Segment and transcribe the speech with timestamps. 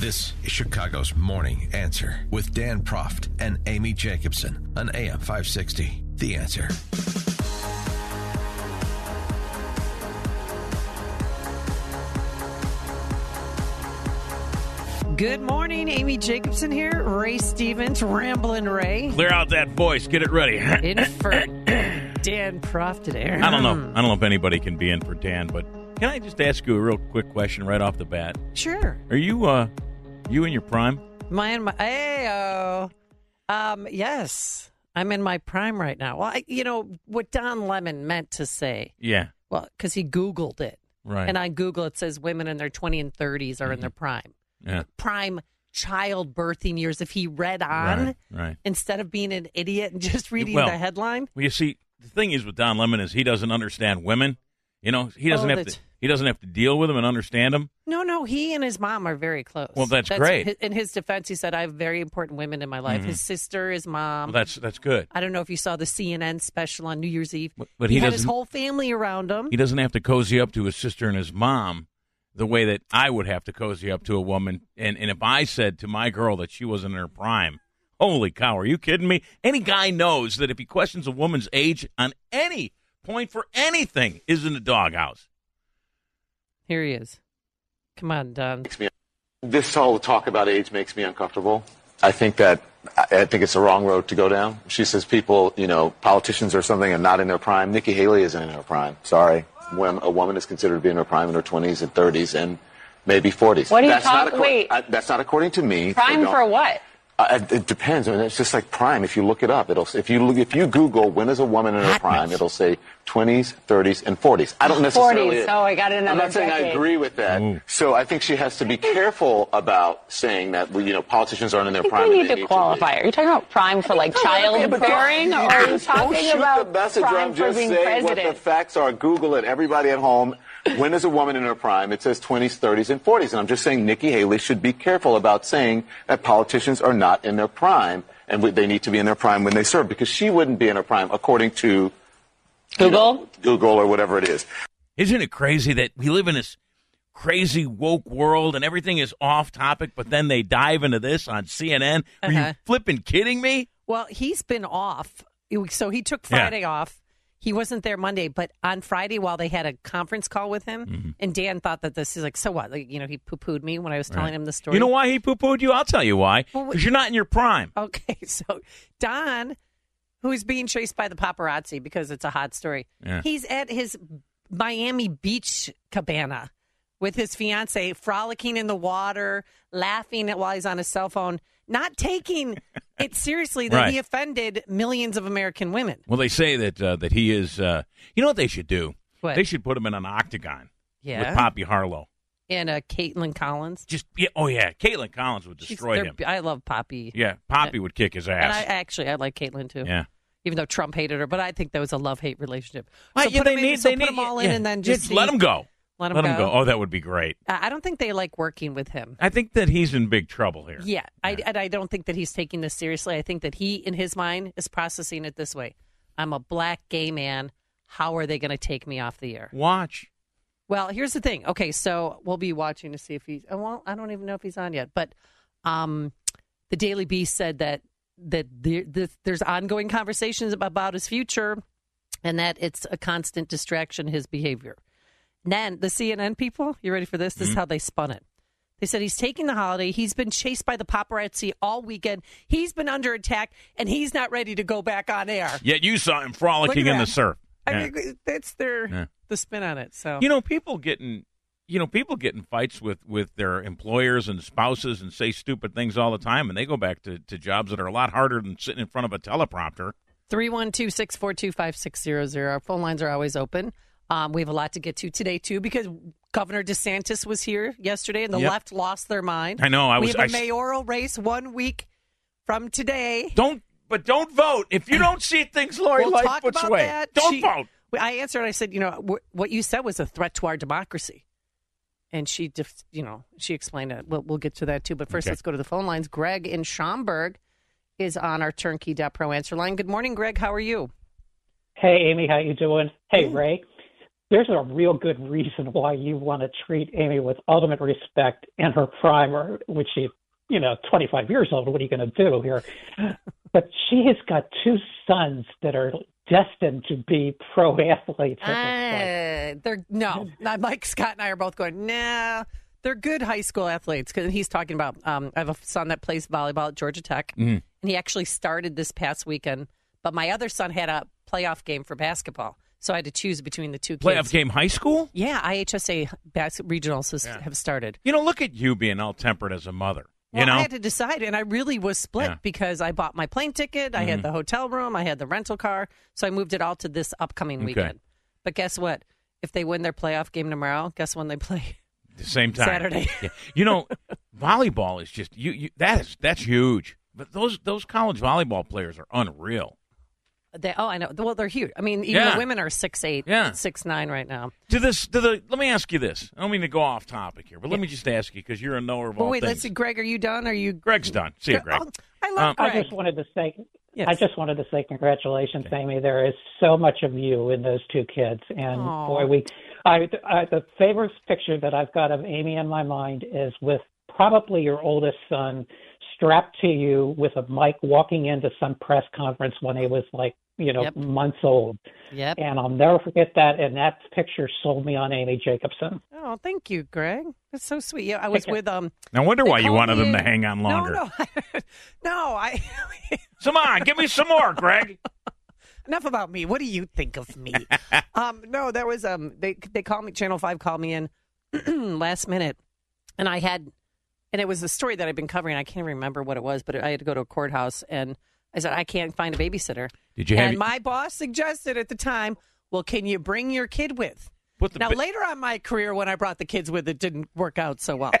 [0.00, 6.02] This is Chicago's Morning Answer with Dan Proft and Amy Jacobson on AM 560.
[6.14, 6.68] The Answer.
[15.18, 17.02] Good morning, Amy Jacobson here.
[17.02, 19.10] Ray Stevens, Ramblin' Ray.
[19.12, 20.06] Clear out that voice.
[20.06, 20.56] Get it ready.
[20.82, 21.30] In for
[22.22, 23.38] Dan Proft today.
[23.38, 23.72] I don't know.
[23.72, 26.66] I don't know if anybody can be in for Dan, but can I just ask
[26.66, 28.38] you a real quick question right off the bat?
[28.54, 28.96] Sure.
[29.10, 29.68] Are you uh
[30.30, 31.00] you in your prime?
[31.28, 32.90] My and my Ayo.
[33.48, 34.70] Um, yes.
[34.94, 36.18] I'm in my prime right now.
[36.18, 38.92] Well, I, you know what Don Lemon meant to say.
[38.98, 39.28] Yeah.
[39.50, 41.28] Well, because he Googled it, Right.
[41.28, 44.34] and on Google it says women in their 20 and 30s are in their prime,
[44.64, 44.82] yeah.
[44.96, 45.40] prime
[45.74, 47.00] childbirthing years.
[47.00, 48.16] If he read on Right.
[48.30, 48.56] Right.
[48.64, 52.08] instead of being an idiot and just reading Well, the headline, Well, you see, the
[52.08, 54.36] thing is with Don Lemon is he doesn't understand women.
[54.82, 55.78] You know, he doesn't Oh, have to.
[56.00, 57.68] He doesn't have to deal with them and understand them.
[57.86, 59.68] No, no, he and his mom are very close.
[59.76, 60.46] Well, that's great.
[60.46, 60.64] Mm-hmm.
[60.64, 63.04] In his defense, he said, "I have very important women in my life.
[63.04, 64.28] His sister, his mom.
[64.32, 65.08] Well, that's that's good.
[65.12, 67.90] I don't know if you saw the CNN special on New Year's Eve, But- but
[67.90, 69.48] he had his whole family around him.
[69.50, 71.86] He doesn't have to cozy up to his sister and his mom
[72.34, 74.62] the way that I would have to cozy up to a woman.
[74.76, 77.60] And and if I said to my girl that she wasn't in her prime,
[78.00, 79.22] holy cow, are you kidding me?
[79.44, 82.72] Any guy knows that if he questions a woman's age on any
[83.02, 85.26] point for anything, is in the doghouse.
[86.70, 87.18] Here he is.
[87.96, 88.64] Come on, Don.
[89.42, 91.64] this whole talk about age makes me uncomfortable.
[92.00, 92.62] I think that
[92.96, 94.60] I I think it's the wrong road to go down.
[94.68, 97.72] She says people, you know, politicians or something are not in their prime.
[97.72, 98.96] Nikki Haley isn't in her prime.
[99.02, 101.92] Sorry, when a woman is considered to be in her prime in her 20s and
[101.92, 102.56] 30s and
[103.04, 103.72] maybe 40s.
[103.72, 104.66] What are you that's not talking- acco- wait.
[104.70, 105.92] I, that's not according to me.
[105.92, 106.80] Prime So for what?
[107.20, 108.08] Uh, it- it depends.
[108.08, 109.04] I mean, it's just like prime.
[109.04, 111.44] If you look it up, it'll if you look, if you Google when is a
[111.44, 114.54] woman in her prime, it'll say 20s, 30s, and 40s.
[114.60, 115.36] I don't necessarily.
[115.38, 115.46] 40s.
[115.48, 117.42] Oh, I got another I'm not saying I agree with that.
[117.66, 121.66] So I think she has to be careful about saying that you know politicians aren't
[121.68, 122.08] in their I think prime.
[122.10, 122.96] we need to qualify.
[123.00, 125.82] Are you talking about prime for like Yeah, but don't- childbearing, or are you don't
[125.82, 127.08] talking shoot about the messenger.
[127.08, 128.92] prime I'm for just being saying what the facts are.
[128.92, 129.44] Google it.
[129.44, 130.36] Everybody at home.
[130.76, 131.92] When is a woman in her prime?
[131.92, 133.30] It says 20s, 30s, and 40s.
[133.30, 137.24] And I'm just saying Nikki Haley should be careful about saying that politicians are not
[137.24, 140.08] in their prime and they need to be in their prime when they serve because
[140.08, 141.92] she wouldn't be in her prime according to you
[142.78, 143.14] Google?
[143.14, 144.44] know, Google or whatever it is.
[144.96, 146.56] Isn't it crazy that we live in this
[147.14, 151.44] crazy woke world and everything is off topic, but then they dive into this on
[151.46, 152.04] CNN?
[152.22, 152.46] Are Uh-huh.
[152.48, 153.68] you flipping kidding me?
[153.86, 155.24] Well, he's been off.
[155.70, 156.36] So he took Yeah.
[156.48, 157.00] Friday off.
[157.40, 160.84] He wasn't there Monday, but on Friday, while they had a conference call with him,
[160.86, 161.10] Mm-hmm.
[161.20, 162.70] and Dan thought that this is like, so what?
[162.70, 164.74] Like, you know, he poo pooed me when I was telling him the story.
[164.76, 165.72] You know why he poo pooed you?
[165.72, 166.44] I'll tell you why.
[166.52, 167.72] Well, Because you're not in your prime.
[167.76, 168.44] Okay, so
[168.98, 169.56] Don,
[170.22, 173.22] who's being chased by the paparazzi because it's a hot story, Yeah.
[173.22, 173.96] he's at his
[174.50, 176.50] Miami Beach cabana
[177.00, 181.96] with his fiance, frolicking in the water, laughing while he's on his cell phone, not
[181.96, 182.58] taking
[183.00, 183.92] it seriously that Right.
[183.92, 186.00] he offended millions of American women.
[186.06, 187.60] Well, they say that uh, that he is.
[187.60, 187.82] Uh,
[188.14, 188.94] you know what they should do?
[189.20, 189.34] What?
[189.36, 190.70] They should put him in an octagon
[191.02, 191.28] Yeah.
[191.30, 192.06] with Poppy Harlow.
[192.48, 193.84] And uh, Kaitlan Collins.
[193.84, 196.16] Just yeah, oh yeah, Kaitlan Collins would destroy him.
[196.26, 197.12] I love Poppy.
[197.14, 198.64] Yeah, Poppy would kick his And I ass.
[198.66, 199.84] actually I like Kaitlan too.
[199.86, 200.04] yeah.
[200.44, 202.88] Even though Trump hated her, but I think that was a love hate relationship.
[203.16, 204.66] So yeah, put they in, need, so they put need, them all yeah, in, and
[204.66, 205.66] then just just let them go.
[206.00, 206.50] Let 'em Let him go.
[206.50, 207.36] Oh, that would be great.
[207.46, 209.16] I I don't think they like working with him.
[209.20, 210.80] I think that he's in big trouble here.
[210.82, 213.16] Yeah, I, and I don't think that he's taking this seriously.
[213.16, 215.74] I think that he, in his mind, is processing it this way:
[216.16, 217.52] I'm a black gay man.
[217.84, 219.50] How are they going to take me off the air?
[219.52, 220.10] Watch.
[220.68, 221.44] Well, here's the thing.
[221.44, 223.42] Okay, so we'll be watching to see if he's.
[223.50, 225.12] oh, Well, I don't even know if he's on yet, but
[225.64, 226.12] um,
[226.70, 227.82] the Daily Beast said that
[228.16, 231.62] that the, there's ongoing conversations about his future,
[232.24, 234.08] and that it's a constant distraction.
[234.08, 234.76] His behavior.
[235.44, 237.34] Then the CNN people, you ready for this?
[237.34, 237.60] This is mm-hmm.
[237.60, 238.24] how they spun it.
[238.80, 239.90] They said he's taking the holiday.
[239.90, 242.22] He's been chased by the paparazzi all weekend.
[242.48, 245.50] He's been under attack, and he's not ready to go back on air.
[245.62, 247.36] Yet you saw him frolicking in the surf.
[247.66, 247.90] I Yeah.
[247.90, 249.04] mean, that's their Yeah.
[249.28, 249.94] the spin on it.
[249.94, 251.24] So You know, people getting
[251.68, 255.72] you know, people get in fights with, with their employers and spouses and say stupid
[255.72, 258.10] things all the time and they go back to, to jobs that are a lot
[258.10, 259.92] harder than sitting in front of a teleprompter.
[260.30, 262.48] 312 642 5600.
[262.48, 263.72] Our phone lines are always open.
[264.10, 265.86] Um, we have a lot to get to today, too, because
[266.32, 268.50] Governor DeSantis was here yesterday, and the Yep.
[268.50, 269.60] left lost their mind.
[269.62, 271.86] I know, I we was- have a I s- mayoral race one week
[272.46, 273.30] from today.
[273.34, 276.86] Don't, but don't vote if you don't see things Lori we'll talk Lightfoot's about way.
[276.86, 277.14] that.
[277.14, 277.66] Don't She- vote.
[277.98, 278.44] I answered.
[278.44, 281.24] I said, you know, what you said was a threat to our democracy,
[282.12, 284.06] and she, def- you know, she explained it.
[284.08, 284.94] We'll, we'll get to that too.
[284.96, 285.32] But first, Okay.
[285.32, 286.06] let's go to the phone lines.
[286.08, 287.38] Greg in Schaumburg
[287.98, 289.74] is on our Turnkey Turnkey.pro answer line.
[289.76, 290.38] Good morning, Greg.
[290.38, 290.90] How are you?
[291.74, 292.90] Hey, Amy, how you doing?
[293.10, 293.62] Hey, Ray.
[294.30, 298.70] There's a real good reason why you want to treat Amy with ultimate respect in
[298.72, 300.08] her prime, or which she,
[300.48, 301.68] you know, 25 years old.
[301.68, 302.62] What are you going to do here?
[303.52, 304.76] But she has got two
[305.08, 305.92] sons that are
[306.28, 308.40] destined to be pro athletes.
[308.44, 309.56] it.
[309.56, 310.28] Uh, they're no.
[310.38, 311.84] Not Mike Scott and I are both going.
[311.84, 312.44] No,
[312.82, 314.12] they're good high school athletes.
[314.12, 314.96] Because he's talking about.
[315.04, 318.76] Um, I have a son that plays volleyball at Georgia Tech, and he actually started
[318.76, 319.66] this past weekend.
[320.04, 323.40] But my other son had a playoff game for basketball, so I had to choose
[323.40, 324.04] between the two kids.
[324.04, 325.08] Playoff game high school?
[325.12, 327.98] Yeah, IHSA bas- regionals has, have started.
[328.04, 330.06] You know, look at you being all tempered as a mother.
[330.32, 332.30] Well, you know, I had to decide, and I really was split Yeah.
[332.34, 332.40] Mm-hmm.
[332.42, 335.56] because I bought my plane ticket, I had the hotel room, I had the rental
[335.56, 337.66] car, so I moved it all to this upcoming Okay.
[337.66, 338.00] weekend.
[338.44, 339.04] But guess what?
[339.42, 341.78] If they win their playoff game tomorrow, guess when they play?
[342.16, 342.66] the same time.
[342.66, 343.08] Saturday.
[343.22, 343.28] Yeah.
[343.54, 343.88] You know,
[344.38, 345.68] volleyball is just you, you.
[345.78, 346.96] That is that's huge.
[347.14, 349.78] But those those college volleyball players are unreal.
[350.58, 351.10] They, oh, I know.
[351.16, 351.70] Well, they're huge.
[351.76, 352.32] I mean, even Yeah.
[352.32, 353.52] the women are six eight, Yeah.
[353.52, 354.50] six nine right now.
[354.70, 355.42] To this, to the.
[355.48, 356.30] Let me ask you this.
[356.36, 358.60] I don't mean to go off topic here, but let me just ask you because
[358.60, 359.48] you're a knower of But all wait, things.
[359.50, 359.98] let's see, Greg.
[359.98, 360.48] Are you done?
[360.48, 360.72] Are you?
[360.72, 361.32] Greg's done.
[361.38, 361.80] See you, Greg.
[361.82, 361.90] Oh,
[362.22, 363.54] I love Um, I just wanted to say,
[363.94, 364.08] Yes.
[364.08, 366.00] I just wanted to say congratulations, Amy.
[366.00, 369.06] There is so much of you in those two kids, and Aw.
[369.08, 369.44] boy, we.
[369.84, 373.80] I, I the favorite picture that I've got of Amy in my mind is with
[374.08, 375.66] probably your oldest son
[376.20, 380.34] strapped to you with a mic walking into some press conference when he was like
[380.58, 380.96] you know Yep.
[380.96, 381.78] months old,
[382.12, 382.36] Yep.
[382.38, 383.58] and I'll never forget that.
[383.58, 386.02] And that picture sold me on Amy Jacobson.
[386.14, 387.24] Oh, thank you, Greg.
[387.50, 388.04] That's so sweet.
[388.04, 388.92] Yeah, I was with um.
[389.14, 390.92] I wonder why you wanted me them to hang on longer.
[390.92, 391.60] No, no,
[392.04, 392.34] no.
[392.36, 392.62] I.
[393.42, 394.98] Come on, give me some more, Greg.
[395.86, 396.44] Enough about me.
[396.44, 397.54] What do you think of me?
[398.14, 399.32] um, no, there was um.
[399.38, 400.12] They they called me.
[400.12, 401.08] Channel Five called me in
[401.98, 402.58] last minute,
[403.18, 403.72] and I had,
[404.32, 405.56] and it was a story that I've been covering.
[405.56, 408.16] I can't remember what it was, but I had to go to a courthouse, and
[408.54, 409.88] I said I can't find a babysitter.
[410.16, 412.36] Did you have And my boss suggested at the time,
[412.70, 414.30] well, can you bring your kid with?
[414.78, 417.30] Now, bi- later on in my career, when I brought the kids with, it didn't
[417.34, 418.12] work out so well.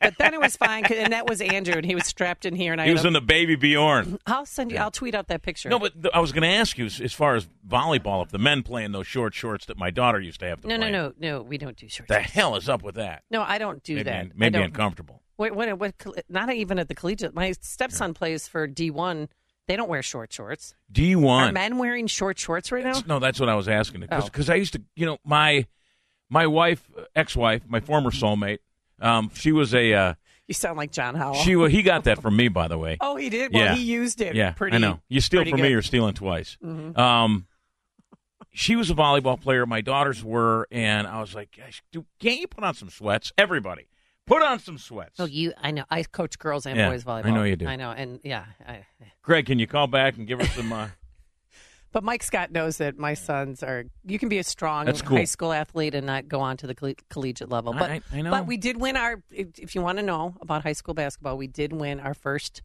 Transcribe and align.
but 0.00 0.14
then 0.18 0.32
it 0.32 0.40
was 0.40 0.56
fine, 0.56 0.86
and 0.86 1.12
that 1.12 1.28
was 1.28 1.42
Andrew, 1.42 1.74
and 1.74 1.84
he 1.84 1.94
was 1.94 2.06
strapped 2.06 2.46
in 2.46 2.54
here, 2.54 2.72
and 2.72 2.80
I. 2.80 2.86
He 2.86 2.92
was 2.94 3.04
in 3.04 3.12
the 3.12 3.20
baby 3.20 3.56
Bjorn. 3.56 4.18
I'll 4.26 4.46
send 4.46 4.72
you. 4.72 4.78
I'll 4.78 4.90
tweet 4.90 5.14
out 5.14 5.28
that 5.28 5.42
picture. 5.42 5.68
No, 5.68 5.78
but 5.78 5.92
th- 5.92 6.14
I 6.14 6.20
was 6.20 6.32
going 6.32 6.42
to 6.42 6.48
ask 6.48 6.78
you 6.78 6.86
as, 6.86 7.12
far 7.12 7.34
as 7.34 7.46
volleyball, 7.68 8.24
if 8.24 8.30
the 8.30 8.38
men 8.38 8.62
play 8.62 8.84
in 8.84 8.92
those 8.92 9.06
short 9.06 9.34
shorts 9.34 9.66
that 9.66 9.76
my 9.76 9.90
daughter 9.90 10.18
used 10.18 10.40
to 10.40 10.46
have 10.46 10.62
to 10.62 10.68
no, 10.68 10.76
no, 10.76 10.80
play. 10.80 10.88
in. 10.88 10.92
no, 10.92 11.12
no. 11.18 11.42
We 11.42 11.58
don't 11.58 11.76
do 11.76 11.88
shorts. 11.88 12.08
The 12.08 12.20
hell 12.20 12.56
is 12.56 12.70
up 12.70 12.82
with 12.82 12.94
that? 12.94 13.24
No, 13.30 13.42
I 13.42 13.58
don't 13.58 13.82
do 13.82 13.96
Maybe, 13.96 14.04
that. 14.04 14.34
Maybe 14.34 14.58
uncomfortable. 14.58 15.20
Wait, 15.50 15.54
what, 15.54 15.94
not 16.28 16.52
even 16.52 16.78
at 16.78 16.88
the 16.88 16.94
collegiate. 16.94 17.34
My 17.34 17.52
stepson 17.60 18.14
plays 18.14 18.46
for 18.48 18.66
D1. 18.68 19.28
They 19.68 19.76
don't 19.76 19.88
wear 19.88 20.02
short 20.02 20.32
shorts. 20.32 20.74
D 20.90 21.14
one. 21.16 21.48
Are 21.50 21.52
men 21.52 21.78
wearing 21.78 22.06
short 22.06 22.38
shorts 22.38 22.72
right 22.72 22.84
now? 22.84 23.00
No, 23.06 23.18
that's 23.18 23.38
what 23.40 23.48
I 23.48 23.54
was 23.54 23.68
asking. 23.68 24.00
Because 24.02 24.50
Oh. 24.50 24.52
I 24.52 24.56
used 24.56 24.72
to, 24.74 24.82
you 24.96 25.06
know, 25.06 25.18
my 25.24 25.66
my 26.28 26.46
wife, 26.46 26.90
ex 27.14 27.36
wife, 27.36 27.62
my 27.68 27.80
former 27.80 28.10
soulmate. 28.10 28.58
Um, 29.00 29.30
she 29.34 29.52
was 29.52 29.74
a 29.74 29.92
uh, 29.94 30.14
You 30.48 30.54
sound 30.54 30.76
like 30.78 30.90
John 30.92 31.14
Howell. 31.14 31.34
she. 31.34 31.54
wa- 31.56 31.66
He 31.68 31.82
got 31.82 32.04
that 32.04 32.20
from 32.22 32.36
me, 32.36 32.48
by 32.48 32.68
the 32.68 32.76
way. 32.78 32.96
oh, 33.00 33.16
he 33.16 33.28
did. 33.30 33.52
Well, 33.52 33.64
Yeah. 33.64 33.74
he 33.74 33.82
used 33.82 34.20
it. 34.20 34.34
yeah, 34.34 34.50
pretty. 34.52 34.74
I 34.76 34.78
know. 34.78 35.00
You 35.08 35.20
steal 35.20 35.40
from 35.42 35.46
me, 35.46 35.50
good. 35.52 35.58
Mm-hmm. 35.62 35.70
you're 35.72 35.82
stealing 35.82 36.14
twice. 36.14 36.56
Um, 36.96 37.46
she 38.52 38.76
was 38.76 38.90
a 38.90 38.94
volleyball 38.94 39.40
player. 39.40 39.64
My 39.66 39.80
daughters 39.80 40.22
were, 40.24 40.66
and 40.70 41.06
I 41.06 41.20
was 41.20 41.34
like, 41.34 41.56
Gosh, 41.56 41.82
dude, 41.92 42.04
can't 42.20 42.40
you 42.40 42.46
put 42.48 42.64
on 42.64 42.74
some 42.74 42.90
sweats? 42.90 43.32
Everybody, 43.38 43.86
put 44.26 44.42
on 44.42 44.58
some 44.58 44.78
sweats. 44.78 45.18
Oh, 45.18 45.24
you. 45.26 45.52
I 45.60 45.70
know. 45.70 45.84
I 45.90 46.02
coach 46.04 46.38
girls 46.38 46.66
and 46.66 46.76
Yeah, 46.76 46.90
boys 46.90 47.04
volleyball. 47.04 47.26
I 47.26 47.30
know 47.30 47.42
you 47.44 47.56
do. 47.56 47.66
I 47.66 47.76
know, 47.76 47.90
and 47.90 48.20
yeah. 48.22 48.44
I, 48.66 48.84
Greg, 49.22 49.46
can 49.46 49.58
you 49.58 49.66
call 49.66 49.86
back 49.86 50.16
and 50.16 50.26
give 50.26 50.40
her 50.40 50.46
some? 50.46 50.72
Uh, 50.72 50.88
but 51.92 52.02
Mike 52.04 52.22
Scott 52.22 52.50
knows 52.52 52.78
that 52.78 52.98
my 52.98 53.14
sons 53.14 53.62
are. 53.62 53.84
You 54.04 54.18
can 54.18 54.28
be 54.28 54.38
a 54.38 54.44
strong 54.44 54.86
That's 54.86 55.02
cool. 55.02 55.16
high 55.18 55.24
school 55.24 55.52
athlete 55.52 55.94
and 55.94 56.06
not 56.06 56.28
go 56.28 56.40
on 56.40 56.56
to 56.58 56.66
the 56.66 56.74
colle- 56.74 56.94
collegiate 57.10 57.48
level. 57.50 57.72
But 57.72 57.90
I- 57.90 58.00
I 58.12 58.22
know. 58.22 58.30
But 58.30 58.46
we 58.46 58.56
did 58.56 58.80
win 58.80 58.96
our. 58.96 59.22
If 59.30 59.58
if 59.58 59.74
you 59.74 59.82
want 59.82 59.98
to 59.98 60.02
know 60.04 60.34
about 60.40 60.62
high 60.62 60.72
school 60.72 60.94
basketball, 60.94 61.36
we 61.36 61.46
did 61.46 61.72
win 61.72 62.00
our 62.00 62.14
first 62.14 62.62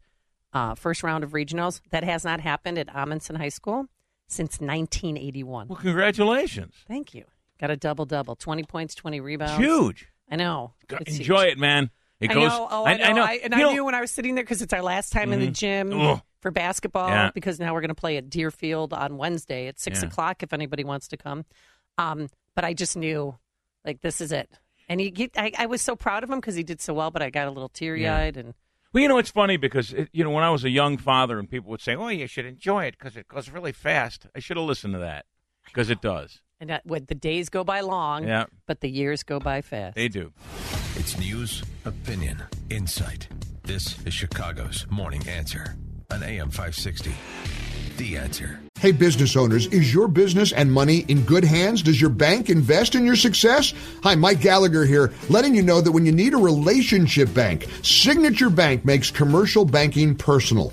uh, 0.52 0.74
first 0.74 1.02
round 1.02 1.24
of 1.24 1.32
regionals. 1.32 1.80
That 1.90 2.04
has 2.04 2.24
not 2.24 2.40
happened 2.40 2.78
at 2.78 2.88
Amundsen 2.94 3.36
High 3.36 3.48
School 3.50 3.86
since 4.28 4.60
1981. 4.60 5.68
well, 5.68 5.76
congratulations. 5.78 6.74
Thank 6.86 7.14
you. 7.14 7.24
Got 7.60 7.70
a 7.70 7.76
double 7.76 8.04
double, 8.04 8.36
20 8.36 8.62
points, 8.64 8.94
20 8.94 9.16
It's 9.16 9.24
rebounds. 9.24 9.56
huge. 9.64 10.08
I 10.30 10.36
know. 10.36 10.74
It's 10.90 11.18
Enjoy 11.18 11.44
huge. 11.44 11.52
it, 11.52 11.58
man. 11.58 11.90
It 12.20 12.30
I 12.30 12.34
goes. 12.34 12.48
know. 12.48 12.68
Oh, 12.70 12.84
I, 12.84 12.96
know. 13.12 13.22
I, 13.22 13.40
and 13.44 13.52
You 13.54 13.58
I 13.60 13.62
know- 13.62 13.72
knew 13.72 13.84
when 13.84 13.94
I 13.94 14.00
was 14.00 14.10
sitting 14.10 14.34
there 14.34 14.44
because 14.44 14.60
it's 14.62 14.72
our 14.72 14.82
last 14.82 15.12
time 15.12 15.32
in 15.32 15.40
the 15.40 15.50
gym 15.50 15.92
Ugh. 15.92 16.20
for 16.40 16.50
basketball. 16.50 17.08
Yeah. 17.08 17.30
Because 17.32 17.60
now 17.60 17.72
we're 17.74 17.80
going 17.80 17.88
to 17.90 17.94
play 17.94 18.16
at 18.16 18.28
Deerfield 18.28 18.92
on 18.92 19.16
Wednesday 19.16 19.68
at 19.68 19.78
six 19.78 20.02
Yeah. 20.02 20.08
o'clock. 20.08 20.42
If 20.42 20.52
anybody 20.52 20.84
wants 20.84 21.08
to 21.08 21.16
come, 21.16 21.44
um, 21.96 22.28
but 22.54 22.64
I 22.64 22.74
just 22.74 22.96
knew, 22.96 23.36
like, 23.84 24.00
this 24.00 24.20
is 24.20 24.32
it. 24.32 24.50
And 24.88 25.00
he, 25.00 25.10
get, 25.10 25.32
I, 25.36 25.52
I 25.58 25.66
was 25.66 25.80
so 25.82 25.94
proud 25.94 26.24
of 26.24 26.30
him 26.30 26.40
because 26.40 26.54
he 26.56 26.62
did 26.62 26.80
so 26.80 26.92
well. 26.94 27.10
But 27.10 27.22
I 27.22 27.30
got 27.30 27.46
a 27.46 27.50
little 27.50 27.68
teary 27.68 28.08
eyed, 28.08 28.36
and 28.36 28.54
Well, 28.92 29.02
you 29.02 29.08
know, 29.08 29.18
it's 29.18 29.30
funny 29.30 29.56
because, 29.56 29.92
it, 29.92 30.08
you 30.12 30.24
know, 30.24 30.30
when 30.30 30.44
I 30.44 30.50
was 30.50 30.64
a 30.64 30.70
young 30.70 30.96
father 30.98 31.38
and 31.38 31.48
people 31.48 31.70
would 31.70 31.80
say, 31.82 31.94
oh, 31.94 32.08
you 32.08 32.26
should 32.26 32.46
enjoy 32.46 32.84
it 32.86 32.96
because 32.98 33.16
it 33.16 33.28
goes 33.28 33.48
really 33.50 33.72
fast, 33.72 34.26
I 34.34 34.40
should 34.40 34.56
have 34.56 34.66
listened 34.66 34.94
to 34.94 34.98
that 35.00 35.26
because 35.66 35.88
it 35.90 36.00
does. 36.00 36.40
And 36.60 36.70
that, 36.70 36.84
what 36.86 37.06
the 37.08 37.14
days 37.14 37.48
go 37.48 37.64
by 37.64 37.80
long, 37.80 38.26
Yeah. 38.26 38.46
but 38.66 38.80
the 38.80 38.88
years 38.90 39.22
go 39.22 39.38
by 39.38 39.62
fast. 39.62 39.94
They 39.96 40.08
do. 40.08 40.32
It's 40.96 41.18
news, 41.18 41.62
opinion, 41.84 42.42
insight. 42.70 43.28
This 43.62 43.96
is 44.04 44.14
Chicago's 44.14 44.86
Morning 44.90 45.26
Answer 45.28 45.76
on 46.10 46.22
AM 46.22 46.50
560. 46.50 47.12
The 47.98 48.16
Answer. 48.16 48.60
Hey, 48.80 48.92
business 48.92 49.36
owners, 49.36 49.66
is 49.66 49.92
your 49.92 50.06
business 50.06 50.52
and 50.52 50.72
money 50.72 50.98
in 51.08 51.22
good 51.24 51.42
hands? 51.44 51.82
Does 51.82 52.00
your 52.00 52.10
bank 52.10 52.48
invest 52.48 52.94
in 52.94 53.04
your 53.04 53.16
success? 53.16 53.74
Hi, 54.04 54.14
Mike 54.14 54.40
Gallagher 54.40 54.84
here, 54.84 55.12
letting 55.28 55.52
you 55.54 55.62
know 55.62 55.80
that 55.80 55.90
when 55.90 56.06
you 56.06 56.12
need 56.12 56.32
a 56.32 56.36
relationship 56.36 57.32
bank, 57.34 57.66
Signature 57.82 58.50
Bank 58.50 58.84
makes 58.84 59.10
commercial 59.10 59.64
banking 59.64 60.14
personal. 60.14 60.72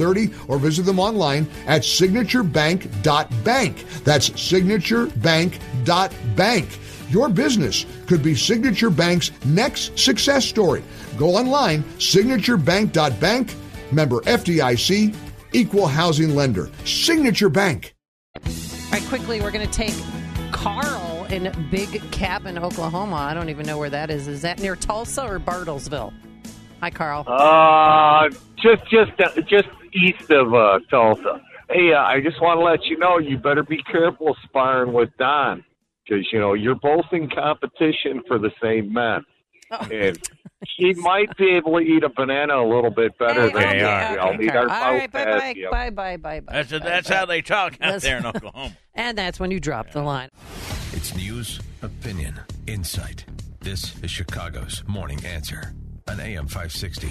or 0.00 0.58
visit 0.58 0.84
them 0.84 0.98
online 0.98 1.46
at 1.66 1.82
signaturebank.bank. 1.82 3.84
That's 4.04 4.30
signaturebank.bank. 4.30 6.78
Your 7.10 7.28
business 7.28 7.86
could 8.06 8.22
be 8.22 8.34
Signature 8.34 8.90
Bank's 8.90 9.30
next 9.44 9.98
success 9.98 10.44
story. 10.44 10.82
Go 11.16 11.36
online, 11.36 11.82
signaturebank.bank, 11.98 13.54
member 13.92 14.20
FDIC, 14.22 15.14
equal 15.52 15.86
housing 15.86 16.34
lender. 16.34 16.70
Signature 16.84 17.48
Bank. 17.48 17.94
All 18.36 18.42
right, 18.92 19.02
quickly, 19.08 19.40
we're 19.40 19.50
going 19.50 19.66
to 19.66 19.72
take 19.72 19.94
Carl 20.50 21.26
in 21.30 21.52
Big 21.70 22.02
Cabin, 22.10 22.58
Oklahoma. 22.58 23.16
I 23.16 23.34
don't 23.34 23.48
even 23.48 23.66
know 23.66 23.78
where 23.78 23.90
that 23.90 24.10
is. 24.10 24.28
Is 24.28 24.42
that 24.42 24.60
near 24.60 24.76
Tulsa 24.76 25.24
or 25.24 25.38
Bartlesville? 25.38 26.12
Hi, 26.80 26.90
Carl. 26.90 27.24
Uh, 27.26 28.28
just 28.56 28.84
just 28.90 29.12
uh, 29.20 29.40
just 29.42 29.68
east 29.94 30.30
of 30.30 30.54
uh, 30.54 30.78
Tulsa. 30.90 31.40
Hey, 31.70 31.92
uh, 31.92 32.02
I 32.02 32.20
just 32.20 32.40
want 32.42 32.58
to 32.60 32.64
let 32.64 32.84
you 32.86 32.98
know 32.98 33.18
you 33.18 33.38
better 33.38 33.62
be 33.62 33.82
careful 33.84 34.36
sparring 34.44 34.92
with 34.92 35.10
Don 35.18 35.64
because 36.04 36.26
you 36.32 36.38
know 36.38 36.52
you're 36.54 36.74
both 36.74 37.06
in 37.12 37.28
competition 37.30 38.22
for 38.28 38.38
the 38.38 38.50
same 38.62 38.92
men, 38.92 39.24
Oh. 39.70 39.86
and 39.90 40.18
he 40.76 40.92
might 40.94 41.34
be 41.38 41.50
able 41.56 41.72
to 41.72 41.78
eat 41.78 42.04
a 42.04 42.10
banana 42.10 42.56
a 42.62 42.66
little 42.68 42.90
bit 42.90 43.16
better 43.18 43.48
Hey, 43.48 43.52
than 43.52 43.56
okay, 43.56 43.78
you. 43.78 43.84
okay, 43.86 44.18
I'll 44.18 44.34
need 44.36 44.50
our 44.54 44.62
All 44.62 44.68
right, 44.68 45.10
both 45.10 45.24
bye, 45.24 45.38
bye, 45.38 45.54
you. 45.56 45.70
bye, 45.70 45.90
bye, 45.90 46.16
bye, 46.18 46.40
bye. 46.40 46.52
That's 46.52 46.70
bye, 46.72 46.78
that's 46.80 47.08
bye. 47.08 47.16
how 47.16 47.24
they 47.26 47.40
talk 47.42 47.72
out 47.74 47.78
That's- 47.80 48.02
there 48.02 48.18
in 48.18 48.26
Oklahoma. 48.26 48.76
And 48.96 49.18
that's 49.18 49.40
when 49.40 49.50
you 49.50 49.58
drop 49.58 49.90
the 49.90 50.02
line. 50.02 50.28
It's 50.92 51.16
news, 51.16 51.60
opinion, 51.82 52.38
insight. 52.68 53.24
This 53.60 53.96
is 54.04 54.10
Chicago's 54.12 54.84
Morning 54.86 55.18
Answer 55.26 55.74
on 56.06 56.20
AM 56.20 56.46
560. 56.46 57.10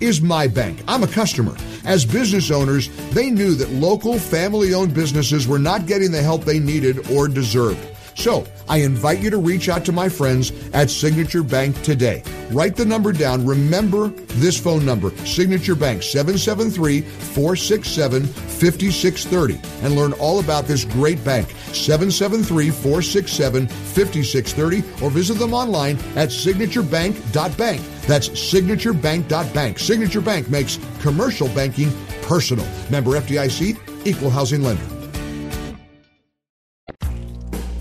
is 0.00 0.20
my 0.20 0.46
bank. 0.46 0.82
I'm 0.88 1.02
a 1.02 1.08
customer. 1.08 1.56
As 1.84 2.04
business 2.04 2.50
owners, 2.50 2.88
they 3.10 3.30
knew 3.30 3.54
that 3.54 3.70
local 3.70 4.18
family 4.18 4.74
owned 4.74 4.94
businesses 4.94 5.46
were 5.46 5.58
not 5.58 5.86
getting 5.86 6.10
the 6.10 6.22
help 6.22 6.44
they 6.44 6.58
needed 6.58 7.10
or 7.10 7.28
deserved. 7.28 7.86
So, 8.14 8.46
I 8.68 8.78
invite 8.78 9.20
you 9.20 9.30
to 9.30 9.38
reach 9.38 9.68
out 9.68 9.84
to 9.86 9.92
my 9.92 10.08
friends 10.08 10.52
at 10.74 10.90
Signature 10.90 11.42
Bank 11.42 11.80
today. 11.82 12.22
Write 12.50 12.76
the 12.76 12.84
number 12.84 13.12
down. 13.12 13.46
Remember 13.46 14.08
this 14.08 14.60
phone 14.60 14.84
number 14.84 15.10
Signature 15.24 15.74
Bank 15.74 16.02
773 16.02 17.00
467 17.00 18.26
5630 18.26 19.60
and 19.84 19.96
learn 19.96 20.12
all 20.14 20.40
about 20.40 20.66
this 20.66 20.84
great 20.84 21.24
bank 21.24 21.48
773 21.72 22.70
467 22.70 23.68
5630 23.68 25.04
or 25.04 25.10
visit 25.10 25.38
them 25.38 25.54
online 25.54 25.96
at 26.16 26.28
signaturebank.bank. 26.28 27.80
That's 28.10 28.28
signaturebank.bank. 28.28 29.78
Signature 29.78 30.20
Bank 30.20 30.50
makes 30.50 30.80
commercial 31.00 31.46
banking 31.50 31.92
personal. 32.22 32.66
Member 32.90 33.12
FDIC, 33.12 33.78
equal 34.04 34.30
housing 34.30 34.64
lender. 34.64 34.84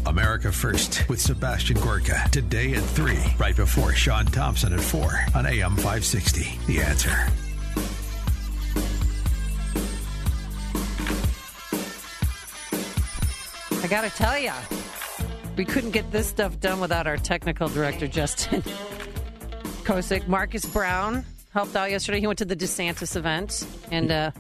America 0.06 0.52
First 0.52 1.10
with 1.10 1.20
Sebastian 1.20 1.82
Gorka. 1.82 2.30
Today 2.32 2.76
at 2.76 2.84
3, 2.84 3.18
right 3.40 3.56
before 3.56 3.96
Sean 3.96 4.28
Thompson 4.28 4.72
at 4.72 4.82
4 4.82 5.26
on 5.34 5.48
AM 5.48 5.76
560. 5.78 6.60
The 6.68 6.82
Answer. 6.84 7.10
I 13.84 13.88
got 13.88 14.02
to 14.02 14.12
tell 14.12 14.38
you, 14.38 14.52
we 15.58 15.66
couldn't 15.66 15.90
get 15.90 16.12
this 16.12 16.28
stuff 16.28 16.60
done 16.60 16.80
without 16.80 17.08
our 17.08 17.18
technical 17.18 17.68
director, 17.68 18.08
Justin 18.08 18.64
Kosick. 19.90 20.28
Marcus 20.28 20.66
Brown 20.66 21.26
helped 21.52 21.76
out 21.76 21.90
yesterday. 21.90 22.20
He 22.20 22.28
went 22.28 22.38
to 22.40 22.46
the 22.46 22.56
DeSantis 22.56 23.16
event, 23.16 23.66
and 23.92 24.12
uh, 24.12 24.32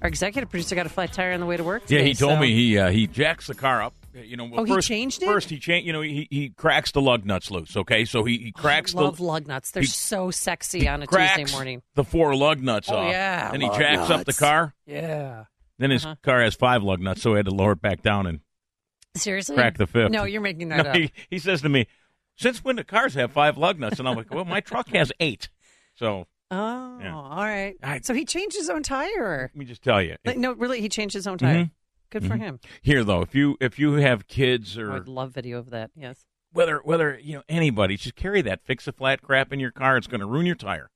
our 0.00 0.08
executive 0.08 0.48
producer 0.48 0.74
got 0.74 0.86
a 0.86 0.88
flat 0.88 1.12
tire 1.12 1.32
on 1.32 1.40
the 1.40 1.46
way 1.46 1.58
to 1.58 1.64
work. 1.64 1.82
Yeah, 1.88 2.00
he 2.00 2.14
told 2.14 2.32
so- 2.36 2.40
me 2.40 2.54
he 2.54 2.78
uh, 2.78 2.90
he 2.90 3.06
jacks 3.06 3.48
the 3.48 3.54
car 3.54 3.82
up. 3.82 3.92
You 4.14 4.36
know, 4.38 4.46
well, 4.46 4.60
Oh, 4.62 4.64
he 4.64 4.80
changed 4.80 5.22
it? 5.22 5.26
First, 5.26 5.50
he 5.50 5.58
changed. 5.58 5.86
You 5.86 5.92
know, 5.92 6.00
he 6.00 6.26
he 6.30 6.48
cracks 6.48 6.90
the 6.92 7.02
lug 7.02 7.24
nuts 7.26 7.50
loose. 7.50 7.76
Okay, 7.76 8.04
so 8.06 8.24
he, 8.24 8.38
he 8.38 8.52
cracks 8.52 8.96
I 8.96 9.00
love 9.02 9.18
the 9.18 9.24
lug 9.24 9.46
nuts. 9.46 9.70
They're 9.72 9.82
he- 9.82 9.88
so 9.88 10.30
sexy 10.30 10.88
on 10.88 11.02
a 11.02 11.06
Tuesday 11.06 11.44
morning. 11.52 11.82
the 11.94 12.02
four 12.04 12.34
lug 12.34 12.60
nuts 12.62 12.88
Oh, 12.90 12.96
off. 12.96 13.10
yeah, 13.12 13.50
and 13.52 13.62
he 13.62 13.68
lug 13.68 13.78
jacks 13.78 14.10
up 14.10 14.24
the 14.24 14.32
car. 14.32 14.74
Yeah. 14.86 15.44
Then 15.78 15.90
his 15.90 16.04
Uh-huh. 16.04 16.16
car 16.22 16.42
has 16.42 16.54
five 16.56 16.82
lug 16.82 17.00
nuts, 17.00 17.20
so 17.22 17.30
he 17.32 17.36
had 17.36 17.44
to 17.46 17.54
lower 17.54 17.72
it 17.72 17.82
back 17.82 18.02
down 18.02 18.26
and 18.26 18.40
Seriously? 19.14 19.54
crack 19.54 19.76
the 19.76 19.86
fifth. 19.86 20.10
No, 20.10 20.24
you're 20.24 20.40
making 20.40 20.70
that 20.70 20.82
No, 20.84 20.90
up. 20.90 20.96
he, 20.96 21.12
he 21.30 21.38
says 21.38 21.62
to 21.62 21.68
me, 21.68 21.86
"Since 22.38 22.64
when 22.64 22.76
do 22.76 22.84
cars 22.84 23.14
have 23.14 23.32
five 23.32 23.58
lug 23.58 23.78
nuts?" 23.78 23.98
And 23.98 24.08
I'm 24.08 24.16
like, 24.16 24.32
"Well, 24.32 24.44
my 24.46 24.60
truck 24.60 24.88
has 24.90 25.12
eight. 25.20 25.48
So 25.94 26.26
Oh, 26.50 26.98
Yeah. 27.00 27.14
all 27.14 27.36
right. 27.44 27.74
I- 27.82 28.00
so 28.00 28.14
he 28.14 28.24
changed 28.24 28.56
his 28.56 28.70
own 28.70 28.82
tire. 28.82 29.50
let 29.52 29.56
me 29.56 29.66
just 29.66 29.82
tell 29.82 30.00
you. 30.00 30.16
Like, 30.24 30.38
no, 30.38 30.52
really, 30.54 30.80
he 30.80 30.88
changed 30.88 31.12
his 31.12 31.26
own 31.26 31.36
tire. 31.36 31.64
Mhm. 31.64 31.70
Good 32.08 32.24
for 32.26 32.36
Mhm. 32.36 32.40
him. 32.40 32.60
Here 32.80 33.04
though, 33.04 33.20
if 33.20 33.34
you 33.34 33.58
if 33.60 33.78
you 33.78 33.92
have 33.94 34.26
kids 34.28 34.78
or 34.78 34.92
I'd 34.92 35.08
love 35.08 35.32
video 35.34 35.58
of 35.58 35.68
that. 35.70 35.90
Yes. 35.94 36.24
whether 36.50 36.78
whether 36.78 37.18
you 37.18 37.34
know 37.36 37.42
anybody, 37.50 37.98
just 37.98 38.16
carry 38.16 38.40
that 38.40 38.64
fix 38.64 38.88
a 38.88 38.92
flat 38.92 39.20
crap 39.20 39.52
in 39.52 39.60
your 39.60 39.70
car. 39.70 39.98
It's 39.98 40.06
going 40.06 40.20
to 40.20 40.26
ruin 40.26 40.46
your 40.46 40.54
tire. 40.54 40.88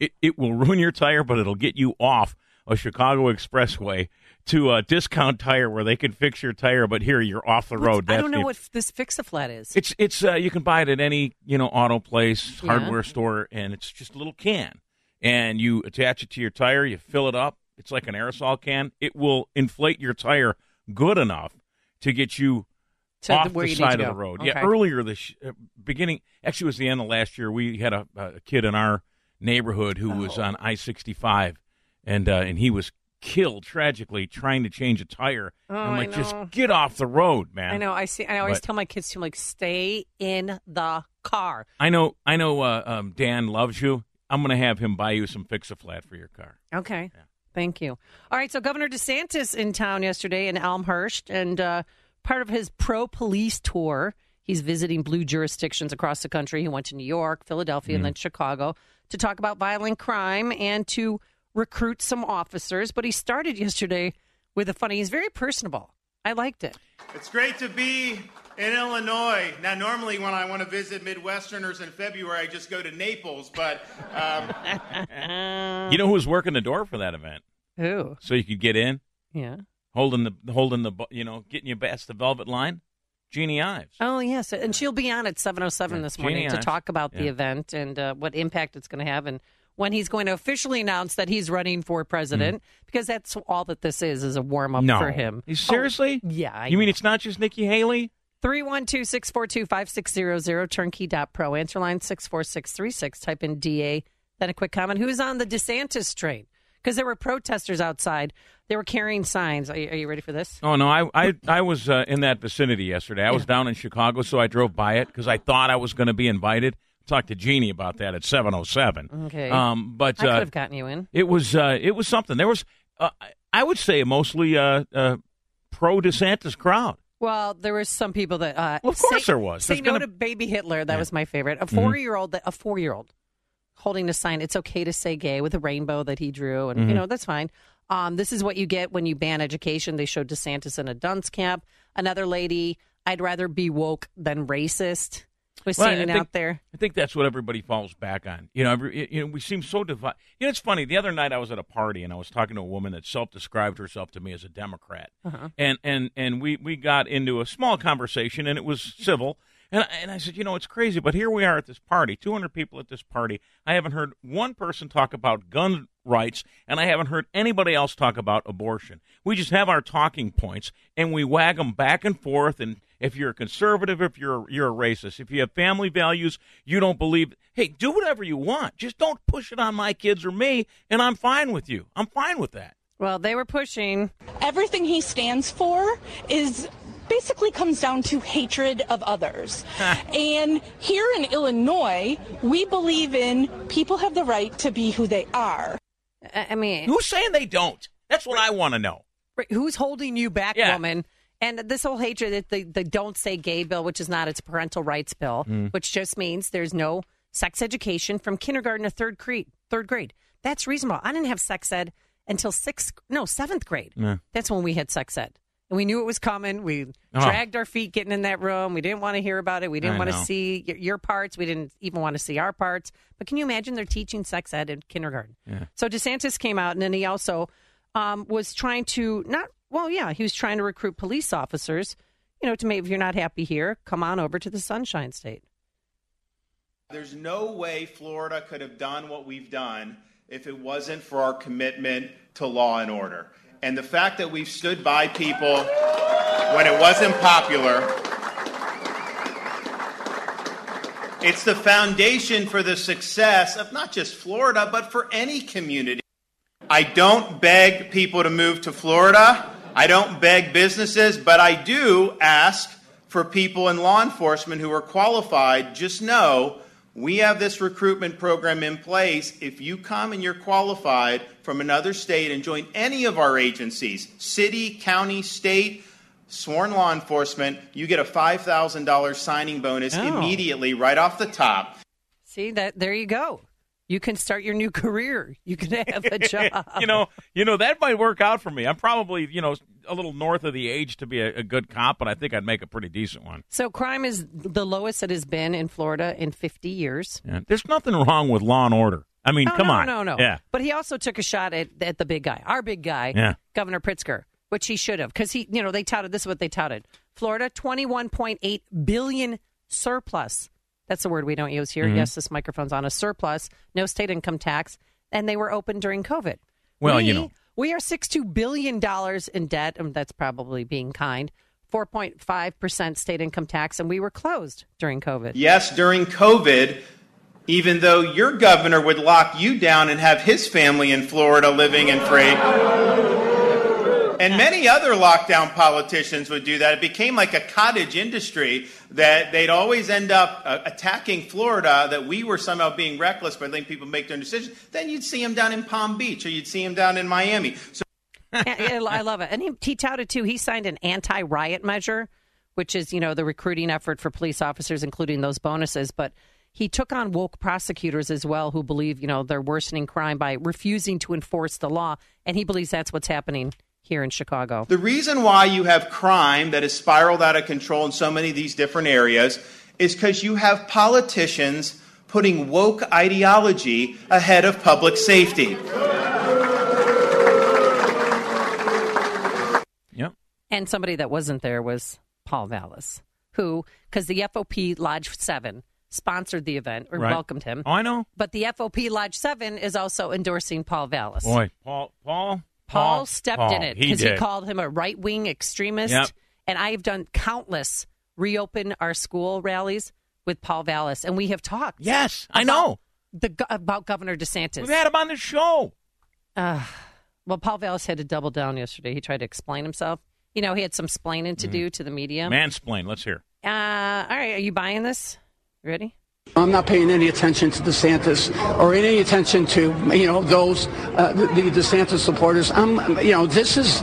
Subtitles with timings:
[0.00, 2.34] It it will ruin your tire, but it'll get you off
[2.66, 4.08] a Chicago expressway
[4.46, 6.86] to a discount tire where they can fix your tire.
[6.86, 8.10] But here you're off the road.
[8.10, 9.74] I don't know the- what this fix a flat is.
[9.76, 12.78] It's it's uh, you can buy it at any you know auto place, Yeah.
[12.78, 14.80] hardware store, and it's just a little can,
[15.20, 16.84] and you attach it to your tire.
[16.86, 17.58] You fill it up.
[17.78, 18.92] It's like an aerosol can.
[19.00, 20.56] It will inflate your tire
[20.94, 21.52] good enough
[22.00, 22.64] to get you
[23.22, 24.40] To off the you side of the road.
[24.40, 24.48] Okay.
[24.48, 25.50] Yeah, earlier this uh,
[25.82, 27.50] beginning, actually, it was the end of last year.
[27.52, 29.02] We had a, a kid in our
[29.40, 30.16] neighborhood who Oh.
[30.16, 31.56] was on I sixty five,
[32.04, 35.52] and uh, and he was killed tragically trying to change a tire.
[35.70, 37.74] Oh, I'm like, just get off the road, man.
[37.74, 37.92] I know.
[37.92, 38.26] I see.
[38.26, 41.66] I always But- tell my kids to like stay in the car.
[41.80, 42.60] I know, I know.
[42.60, 44.04] Uh, um, Dan loves you.
[44.28, 46.58] I'm going to have him buy you some fix a flat for your car.
[46.74, 47.10] Okay.
[47.14, 47.22] Yeah.
[47.54, 47.96] Thank you.
[48.30, 48.50] All right.
[48.50, 51.82] So Governor DeSantis in town yesterday in Elmhurst, and uh,
[52.22, 56.60] part of his pro police tour, he's visiting blue jurisdictions across the country.
[56.62, 58.74] He went to New York, Philadelphia, and then Chicago
[59.08, 61.20] to talk about violent crime and to
[61.56, 62.92] recruit some officers.
[62.92, 64.12] But he started yesterday
[64.54, 64.96] with a funny.
[64.98, 65.90] He's very personable.
[66.24, 66.76] I liked it.
[67.14, 68.20] It's great to be
[68.58, 69.52] in Illinois.
[69.62, 73.50] Now, normally when I want to visit Midwesterners in February, I just go to Naples,
[73.54, 73.82] but
[74.14, 74.52] um,
[75.92, 77.42] you know who was working the door for that event,
[77.76, 78.16] Who?
[78.20, 79.00] so you could get in,
[79.32, 79.56] Yeah.
[79.94, 82.80] holding the holding the you know getting your best, the velvet line.
[83.30, 83.96] Jeanne Ives.
[84.00, 86.56] Oh yes, and she'll be on at seven oh seven Yeah, this morning Jeanne to
[86.58, 86.64] Ives.
[86.64, 89.40] talk about the event and uh, what impact it's going to have, and
[89.76, 93.82] when he's going to officially announce that he's running for president, because that's all that
[93.82, 94.86] this is is a warm up Mm.
[94.86, 95.42] no, for him.
[95.54, 96.20] Seriously?
[96.24, 98.10] Oh, yeah, I you mean it's not just Nikki Haley?
[98.42, 101.54] 312 642 5600, turnkey.pro.
[101.54, 103.20] Answer line 64636.
[103.20, 104.04] Type in DA,
[104.38, 104.98] then a quick comment.
[105.00, 106.46] Who's on the DeSantis train?
[106.82, 108.32] Because there were protesters outside.
[108.68, 109.70] They were carrying signs.
[109.70, 110.58] Are you, are you ready for this?
[110.62, 113.24] Oh no, I I, I was uh, in that vicinity yesterday.
[113.24, 115.92] I was down in Chicago, so I drove by it because I thought I was
[115.94, 116.76] going to be invited.
[117.06, 119.08] Talked to Jeanne about that at seven oh seven.
[119.26, 119.48] Okay.
[119.50, 121.06] Um, but I could uh, have gotten you in.
[121.12, 122.36] it was uh, it was something.
[122.36, 122.64] There was
[122.98, 123.10] uh,
[123.52, 125.16] I would say mostly uh, uh,
[125.70, 126.96] pro DeSantis crowd.
[127.20, 128.58] Well, there was some people that.
[128.58, 129.64] Uh, Well, of course say, there was.
[129.64, 130.84] Say There's no gonna- to baby Hitler.
[130.84, 130.98] That Yeah.
[130.98, 131.58] was my favorite.
[131.60, 131.74] A Mhm.
[131.74, 132.34] four year old.
[132.44, 133.14] A four year old
[133.74, 134.40] holding a sign.
[134.40, 136.94] It's okay to say gay with a rainbow that he drew, and you Mhm.
[136.94, 137.50] know that's fine.
[137.88, 139.94] Um, this is what you get when you ban education.
[139.96, 141.64] They showed DeSantis in a dunce camp.
[141.94, 142.78] Another lady.
[143.06, 145.24] I'd rather be woke than racist.
[145.66, 146.60] Was Well, I standing think- out there.
[146.72, 148.48] I think that's what everybody falls back on.
[148.54, 150.16] You know, every, you know, we seem so divided.
[150.38, 150.84] You know, it's funny.
[150.84, 152.92] The other night I was at a party and I was talking to a woman
[152.92, 155.48] that self-described herself to me as a Democrat, Uh-huh.
[155.58, 159.38] and and and we we got into a small conversation and it was civil.
[159.72, 161.78] And I, and I said, you know, it's crazy, but here we are at this
[161.78, 163.40] party, 200 people at this party.
[163.66, 167.94] I haven't heard one person talk about gun rights, and I haven't heard anybody else
[167.94, 169.00] talk about abortion.
[169.24, 172.60] We just have our talking points, and we wag them back and forth.
[172.60, 176.38] And if you're a conservative, if you're you're a racist, if you have family values,
[176.64, 177.34] you don't believe.
[177.52, 178.76] Hey, do whatever you want.
[178.76, 181.86] Just don't push it on my kids or me, and I'm fine with you.
[181.96, 182.76] I'm fine with that.
[182.98, 184.10] Well, they were pushing.
[184.40, 185.98] Everything he stands for
[186.30, 186.68] is
[187.08, 189.64] basically comes down to hatred of others.
[190.14, 195.26] and here in Illinois, we believe in people have the right to be who they
[195.34, 195.78] are.
[196.34, 197.86] I I mean, Who's saying they don't?
[198.08, 199.04] That's what I want to know.
[199.36, 200.72] Right, Who's holding you back, Yeah.
[200.74, 201.04] woman?
[201.40, 204.40] And this whole hatred, that the, the don't say gay bill, which is not, it's
[204.40, 205.70] a parental rights bill, Mm.
[205.72, 209.48] which just means there's no sex education from kindergarten to third grade.
[209.70, 210.14] Third grade.
[210.42, 211.00] That's reasonable.
[211.04, 211.92] I didn't have sex ed
[212.26, 213.92] until sixth, no, seventh grade.
[213.96, 214.16] Yeah.
[214.32, 215.38] That's when we had sex ed.
[215.68, 216.62] And we knew it was coming.
[216.62, 217.20] We Oh.
[217.20, 218.72] dragged our feet getting in that room.
[218.74, 219.70] We didn't want to hear about it.
[219.70, 221.36] We didn't I want to see your, your parts.
[221.36, 222.92] We didn't even want to see our parts.
[223.18, 225.34] But can you imagine they're teaching sex ed in kindergarten?
[225.46, 225.64] Yeah.
[225.74, 227.48] So DeSantis came out, and then he also
[227.94, 229.48] um, was trying to not.
[229.70, 231.96] Well, yeah, he was trying to recruit police officers.
[232.42, 235.10] You know, to maybe if you're not happy here, come on over to the Sunshine
[235.10, 235.42] State.
[236.90, 239.96] There's no way Florida could have done what we've done
[240.28, 243.32] if it wasn't for our commitment to law and order.
[243.62, 245.64] And the fact that we've stood by people
[246.54, 247.80] when it wasn't popular,
[251.22, 256.00] it's the foundation for the success of not just Florida, but for any community.
[256.68, 259.50] I don't beg people to move to Florida.
[259.74, 262.70] I don't beg businesses, but I do ask
[263.08, 265.74] for people in law enforcement who are qualified.
[265.74, 266.58] Just know
[266.94, 269.36] we have this recruitment program in place.
[269.40, 274.08] If you come and you're qualified from another state and join any of our agencies,
[274.18, 275.84] city, county, state,
[276.26, 280.02] sworn law enforcement, you get a $5,000 signing bonus Oh.
[280.04, 281.78] immediately right off the top.
[282.24, 282.76] See that?
[282.76, 283.42] There you go.
[283.88, 285.36] You can start your new career.
[285.44, 286.66] You can have a job.
[286.80, 288.66] you know, you know that might work out for me.
[288.66, 289.54] I'm probably, you know,
[289.88, 292.34] a little north of the age to be a, a good cop, but I think
[292.34, 293.44] I'd make a pretty decent one.
[293.50, 297.22] So crime is the lowest it has been in Florida in 50 years.
[297.24, 297.38] Yeah.
[297.46, 299.04] There's nothing wrong with law and order.
[299.26, 299.86] I mean, No, come no, on.
[299.86, 300.38] No, no, Yeah.
[300.52, 303.34] But he also took a shot at, at the big guy, our big guy, Yeah.
[303.54, 306.38] Governor Pritzker, which he should have, because he, you know, they touted this is what
[306.38, 310.48] they touted: Florida, twenty-one point eight billion surplus.
[310.88, 311.86] That's the word we don't use here.
[311.86, 311.96] Mhm.
[311.96, 314.78] Yes, this microphone's on a surplus, no state income tax,
[315.10, 316.36] and they were open during COVID.
[316.78, 317.30] Well, we, you know.
[317.56, 321.32] we are sixty-two billion dollars in debt, and that's probably being kind.
[321.68, 325.32] Four point five percent state income tax, and we were closed during COVID.
[325.34, 326.80] Yes, during COVID,
[327.46, 331.90] even though your governor would lock you down and have his family in Florida living
[331.90, 332.34] and free.
[334.18, 336.74] And many other lockdown politicians would do that.
[336.74, 342.06] It became like a cottage industry that they'd always end up uh, attacking Florida, that
[342.06, 344.58] we were somehow being reckless by letting people make their own decisions.
[344.72, 347.56] Then you'd see them down in Palm Beach or you'd see them down in Miami.
[347.72, 347.82] So
[348.32, 349.28] I love it.
[349.30, 350.22] And he, he touted too.
[350.22, 352.08] He signed an anti-riot measure,
[352.54, 355.90] which is you know the recruiting effort for police officers, including those bonuses.
[355.90, 356.12] But
[356.56, 360.38] he took on woke prosecutors as well, who believe you know they're worsening crime by
[360.40, 364.64] refusing to enforce the law, and he believes that's what's happening here in Chicago.
[364.66, 368.30] The reason why you have crime that has spiraled out of control in so many
[368.30, 369.38] of these different areas
[369.78, 375.58] is because you have politicians putting woke ideology ahead of public safety.
[379.92, 380.14] Yep.
[380.50, 383.02] And somebody that wasn't there was Paul Vallas,
[383.34, 387.10] who because the FOP Lodge Seven sponsored the event or Right.
[387.12, 387.62] welcomed him.
[387.64, 388.06] Oh, I know.
[388.16, 391.24] But the FOP Lodge Seven is also endorsing Paul Vallas.
[391.24, 395.26] Boy, Paul, Paul, Paul stepped Paul, in it because he, called him a right wing
[395.26, 395.92] extremist.
[395.94, 396.08] Yep.
[396.48, 399.92] And I have done countless reopen our school rallies
[400.24, 401.80] with Paul Vallas, and we have talked.
[401.80, 402.78] Yes, I know.
[403.12, 404.62] the about Governor DeSantis.
[404.62, 405.72] We've had him on the show.
[406.36, 406.64] Uh,
[407.26, 408.92] well, Paul Vallas had to double down yesterday.
[408.94, 410.00] He tried to explain himself.
[410.34, 412.28] You know, he had some splaining to do to the media.
[412.28, 412.86] Mansplain.
[412.86, 413.22] Let's hear.
[413.42, 415.18] Uh, all right, are you buying this?
[415.66, 415.96] You ready?
[416.36, 421.12] I'm not paying any attention to DeSantis or any attention to you know those uh,
[421.12, 422.52] the, the DeSantis supporters.
[422.52, 423.80] I'm you know this is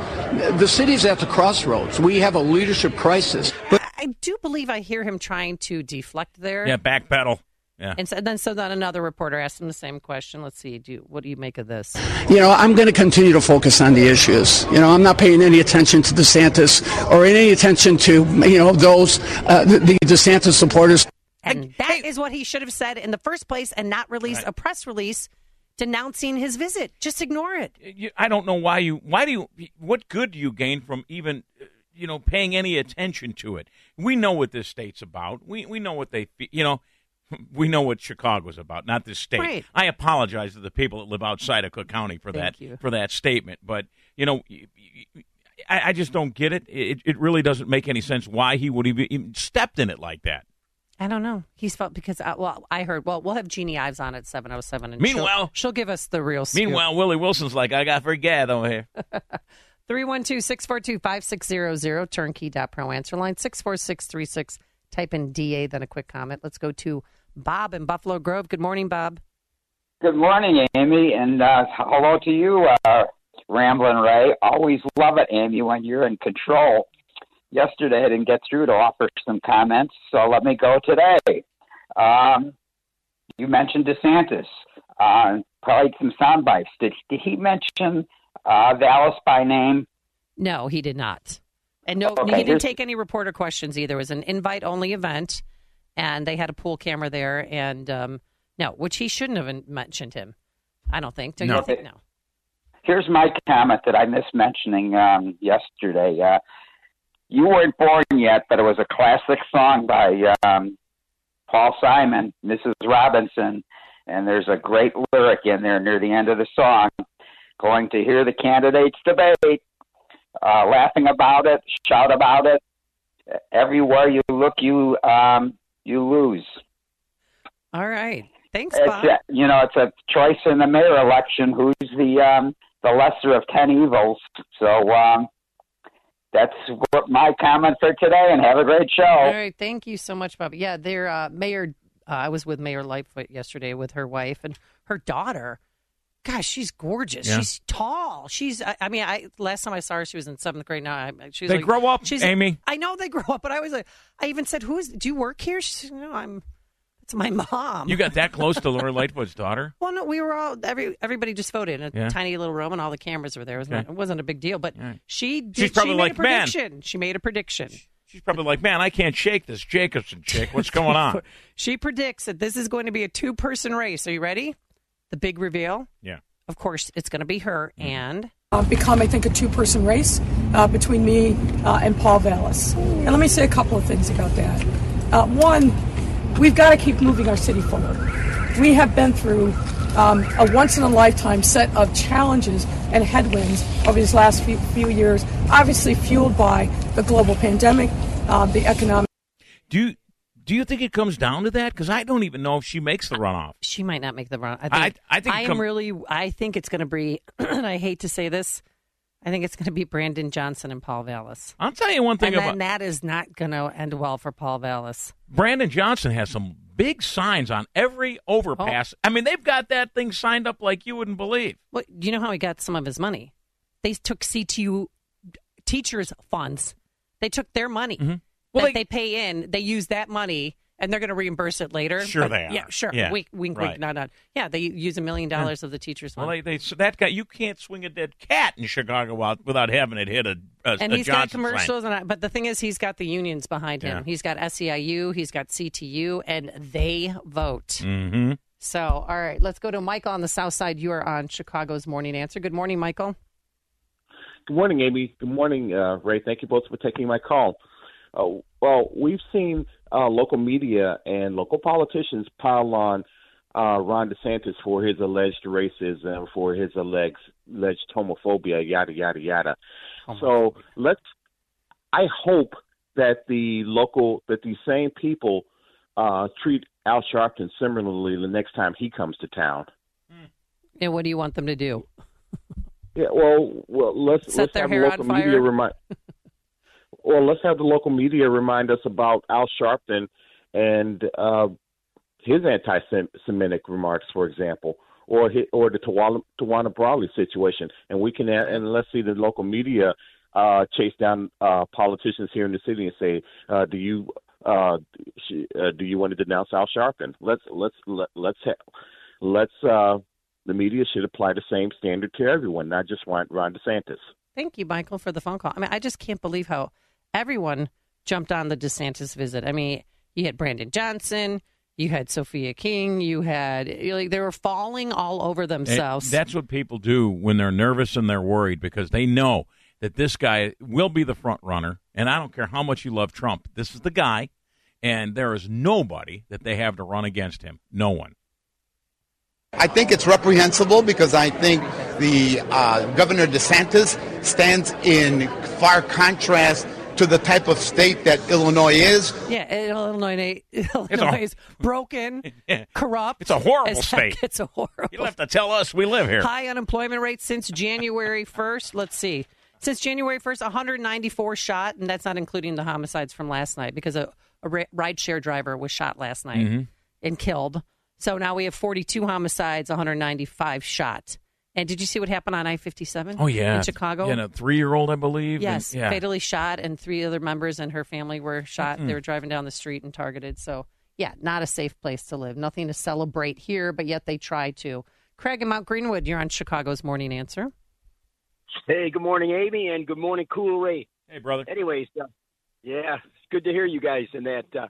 [0.58, 2.00] the city's at the crossroads.
[2.00, 3.52] We have a leadership crisis.
[3.70, 6.66] But I do believe I hear him trying to deflect there.
[6.66, 7.40] Yeah, backpedal.
[7.80, 7.96] Yeah.
[7.98, 10.42] And so, then, so then another reporter asked him the same question.
[10.42, 10.78] Let's see.
[10.78, 11.98] Do what do you make of this?
[12.30, 14.64] you know I'm going to continue to focus on the issues.
[14.72, 18.72] You know I'm not paying any attention to DeSantis or any attention to you know
[18.72, 19.20] those
[19.50, 21.06] uh, the, the DeSantis supporters.
[21.44, 24.42] And that is what he should have said in the first place, and not release
[24.46, 25.30] a press release
[25.78, 26.92] denouncing his visit.
[27.00, 27.76] Just ignore it.
[27.82, 28.98] You, I don't know why you.
[28.98, 29.50] Why do you?
[29.80, 33.68] What good do you gain from even, uh, you know, paying any attention to it?
[33.98, 35.48] We know what this state's about.
[35.48, 36.28] We we know what they.
[36.38, 36.82] You know,
[37.54, 39.40] we know what Chicago's about, not this state.
[39.40, 39.66] Right.
[39.76, 42.78] I apologize to the people that live outside of Cook County for Thank that you.
[42.78, 44.44] for that statement, but you know.
[45.70, 46.66] I just don't get it.
[46.68, 47.00] it.
[47.06, 50.24] It really doesn't make any sense why he would have even stepped in it like
[50.24, 50.46] that.
[51.00, 51.44] I don't know.
[51.56, 53.06] He's felt because I, well, I heard.
[53.06, 55.90] Well, we'll have Jeanne Ives on at seven oh seven, and Meanwhile- she'll, she'll give
[55.90, 56.46] us the real.
[56.46, 56.66] scoop.
[56.66, 58.88] Meanwhile, Willie Wilson's like, I got forget over here.
[59.90, 64.60] 312-642-5600, turnkey.pro answer line, 64636.
[64.92, 66.42] Type in DA, then a quick comment.
[66.44, 67.04] Let's go to
[67.36, 68.48] Bob in Buffalo Grove.
[68.48, 69.20] Good morning, Bob.
[70.02, 73.04] Good morning, Amy, and uh, hello to you, uh,
[73.48, 74.34] Ramblin' Ray.
[74.42, 76.88] Always love it, Amy, when you're in control.
[77.58, 81.44] Yesterday, I didn't get through to offer some comments, so let me go today.
[81.96, 82.54] Um,
[83.38, 84.48] you mentioned DeSantis.
[85.00, 86.70] Uh, played some sound bites.
[86.80, 88.08] Did, did he mention
[88.46, 89.86] uh, Vallas by name?
[90.36, 91.40] No, he did not.
[91.86, 93.96] And no, Okay, he didn't take any reporter questions either.
[93.96, 95.44] It was an invite only event,
[95.96, 97.48] and they had a pool camera there.
[97.52, 98.22] And um,
[98.58, 100.34] no, which he shouldn't have mentioned him.
[100.92, 101.36] I don't think.
[101.36, 101.58] Do No.
[101.58, 101.84] you think?
[101.84, 102.02] No.
[102.84, 106.20] Here's my comment that I missed mentioning um, yesterday.
[106.20, 106.40] Uh,
[107.34, 110.78] you weren't born yet, but it was a classic song by um,
[111.50, 112.74] Paul Simon, Mrs.
[112.84, 113.64] Robinson,
[114.06, 116.90] and there's a great lyric in there near the end of the song.
[117.60, 119.64] Going to hear the candidates debate,
[120.44, 122.62] uh, laughing about it, shout about it.
[123.52, 126.46] Everywhere you look, you um, you lose.
[127.74, 128.26] All right.
[128.54, 129.06] Thanks, It's Bob.
[129.06, 131.52] a, you know, it's a choice in the mayor election.
[131.52, 134.20] Who's the um, the lesser of ten evils?
[134.60, 135.28] So um,
[136.34, 136.54] that's
[136.92, 138.30] what my comment for today.
[138.32, 139.04] And have a great show.
[139.04, 140.54] All right, thank you so much, Bob.
[140.54, 141.74] Yeah, their uh, mayor.
[142.08, 145.60] Uh, I was with Mayor Lightfoot yesterday with her wife and her daughter.
[146.26, 147.28] Gosh, she's gorgeous.
[147.28, 147.38] Yeah.
[147.38, 148.28] She's tall.
[148.30, 148.62] She's.
[148.62, 150.84] I, I mean, I last time I saw her, she was in seventh grade.
[150.84, 151.50] Now I, she's.
[151.50, 152.58] They like, grow up, she's, Amy.
[152.66, 153.88] I know they grow up, but I was like,
[154.20, 154.88] I even said, "Who is?
[154.90, 156.44] Do you work here?" She said, "No, I'm.
[157.14, 159.74] It's my mom." You got that close to Lori Lightfoot's daughter?
[159.80, 162.10] Well, no, we were all every everybody just voted in a Yeah.
[162.10, 163.58] tiny little room, and all the cameras were there.
[163.58, 163.94] It, was not, Okay.
[163.94, 164.74] it wasn't a big deal, but
[165.06, 165.56] she did.
[165.58, 166.82] She's probably she made like, a "Man." prediction.
[166.82, 167.70] She made a prediction.
[168.06, 170.50] She's probably like, man, I can't shake this Jacobson chick.
[170.54, 171.22] What's going on?
[171.56, 174.06] She predicts that this is going to be a two person race.
[174.08, 174.56] Are you ready?
[175.12, 175.88] The big reveal.
[176.02, 176.20] Yeah.
[176.48, 179.86] Of course, it's going to be her and uh, become, I think, a two person
[179.86, 180.20] race
[180.54, 182.74] uh, between me uh, and Paul Vallas.
[182.74, 184.62] And let me say a couple of things about that.
[185.12, 185.70] Uh, one,
[186.40, 187.98] we've got to keep moving our city forward.
[188.60, 189.54] We have been through
[189.96, 194.58] um, a once in a lifetime set of challenges and headwinds over these last few,
[194.58, 196.66] few years, obviously fueled by
[196.96, 197.90] the global pandemic,
[198.28, 199.10] uh, the economic.
[199.70, 199.96] Do you
[200.46, 201.72] do you think it comes down to that?
[201.74, 203.54] Because I don't even know if she makes the runoff.
[203.62, 204.58] she might not make the run.
[204.62, 204.96] I I- think.
[205.10, 205.94] I think I am come- really.
[206.10, 207.22] I think it's going to be.
[207.40, 208.62] and I hate to say this.
[209.26, 211.56] I think it's going to be Brandon Johnson and Paul Vallas.
[211.60, 214.32] I'll tell you one thing and about that is not going to end well for
[214.32, 215.14] Paul Vallas.
[215.30, 218.94] Brandon Johnson has some big signs on every overpass.
[219.04, 221.56] I mean, they've got that thing signed up like you wouldn't believe.
[221.72, 223.32] Well, do you know how he got some of his money?
[223.82, 224.88] They took CTU
[225.66, 226.76] teachers' funds.
[227.22, 228.16] They took their money Mm-hmm.
[228.54, 229.50] Well, that they- they, pay in.
[229.50, 232.06] They use that money, and they're going to reimburse it later.
[232.06, 232.52] Sure they are.
[232.52, 232.92] Yeah, sure.
[232.94, 233.70] Yeah, Wink, wink, right.
[233.70, 233.80] wink.
[233.80, 234.10] Not, not.
[234.36, 236.42] Yeah, they use a million dollars of the teachers' Well, money.
[236.42, 239.70] they, they so that guy you can't swing a dead cat in Chicago out, without
[239.70, 241.52] having it hit a, a, and a he's Johnson got sign.
[241.52, 244.00] commercials, and I, but the thing is, he's got the unions behind him.
[244.00, 244.04] Yeah.
[244.04, 247.68] He's got SEIU, he's got CTU, and they vote.
[247.82, 248.34] Mm-hmm.
[248.60, 250.80] So, all right, let's go to Michael on the South Side.
[250.80, 252.40] You are on Chicago's Morning Answer.
[252.40, 253.16] Good morning, Michael.
[254.48, 255.16] Good morning, Amy.
[255.20, 256.20] Good morning, uh, Ray.
[256.24, 257.56] Thank you both for taking my call.
[258.14, 263.04] Uh, well, we've seen uh, local media and local politicians pile on
[263.56, 267.18] uh, Ron DeSantis for his alleged racism, for his alleged,
[267.54, 269.56] alleged homophobia, yada yada yada.
[270.20, 271.02] So let's.
[271.94, 272.54] I hope
[272.96, 275.46] that the local that these same people
[275.96, 279.66] uh, treat Al Sharpton similarly the next time he comes to town.
[280.82, 281.86] And what do you want them to do?
[282.96, 285.26] Yeah, well, well, let's Set let's their have hair the on local fire?
[285.26, 285.74] media remind.
[287.04, 290.08] well, let's have the local media remind us about Al Sharpton
[290.54, 291.48] and uh,
[292.20, 294.76] his anti-Semitic remarks, for example,
[295.08, 299.44] or hi or the Tawana, Brawley situation, and we can and let's see the local
[299.44, 299.94] media
[300.34, 304.08] uh, chase down uh, politicians here in the city and say, uh, "Do you
[304.46, 308.40] uh, uh, do you want to denounce Al Sharpton?" Let's let's let, let's
[309.22, 309.98] let's uh,
[310.46, 313.98] the media should apply the same standard to everyone, not just Ron, Ron DeSantis.
[314.36, 315.54] Thank you, Michael, for the phone call.
[315.56, 316.72] I mean, I just can't believe how
[317.14, 317.70] everyone
[318.06, 319.46] jumped on the DeSantis visit.
[319.46, 319.84] I mean,
[320.16, 321.42] you had Brandon Johnson,
[321.78, 326.12] you had Sophia King, you had like they were falling all over It- themselves.
[326.12, 329.46] that's what people do when they're nervous and they're worried because they know
[329.80, 331.80] that this guy will be the front runner.
[331.96, 334.30] And I don't care how much you love Trump, this is the guy,
[334.82, 337.60] and there is nobody that they have to run against him.
[337.72, 338.14] No one.
[339.54, 341.62] I think it's reprehensible because I think
[342.00, 345.28] the uh, Governor DeSantis stands in
[345.60, 346.68] far contrast
[346.98, 349.14] to the type of state that Illinois is.
[349.30, 352.24] yeah, Illinois, Illinois is broken,
[352.76, 353.22] corrupt.
[353.22, 354.18] It's a horrible state.
[354.22, 354.90] It's a horrible.
[354.92, 356.22] You have to tell us we live here.
[356.22, 358.74] High unemployment rate since January 1st.
[358.74, 359.26] Let's see.
[359.60, 363.96] Since January 1st, 194 shot, and that's not including the homicides from last night because
[363.96, 364.12] a,
[364.44, 366.68] a ri- rideshare driver was shot last night Mhm.
[367.02, 367.62] and killed.
[368.00, 371.18] So now we have 42 homicides, 195 shot.
[371.56, 373.18] And did you see what happened on I 57?
[373.20, 374.10] Oh yeah, In Chicago?
[374.10, 375.36] And a three-year-old, I believe.
[375.36, 375.90] and- Yes, yeah.
[375.90, 378.80] fatally shot, and three other members and her family were shot.
[378.80, 378.88] Mm-mm.
[378.88, 380.40] They were driving down the street and targeted.
[380.40, 380.66] So,
[380.98, 382.38] yeah, not a safe place to live.
[382.38, 384.84] Nothing to celebrate here, but yet they try to.
[385.18, 387.52] Craig and Mount Greenwood, you're on Chicago's Morning Answer.
[388.68, 390.88] Hey, good morning, Amy, and good morning, Cool Ray.
[391.10, 391.44] Hey, brother.
[391.48, 392.06] Anyways, uh,
[392.64, 394.46] yeah, it's good to hear you guys in that.
[394.60, 394.68] Uh,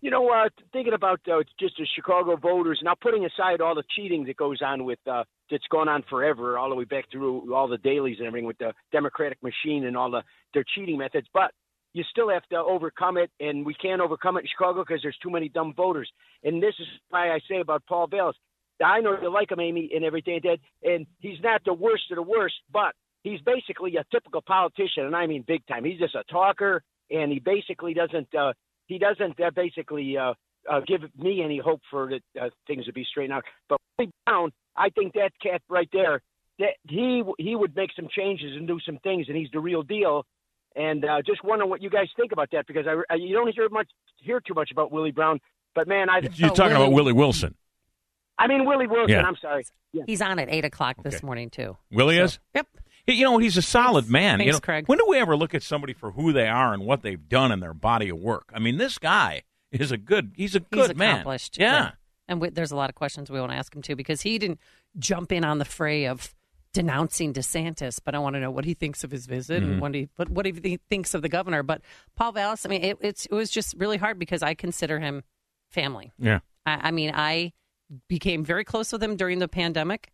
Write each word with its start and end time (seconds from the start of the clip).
you 0.00 0.10
know, 0.10 0.28
uh, 0.30 0.48
thinking 0.72 0.94
about 0.94 1.20
uh, 1.28 1.42
just 1.58 1.76
the 1.76 1.86
Chicago 1.94 2.36
voters, 2.36 2.80
now 2.82 2.94
putting 3.00 3.24
aside 3.24 3.60
all 3.60 3.74
the 3.74 3.82
cheating 3.96 4.24
that 4.24 4.36
goes 4.36 4.58
on 4.62 4.84
with 4.84 4.98
uh, 5.10 5.24
that's 5.50 5.66
gone 5.70 5.88
on 5.88 6.04
forever, 6.08 6.58
all 6.58 6.68
the 6.68 6.76
way 6.76 6.84
back 6.84 7.10
through 7.10 7.52
all 7.54 7.68
the 7.68 7.78
Daleys 7.78 8.18
and 8.18 8.26
everything 8.26 8.46
with 8.46 8.58
the 8.58 8.72
Democratic 8.92 9.38
machine 9.42 9.84
and 9.86 9.96
all 9.96 10.10
the 10.10 10.22
their 10.54 10.64
cheating 10.74 10.98
methods, 10.98 11.26
but 11.34 11.50
you 11.94 12.04
still 12.10 12.30
have 12.30 12.44
to 12.50 12.56
overcome 12.56 13.16
it, 13.16 13.30
and 13.40 13.64
we 13.64 13.74
can't 13.74 14.00
overcome 14.00 14.36
it 14.36 14.40
in 14.40 14.46
Chicago 14.46 14.84
because 14.84 15.02
there's 15.02 15.18
too 15.22 15.30
many 15.30 15.48
dumb 15.48 15.74
voters. 15.74 16.10
And 16.44 16.62
this 16.62 16.74
is 16.78 16.86
why 17.08 17.30
I 17.30 17.40
say 17.48 17.60
about 17.60 17.82
Paul 17.86 18.06
Vallas. 18.06 18.36
I 18.84 19.00
know 19.00 19.16
you 19.20 19.32
like 19.32 19.50
him, 19.50 19.58
Amy, 19.58 19.90
and 19.92 20.04
everything, 20.04 20.38
Dad, 20.40 20.60
and 20.84 21.06
he's 21.18 21.40
not 21.42 21.62
the 21.64 21.74
worst 21.74 22.04
of 22.10 22.16
the 22.16 22.22
worst, 22.22 22.54
but 22.72 22.94
he's 23.22 23.40
basically 23.40 23.96
a 23.96 24.04
typical 24.12 24.42
politician, 24.42 25.04
and 25.06 25.16
I 25.16 25.26
mean 25.26 25.44
big 25.46 25.66
time. 25.66 25.84
He's 25.84 25.98
just 25.98 26.14
a 26.14 26.22
talker, 26.30 26.82
and 27.10 27.32
he 27.32 27.40
basically 27.40 27.94
doesn't 27.94 28.32
uh, 28.34 28.52
he 28.88 28.98
doesn't 28.98 29.40
uh, 29.40 29.50
basically 29.54 30.16
uh, 30.16 30.34
uh, 30.68 30.80
give 30.86 31.02
me 31.16 31.42
any 31.42 31.58
hope 31.58 31.80
for 31.90 32.08
the, 32.08 32.40
uh, 32.40 32.48
things 32.66 32.86
to 32.86 32.92
be 32.92 33.04
straightened 33.04 33.34
out. 33.34 33.44
But 33.68 33.78
Willie 33.98 34.10
Brown, 34.26 34.50
I 34.76 34.88
think 34.90 35.14
that 35.14 35.30
cat 35.40 35.62
right 35.68 35.88
there, 35.92 36.20
that 36.58 36.74
he 36.88 37.22
he 37.38 37.54
would 37.54 37.76
make 37.76 37.90
some 37.94 38.08
changes 38.10 38.56
and 38.56 38.66
do 38.66 38.80
some 38.84 38.98
things, 38.98 39.26
and 39.28 39.36
he's 39.36 39.50
the 39.52 39.60
real 39.60 39.82
deal. 39.82 40.26
And 40.74 41.04
uh, 41.04 41.22
just 41.24 41.44
wonder 41.44 41.66
what 41.66 41.82
you 41.82 41.90
guys 41.90 42.08
think 42.16 42.32
about 42.32 42.50
that 42.52 42.66
because 42.66 42.86
I, 42.86 43.00
I 43.12 43.16
you 43.16 43.34
don't 43.34 43.52
hear 43.54 43.68
much 43.68 43.88
hear 44.16 44.40
too 44.40 44.54
much 44.54 44.70
about 44.72 44.90
Willie 44.90 45.12
Brown, 45.12 45.40
but 45.74 45.86
man, 45.86 46.10
I 46.10 46.20
You're 46.34 46.50
talking 46.50 46.76
about 46.76 46.92
Willie 46.92 47.12
Wilson. 47.12 47.54
I 48.38 48.46
mean 48.46 48.64
Willie 48.64 48.86
Wilson. 48.86 49.10
Yeah. 49.10 49.22
I'm 49.22 49.36
sorry. 49.40 49.64
Yeah. 49.92 50.04
He's 50.06 50.20
on 50.20 50.38
at 50.38 50.48
8 50.50 50.64
o'clock 50.66 50.96
this 51.02 51.22
morning, 51.22 51.50
too. 51.50 51.76
Willie 51.90 52.18
is? 52.18 52.38
Yep. 52.54 52.66
You 53.14 53.24
know, 53.24 53.38
he's 53.38 53.56
a 53.56 53.62
solid 53.62 54.08
man. 54.10 54.40
you 54.40 54.52
know, 54.52 54.60
Craig. 54.60 54.86
When 54.86 54.98
do 54.98 55.06
we 55.08 55.18
ever 55.18 55.36
look 55.36 55.54
at 55.54 55.62
somebody 55.62 55.92
for 55.92 56.12
who 56.12 56.32
they 56.32 56.46
are 56.48 56.72
and 56.74 56.84
what 56.84 57.02
they've 57.02 57.28
done 57.28 57.50
in 57.52 57.60
their 57.60 57.74
body 57.74 58.08
of 58.10 58.18
work? 58.18 58.50
I 58.54 58.58
mean, 58.58 58.76
this 58.76 58.98
guy 58.98 59.42
is 59.72 59.90
a 59.92 59.96
good. 59.96 60.32
He's 60.36 60.54
a 60.54 60.60
good 60.60 60.90
He's 60.90 60.96
man. 60.98 61.14
accomplished. 61.16 61.58
Yeah. 61.58 61.92
And 62.28 62.40
we, 62.40 62.50
there's 62.50 62.70
a 62.72 62.76
lot 62.76 62.90
of 62.90 62.94
questions 62.94 63.30
we 63.30 63.40
want 63.40 63.52
to 63.52 63.56
ask 63.58 63.74
him, 63.74 63.80
too, 63.82 63.96
because 63.96 64.20
he 64.20 64.38
didn't 64.38 64.60
jump 64.98 65.32
in 65.32 65.44
on 65.44 65.58
the 65.58 65.64
fray 65.64 66.06
of 66.06 66.34
denouncing 66.74 67.32
DeSantis, 67.32 67.98
but 68.04 68.14
I 68.14 68.18
want 68.18 68.34
to 68.34 68.40
know 68.40 68.50
what 68.50 68.66
he 68.66 68.74
thinks 68.74 69.02
of 69.02 69.10
his 69.10 69.24
visit 69.24 69.62
Mhm. 69.62 69.66
and 69.72 69.80
what 69.80 69.94
he, 69.94 70.08
what, 70.16 70.28
what 70.28 70.44
he 70.44 70.78
thinks 70.90 71.14
of 71.14 71.22
the 71.22 71.28
governor. 71.30 71.62
But 71.62 71.80
Paul 72.14 72.32
Vallas, 72.32 72.66
I 72.66 72.68
mean, 72.68 72.84
it, 72.84 72.98
it's, 73.00 73.24
it 73.24 73.32
was 73.32 73.50
just 73.50 73.74
really 73.78 73.96
hard 73.96 74.18
because 74.18 74.42
I 74.42 74.52
consider 74.54 75.00
him 75.00 75.22
family. 75.70 76.12
Yeah. 76.18 76.40
I, 76.66 76.88
I 76.88 76.90
mean, 76.90 77.12
I 77.14 77.54
became 78.08 78.44
very 78.44 78.64
close 78.64 78.92
with 78.92 79.02
him 79.02 79.16
during 79.16 79.38
the 79.38 79.48
pandemic. 79.48 80.10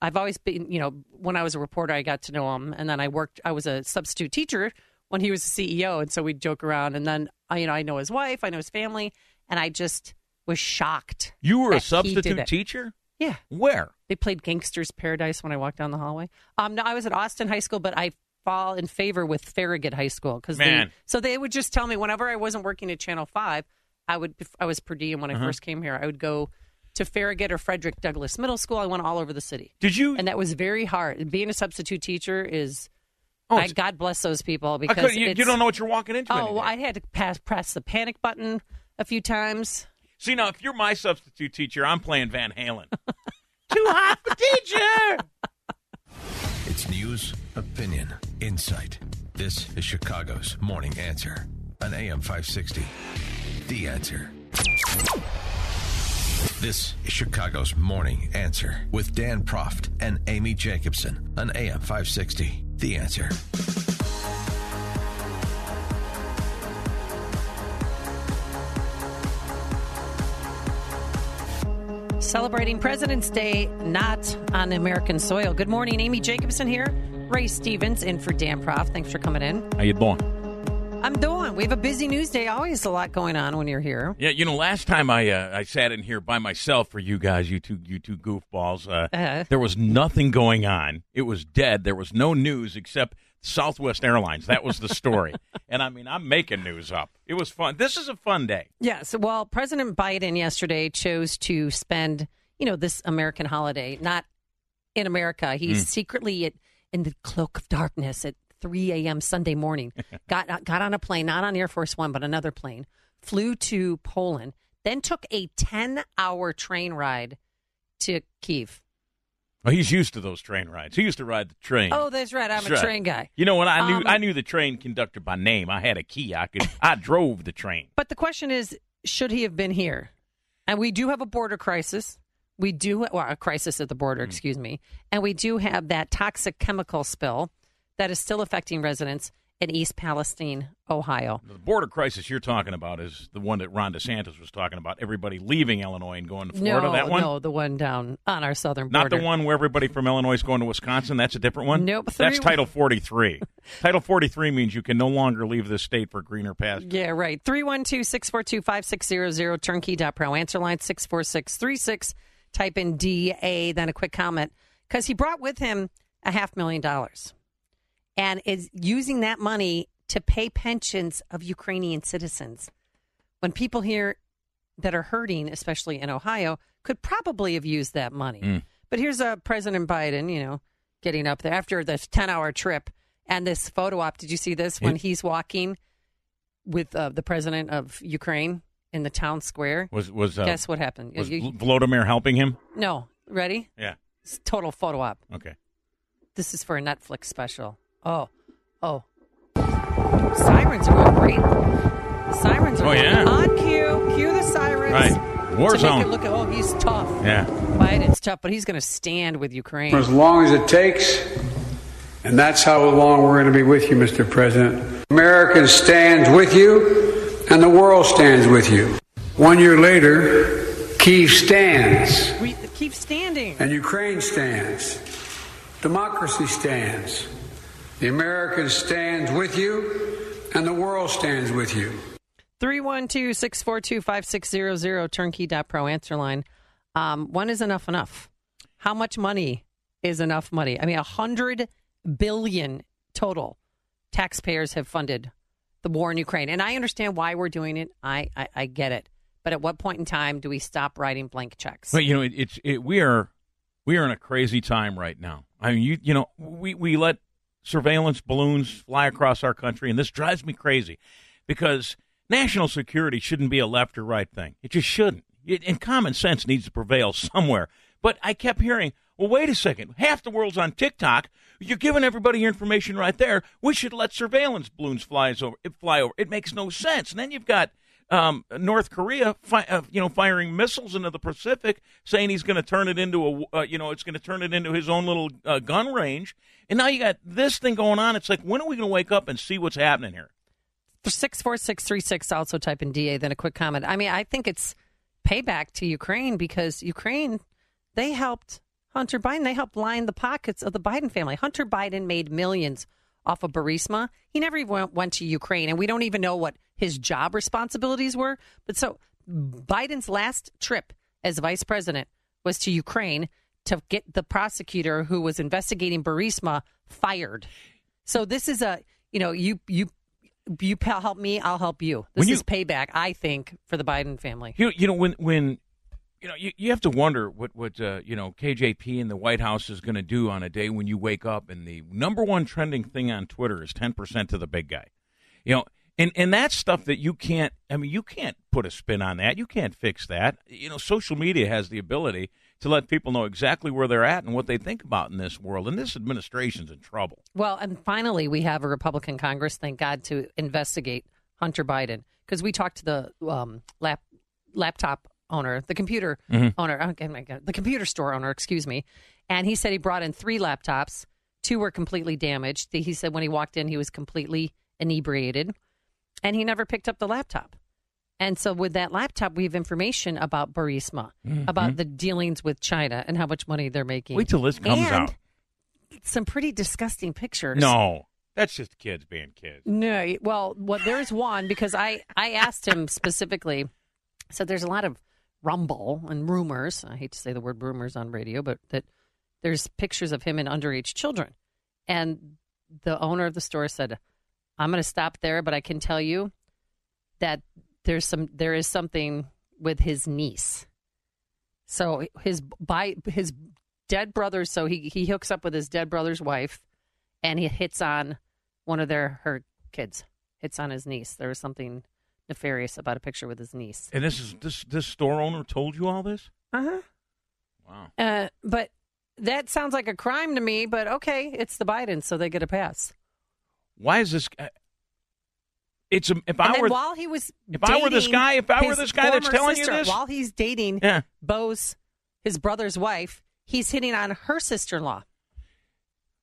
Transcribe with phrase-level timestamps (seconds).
[0.00, 2.72] I've always been, you know, when I was a reporter, I got to know him,
[2.76, 3.40] and then I worked.
[3.44, 4.72] I was a substitute teacher
[5.08, 6.94] when he was the CEO, and so we'd joke around.
[6.96, 9.12] And then, I, you know, I know his wife, I know his family,
[9.48, 10.14] and I just
[10.46, 11.34] was shocked.
[11.40, 12.92] You were a that he did substitute teacher?
[13.18, 13.34] Yeah.
[13.48, 13.90] Where?
[14.08, 16.30] They played Gangsters Paradise when I walked down the hallway.
[16.56, 18.12] Um, no, I was at Austin High School, but I
[18.44, 20.92] fall in favor with Farragut High School because Man.
[21.06, 23.64] so they would just tell me whenever I wasn't working at Channel Five,
[24.06, 25.46] I would I was per diem when I Uh-huh.
[25.46, 25.98] first came here.
[26.00, 26.50] I would go
[26.98, 28.76] to Farragut or Frederick Douglass Middle School.
[28.76, 29.74] I went all over the city.
[29.80, 30.16] Did you?
[30.16, 31.30] And that was very hard.
[31.30, 32.88] Being a substitute teacher is.
[33.50, 36.30] Oh, I, God bless those people because you, you don't know what you're walking into.
[36.34, 36.60] Oh, any well.
[36.60, 38.60] I had to pass, press the panic button
[38.98, 39.86] a few times.
[40.18, 42.86] See now, if you're my substitute teacher, I'm playing Van Halen.
[43.70, 45.24] Too hot for teacher.
[46.70, 48.98] It's news, opinion, insight.
[49.34, 51.46] This is Chicago's Morning Answer
[51.82, 52.84] on AM 560.
[53.68, 54.30] The Answer.
[56.60, 62.64] This is Chicago's Morning Answer with Dan Proft and Amy Jacobson on AM 560.
[62.78, 63.30] The Answer.
[72.20, 75.54] Celebrating President's Day not on American soil.
[75.54, 76.92] Good morning, Amy Jacobson here.
[77.28, 78.92] Ray Stevens in for Dan Proft.
[78.92, 79.70] Thanks for coming in.
[79.76, 80.37] How you doing?
[81.02, 81.54] I'm doing.
[81.54, 82.48] We have a busy news day.
[82.48, 84.14] Always a lot going on when you're here.
[84.18, 87.18] Yeah, you know, last time I uh, I sat in here by myself for you
[87.18, 88.88] guys, you two you two goofballs.
[88.88, 89.44] Uh, Uh-huh.
[89.48, 91.02] There was nothing going on.
[91.14, 91.84] It was dead.
[91.84, 94.46] There was no news except Southwest Airlines.
[94.46, 95.34] That was the story.
[95.68, 97.10] and I mean, I'm making news up.
[97.26, 97.76] It was fun.
[97.76, 98.68] This is a fun day.
[98.80, 99.14] Yes.
[99.18, 102.26] Well, President Biden yesterday chose to spend,
[102.58, 104.24] you know, this American holiday not
[104.94, 105.54] in America.
[105.56, 105.86] He's Mm.
[105.86, 106.54] secretly at,
[106.92, 109.20] in the cloak of darkness at 3 a.m.
[109.20, 109.92] Sunday morning.
[110.28, 112.86] got got on a plane, not on Air Force One, but another plane.
[113.20, 114.52] Flew to Poland,
[114.84, 117.36] then took a 10 hour train ride
[118.00, 118.80] to Kiev.
[119.64, 120.94] Well, he's used to those train rides.
[120.94, 121.92] He used to ride the train.
[121.92, 122.44] Oh, that's right.
[122.50, 122.82] I'm That's a right.
[122.82, 123.28] train guy.
[123.36, 123.66] You know what?
[123.66, 125.68] I knew Um, I knew the train conductor by name.
[125.68, 126.34] I had a key.
[126.34, 126.62] I could.
[126.80, 127.88] I drove the train.
[127.96, 130.10] But the question is, should he have been here?
[130.68, 132.18] And we do have a border crisis.
[132.56, 134.30] We do well, a crisis at the border, Hmm.
[134.30, 134.80] excuse me,
[135.12, 137.50] and we do have that toxic chemical spill
[137.98, 141.42] that is still affecting residents in East Palestine, Ohio.
[141.46, 144.98] The border crisis you're talking about is the one that Ron DeSantis was talking about.
[145.00, 146.86] Everybody leaving Illinois and going to Florida.
[146.86, 147.20] no, that one.
[147.20, 149.08] no, the one down on our southern border.
[149.08, 151.16] Not the one where everybody from Illinois is going to Wisconsin.
[151.16, 151.84] That's a different one.
[151.84, 152.12] Nope.
[152.14, 153.40] That's Three- Title 43.
[153.80, 156.92] Title 43 means you can no longer leave the state for greener pastures.
[156.92, 157.42] Yeah, right.
[157.44, 160.34] 312 642 5600, turnkey.pro.
[160.34, 162.14] Answer line 64636.
[162.52, 164.52] Type in DA, then a quick comment.
[164.88, 165.90] Because he brought with him
[166.22, 167.34] a half million dollars
[168.18, 172.70] and is using that money to pay pensions of Ukrainian citizens.
[173.40, 174.16] When people here
[174.76, 178.40] that are hurting, especially in Ohio, could probably have used that money.
[178.40, 178.62] Mm.
[178.90, 180.60] But here's a President Biden, you know,
[181.02, 182.90] getting up there after this 10 hour trip
[183.26, 184.18] and this photo op.
[184.18, 185.76] Did you see this when It- he's walking
[186.66, 189.88] with uh, the president of Ukraine in the town square?
[189.92, 191.14] Was was uh, Guess what happened?
[191.16, 192.56] Was You- Volodymyr helping him?
[192.74, 193.68] no, ready?
[193.78, 193.94] Yeah.
[194.24, 195.18] It's total photo op.
[195.32, 195.54] Okay.
[196.34, 197.78] This is for a Netflix special.
[198.04, 198.28] Oh,
[198.82, 199.02] oh.
[200.36, 201.40] Sirens are going great.
[202.36, 203.24] Sirens are Oh, going yeah.
[203.24, 204.12] on cue.
[204.16, 204.92] Cue the sirens.
[204.92, 205.56] Right.
[205.58, 205.98] War to zone.
[205.98, 207.08] Make it look, oh, he's tough.
[207.24, 207.44] Yeah.
[207.46, 209.90] Biden's tough, but he's going to stand with Ukraine.
[209.90, 211.20] For as long as it takes,
[212.24, 214.28] and that's how long we're going to be with you, Mr.
[214.28, 215.04] President.
[215.10, 218.96] America stands with you, and the world stands with you.
[219.36, 220.64] One year later,
[220.98, 223.56] Kiev stands, We keep standing.
[223.58, 225.00] and Ukraine stands.
[225.82, 227.26] Democracy stands.
[228.00, 230.16] The American stands with you,
[230.54, 231.90] and the world stands with you.
[232.60, 236.44] 312 642 5600, turnkey.pro answer line.
[236.94, 238.30] Um, when is enough enough?
[238.76, 239.64] How much money
[240.02, 240.80] is enough money?
[240.80, 241.68] I mean, a hundred
[242.16, 242.82] billion
[243.14, 243.58] total
[244.12, 245.32] taxpayers have funded
[245.82, 246.48] the war in Ukraine.
[246.48, 247.90] And I understand why we're doing it.
[248.02, 249.08] I, I, I get it.
[249.42, 251.90] But at what point in time do we stop writing blank checks?
[251.90, 253.30] But you know, it, it's it, we are
[253.86, 255.46] we are in a crazy time right now.
[255.60, 257.16] I mean, you you know, we we let
[257.68, 260.98] surveillance balloons fly across our country, and this drives me crazy
[261.46, 261.96] because
[262.30, 264.54] national security shouldn't be a left or right thing.
[264.62, 265.24] It just shouldn't.
[265.46, 267.68] It, and common sense needs to prevail somewhere.
[268.00, 269.94] But I kept hearing, well, wait a second.
[269.98, 271.28] Half the world's on TikTok.
[271.60, 273.42] You're giving everybody your information right there.
[273.60, 275.56] We should let surveillance balloons fly over.
[275.64, 276.14] It Fly over.
[276.16, 277.10] It makes no sense.
[277.10, 277.70] And then you've got
[278.10, 282.56] um, North Korea, fi- uh, you know, firing missiles into the Pacific, saying he's going
[282.56, 284.88] to turn it into a, uh, you know, it's going to turn it into his
[284.88, 286.36] own little uh, gun range.
[286.70, 288.16] And now you got this thing going on.
[288.16, 290.30] It's like, when are we going to wake up and see what's happening here?
[291.04, 293.84] 64636, also type in DA, then a quick comment.
[293.86, 294.74] I mean, I think it's
[295.26, 297.40] payback to Ukraine because Ukraine,
[297.94, 299.44] they helped Hunter Biden.
[299.44, 301.36] They helped line the pockets of the Biden family.
[301.36, 302.86] Hunter Biden made millions
[303.24, 304.08] off of Burisma.
[304.30, 307.34] He never even went, went to Ukraine, and we don't even know what his job
[307.34, 308.38] responsibilities were.
[308.66, 310.92] But so Biden's last trip
[311.24, 312.08] as vice president
[312.44, 313.28] was to Ukraine
[313.68, 317.46] to get the prosecutor who was investigating Burisma fired.
[318.04, 318.80] So this is a,
[319.12, 319.88] you know, you you
[320.60, 322.06] you help me, I'll help you.
[322.14, 324.54] This you- is payback, I think, for the Biden family.
[324.56, 325.58] You you know when when
[326.22, 329.16] you know you, you have to wonder what what uh, you know KJP and the
[329.16, 331.82] White House is going to do on a day when you wake up and the
[331.90, 334.86] number one trending thing on Twitter is ten percent to the big guy.
[335.44, 335.64] You know,
[335.98, 337.52] and and that's stuff that you can't.
[337.68, 339.36] I mean, you can't put a spin on that.
[339.36, 340.38] You can't fix that.
[340.46, 344.24] You know, social media has the ability to let people know exactly where they're at
[344.24, 345.68] and what they think about in this world.
[345.68, 347.18] And this administration's in trouble.
[347.34, 352.42] Well, and finally, we have a Republican Congress, thank God, to investigate Hunter Biden because
[352.42, 354.00] we talked to the um, lap,
[354.52, 356.54] laptop owner, the computer Mhm.
[356.58, 358.84] owner, oh, my God, the computer store owner, excuse me,
[359.28, 361.04] and he said he brought in three laptops.
[361.42, 362.68] Two were completely damaged.
[362.72, 365.54] He said when he walked in, he was completely inebriated,
[366.22, 367.54] and he never picked up the laptop.
[368.20, 371.48] And so, with that laptop, we have information about Burisma, Mhm.
[371.48, 374.16] about the dealings with China, and how much money they're making.
[374.16, 375.14] Wait till this comes And out.
[376.02, 377.58] Some pretty disgusting pictures.
[377.60, 379.62] No, That's just kids being kids.
[379.66, 383.68] No, well, well, there's one because I I asked him specifically.
[384.30, 384.96] So there's a lot of
[385.42, 386.84] rumble and rumors.
[386.84, 388.84] I hate to say the word rumors on radio, but that
[389.42, 391.34] there's pictures of him and underage children.
[391.88, 392.36] And
[392.82, 393.98] the owner of the store said,
[394.56, 396.30] "I'm going to stop there, but I can tell you
[397.18, 397.42] that
[397.88, 399.26] there's some there is something
[399.58, 400.66] with his niece.
[401.66, 403.32] So his by his
[403.88, 404.44] dead brother.
[404.44, 406.60] So he he hooks up with his dead brother's wife,
[407.22, 408.18] and he hits on
[408.66, 410.04] one of their her kids.
[410.36, 411.14] Hits on his niece.
[411.14, 411.82] There was something
[412.28, 413.88] nefarious about a picture with his niece.
[413.90, 416.28] And this is this this store owner told you all this?
[416.52, 416.80] Uh huh.
[417.66, 417.86] Wow.
[417.96, 418.68] Uh, but
[419.16, 420.66] that sounds like a crime to me.
[420.66, 422.92] But okay, it's the Bidens, so they get a pass.
[423.78, 424.28] Why is this?
[425.90, 428.50] It's a, if and I were while he was if I were this guy, if
[428.50, 431.02] I were this guy that's telling you this, while he's dating Yeah.
[431.22, 431.76] Bo's
[432.24, 435.04] his brother's wife, he's hitting on her sister-in-law.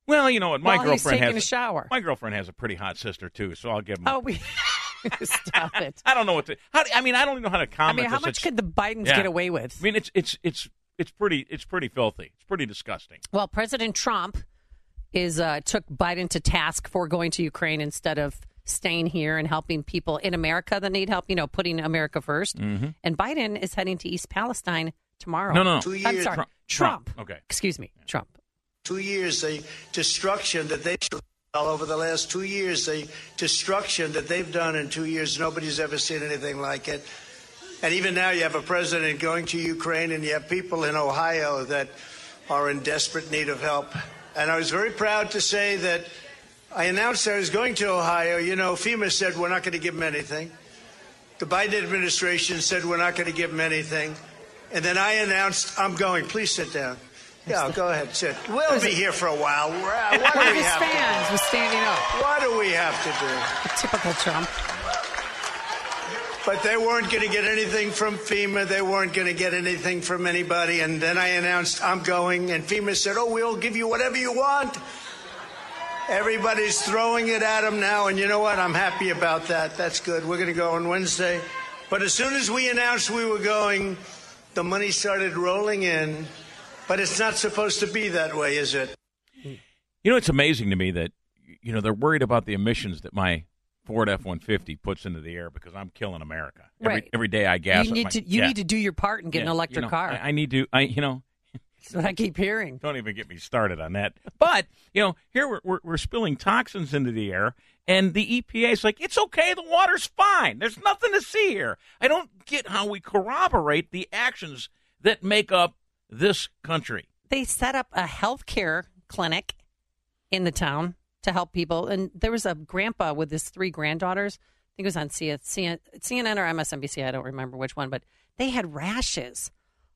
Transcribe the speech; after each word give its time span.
well, 0.08 0.30
you 0.30 0.40
know 0.40 0.50
what, 0.50 0.62
my 0.62 0.78
While 0.78 0.92
he's 0.92 1.04
girlfriend 1.04 1.20
taking 1.20 1.36
has 1.36 1.44
a 1.44 1.48
shower. 1.48 1.88
My 1.90 2.00
girlfriend 2.00 2.36
has 2.36 2.48
a 2.48 2.54
pretty 2.54 2.76
hot 2.76 2.98
sister 2.98 3.28
too, 3.30 3.56
so 3.56 3.72
I'll 3.72 3.82
give 3.82 3.98
him. 3.98 4.08
Oh, 4.08 4.20
we 4.20 4.40
stop 5.24 5.72
it. 5.82 6.02
I 6.06 6.14
don't 6.14 6.26
know 6.26 6.34
what 6.34 6.46
to. 6.48 6.58
How, 6.72 6.84
I 6.94 7.02
mean, 7.02 7.16
I 7.16 7.26
don't 7.26 7.34
even 7.34 7.44
know 7.44 7.50
how 7.50 7.58
to 7.58 7.68
comment. 7.68 8.00
I 8.00 8.02
mean, 8.04 8.12
how 8.12 8.20
much 8.20 8.44
could 8.44 8.58
the 8.58 8.64
Bidens 8.64 9.08
yeah. 9.08 9.18
get 9.18 9.26
away 9.26 9.50
with? 9.50 9.78
I 9.80 9.84
mean, 9.84 9.96
it's 9.96 10.12
it's 10.14 10.38
it's 10.44 10.70
it's 10.98 11.12
pretty 11.12 11.48
it's 11.50 11.66
pretty 11.66 11.88
filthy. 11.88 12.32
It's 12.36 12.46
pretty 12.46 12.66
disgusting. 12.68 13.20
Well, 13.32 13.48
President 13.48 13.96
Trump 13.96 14.38
is 15.12 15.40
uh, 15.40 15.62
took 15.66 15.86
Biden 15.88 16.30
to 16.30 16.40
task 16.40 16.88
for 16.88 17.08
going 17.08 17.32
to 17.32 17.44
Ukraine 17.44 17.82
instead 17.82 18.20
of 18.20 18.40
staying 18.66 19.08
here 19.08 19.38
and 19.38 19.48
helping 19.48 19.84
people 19.84 20.18
in 20.18 20.34
America 20.34 20.80
that 20.80 20.92
need 20.92 21.10
help. 21.10 21.26
You 21.28 21.36
know, 21.36 21.48
putting 21.48 21.80
America 21.80 22.20
1st 22.22 22.58
Mhm. 22.58 22.96
And 23.04 23.18
Biden 23.18 23.62
is 23.62 23.74
heading 23.76 23.98
to 24.00 24.10
East 24.10 24.30
Palestine 24.30 24.92
tomorrow. 25.20 25.54
No, 25.54 25.64
no, 25.64 25.70
no. 25.70 25.76
I'm 25.78 25.82
Two 25.82 26.00
sorry, 26.00 26.16
years- 26.16 26.26
Trump. 26.26 26.50
Trump. 26.68 27.10
Okay. 27.20 27.38
Excuse 27.50 27.80
me, 27.80 27.92
Trump. 28.08 28.28
two 28.84 28.98
years, 28.98 29.42
the 29.42 29.64
destruction 29.94 30.68
that 30.68 30.84
they've 30.84 31.00
all 31.56 31.68
over 31.68 31.86
the 31.86 31.96
last 31.98 32.30
two 32.30 32.44
years, 32.44 32.86
the 32.86 33.08
destruction 33.38 34.12
that 34.12 34.28
they've 34.28 34.52
done 34.52 34.76
in 34.76 34.90
two 34.90 35.06
years, 35.06 35.40
nobody's 35.40 35.80
ever 35.80 35.98
seen 35.98 36.22
anything 36.22 36.60
like 36.60 36.88
it. 36.88 37.04
And 37.82 37.94
even 37.94 38.14
now, 38.14 38.30
you 38.32 38.44
have 38.44 38.56
a 38.56 38.62
president 38.62 39.20
going 39.20 39.46
to 39.48 39.58
Ukraine, 39.58 40.12
and 40.12 40.24
you 40.24 40.34
have 40.34 40.50
people 40.50 40.84
in 40.84 40.96
Ohio 40.96 41.64
that 41.66 41.88
are 42.50 42.70
in 42.70 42.82
desperate 42.82 43.32
need 43.32 43.48
of 43.50 43.62
help. 43.62 43.88
And 44.36 44.52
I 44.52 44.58
was 44.58 44.70
very 44.70 44.92
proud 44.92 45.32
to 45.32 45.42
say 45.42 45.78
that 45.78 46.06
I 46.76 46.86
announced 46.86 47.26
I 47.28 47.38
was 47.38 47.50
going 47.50 47.74
to 47.76 47.90
Ohio. 47.90 48.38
You 48.38 48.58
know, 48.58 48.74
FEMA 48.74 49.10
said 49.10 49.38
we're 49.38 49.48
not 49.48 49.64
going 49.64 49.72
to 49.74 49.80
give 49.80 49.94
them 49.94 50.04
anything. 50.04 50.52
The 51.40 51.46
Biden 51.46 51.82
administration 51.82 52.60
said 52.60 52.84
we're 52.84 52.98
not 52.98 53.16
going 53.16 53.30
to 53.30 53.36
give 53.36 53.52
them 53.52 53.62
anything. 53.62 54.14
And 54.74 54.84
then 54.84 54.98
I 54.98 55.14
announced 55.14 55.80
I'm 55.80 55.96
going. 55.96 56.26
Please 56.26 56.52
sit 56.52 56.74
down. 56.74 56.98
Yeah, 57.48 57.72
go 57.74 57.90
ahead, 57.90 58.14
sit. 58.14 58.36
We'll 58.50 58.82
be 58.82 58.90
here 58.90 59.12
for 59.12 59.28
a 59.28 59.36
while. 59.36 59.70
What 59.70 60.12
One 60.12 60.20
do 60.34 60.50
of 60.50 60.56
we 60.56 60.58
his 60.58 60.66
have 60.66 60.82
fans 60.82 61.28
to 61.28 61.32
was 61.34 61.42
standing 61.44 61.80
up. 61.82 62.00
What 62.22 62.42
do 62.42 62.58
we 62.58 62.72
have 62.72 62.98
to 63.04 63.10
do? 63.24 63.72
A 63.72 63.78
Typical 63.78 64.14
Trump. 64.14 64.50
But 66.46 66.62
they 66.64 66.76
weren't 66.76 67.10
going 67.10 67.24
to 67.24 67.30
get 67.32 67.46
anything 67.46 67.92
from 67.92 68.16
FEMA. 68.16 68.68
They 68.68 68.82
weren't 68.82 69.14
going 69.14 69.28
to 69.28 69.34
get 69.34 69.54
anything 69.54 70.02
from 70.02 70.28
anybody. 70.28 70.82
And 70.82 71.00
then 71.00 71.18
I 71.18 71.30
announced 71.30 71.84
I'm 71.84 72.04
going, 72.04 72.52
and 72.52 72.64
FEMA 72.64 72.96
said, 72.96 73.16
"Oh, 73.18 73.32
we'll 73.32 73.58
give 73.58 73.76
you 73.76 73.88
whatever 73.88 74.18
you 74.18 74.34
want." 74.34 74.78
Everybody's 76.08 76.82
throwing 76.84 77.30
it 77.30 77.42
at 77.42 77.64
him 77.64 77.80
now, 77.80 78.08
and 78.08 78.20
you 78.20 78.28
know 78.28 78.40
what? 78.40 78.60
I'm 78.60 78.76
happy 78.76 79.10
about 79.10 79.48
that. 79.48 79.76
That's 79.76 80.00
good. 80.00 80.24
We're 80.24 80.36
going 80.38 80.48
to 80.50 80.54
go 80.54 80.72
on 80.74 80.88
Wednesday. 80.88 81.42
But 81.90 82.04
as 82.04 82.14
soon 82.14 82.34
as 82.36 82.50
we 82.52 82.70
announced 82.70 83.10
we 83.10 83.26
were 83.26 83.40
going, 83.40 83.98
the 84.54 84.64
money 84.64 84.92
started 84.92 85.36
rolling 85.36 85.82
in. 85.84 86.28
But 86.88 87.00
it's 87.00 87.18
not 87.18 87.36
supposed 87.36 87.80
to 87.80 87.88
be 87.88 88.10
that 88.10 88.36
way, 88.36 88.58
is 88.58 88.76
it? 88.76 88.94
You 89.34 89.58
know, 90.12 90.16
it's 90.16 90.30
amazing 90.30 90.70
to 90.70 90.76
me 90.76 90.92
that 90.92 91.12
you 91.62 91.74
know 91.74 91.82
they're 91.82 91.94
worried 91.94 92.22
about 92.22 92.46
the 92.46 92.54
emissions 92.54 93.02
that 93.02 93.12
my 93.14 93.46
Ford 93.86 94.08
F 94.08 94.24
one 94.24 94.38
fifty 94.38 94.76
puts 94.76 95.08
into 95.08 95.20
the 95.20 95.36
air 95.36 95.50
because 95.50 95.74
I'm 95.74 95.90
killing 95.90 96.22
America 96.22 96.62
every 96.80 96.94
Right. 96.94 97.10
every 97.12 97.28
day. 97.28 97.48
I 97.48 97.58
gas. 97.58 97.88
you 97.88 97.94
need 97.94 98.04
my- 98.04 98.10
to 98.12 98.22
you 98.28 98.42
yeah. 98.42 98.48
need 98.48 98.58
to 98.58 98.64
do 98.64 98.78
your 98.78 98.94
part 98.94 99.24
and 99.24 99.34
get 99.34 99.40
Yeah, 99.40 99.46
an 99.46 99.52
electric 99.52 99.78
you 99.78 99.82
know, 99.82 99.90
car. 99.90 100.12
I, 100.12 100.28
I 100.28 100.32
need 100.32 100.52
to. 100.52 100.68
I 100.72 100.82
you 100.82 101.02
know. 101.02 101.24
That's 101.92 101.96
what 101.96 102.06
I 102.06 102.14
keep 102.14 102.38
hearing. 102.38 102.78
Don't 102.78 102.98
even 102.98 103.16
get 103.16 103.30
me 103.30 103.38
started 103.38 103.80
on 103.80 103.94
that. 103.94 104.14
But 104.40 104.68
you 104.94 105.02
know, 105.02 105.16
here 105.32 105.48
we're, 105.48 105.62
we're 105.64 105.80
we're 105.84 105.98
spilling 105.98 106.36
toxins 106.36 106.94
into 106.94 107.12
the 107.12 107.32
air, 107.32 107.56
and 107.88 108.14
the 108.14 108.42
EPA 108.42 108.72
is 108.72 108.84
like, 108.84 109.02
it's 109.02 109.18
okay, 109.18 109.54
the 109.54 109.64
water's 109.64 110.06
fine. 110.06 110.60
There's 110.60 110.78
nothing 110.82 111.12
to 111.14 111.22
see 111.22 111.50
here. 111.50 111.78
I 112.00 112.08
don't 112.08 112.46
get 112.46 112.68
how 112.68 112.88
we 112.88 113.00
corroborate 113.00 113.92
the 113.92 114.08
actions 114.14 114.70
that 115.02 115.24
make 115.24 115.52
up 115.52 115.76
this 116.10 116.50
country. 116.64 117.08
they 117.30 117.44
set 117.44 117.76
up 117.76 117.88
a 117.94 118.04
healthcare 118.04 118.84
clinic 119.08 119.56
in 120.32 120.44
the 120.44 120.52
town 120.52 120.96
to 121.24 121.32
help 121.32 121.52
people. 121.52 121.88
And 121.88 122.12
there 122.14 122.32
was 122.32 122.46
a 122.46 122.56
grandpa 122.56 123.14
with 123.14 123.32
his 123.32 123.50
three 123.50 123.72
granddaughters. 123.72 124.38
I 124.38 124.70
think 124.76 124.86
it 124.86 124.88
was 124.88 124.98
on 124.98 125.10
CNN 125.10 125.80
or 126.38 126.54
MSNBC. 126.54 127.06
I 127.06 127.12
don't 127.12 127.26
remember 127.26 127.58
which 127.58 127.76
one, 127.76 127.90
but 127.90 128.04
they 128.38 128.50
had 128.50 128.76
rashes 128.76 129.52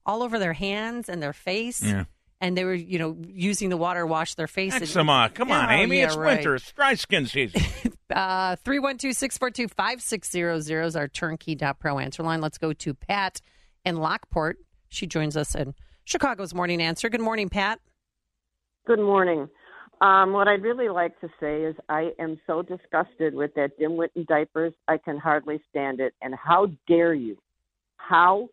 all 0.10 0.24
over 0.24 0.40
their 0.40 0.54
hands 0.54 1.08
and 1.08 1.22
their 1.22 1.34
face. 1.34 1.84
Yeah. 1.84 2.06
And 2.42 2.58
they 2.58 2.64
were, 2.64 2.74
you 2.74 2.98
know, 2.98 3.16
using 3.28 3.70
the 3.70 3.78
water 3.78 4.00
to 4.02 4.08
wash 4.08 4.34
their 4.36 4.48
face. 4.48 4.74
and- 4.74 4.82
Eczema, 4.84 5.30
come 5.34 5.52
on, 5.52 5.70
Oh, 5.70 5.72
Amy, 5.72 6.00
yeah, 6.00 6.06
it's 6.08 6.16
right. 6.18 6.38
winter. 6.38 6.56
It's 6.56 6.72
dry 6.72 6.96
skin 6.96 7.28
season. 7.28 7.62
Uh, 8.12 8.56
312-642-5600 8.66 10.86
is 10.86 10.96
our 10.96 11.08
turnkey.pro 11.08 12.00
answer 12.00 12.24
line. 12.24 12.42
Let's 12.42 12.58
go 12.58 12.74
to 12.74 12.94
Pat 12.96 13.40
in 13.86 13.98
Lockport. 13.98 14.58
She 14.90 15.06
joins 15.06 15.38
us 15.38 15.54
in 15.54 15.76
Chicago's 16.06 16.56
Morning 16.56 16.82
Answer. 16.82 17.10
Good 17.10 17.22
morning, 17.22 17.50
Pat. 17.50 17.80
Good 18.88 19.00
morning. 19.00 19.48
Um, 20.02 20.34
what 20.34 20.48
I'd 20.48 20.64
really 20.64 20.90
like 20.90 21.20
to 21.22 21.30
say 21.40 21.62
is 21.64 21.76
I 21.88 22.14
am 22.18 22.40
so 22.48 22.64
disgusted 22.64 23.36
with 23.36 23.54
that 23.56 23.80
dimwit 23.80 24.10
in 24.16 24.26
diapers. 24.28 24.74
I 24.88 24.98
can 24.98 25.20
hardly 25.20 25.62
stand 25.70 26.00
it. 26.00 26.16
And 26.22 26.34
how 26.34 26.72
dare 26.88 27.14
you? 27.14 27.38
How 27.98 28.50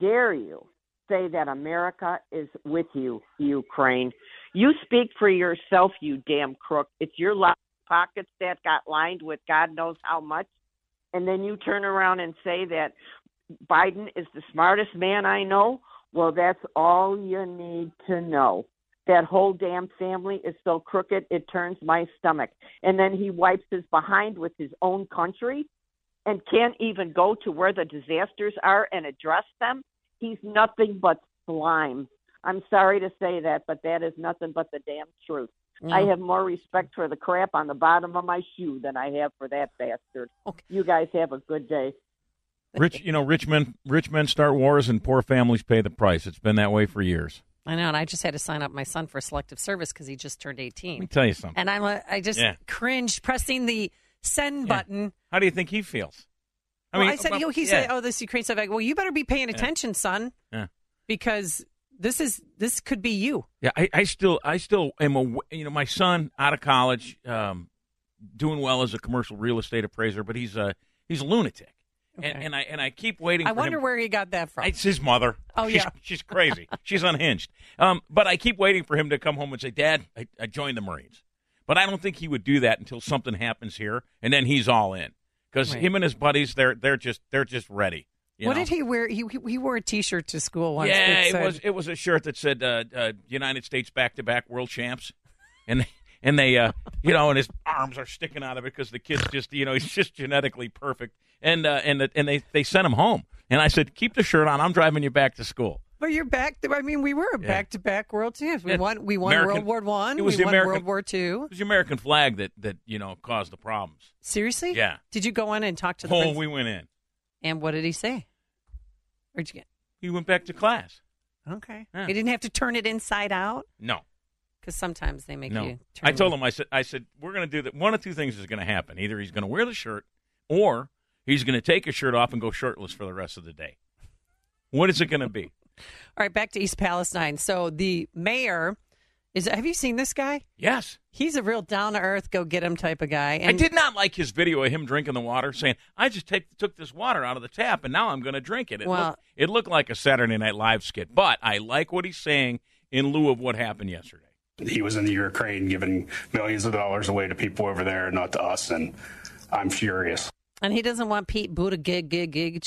dare 0.00 0.34
you 0.34 0.66
say 1.08 1.28
that 1.28 1.48
America 1.48 2.18
is 2.30 2.48
with 2.64 2.86
you, 2.94 3.20
Ukraine? 3.38 4.10
You 4.54 4.72
speak 4.84 5.10
for 5.18 5.28
yourself, 5.28 5.92
you 6.00 6.18
damn 6.26 6.54
crook. 6.54 6.88
It's 7.00 7.12
your 7.16 7.34
pockets 7.88 8.30
that 8.40 8.62
got 8.64 8.82
lined 8.86 9.22
with 9.22 9.40
God 9.46 9.74
knows 9.74 9.96
how 10.02 10.20
much. 10.20 10.46
And 11.12 11.26
then 11.28 11.44
you 11.44 11.56
turn 11.56 11.84
around 11.84 12.20
and 12.20 12.34
say 12.42 12.64
that 12.66 12.92
Biden 13.70 14.08
is 14.16 14.26
the 14.34 14.42
smartest 14.52 14.94
man 14.94 15.26
I 15.26 15.42
know. 15.42 15.80
Well, 16.12 16.32
that's 16.32 16.62
all 16.76 17.18
you 17.18 17.44
need 17.46 17.92
to 18.06 18.20
know. 18.20 18.66
That 19.06 19.24
whole 19.24 19.52
damn 19.52 19.88
family 19.98 20.40
is 20.44 20.54
so 20.62 20.78
crooked, 20.78 21.26
it 21.30 21.44
turns 21.50 21.76
my 21.82 22.06
stomach. 22.18 22.50
And 22.82 22.98
then 22.98 23.12
he 23.12 23.30
wipes 23.30 23.64
his 23.70 23.84
behind 23.90 24.38
with 24.38 24.52
his 24.58 24.70
own 24.80 25.06
country 25.06 25.66
and 26.24 26.40
can't 26.48 26.74
even 26.78 27.12
go 27.12 27.34
to 27.42 27.50
where 27.50 27.72
the 27.72 27.84
disasters 27.84 28.54
are 28.62 28.88
and 28.92 29.04
address 29.04 29.44
them. 29.58 29.82
He's 30.22 30.38
nothing 30.42 30.98
but 31.02 31.18
slime. 31.46 32.06
I'm 32.44 32.62
sorry 32.70 33.00
to 33.00 33.10
say 33.20 33.40
that, 33.40 33.64
but 33.66 33.82
that 33.82 34.02
is 34.02 34.12
nothing 34.16 34.52
but 34.52 34.70
the 34.72 34.78
damn 34.86 35.06
truth. 35.26 35.50
Mm. 35.82 35.92
I 35.92 36.02
have 36.08 36.20
more 36.20 36.44
respect 36.44 36.94
for 36.94 37.08
the 37.08 37.16
crap 37.16 37.50
on 37.54 37.66
the 37.66 37.74
bottom 37.74 38.16
of 38.16 38.24
my 38.24 38.40
shoe 38.56 38.78
than 38.82 38.96
I 38.96 39.10
have 39.18 39.32
for 39.36 39.48
that 39.48 39.70
bastard. 39.78 40.28
Okay. 40.46 40.62
You 40.68 40.84
guys 40.84 41.08
have 41.12 41.32
a 41.32 41.38
good 41.38 41.68
day. 41.68 41.92
rich, 42.78 43.00
you 43.02 43.10
know, 43.12 43.22
rich 43.22 43.48
men, 43.48 43.74
rich 43.84 44.10
men 44.10 44.26
start 44.28 44.54
wars, 44.54 44.88
and 44.88 45.02
poor 45.02 45.22
families 45.22 45.62
pay 45.64 45.80
the 45.80 45.90
price. 45.90 46.24
It's 46.26 46.38
been 46.38 46.56
that 46.56 46.70
way 46.72 46.86
for 46.86 47.02
years. 47.02 47.42
I 47.66 47.74
know, 47.76 47.88
and 47.88 47.96
I 47.96 48.04
just 48.04 48.22
had 48.22 48.32
to 48.32 48.38
sign 48.38 48.62
up 48.62 48.70
my 48.72 48.82
son 48.84 49.06
for 49.08 49.20
selective 49.20 49.58
service 49.58 49.92
because 49.92 50.06
he 50.06 50.14
just 50.16 50.40
turned 50.40 50.58
18. 50.60 50.94
Let 50.94 51.00
me 51.00 51.06
tell 51.08 51.26
you 51.26 51.34
something. 51.34 51.56
And 51.58 51.68
I'm, 51.68 51.82
a- 51.84 52.02
I 52.10 52.20
just 52.20 52.38
Yeah. 52.40 52.54
cringed 52.66 53.22
pressing 53.22 53.66
the 53.66 53.90
send 54.22 54.68
button. 54.68 55.12
How 55.32 55.38
do 55.40 55.46
you 55.46 55.52
think 55.52 55.70
he 55.70 55.82
feels? 55.82 56.26
I 56.92 56.98
well, 56.98 57.06
mean, 57.06 57.12
I 57.12 57.16
said, 57.16 57.30
well, 57.30 57.40
you 57.40 57.46
know, 57.46 57.50
he 57.50 57.62
yeah. 57.62 57.68
said, 57.70 57.86
"Oh, 57.90 58.00
this 58.00 58.20
Ukraine 58.20 58.44
stuff." 58.44 58.56
Go, 58.56 58.66
well, 58.68 58.80
you 58.80 58.94
better 58.94 59.12
be 59.12 59.24
paying 59.24 59.48
Yeah. 59.48 59.54
attention, 59.54 59.94
son, 59.94 60.32
Yeah. 60.52 60.66
because 61.06 61.64
this 61.98 62.20
is 62.20 62.42
this 62.58 62.80
could 62.80 63.00
be 63.00 63.10
you. 63.10 63.46
Yeah, 63.60 63.70
I, 63.76 63.88
I 63.94 64.04
still, 64.04 64.40
I 64.44 64.56
still 64.58 64.92
am 65.00 65.16
a, 65.16 65.22
you 65.50 65.64
know, 65.64 65.70
my 65.70 65.84
son 65.84 66.30
out 66.38 66.52
of 66.52 66.60
college, 66.60 67.18
um, 67.26 67.70
doing 68.36 68.60
well 68.60 68.82
as 68.82 68.92
a 68.94 68.98
commercial 68.98 69.36
real 69.36 69.58
estate 69.58 69.84
appraiser, 69.84 70.22
but 70.22 70.36
he's 70.36 70.56
a 70.56 70.74
he's 71.08 71.20
a 71.20 71.24
lunatic, 71.24 71.72
and, 72.22 72.42
and 72.42 72.56
I 72.56 72.60
and 72.62 72.80
I 72.80 72.90
keep 72.90 73.20
waiting. 73.20 73.46
I 73.46 73.52
wonder 73.52 73.78
him. 73.78 73.82
where 73.84 73.96
he 73.96 74.08
got 74.08 74.32
that 74.32 74.50
from. 74.50 74.64
It's 74.64 74.82
his 74.82 75.00
mother. 75.00 75.36
Oh, 75.56 75.68
she's, 75.68 75.76
yeah. 75.76 75.90
she's 76.02 76.22
crazy. 76.22 76.68
she's 76.82 77.02
unhinged. 77.02 77.50
Um, 77.78 78.02
but 78.10 78.26
I 78.26 78.36
keep 78.36 78.58
waiting 78.58 78.84
for 78.84 78.96
him 78.96 79.08
to 79.10 79.18
come 79.18 79.36
home 79.36 79.52
and 79.52 79.62
say, 79.62 79.70
"Dad, 79.70 80.06
I, 80.16 80.26
I 80.38 80.46
joined 80.46 80.76
the 80.76 80.82
Marines." 80.82 81.22
But 81.64 81.78
I 81.78 81.86
don't 81.86 82.02
think 82.02 82.16
he 82.16 82.26
would 82.28 82.42
do 82.44 82.60
that 82.60 82.80
until 82.80 83.00
something 83.00 83.34
happens 83.34 83.76
here, 83.76 84.02
and 84.20 84.32
then 84.32 84.46
he's 84.46 84.68
all 84.68 84.92
in 84.92 85.12
because 85.52 85.72
Right. 85.74 85.82
him 85.82 85.94
and 85.94 86.02
his 86.04 86.14
buddies 86.14 86.54
they're 86.54 86.74
they're 86.74 86.96
just 86.96 87.20
they're 87.30 87.44
just 87.44 87.68
ready. 87.70 88.06
you 88.38 88.46
what 88.48 88.54
know? 88.56 88.60
did 88.64 88.68
he 88.70 88.82
wear? 88.82 89.06
He, 89.08 89.24
he 89.46 89.58
wore 89.58 89.76
a 89.76 89.80
T-shirt 89.82 90.26
to 90.28 90.40
school 90.40 90.74
once. 90.76 90.88
Yeah, 90.90 91.20
it 91.20 91.32
said- 91.32 91.44
was 91.44 91.60
it 91.62 91.70
was 91.70 91.88
a 91.88 91.94
shirt 91.94 92.24
that 92.24 92.36
said 92.36 92.62
uh, 92.62 92.84
uh, 92.94 93.12
United 93.28 93.64
States 93.64 93.90
back 93.90 94.14
to 94.16 94.22
back 94.22 94.48
world 94.48 94.68
champs, 94.68 95.12
and 95.68 95.86
and 96.22 96.38
they 96.38 96.56
uh, 96.58 96.72
you 97.02 97.12
know 97.12 97.30
and 97.30 97.36
his 97.36 97.48
arms 97.66 97.98
are 97.98 98.06
sticking 98.06 98.42
out 98.42 98.56
of 98.58 98.64
it 98.64 98.74
because 98.74 98.90
the 98.90 98.98
kid's 98.98 99.24
just 99.30 99.52
you 99.52 99.64
know 99.64 99.72
he's 99.74 99.86
just 99.88 100.14
genetically 100.14 100.68
perfect, 100.68 101.14
and 101.42 101.66
uh, 101.66 101.80
and 101.84 102.08
and 102.14 102.26
they 102.28 102.42
they 102.52 102.62
sent 102.62 102.86
him 102.86 102.92
home, 102.94 103.24
and 103.50 103.60
I 103.60 103.68
said 103.68 103.94
keep 103.94 104.14
the 104.14 104.22
shirt 104.22 104.48
on, 104.48 104.60
I'm 104.60 104.72
driving 104.72 105.02
you 105.02 105.10
back 105.10 105.34
to 105.36 105.44
school. 105.44 105.80
But 106.02 106.12
you're 106.12 106.24
back. 106.24 106.60
To, 106.62 106.74
I 106.74 106.82
mean, 106.82 107.00
we 107.00 107.14
were 107.14 107.38
back 107.38 107.70
to 107.70 107.78
back 107.78 108.12
world 108.12 108.34
champs. 108.34 108.64
We 108.64 108.76
won. 108.76 109.04
We 109.04 109.16
won 109.18 109.34
American- 109.34 109.64
World 109.64 109.84
War 109.86 109.94
One. 109.94 110.18
It 110.18 110.22
was 110.22 110.34
we 110.34 110.38
the 110.38 110.44
won 110.46 110.54
American 110.54 110.72
World 110.72 110.84
War 110.84 111.00
Two. 111.02 111.42
It 111.44 111.50
was 111.50 111.58
the 111.60 111.64
American 111.64 111.96
flag 111.96 112.38
that 112.38 112.50
that 112.58 112.76
you 112.86 112.98
know 112.98 113.14
caused 113.22 113.52
the 113.52 113.56
problems. 113.56 114.12
Seriously? 114.20 114.72
Yeah. 114.74 114.96
Did 115.12 115.24
you 115.24 115.30
go 115.30 115.54
in 115.54 115.62
and 115.62 115.78
talk 115.78 115.98
to 115.98 116.08
the 116.08 116.14
Oh, 116.16 116.22
prince? 116.22 116.36
we 116.36 116.48
went 116.48 116.66
in. 116.66 116.88
And 117.42 117.62
what 117.62 117.70
did 117.70 117.84
he 117.84 117.92
say? 117.92 118.26
Where'd 119.30 119.48
you 119.48 119.54
get? 119.54 119.66
He 120.00 120.10
went 120.10 120.26
back 120.26 120.44
to 120.46 120.52
class. 120.52 121.02
Okay. 121.48 121.86
Yeah. 121.94 122.06
He 122.08 122.12
didn't 122.12 122.30
have 122.30 122.40
to 122.40 122.50
turn 122.50 122.74
it 122.74 122.84
inside 122.84 123.30
out 123.30 123.68
No, 123.78 124.00
because 124.60 124.74
sometimes 124.74 125.26
they 125.26 125.36
make 125.36 125.52
no. 125.52 125.62
you. 125.62 125.78
Turn 125.94 126.08
I 126.08 126.10
told 126.10 126.32
it- 126.32 126.36
him 126.36 126.42
I 126.42 126.50
said 126.50 126.66
I 126.72 126.82
said 126.82 127.06
we're 127.20 127.32
going 127.32 127.48
to 127.48 127.56
do 127.56 127.62
that. 127.62 127.76
One 127.76 127.94
of 127.94 128.00
two 128.02 128.12
things 128.12 128.36
is 128.40 128.46
going 128.46 128.58
to 128.58 128.64
happen. 128.64 128.98
Either 128.98 129.20
he's 129.20 129.30
going 129.30 129.42
to 129.42 129.46
wear 129.48 129.64
the 129.64 129.72
shirt, 129.72 130.04
or 130.48 130.90
he's 131.24 131.44
going 131.44 131.54
to 131.54 131.60
take 131.60 131.84
his 131.84 131.94
shirt 131.94 132.16
off 132.16 132.32
and 132.32 132.40
go 132.40 132.50
shirtless 132.50 132.90
for 132.92 133.04
the 133.04 133.14
rest 133.14 133.36
of 133.36 133.44
the 133.44 133.52
day. 133.52 133.76
What 134.70 134.90
is 134.90 135.00
it 135.00 135.06
going 135.06 135.20
to 135.20 135.28
be? 135.28 135.52
All 135.78 135.84
right, 136.24 136.32
back 136.32 136.52
to 136.52 136.60
East 136.60 136.76
Palestine. 136.78 137.36
So 137.38 137.70
the 137.70 138.08
mayor 138.14 138.76
is. 139.34 139.46
Have 139.46 139.64
you 139.66 139.74
seen 139.74 139.96
this 139.96 140.12
guy? 140.12 140.42
Yes. 140.56 140.98
He's 141.10 141.36
a 141.36 141.42
real 141.42 141.62
down 141.62 141.94
to 141.94 142.00
earth, 142.00 142.30
go 142.30 142.44
get 142.44 142.62
him 142.62 142.76
type 142.76 143.02
of 143.02 143.10
guy. 143.10 143.40
I 143.44 143.52
did 143.52 143.72
not 143.72 143.94
like 143.94 144.14
his 144.14 144.30
video 144.30 144.62
of 144.62 144.70
him 144.70 144.84
drinking 144.86 145.14
the 145.14 145.20
water, 145.20 145.52
saying, 145.52 145.76
"I 145.96 146.08
just 146.08 146.26
take, 146.26 146.46
took 146.58 146.76
this 146.76 146.92
water 146.94 147.24
out 147.24 147.36
of 147.36 147.42
the 147.42 147.48
tap 147.48 147.84
and 147.84 147.92
now 147.92 148.08
I'm 148.10 148.20
going 148.20 148.34
to 148.34 148.40
drink 148.40 148.70
it." 148.70 148.80
It, 148.82 148.88
Well- 148.88 149.08
looked, 149.10 149.20
it 149.36 149.50
looked 149.50 149.68
like 149.68 149.90
a 149.90 149.94
Saturday 149.94 150.36
Night 150.36 150.54
Live 150.54 150.82
skit, 150.84 151.14
but 151.14 151.38
I 151.42 151.58
like 151.58 151.92
what 151.92 152.04
he's 152.04 152.16
saying 152.18 152.60
in 152.90 153.06
lieu 153.08 153.30
of 153.30 153.40
what 153.40 153.56
happened 153.56 153.90
yesterday. 153.90 154.24
he 154.60 154.82
was 154.82 154.96
in 154.96 155.06
the 155.06 155.12
Ukraine 155.12 155.66
giving 155.66 156.08
millions 156.32 156.64
of 156.66 156.72
dollars 156.72 157.08
away 157.08 157.26
to 157.26 157.34
people 157.34 157.66
over 157.66 157.82
there, 157.82 158.10
not 158.12 158.32
to 158.32 158.40
us, 158.42 158.70
and 158.70 158.94
I'm 159.50 159.70
furious. 159.70 160.30
And 160.60 160.72
he 160.72 160.82
doesn't 160.82 161.08
want 161.08 161.26
Pete 161.26 161.52
Buttigieg, 161.54 162.08
gig, 162.08 162.30
gig, 162.30 162.64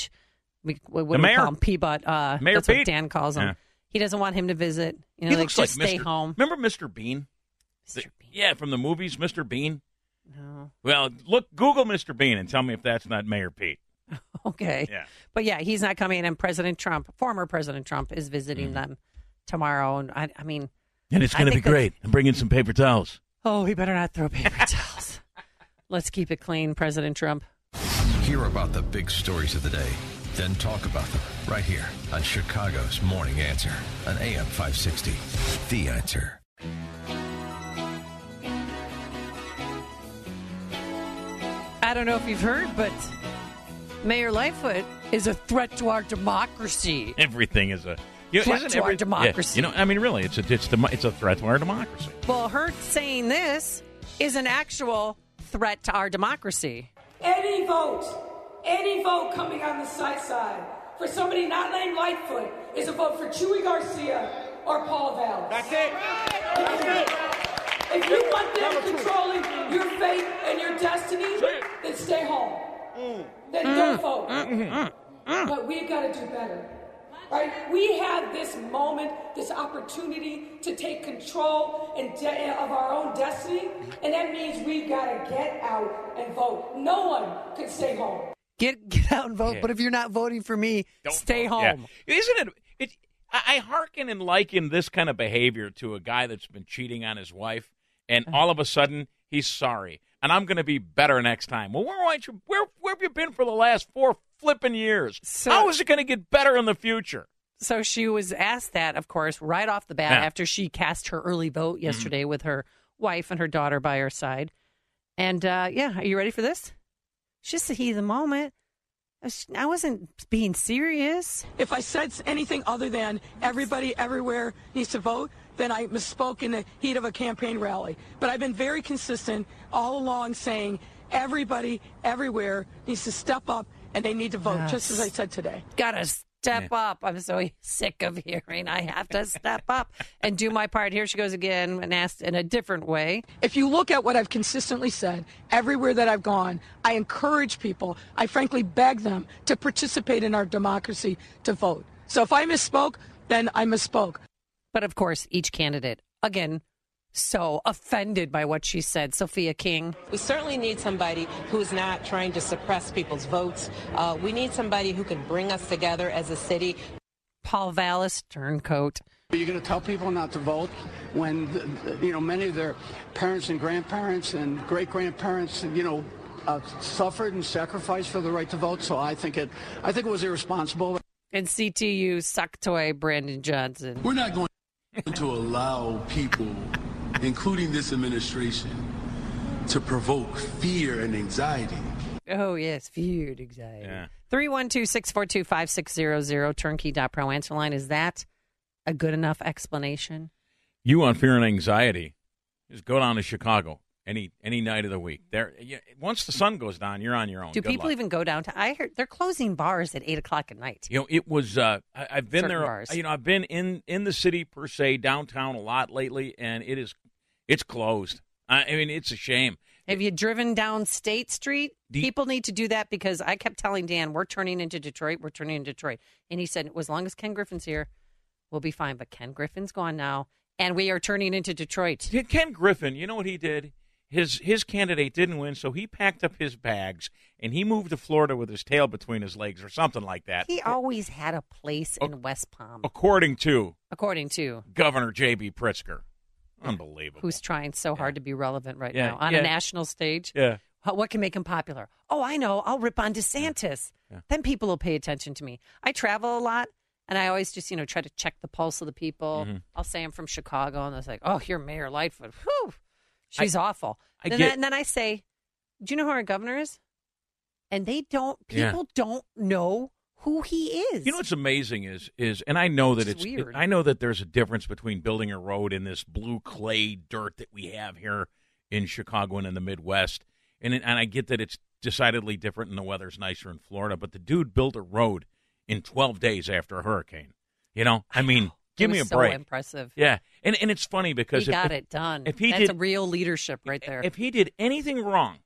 we- 0.66 0.80
what, 0.86 1.06
what 1.06 1.12
The 1.14 1.18
do 1.18 1.22
we 1.22 1.28
mayor? 1.28 1.36
call 1.36 1.48
him? 1.48 1.56
Peabot. 1.56 2.06
Uh, 2.06 2.38
Mayor 2.42 2.54
that's 2.56 2.66
Pete? 2.66 2.76
what 2.78 2.86
Dan 2.86 3.08
calls 3.08 3.36
him. 3.36 3.42
Yeah. 3.44 3.54
He 3.90 3.98
doesn't 3.98 4.18
want 4.18 4.34
him 4.36 4.48
to 4.48 4.54
visit. 4.54 4.98
You 5.16 5.24
know, 5.24 5.30
he 5.30 5.36
like 5.36 5.44
looks 5.44 5.54
just 5.56 5.78
like 5.78 5.88
stay 5.88 5.98
Mr. 5.98 6.02
home. 6.02 6.34
Remember 6.36 6.68
Mr. 6.68 6.92
Bean? 6.92 7.26
Mr. 7.88 7.94
The- 7.94 8.04
Yeah, 8.32 8.52
from 8.54 8.70
the 8.70 8.76
movies, 8.78 9.16
Mr. 9.16 9.48
Bean. 9.48 9.80
No. 10.36 10.72
Well, 10.82 11.10
look, 11.26 11.46
Google 11.54 11.84
Mr. 11.86 12.14
Bean 12.16 12.36
and 12.36 12.48
tell 12.48 12.62
me 12.62 12.74
if 12.74 12.82
that's 12.82 13.06
not 13.08 13.24
Mayor 13.26 13.50
Pete. 13.50 13.78
Okay. 14.44 14.86
Yeah. 14.88 15.06
But 15.34 15.42
yeah, 15.42 15.58
he's 15.60 15.82
not 15.82 15.96
coming. 15.96 16.24
And 16.24 16.38
President 16.38 16.78
Trump, 16.78 17.12
former 17.16 17.46
President 17.46 17.84
Trump, 17.84 18.12
is 18.12 18.26
Mm-hmm. 18.26 18.32
visiting 18.32 18.72
them 18.74 18.96
tomorrow. 19.48 19.98
And 19.98 20.12
I, 20.12 20.28
I 20.36 20.44
mean, 20.44 20.68
And 21.10 21.24
it's 21.24 21.34
going 21.34 21.46
to 21.50 21.52
be 21.54 21.60
great. 21.60 21.94
I'm 22.04 22.12
bringing 22.12 22.32
some 22.32 22.48
paper 22.48 22.72
towels. 22.72 23.20
Oh, 23.44 23.64
he 23.64 23.74
better 23.74 23.92
not 23.94 24.12
throw 24.14 24.28
paper 24.28 24.50
towels. 24.66 25.20
Let's 25.88 26.10
keep 26.10 26.30
it 26.30 26.36
clean, 26.38 26.74
President 26.76 27.16
Trump. 27.16 27.42
Hear 28.22 28.44
about 28.44 28.72
the 28.72 28.82
big 28.82 29.10
stories 29.10 29.54
of 29.56 29.62
the 29.64 29.70
day, 29.70 29.88
then 30.36 30.54
talk 30.56 30.84
about 30.84 31.06
them 31.06 31.20
right 31.48 31.64
here 31.64 31.88
on 32.12 32.22
Chicago's 32.22 33.00
Morning 33.02 33.40
Answer 33.40 33.72
on 34.06 34.18
AM 34.18 34.44
560. 34.44 35.12
The 35.70 35.88
Answer. 35.88 36.40
I 41.82 41.94
don't 41.94 42.04
know 42.04 42.16
if 42.16 42.28
you've 42.28 42.40
heard, 42.40 42.68
but 42.76 42.92
Mayor 44.04 44.30
Lightfoot 44.30 44.84
is 45.12 45.26
a 45.26 45.34
threat 45.34 45.74
to 45.78 45.88
our 45.88 46.02
democracy. 46.02 47.14
Everything 47.16 47.70
is 47.70 47.86
a 47.86 47.96
you 48.32 48.40
know, 48.40 48.44
Threat 48.44 48.56
isn't 48.58 48.70
to 48.72 48.82
our 48.82 48.94
democracy. 48.94 49.60
Yeah, 49.60 49.68
you 49.68 49.72
know, 49.72 49.80
I 49.80 49.84
mean, 49.84 50.00
really, 50.00 50.24
it's 50.24 50.36
a 50.36 50.52
it's 50.52 50.66
the 50.66 50.88
it's 50.92 51.04
a 51.04 51.12
threat 51.12 51.38
to 51.38 51.46
our 51.46 51.58
democracy. 51.58 52.10
Well, 52.26 52.48
her 52.48 52.72
saying 52.80 53.28
this 53.28 53.82
is 54.18 54.36
an 54.36 54.46
actual 54.46 55.16
threat 55.38 55.82
to 55.84 55.92
our 55.92 56.10
democracy. 56.10 56.90
Any 57.22 57.66
vote, 57.66 58.04
any 58.66 59.02
vote 59.02 59.32
coming 59.34 59.62
on 59.62 59.78
the 59.78 59.86
side 59.86 60.20
side 60.20 60.62
for 60.98 61.06
somebody 61.06 61.46
not 61.46 61.70
named 61.72 61.96
Lightfoot 61.96 62.50
is 62.74 62.88
a 62.88 62.92
vote 62.92 63.18
for 63.18 63.26
Chuy 63.28 63.62
Garcia 63.62 64.30
or 64.66 64.84
Paul 64.86 65.16
Vallas. 65.16 65.50
That's 65.50 65.72
it. 65.72 65.92
That's 66.56 66.84
it. 66.84 67.36
If 67.94 68.10
you 68.10 68.22
want 68.30 68.54
them 68.54 68.94
controlling 68.94 69.72
your 69.72 69.84
fate 69.98 70.24
and 70.44 70.60
your 70.60 70.76
destiny, 70.78 71.40
then 71.82 71.94
stay 71.94 72.24
home. 72.26 72.52
Mm. 72.98 73.24
Then 73.52 73.64
don't 73.64 73.98
mm. 73.98 74.02
vote. 74.02 74.28
Mm-hmm. 74.28 74.62
Mm-hmm. 74.62 75.32
Mm-hmm. 75.32 75.48
But 75.48 75.68
we've 75.68 75.88
got 75.88 76.12
to 76.12 76.20
do 76.20 76.26
better. 76.26 76.68
Right? 77.30 77.50
We 77.72 77.98
have 77.98 78.32
this 78.32 78.56
moment, 78.70 79.10
this 79.34 79.50
opportunity 79.50 80.44
to 80.62 80.76
take 80.76 81.02
control 81.02 81.92
and 81.96 82.14
de- 82.18 82.26
eh, 82.26 82.64
of 82.64 82.70
our 82.70 82.92
own 82.92 83.14
destiny, 83.16 83.68
and 84.02 84.12
that 84.12 84.32
means 84.32 84.64
we've 84.64 84.88
got 84.88 85.06
to 85.06 85.30
get 85.30 85.60
out 85.62 86.14
and 86.16 86.32
vote. 86.34 86.74
No 86.76 87.08
one 87.08 87.56
can 87.56 87.68
stay 87.68 87.96
home. 87.96 88.35
Get 88.58 88.88
get 88.88 89.12
out 89.12 89.26
and 89.26 89.36
vote. 89.36 89.56
Yeah. 89.56 89.60
But 89.62 89.70
if 89.70 89.80
you're 89.80 89.90
not 89.90 90.10
voting 90.10 90.42
for 90.42 90.56
me, 90.56 90.84
stay 91.10 91.46
home. 91.46 91.86
Yeah. 92.06 92.14
Isn't 92.16 92.48
it? 92.48 92.54
It 92.78 92.96
I 93.32 93.42
I 93.56 93.58
hearken 93.58 94.08
and 94.08 94.22
liken 94.22 94.68
this 94.70 94.88
kind 94.88 95.08
of 95.10 95.16
behavior 95.16 95.70
to 95.70 95.94
a 95.94 96.00
guy 96.00 96.26
that's 96.26 96.46
been 96.46 96.64
cheating 96.66 97.04
on 97.04 97.16
his 97.16 97.32
wife, 97.32 97.70
and 98.08 98.26
Uh-huh. 98.26 98.36
all 98.36 98.50
of 98.50 98.58
a 98.58 98.64
sudden 98.64 99.08
he's 99.30 99.46
sorry, 99.46 100.00
and 100.22 100.32
I'm 100.32 100.44
going 100.46 100.56
to 100.56 100.64
be 100.64 100.78
better 100.78 101.20
next 101.22 101.48
time. 101.48 101.72
Well, 101.72 101.84
where 101.84 102.02
aren't 102.06 102.26
you? 102.26 102.40
Where 102.46 102.66
where 102.80 102.94
have 102.94 103.02
you 103.02 103.10
been 103.10 103.32
for 103.32 103.44
the 103.44 103.50
last 103.50 103.88
four 103.92 104.16
flipping 104.38 104.74
years? 104.74 105.20
How 105.44 105.68
is 105.68 105.80
it 105.80 105.86
going 105.86 105.98
to 105.98 106.04
get 106.04 106.30
better 106.30 106.56
in 106.56 106.64
the 106.64 106.74
future? 106.74 107.28
So 107.58 107.82
she 107.82 108.06
was 108.06 108.32
asked 108.34 108.74
that, 108.74 108.96
of 108.96 109.08
course, 109.08 109.40
right 109.40 109.66
off 109.68 109.86
the 109.86 109.94
bat 109.94 110.10
Yeah. 110.12 110.16
Mm-hmm. 110.18 110.26
after 110.26 110.46
she 110.46 110.68
cast 110.68 111.08
her 111.08 111.20
early 111.22 111.48
vote 111.48 111.80
yesterday 111.80 112.24
with 112.26 112.42
her 112.42 112.64
wife 112.98 113.30
and 113.30 113.40
her 113.40 113.48
daughter 113.48 113.80
by 113.80 113.96
her 113.98 114.10
side. 114.10 114.52
And 115.18 115.42
uh, 115.44 115.68
yeah, 115.72 115.96
are 115.98 116.04
you 116.04 116.18
ready 116.18 116.30
for 116.30 116.42
this? 116.42 116.72
It's 117.46 117.52
just 117.52 117.68
the 117.68 117.74
heat 117.74 117.90
of 117.90 117.96
the 117.96 118.02
moment. 118.02 118.52
I 119.22 119.26
was- 119.26 119.46
I 119.54 119.66
wasn't 119.66 120.10
being 120.30 120.52
serious. 120.52 121.46
If 121.58 121.72
I 121.72 121.78
said 121.78 122.12
anything 122.26 122.64
other 122.66 122.90
than 122.90 123.20
everybody 123.40 123.96
everywhere 123.96 124.52
needs 124.74 124.90
to 124.90 124.98
vote, 124.98 125.30
then 125.56 125.70
I 125.70 125.86
misspoke 125.86 126.42
in 126.42 126.50
the 126.50 126.64
heat 126.80 126.96
of 126.96 127.04
a 127.04 127.12
campaign 127.12 127.60
rally. 127.60 127.96
But 128.18 128.30
I've 128.30 128.40
been 128.40 128.52
very 128.52 128.82
consistent 128.82 129.46
all 129.72 129.96
along 129.96 130.34
saying 130.34 130.80
everybody 131.12 131.80
everywhere 132.02 132.66
needs 132.84 133.04
to 133.04 133.12
step 133.12 133.48
up 133.48 133.68
and 133.94 134.04
they 134.04 134.12
need 134.12 134.32
to 134.32 134.38
vote, 134.38 134.68
just 134.68 134.90
as 134.90 134.98
I 134.98 135.08
said 135.08 135.30
today. 135.30 135.62
Gotta 135.76 136.12
step 136.46 136.72
up. 136.72 136.98
I'm 137.02 137.20
so 137.20 137.48
sick 137.60 138.02
of 138.02 138.20
hearing 138.24 138.68
I 138.68 138.82
have 138.82 139.08
to 139.10 139.24
step 139.26 139.64
up 139.68 139.92
and 140.20 140.36
do 140.36 140.50
my 140.50 140.66
part. 140.66 140.92
Here 140.92 141.06
she 141.06 141.18
goes 141.18 141.32
again 141.32 141.82
and 141.82 141.92
asked 141.92 142.22
in 142.22 142.34
a 142.34 142.42
different 142.42 142.86
way. 142.86 143.22
If 143.42 143.56
you 143.56 143.68
look 143.68 143.90
at 143.90 144.04
what 144.04 144.16
I've 144.16 144.28
consistently 144.28 144.90
said, 144.90 145.24
everywhere 145.50 145.94
that 145.94 146.08
I've 146.08 146.22
gone, 146.22 146.60
I 146.84 146.92
encourage 146.94 147.58
people, 147.58 147.96
I 148.16 148.26
frankly 148.26 148.62
beg 148.62 149.00
them 149.00 149.26
to 149.46 149.56
participate 149.56 150.22
in 150.22 150.34
our 150.34 150.46
democracy 150.46 151.18
to 151.44 151.52
vote. 151.52 151.84
So 152.06 152.22
if 152.22 152.32
I 152.32 152.44
misspoke, 152.46 152.96
then 153.28 153.50
I 153.54 153.64
misspoke. 153.64 154.16
But 154.72 154.84
of 154.84 154.94
course, 154.94 155.26
each 155.30 155.52
candidate, 155.52 156.00
again, 156.22 156.60
so 157.16 157.60
offended 157.64 158.30
by 158.30 158.44
what 158.44 158.64
she 158.64 158.80
said. 158.80 159.14
Sophia 159.14 159.54
King. 159.54 159.94
We 160.10 160.18
certainly 160.18 160.56
need 160.56 160.78
somebody 160.80 161.26
who's 161.50 161.72
not 161.72 162.04
trying 162.04 162.32
to 162.32 162.40
suppress 162.40 162.90
people's 162.90 163.26
votes. 163.26 163.70
Uh, 163.94 164.16
we 164.22 164.32
need 164.32 164.52
somebody 164.52 164.92
who 164.92 165.04
can 165.04 165.22
bring 165.26 165.52
us 165.52 165.68
together 165.68 166.10
as 166.10 166.30
a 166.30 166.36
city. 166.36 166.76
Paul 167.44 167.72
Vallas, 167.72 168.22
turncoat. 168.28 169.00
Are 169.30 169.36
you 169.36 169.46
going 169.46 169.58
to 169.58 169.64
tell 169.64 169.80
people 169.80 170.10
not 170.10 170.30
to 170.32 170.38
vote 170.38 170.70
when, 171.12 171.48
you 172.00 172.12
know, 172.12 172.20
many 172.20 172.46
of 172.46 172.54
their 172.54 172.76
parents 173.14 173.48
and 173.48 173.58
grandparents 173.58 174.34
and 174.34 174.64
great 174.66 174.90
grandparents, 174.90 175.64
you 175.64 175.82
know, 175.82 176.04
uh, 176.46 176.60
suffered 176.80 177.34
and 177.34 177.44
sacrificed 177.44 178.10
for 178.10 178.20
the 178.20 178.30
right 178.30 178.48
to 178.50 178.56
vote? 178.56 178.82
So 178.82 178.96
I 178.96 179.14
think 179.14 179.36
it, 179.36 179.50
I 179.82 179.92
think 179.92 180.06
it 180.06 180.10
was 180.10 180.22
irresponsible. 180.22 181.00
And 181.32 181.46
CTU 181.46 182.22
suck 182.22 182.58
toy 182.60 182.92
Brandon 182.92 183.42
Johnson. 183.42 184.00
We're 184.02 184.14
not 184.14 184.32
going 184.32 184.48
to 185.12 185.24
allow 185.26 185.98
people, 186.08 186.54
including 187.22 187.72
this 187.72 187.92
administration, 187.92 188.70
to 189.68 189.80
provoke 189.80 190.36
fear 190.36 191.00
and 191.00 191.14
anxiety. 191.14 191.76
Oh, 192.28 192.54
yes, 192.54 192.88
feared 192.88 193.40
anxiety. 193.40 193.84
Yeah. 193.86 194.06
312 194.30 194.88
642 194.88 195.44
5600 195.44 196.56
turnkey.pro 196.56 197.30
answer 197.30 197.54
line. 197.54 197.72
Is 197.72 197.88
that 197.88 198.24
a 198.86 198.92
good 198.94 199.14
enough 199.14 199.40
explanation? 199.42 200.30
You 200.84 201.02
on 201.02 201.14
fear 201.14 201.36
and 201.36 201.44
anxiety, 201.44 202.14
just 202.70 202.84
go 202.84 202.98
down 202.98 203.16
to 203.16 203.22
Chicago 203.22 203.80
any 204.06 204.30
any 204.42 204.60
night 204.60 204.84
of 204.84 204.90
the 204.92 205.00
week. 205.00 205.22
There, 205.32 205.52
you, 205.58 205.78
once 206.00 206.24
the 206.26 206.32
sun 206.32 206.58
goes 206.58 206.78
down, 206.78 207.00
you're 207.00 207.14
on 207.14 207.28
your 207.28 207.44
own. 207.44 207.52
Do 207.52 207.60
Good 207.60 207.68
people 207.70 207.86
luck. 207.86 207.92
even 207.92 208.08
go 208.08 208.22
down 208.22 208.44
to? 208.44 208.56
I 208.58 208.74
heard 208.74 208.90
they're 208.96 209.06
closing 209.06 209.56
bars 209.56 209.94
at 209.96 210.02
8 210.04 210.18
o'clock 210.18 210.50
at 210.52 210.58
night. 210.58 210.86
You 210.90 211.00
know, 211.00 211.06
it 211.10 211.26
was. 211.26 211.58
Uh, 211.58 211.80
I, 211.94 212.06
I've 212.10 212.30
been 212.30 212.42
Certain 212.42 212.56
there. 212.56 212.66
bars. 212.66 212.94
You 212.94 213.02
know, 213.02 213.10
I've 213.10 213.24
been 213.24 213.44
in 213.44 213.82
in 213.88 214.04
the 214.04 214.12
city 214.12 214.44
per 214.44 214.68
se, 214.68 214.98
downtown 214.98 215.56
a 215.56 215.60
lot 215.60 215.90
lately, 215.90 216.34
and 216.38 216.62
it 216.64 216.78
is 216.78 216.94
it's 217.48 217.62
closed. 217.62 218.20
I, 218.48 218.64
I 218.64 218.76
mean, 218.76 218.90
it's 218.90 219.10
a 219.10 219.16
shame. 219.16 219.56
Have 219.88 220.00
you 220.00 220.10
driven 220.10 220.52
down 220.54 220.84
State 220.86 221.30
Street? 221.30 221.72
Do 221.90 221.98
you- 222.00 222.06
People 222.06 222.26
need 222.26 222.44
to 222.44 222.52
do 222.52 222.66
that 222.68 222.90
because 222.90 223.20
I 223.20 223.36
kept 223.36 223.58
telling 223.58 223.86
Dan, 223.86 224.12
we're 224.12 224.24
turning 224.24 224.60
into 224.60 224.80
Detroit, 224.80 225.18
we're 225.20 225.30
turning 225.30 225.56
into 225.56 225.72
Detroit. 225.72 226.00
And 226.30 226.40
he 226.40 226.46
said, 226.46 226.70
as 226.76 226.88
long 226.88 227.06
as 227.06 227.14
Ken 227.14 227.34
Griffin's 227.34 227.64
here, 227.64 227.88
we'll 228.50 228.60
be 228.60 228.70
fine. 228.72 228.96
But 228.96 229.10
Ken 229.10 229.32
Griffin's 229.32 229.70
gone 229.72 229.96
now, 229.96 230.26
and 230.58 230.74
we 230.74 230.90
are 230.90 230.98
turning 230.98 231.34
into 231.34 231.54
Detroit. 231.54 232.10
Ken 232.28 232.52
Griffin, 232.52 232.96
you 232.96 233.06
know 233.06 233.14
what 233.14 233.26
he 233.26 233.36
did? 233.36 233.72
His 234.08 234.38
his 234.38 234.62
candidate 234.62 235.12
didn't 235.14 235.38
win, 235.38 235.56
so 235.56 235.72
he 235.72 235.88
packed 235.88 236.22
up 236.22 236.34
his 236.38 236.54
bags 236.54 237.10
and 237.40 237.52
he 237.52 237.64
moved 237.64 237.90
to 237.90 237.96
Florida 237.96 238.36
with 238.36 238.48
his 238.48 238.62
tail 238.62 238.86
between 238.86 239.20
his 239.20 239.36
legs 239.36 239.64
or 239.64 239.68
something 239.68 240.02
like 240.02 240.26
that. 240.26 240.46
He 240.46 240.60
always 240.62 241.08
had 241.08 241.34
a 241.34 241.42
place 241.42 241.98
in 242.00 242.22
West 242.22 242.52
Palm, 242.52 242.82
According 242.84 243.34
to 243.38 243.74
according 243.90 244.28
to 244.30 244.62
Governor 244.72 245.10
J.B. 245.10 245.50
Pritzker. 245.50 246.02
Unbelievable. 246.62 247.20
who's 247.20 247.40
trying 247.40 247.72
so 247.74 247.94
hard 247.94 248.14
to 248.16 248.20
be 248.20 248.34
relevant 248.34 248.78
right 248.78 248.94
Yeah, 248.94 249.08
now 249.08 249.16
on 249.20 249.32
yeah. 249.32 249.38
a 249.40 249.42
national 249.42 249.84
stage. 249.84 250.32
Yeah. 250.34 250.58
How- 250.80 250.94
What 250.94 251.10
can 251.10 251.20
make 251.20 251.34
him 251.36 251.44
popular? 251.44 251.88
Oh, 252.08 252.22
I 252.22 252.36
know. 252.36 252.60
I'll 252.60 252.78
rip 252.78 252.98
on 252.98 253.12
DeSantis. 253.14 253.92
Then 254.28 254.42
people 254.42 254.68
will 254.68 254.78
pay 254.78 254.94
attention 254.94 255.34
to 255.34 255.44
me. 255.44 255.58
I 255.82 255.92
travel 255.92 256.38
a 256.38 256.40
lot, 256.40 256.68
and 257.08 257.18
I 257.18 257.26
always 257.28 257.50
just, 257.52 257.70
you 257.70 257.76
know, 257.76 257.84
try 257.84 258.02
to 258.02 258.10
check 258.10 258.36
the 258.40 258.48
pulse 258.48 258.80
of 258.80 258.86
the 258.86 258.92
people. 258.92 259.44
Mhm. 259.48 259.62
I'll 259.74 259.84
say 259.84 260.02
I'm 260.04 260.12
from 260.12 260.26
Chicago, 260.26 260.86
and 260.86 260.94
it's 260.96 261.08
like, 261.08 261.20
oh, 261.22 261.40
you're 261.46 261.58
Mayor 261.58 261.90
Lightfoot. 261.90 262.32
Whew, 262.44 262.72
she's 263.30 263.56
awful. 263.56 263.98
I 264.22 264.28
and, 264.28 264.30
get- 264.32 264.38
then, 264.38 264.52
and 264.54 264.64
then 264.64 264.72
I 264.74 264.82
say, 264.82 265.24
do 265.82 265.92
you 265.92 265.96
know 265.96 266.04
who 266.04 266.10
our 266.10 266.22
governor 266.22 266.56
is? 266.56 266.78
And 267.70 267.84
they 267.84 268.02
don't, 268.02 268.38
Yeah. 268.48 268.70
people 268.70 268.88
don't 268.94 269.24
know 269.34 269.90
who 270.26 270.42
he 270.42 270.66
is. 270.92 271.06
You 271.06 271.12
know 271.12 271.18
what's 271.18 271.32
amazing 271.32 271.84
is 271.84 272.10
is 272.18 272.42
and 272.42 272.58
I 272.58 272.66
know 272.68 272.94
that 272.96 273.08
It's 273.08 273.24
it's 273.24 273.24
weird. 273.24 273.54
I 273.56 273.64
know 273.66 273.82
that 273.82 274.00
there's 274.00 274.20
a 274.20 274.24
difference 274.26 274.66
between 274.66 275.00
building 275.00 275.30
a 275.32 275.38
road 275.38 275.72
in 275.72 275.84
this 275.84 276.02
blue 276.04 276.40
clay 276.40 276.96
dirt 276.96 277.36
that 277.38 277.48
we 277.52 277.66
have 277.68 277.96
here 277.96 278.26
in 278.70 278.86
Chicago 278.86 279.38
and 279.38 279.46
in 279.46 279.54
the 279.54 279.60
Midwest. 279.60 280.24
And 280.60 280.74
it- 280.74 280.82
and 280.84 280.98
I 280.98 281.04
get 281.04 281.28
that 281.28 281.40
it's 281.40 281.58
decidedly 281.80 282.36
different 282.36 282.70
and 282.70 282.76
the 282.78 282.82
weather's 282.82 283.18
nicer 283.18 283.48
in 283.50 283.58
Florida, 283.60 283.96
but 283.96 284.10
the 284.12 284.18
dude 284.18 284.52
built 284.52 284.74
a 284.74 284.82
road 284.82 285.24
in 285.68 285.80
12 285.80 286.18
days 286.18 286.50
after 286.50 286.78
a 286.80 286.82
hurricane. 286.82 287.32
You 287.74 287.84
know? 287.84 288.04
I 288.10 288.22
mean, 288.22 288.50
give 288.76 288.90
It 288.90 288.94
me 288.94 288.98
a 288.98 289.04
so 289.04 289.16
break. 289.18 289.32
impressive. 289.34 289.92
Yeah. 289.94 290.18
And 290.42 290.56
and 290.60 290.70
it's 290.72 290.84
funny 290.84 291.12
because 291.12 291.46
he 291.46 291.52
if- 291.52 291.54
got 291.54 291.66
if, 291.72 291.78
it 291.78 291.88
done. 291.88 292.24
if 292.26 292.38
he 292.40 292.50
That's 292.50 292.62
did- 292.62 292.70
a 292.70 292.74
real 292.74 293.06
leadership 293.06 293.60
right 293.64 293.82
there. 293.86 294.00
if 294.02 294.16
he 294.16 294.32
did 294.32 294.50
anything 294.58 294.98
wrong, 295.04 295.38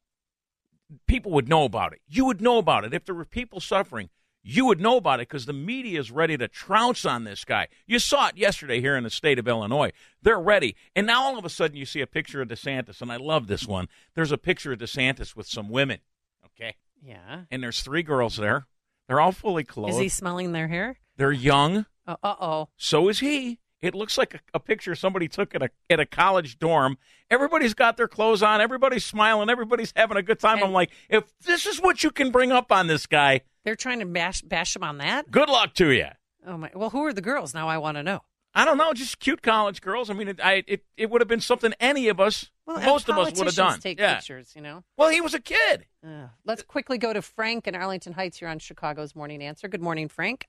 people 1.07 1.33
would 1.33 1.49
know 1.49 1.64
about 1.64 1.93
it. 1.93 2.01
You 2.09 2.24
would 2.24 2.41
know 2.41 2.59
about 2.59 2.85
it. 2.85 2.95
If 2.95 3.05
there 3.05 3.14
were 3.14 3.24
people 3.24 3.61
suffering, 3.61 4.09
you 4.43 4.64
would 4.66 4.80
know 4.80 4.97
about 4.97 5.20
it 5.20 5.28
because 5.28 5.47
the 5.47 5.53
media 5.53 6.01
is 6.01 6.11
ready 6.11 6.36
to 6.38 6.49
trounce 6.49 7.05
on 7.05 7.24
this 7.24 7.45
guy. 7.45 7.68
You 7.86 7.99
saw 7.99 8.28
it 8.28 8.36
yesterday 8.38 8.80
here 8.80 8.97
in 8.97 9.05
the 9.05 9.11
state 9.11 9.38
of 9.38 9.47
Illinois. 9.47 9.93
They're 10.22 10.41
ready. 10.41 10.76
And 10.97 11.07
now 11.07 11.22
all 11.22 11.38
of 11.38 11.45
a 11.45 11.51
sudden 11.51 11.76
you 11.76 11.84
see 11.84 12.01
a 12.01 12.07
picture 12.07 12.41
of 12.41 12.49
DeSantis, 12.49 13.03
and 13.03 13.12
I 13.12 13.16
love 13.16 13.47
this 13.47 13.66
one. 13.66 13.88
There's 14.14 14.32
a 14.32 14.38
picture 14.38 14.72
of 14.72 14.78
DeSantis 14.78 15.36
with 15.36 15.47
some 15.47 15.68
women, 15.68 15.99
okay? 16.47 16.76
yeah. 17.03 17.43
And 17.51 17.62
there's 17.62 17.80
three 17.80 18.03
girls 18.03 18.36
there. 18.36 18.66
They're 19.09 19.20
all 19.20 19.32
fully 19.32 19.64
clothed. 19.64 19.95
Is 19.95 19.99
he 19.99 20.09
smelling 20.09 20.53
their 20.53 20.68
hair? 20.68 20.99
They're 21.16 21.32
young. 21.32 21.86
Uh 22.07 22.16
oh. 22.22 22.68
So 22.76 23.09
is 23.09 23.20
he. 23.20 23.59
It 23.82 23.95
looks 23.95 24.18
like 24.18 24.34
a, 24.34 24.41
a 24.55 24.61
picture 24.61 24.95
somebody 24.95 25.26
took 25.26 25.55
at 25.55 25.62
a 25.62 25.70
at 25.88 26.01
a 26.01 26.07
college 26.07 26.59
dorm. 26.59 26.99
Everybody's 27.30 27.74
got 27.74 27.97
their 27.97 28.09
clothes 28.09 28.43
on. 28.43 28.61
Everybody's 28.61 29.05
smiling. 29.05 29.49
Everybody's 29.49 29.93
having 29.97 30.16
a 30.16 30.22
good 30.22 30.38
time. 30.38 30.62
I'm 30.62 30.72
like, 30.72 30.91
if 31.09 31.24
this 31.41 31.66
is 31.66 31.80
what 31.80 32.05
you 32.05 32.11
can 32.11 32.30
bring 32.30 32.53
up 32.53 32.70
on 32.70 32.86
this 32.88 33.07
guy, 33.07 33.43
They're 33.64 33.76
trying 33.76 34.00
to 34.00 34.06
bash 34.06 34.42
bash 34.42 34.74
him 34.76 34.84
on 34.84 34.98
that. 34.98 35.30
good 35.30 35.48
luck 35.48 35.74
to 35.74 35.90
you. 35.90 36.06
Oh 36.46 36.56
my! 36.56 36.70
Well, 36.74 36.90
who 36.90 37.04
are 37.04 37.12
the 37.12 37.20
girls? 37.20 37.52
Now 37.54 37.68
I 37.68 37.78
want 37.78 37.96
to 37.96 38.02
know. 38.02 38.22
I 38.52 38.64
don't 38.64 38.78
know, 38.78 38.92
just 38.92 39.20
cute 39.20 39.42
college 39.42 39.80
girls. 39.80 40.11
I 40.11 40.14
mean, 40.14 40.26
it, 40.26 40.40
I, 40.42 40.64
it, 40.66 40.84
it 40.96 41.08
would 41.08 41.20
have 41.20 41.28
been 41.28 41.40
something 41.40 41.72
any 41.78 42.08
of 42.08 42.18
us, 42.18 42.50
Well, 42.66 42.80
most 42.80 43.08
of 43.08 43.16
us 43.16 43.26
would 43.38 43.46
have 43.46 43.54
politicians 43.54 43.56
done. 43.56 43.80
Take 43.80 44.00
yeah. 44.00 44.16
pictures, 44.16 44.52
you 44.56 44.61
know. 44.62 44.82
Well, 44.96 45.08
he 45.08 45.20
was 45.20 45.34
a 45.34 45.40
kid. 45.40 45.86
Uh, 46.04 46.26
let's 46.44 46.64
quickly 46.64 46.98
go 46.98 47.12
to 47.12 47.22
Frank 47.22 47.68
in 47.68 47.76
Arlington 47.76 48.14
Heights 48.14 48.38
here 48.38 48.48
on 48.48 48.58
Chicago's 48.58 49.14
Morning 49.14 49.40
Answer. 49.40 49.68
Good 49.68 49.82
morning, 49.82 50.08
Frank. 50.08 50.48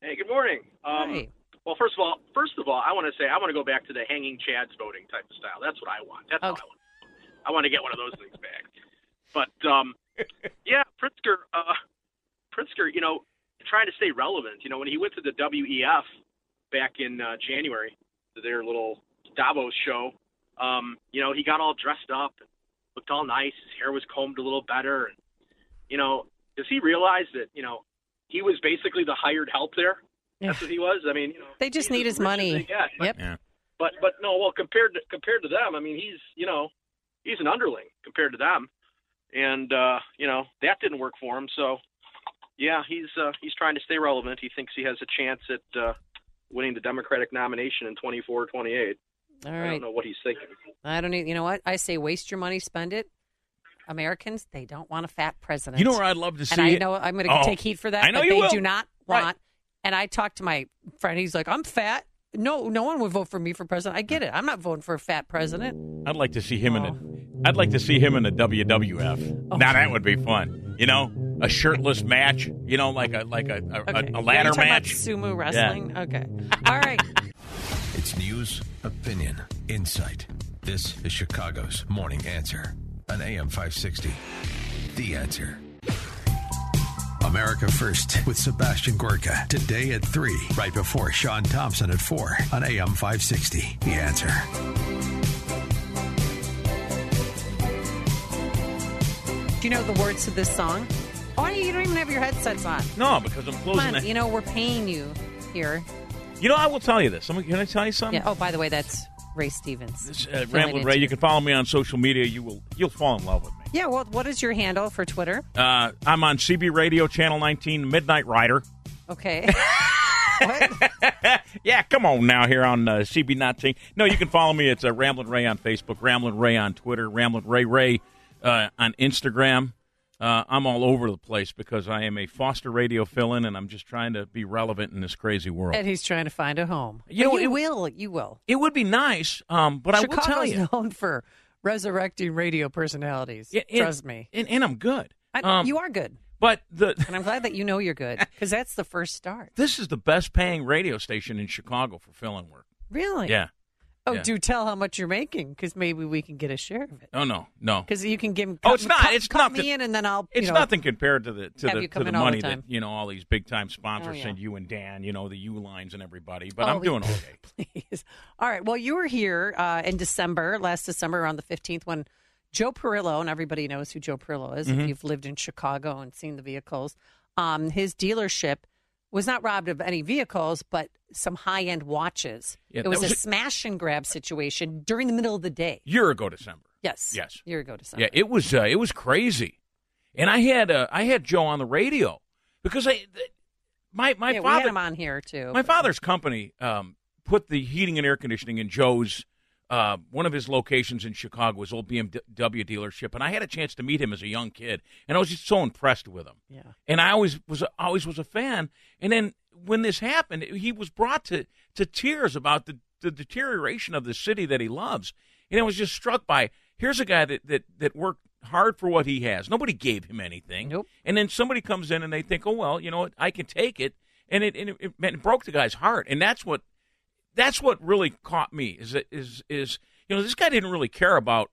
Hey, 0.00 0.16
good 0.16 0.28
morning. 0.28 0.60
Um, 0.84 1.12
Hi. 1.12 1.28
Well, 1.66 1.76
first 1.78 1.94
of 1.98 2.00
all, 2.00 2.16
first 2.32 2.52
of 2.58 2.66
all, 2.66 2.80
I 2.80 2.92
want 2.92 3.12
to 3.12 3.22
say 3.22 3.28
I 3.28 3.36
want 3.36 3.50
to 3.50 3.54
go 3.54 3.64
back 3.64 3.86
to 3.88 3.92
the 3.92 4.04
hanging 4.08 4.38
chads 4.38 4.72
voting 4.78 5.02
type 5.10 5.24
of 5.28 5.36
style. 5.36 5.58
That's 5.60 5.80
what 5.82 5.90
I 5.90 6.00
want. 6.06 6.26
That's 6.30 6.40
what 6.40 6.48
I 6.48 6.64
want. 6.64 6.80
I 7.44 7.50
want 7.50 7.64
to 7.64 7.70
get 7.70 7.82
one 7.82 7.92
of 7.92 7.98
those 7.98 8.14
things 8.18 8.36
back. 8.40 8.64
But 9.34 9.52
um, 9.68 9.94
yeah, 10.64 10.84
Pritzker, 11.02 11.44
uh, 11.52 11.74
Pritzker, 12.56 12.88
you 12.92 13.00
know, 13.00 13.20
trying 13.68 13.86
to 13.86 13.92
stay 13.96 14.10
relevant. 14.10 14.62
You 14.62 14.70
know, 14.70 14.78
when 14.78 14.88
he 14.88 14.96
went 14.98 15.14
to 15.14 15.20
the 15.20 15.32
WEF 15.32 16.02
back 16.72 16.94
in 16.98 17.20
uh, 17.20 17.36
January, 17.46 17.96
their 18.42 18.64
little 18.64 19.02
Davos 19.36 19.72
show, 19.86 20.12
um, 20.58 20.96
you 21.12 21.20
know, 21.20 21.32
he 21.32 21.42
got 21.44 21.60
all 21.60 21.74
dressed 21.74 22.10
up, 22.14 22.34
and 22.40 22.48
looked 22.96 23.10
all 23.10 23.26
nice. 23.26 23.52
His 23.64 23.72
hair 23.82 23.92
was 23.92 24.02
combed 24.14 24.38
a 24.38 24.42
little 24.42 24.62
better, 24.62 25.06
and 25.06 25.16
you 25.88 25.98
know, 25.98 26.26
does 26.56 26.66
he 26.68 26.80
realize 26.80 27.26
that 27.34 27.46
you 27.54 27.62
know 27.62 27.84
he 28.28 28.40
was 28.42 28.58
basically 28.62 29.04
the 29.04 29.14
hired 29.14 29.50
help 29.52 29.74
there? 29.76 29.98
That's 30.40 30.60
what 30.60 30.70
he 30.70 30.78
was. 30.78 31.02
I 31.08 31.12
mean, 31.14 31.32
you 31.32 31.40
know, 31.40 31.46
They 31.58 31.70
just 31.70 31.90
need 31.90 32.04
his 32.06 32.20
money. 32.20 32.52
they 32.52 32.62
get. 32.64 32.90
But, 32.98 33.04
Yep. 33.06 33.16
Yeah. 33.18 33.36
but 33.78 33.92
but 34.00 34.12
no, 34.22 34.36
well 34.38 34.52
compared 34.52 34.94
to 34.94 35.00
compared 35.10 35.42
to 35.42 35.48
them, 35.48 35.74
I 35.74 35.80
mean, 35.80 35.96
he's 35.96 36.20
you 36.34 36.46
know 36.46 36.68
he's 37.24 37.40
an 37.40 37.46
underling 37.46 37.86
compared 38.04 38.32
to 38.32 38.38
them, 38.38 38.68
and 39.34 39.72
uh, 39.72 39.98
you 40.18 40.26
know 40.26 40.44
that 40.62 40.78
didn't 40.80 40.98
work 40.98 41.14
for 41.20 41.36
him. 41.38 41.48
So 41.56 41.78
yeah, 42.58 42.82
he's 42.88 43.06
uh, 43.20 43.32
he's 43.40 43.54
trying 43.54 43.74
to 43.74 43.80
stay 43.84 43.98
relevant. 43.98 44.38
He 44.40 44.50
thinks 44.54 44.72
he 44.76 44.82
has 44.84 44.96
a 45.02 45.06
chance 45.18 45.40
at 45.50 45.80
uh, 45.80 45.92
winning 46.50 46.74
the 46.74 46.80
Democratic 46.80 47.32
nomination 47.32 47.86
in 47.86 47.94
24, 47.96 48.46
28. 48.46 48.96
All 49.44 49.52
I 49.52 49.66
don't 49.66 49.80
know 49.82 49.90
what 49.90 50.04
he's 50.04 50.16
thinking. 50.24 50.46
I 50.84 51.00
don't 51.00 51.10
need. 51.10 51.28
You 51.28 51.34
know 51.34 51.42
what? 51.44 51.60
I 51.66 51.76
say 51.76 51.98
waste 51.98 52.30
your 52.30 52.38
money, 52.38 52.58
spend 52.58 52.92
it. 52.92 53.08
Americans, 53.88 54.48
they 54.50 54.64
don't 54.64 54.90
want 54.90 55.04
a 55.04 55.08
fat 55.08 55.36
president. 55.40 55.78
You 55.78 55.84
know 55.84 55.92
where 55.92 56.02
I'd 56.02 56.16
love 56.16 56.38
to 56.38 56.46
see 56.46 56.54
And 56.54 56.60
I 56.60 56.70
it? 56.70 56.80
know 56.80 56.94
I'm 56.94 57.14
going 57.14 57.26
to 57.26 57.40
Oh, 57.40 57.44
take 57.44 57.60
heat 57.60 57.78
for 57.78 57.90
that. 57.90 58.04
I 58.04 58.10
know 58.10 58.18
but 58.20 58.24
you 58.26 58.32
they 58.34 58.40
will. 58.40 58.48
do 58.50 58.60
not 58.60 58.86
Right. 59.06 59.22
want. 59.22 59.38
And 59.84 59.94
I 59.94 60.06
talked 60.06 60.38
to 60.38 60.42
my 60.42 60.66
friend. 60.98 61.18
He's 61.20 61.34
like, 61.34 61.46
I'm 61.46 61.62
fat. 61.62 62.04
No, 62.34 62.68
no 62.68 62.82
one 62.82 62.98
would 63.00 63.12
vote 63.12 63.28
for 63.28 63.38
me 63.38 63.52
for 63.52 63.64
president. 63.64 63.96
I 63.96 64.02
get 64.02 64.22
it. 64.24 64.30
I'm 64.34 64.44
not 64.44 64.58
voting 64.58 64.82
for 64.82 64.94
a 64.94 64.98
fat 64.98 65.28
president. 65.28 66.08
I'd 66.08 66.16
like 66.16 66.32
to 66.32 66.42
see 66.42 66.58
him 66.58 66.74
in 66.74 66.84
a. 66.84 67.48
I'd 67.48 67.56
like 67.56 67.70
to 67.70 67.78
see 67.78 68.00
him 68.00 68.16
in 68.16 68.26
a 68.26 68.32
WWF. 68.32 69.56
Now 69.56 69.72
that 69.74 69.90
would 69.92 70.02
be 70.02 70.16
fun. 70.16 70.74
You 70.78 70.86
know, 70.86 71.12
a 71.40 71.48
shirtless 71.48 72.02
match. 72.02 72.48
You 72.66 72.76
know, 72.76 72.90
like 72.90 73.14
a 73.14 73.24
like 73.24 73.48
a 73.48 73.56
a, 73.58 73.80
Okay. 73.80 74.12
a, 74.14 74.18
a 74.18 74.20
ladder 74.20 74.48
You're 74.48 74.52
talking 74.54 74.70
about 74.70 74.82
match. 74.82 74.94
sumo 74.94 75.36
wrestling. 75.36 75.96
Okay. 75.96 76.24
All 76.66 76.78
right. 76.78 77.00
It's 77.94 78.16
news, 78.18 78.62
opinion, 78.84 79.40
insight. 79.68 80.26
This 80.62 80.96
is 81.04 81.12
Chicago's 81.12 81.84
Morning 81.88 82.24
Answer 82.26 82.74
on 83.10 83.20
AM 83.22 83.48
560. 83.48 84.10
The 84.96 85.14
Answer. 85.16 85.58
America 87.24 87.70
First 87.70 88.24
with 88.26 88.36
Sebastian 88.36 88.96
Gorka. 88.96 89.46
Today 89.48 89.92
at 89.92 90.04
3, 90.04 90.32
right 90.56 90.72
before 90.72 91.10
Sean 91.12 91.42
Thompson 91.42 91.90
at 91.90 91.98
4 91.98 92.36
on 92.52 92.62
AM 92.64 92.88
560. 92.88 93.78
The 93.80 93.90
Answer. 93.92 94.30
Do 99.60 99.68
you 99.68 99.70
know 99.70 99.82
the 99.82 100.00
words 100.00 100.24
to 100.26 100.30
this 100.30 100.54
song? 100.54 100.86
Oh, 101.38 101.46
you 101.48 101.72
don't 101.72 101.82
even 101.82 101.96
have 101.96 102.10
your 102.10 102.20
headsets 102.20 102.64
on. 102.64 102.82
No, 102.96 103.20
because 103.20 103.46
I'm 103.46 103.52
Come 103.54 103.62
closing. 103.62 103.86
on. 103.86 103.92
the- 103.94 104.06
You 104.06 104.14
know, 104.14 104.26
we're 104.28 104.42
paying 104.42 104.88
you 104.88 105.12
here. 105.52 105.82
You 106.40 106.48
know, 106.48 106.54
I 106.56 106.66
will 106.66 106.80
tell 106.80 107.00
you 107.02 107.10
this. 107.10 107.24
Some- 107.26 107.42
Can 107.42 107.54
I 107.56 107.64
tell 107.64 107.84
you 107.86 107.92
something? 107.92 108.20
Yeah. 108.20 108.28
Oh, 108.30 108.34
by 108.34 108.50
the 108.50 108.58
way, 108.58 108.68
that's 108.68 109.04
Ray 109.34 109.48
Stevens. 109.50 110.26
Uh, 110.26 110.30
Filling 110.30 110.50
Ramblin' 110.50 110.84
Ray, 110.84 110.96
you 110.96 111.08
can 111.08 111.18
follow 111.18 111.40
me 111.40 111.52
on 111.52 111.66
social 111.66 111.98
media. 111.98 112.24
You 112.24 112.42
will 112.42 112.62
you'll 112.76 112.88
fall 112.88 113.18
in 113.18 113.24
love 113.26 113.42
with 113.44 113.52
me. 113.52 113.64
Yeah. 113.72 113.86
Well, 113.86 114.06
what 114.10 114.26
is 114.26 114.40
your 114.40 114.52
handle 114.54 114.88
for 114.90 115.04
Twitter? 115.04 115.42
Uh, 115.54 115.92
I'm 116.06 116.24
on 116.24 116.38
CB 116.38 116.72
Radio 116.74 117.06
Channel 117.06 117.38
19, 117.38 117.90
Midnight 117.90 118.26
Rider. 118.26 118.62
Okay. 119.10 119.48
Yeah, 121.64 121.82
come 121.82 122.04
on 122.06 122.26
now 122.26 122.46
here 122.46 122.62
on 122.62 122.86
uh, 122.86 122.92
CB 122.98 123.36
19. 123.38 123.74
No, 123.96 124.04
you 124.04 124.16
can 124.18 124.28
follow 124.28 124.52
me. 124.52 124.68
It's 124.68 124.84
uh, 124.84 124.92
Ramblin' 124.92 125.28
Ray 125.28 125.46
on 125.46 125.56
Facebook, 125.58 125.96
Ramblin' 126.00 126.36
Ray 126.36 126.56
on 126.58 126.74
Twitter, 126.74 127.08
Ramblin' 127.08 127.44
Ray 127.46 127.64
Ray 127.64 128.00
uh, 128.42 128.68
on 128.78 128.92
Instagram. 129.00 129.72
Uh, 130.18 130.44
I'm 130.48 130.66
all 130.66 130.82
over 130.82 131.10
the 131.10 131.18
place 131.18 131.52
because 131.52 131.88
I 131.88 132.02
am 132.04 132.16
a 132.16 132.26
Foster 132.26 132.70
Radio 132.70 133.04
fill-in, 133.04 133.44
and 133.44 133.54
I'm 133.56 133.68
just 133.68 133.86
trying 133.86 134.14
to 134.14 134.24
be 134.26 134.44
relevant 134.44 134.92
in 134.92 135.00
this 135.00 135.14
crazy 135.14 135.50
world. 135.50 135.76
and 135.76 135.86
he's 135.86 136.02
trying 136.02 136.24
to 136.24 136.30
find 136.30 136.58
a 136.58 136.64
home. 136.66 137.02
You 137.08 137.24
know, 137.24 137.36
you 137.36 137.44
it- 137.44 137.48
will. 137.48 137.88
You 137.88 138.10
will. 138.10 138.40
It 138.46 138.56
would 138.56 138.72
be 138.72 138.84
nice, 138.84 139.42
um, 139.50 139.80
but 139.80 139.94
I 139.94 140.00
will 140.00 140.08
tell 140.08 140.24
Chicago's 140.24 140.52
you, 140.52 140.68
known 140.72 140.90
for 140.90 141.22
resurrecting 141.62 142.32
radio 142.34 142.68
personalities. 142.68 143.50
Yeah, 143.52 143.62
and- 143.70 143.80
Trust 143.82 144.04
me. 144.04 144.28
and, 144.32 144.48
and 144.48 144.64
I'm 144.64 144.76
good. 144.76 145.12
I, 145.34 145.40
Um, 145.40 145.66
you 145.66 145.78
are 145.78 145.90
good. 145.90 146.16
But 146.38 146.62
the 146.70 146.94
And 147.06 147.16
I'm 147.16 147.22
glad 147.22 147.42
that 147.44 147.54
you 147.54 147.64
know 147.64 147.78
you're 147.78 147.94
good 147.94 148.18
because 148.18 148.50
that's 148.50 148.74
the 148.74 148.84
first 148.84 149.14
start. 149.14 149.52
this 149.56 149.78
is 149.78 149.88
the 149.88 149.96
best 149.96 150.32
paying 150.32 150.64
radio 150.64 150.98
station 150.98 151.38
in 151.38 151.46
Chicago 151.46 151.98
for 151.98 152.12
fill-in 152.12 152.48
work. 152.50 152.66
Really? 152.90 153.28
Yeah. 153.28 153.48
Oh, 154.08 154.12
Yeah. 154.12 154.22
do 154.22 154.38
tell 154.38 154.66
how 154.66 154.76
much 154.76 154.98
you're 154.98 155.08
making 155.08 155.50
because 155.50 155.74
maybe 155.74 156.04
we 156.04 156.22
can 156.22 156.36
get 156.36 156.50
a 156.52 156.56
share 156.56 156.84
of 156.84 157.02
it. 157.02 157.08
Oh 157.12 157.24
no, 157.24 157.48
no. 157.60 157.80
Because 157.82 158.04
you 158.04 158.16
can 158.16 158.34
give. 158.34 158.56
Oh, 158.64 158.74
it's 158.74 158.86
not- 158.86 158.98
Cut, 159.00 159.14
it's 159.14 159.26
cut 159.26 159.38
nothing- 159.38 159.58
me 159.62 159.72
in, 159.72 159.80
and 159.80 159.92
then 159.94 160.06
I'll. 160.06 160.28
It's 160.30 160.46
know, 160.46 160.54
nothing 160.54 160.80
compared 160.80 161.24
to 161.24 161.32
the 161.32 161.50
to 161.50 161.66
the, 161.66 161.88
to 161.88 161.88
the 161.88 161.98
all 161.98 162.04
the 162.04 162.12
money 162.12 162.40
that 162.40 162.60
you 162.68 162.78
know 162.80 162.88
all 162.88 163.08
these 163.08 163.24
big 163.24 163.46
time 163.46 163.68
sponsors 163.68 164.08
Oh, 164.08 164.12
yeah. 164.12 164.22
send 164.22 164.38
you 164.38 164.54
and 164.56 164.68
Dan. 164.68 165.02
You 165.02 165.12
know 165.12 165.28
the 165.28 165.36
U 165.38 165.58
lines 165.58 165.92
and 165.94 166.02
everybody. 166.02 166.50
But 166.54 166.68
Oh, 166.68 166.76
I'm 166.76 166.82
doing 166.82 167.02
okay. 167.02 167.36
Please. 167.82 168.04
All 168.38 168.48
right. 168.48 168.64
Well, 168.64 168.76
you 168.76 168.94
were 168.94 169.06
here 169.06 169.54
uh, 169.56 169.82
in 169.84 169.96
December, 169.96 170.58
last 170.60 170.84
December, 170.86 171.18
around 171.20 171.36
the 171.36 171.42
15th, 171.42 171.84
when 171.84 172.04
Joe 172.52 172.70
Perillo, 172.72 173.20
and 173.20 173.28
everybody 173.28 173.66
knows 173.66 173.90
who 173.90 173.98
Joe 173.98 174.16
Perillo 174.16 174.56
is 174.56 174.68
Mhm. 174.68 174.82
if 174.82 174.88
you've 174.88 175.04
lived 175.04 175.26
in 175.26 175.34
Chicago 175.36 175.98
and 175.98 176.14
seen 176.14 176.36
the 176.36 176.42
vehicles, 176.42 176.96
um, 177.36 177.70
his 177.70 177.92
dealership 177.94 178.58
was 179.16 179.26
not 179.26 179.42
robbed 179.42 179.68
of 179.68 179.80
any 179.80 180.02
vehicles, 180.02 180.62
but 180.62 180.90
some 181.10 181.34
high 181.34 181.62
end 181.62 181.82
watches. 181.84 182.58
Yeah, 182.70 182.82
it 182.84 182.88
was, 182.88 183.00
was 183.00 183.10
a 183.10 183.14
a- 183.14 183.16
smash 183.16 183.64
and 183.64 183.80
grab 183.80 184.04
situation 184.04 184.82
during 184.84 185.06
the 185.06 185.14
middle 185.14 185.34
of 185.34 185.40
the 185.40 185.50
day. 185.50 185.80
Year 185.84 186.10
ago 186.10 186.28
December. 186.28 186.66
Yes. 186.82 187.14
Yes. 187.16 187.40
Year 187.46 187.60
ago 187.60 187.78
December. 187.78 188.02
Yeah, 188.02 188.10
it 188.12 188.28
was 188.28 188.52
uh, 188.52 188.64
it 188.64 188.76
was 188.76 188.92
crazy, 188.92 189.58
and 190.14 190.28
I 190.28 190.40
had 190.40 190.70
uh, 190.70 190.86
I 190.92 191.04
had 191.04 191.24
Joe 191.24 191.46
on 191.46 191.58
the 191.58 191.64
radio 191.64 192.20
because 192.62 192.86
I 192.86 192.92
th- 192.92 193.08
my 193.90 194.14
my 194.18 194.32
yeah, 194.32 194.42
father 194.42 194.68
him 194.68 194.76
on 194.76 194.94
here 194.94 195.22
too. 195.22 195.50
my 195.54 195.62
father's 195.62 195.98
company 195.98 196.52
um, 196.60 196.96
put 197.24 197.48
the 197.48 197.64
heating 197.64 197.96
and 197.96 198.06
air 198.06 198.18
conditioning 198.18 198.58
in 198.58 198.68
Joe's 198.68 199.24
uh, 199.68 199.96
one 200.10 200.26
of 200.26 200.32
his 200.32 200.48
locations 200.48 201.04
in 201.04 201.12
Chicago 201.12 201.58
was 201.58 201.72
old 201.72 201.88
BMW 201.88 202.14
dealership, 202.64 203.14
and 203.14 203.22
I 203.22 203.30
had 203.30 203.42
a 203.42 203.46
chance 203.46 203.74
to 203.76 203.82
meet 203.82 204.00
him 204.00 204.12
as 204.12 204.22
a 204.22 204.28
young 204.28 204.50
kid, 204.50 204.80
and 205.08 205.16
I 205.16 205.18
was 205.18 205.28
just 205.28 205.46
so 205.46 205.62
impressed 205.62 206.06
with 206.06 206.26
him. 206.26 206.36
Yeah. 206.48 206.72
And 206.86 207.00
I 207.00 207.10
always 207.10 207.40
was 207.48 207.64
always 207.78 208.06
was 208.06 208.18
a 208.18 208.24
fan. 208.24 208.70
And 209.00 209.12
then 209.12 209.34
when 209.50 209.82
this 209.82 209.98
happened, 209.98 210.44
he 210.44 210.72
was 210.72 210.90
brought 210.90 211.24
to, 211.26 211.46
to 211.74 211.86
tears 211.86 212.36
about 212.36 212.66
the, 212.66 212.78
the 213.00 213.10
deterioration 213.10 213.94
of 213.94 214.04
the 214.04 214.14
city 214.14 214.46
that 214.46 214.60
he 214.60 214.68
loves. 214.68 215.12
And 215.50 215.58
I 215.58 215.62
was 215.62 215.76
just 215.76 215.94
struck 215.94 216.26
by 216.26 216.50
here's 216.76 217.00
a 217.00 217.04
guy 217.04 217.24
that, 217.24 217.46
that, 217.46 217.64
that 217.78 217.96
worked 217.96 218.26
hard 218.44 218.78
for 218.78 218.88
what 218.88 219.06
he 219.06 219.20
has. 219.20 219.50
Nobody 219.50 219.72
gave 219.72 220.04
him 220.04 220.20
anything. 220.20 220.68
Nope. 220.68 220.86
And 221.04 221.16
then 221.16 221.28
somebody 221.28 221.60
comes 221.60 221.90
in 221.90 222.02
and 222.02 222.12
they 222.12 222.22
think, 222.22 222.46
oh 222.46 222.52
well, 222.52 222.80
you 222.80 222.90
know 222.90 223.00
what, 223.00 223.14
I 223.18 223.30
can 223.30 223.46
take 223.46 223.80
it. 223.80 223.94
And 224.28 224.42
it, 224.44 224.56
and 224.56 224.70
it, 224.70 224.76
it, 224.80 224.92
it 225.00 225.22
broke 225.22 225.44
the 225.44 225.52
guy's 225.52 225.74
heart. 225.74 226.06
And 226.08 226.20
that's 226.20 226.44
what 226.44 226.62
that's 227.36 227.62
what 227.62 227.80
really 227.80 228.10
caught 228.24 228.52
me 228.52 228.70
is 228.70 228.90
that 228.92 229.06
is 229.12 229.42
is 229.48 229.78
you 230.08 230.16
know 230.16 230.22
this 230.22 230.34
guy 230.34 230.48
didn't 230.48 230.70
really 230.70 230.88
care 230.88 231.16
about 231.16 231.50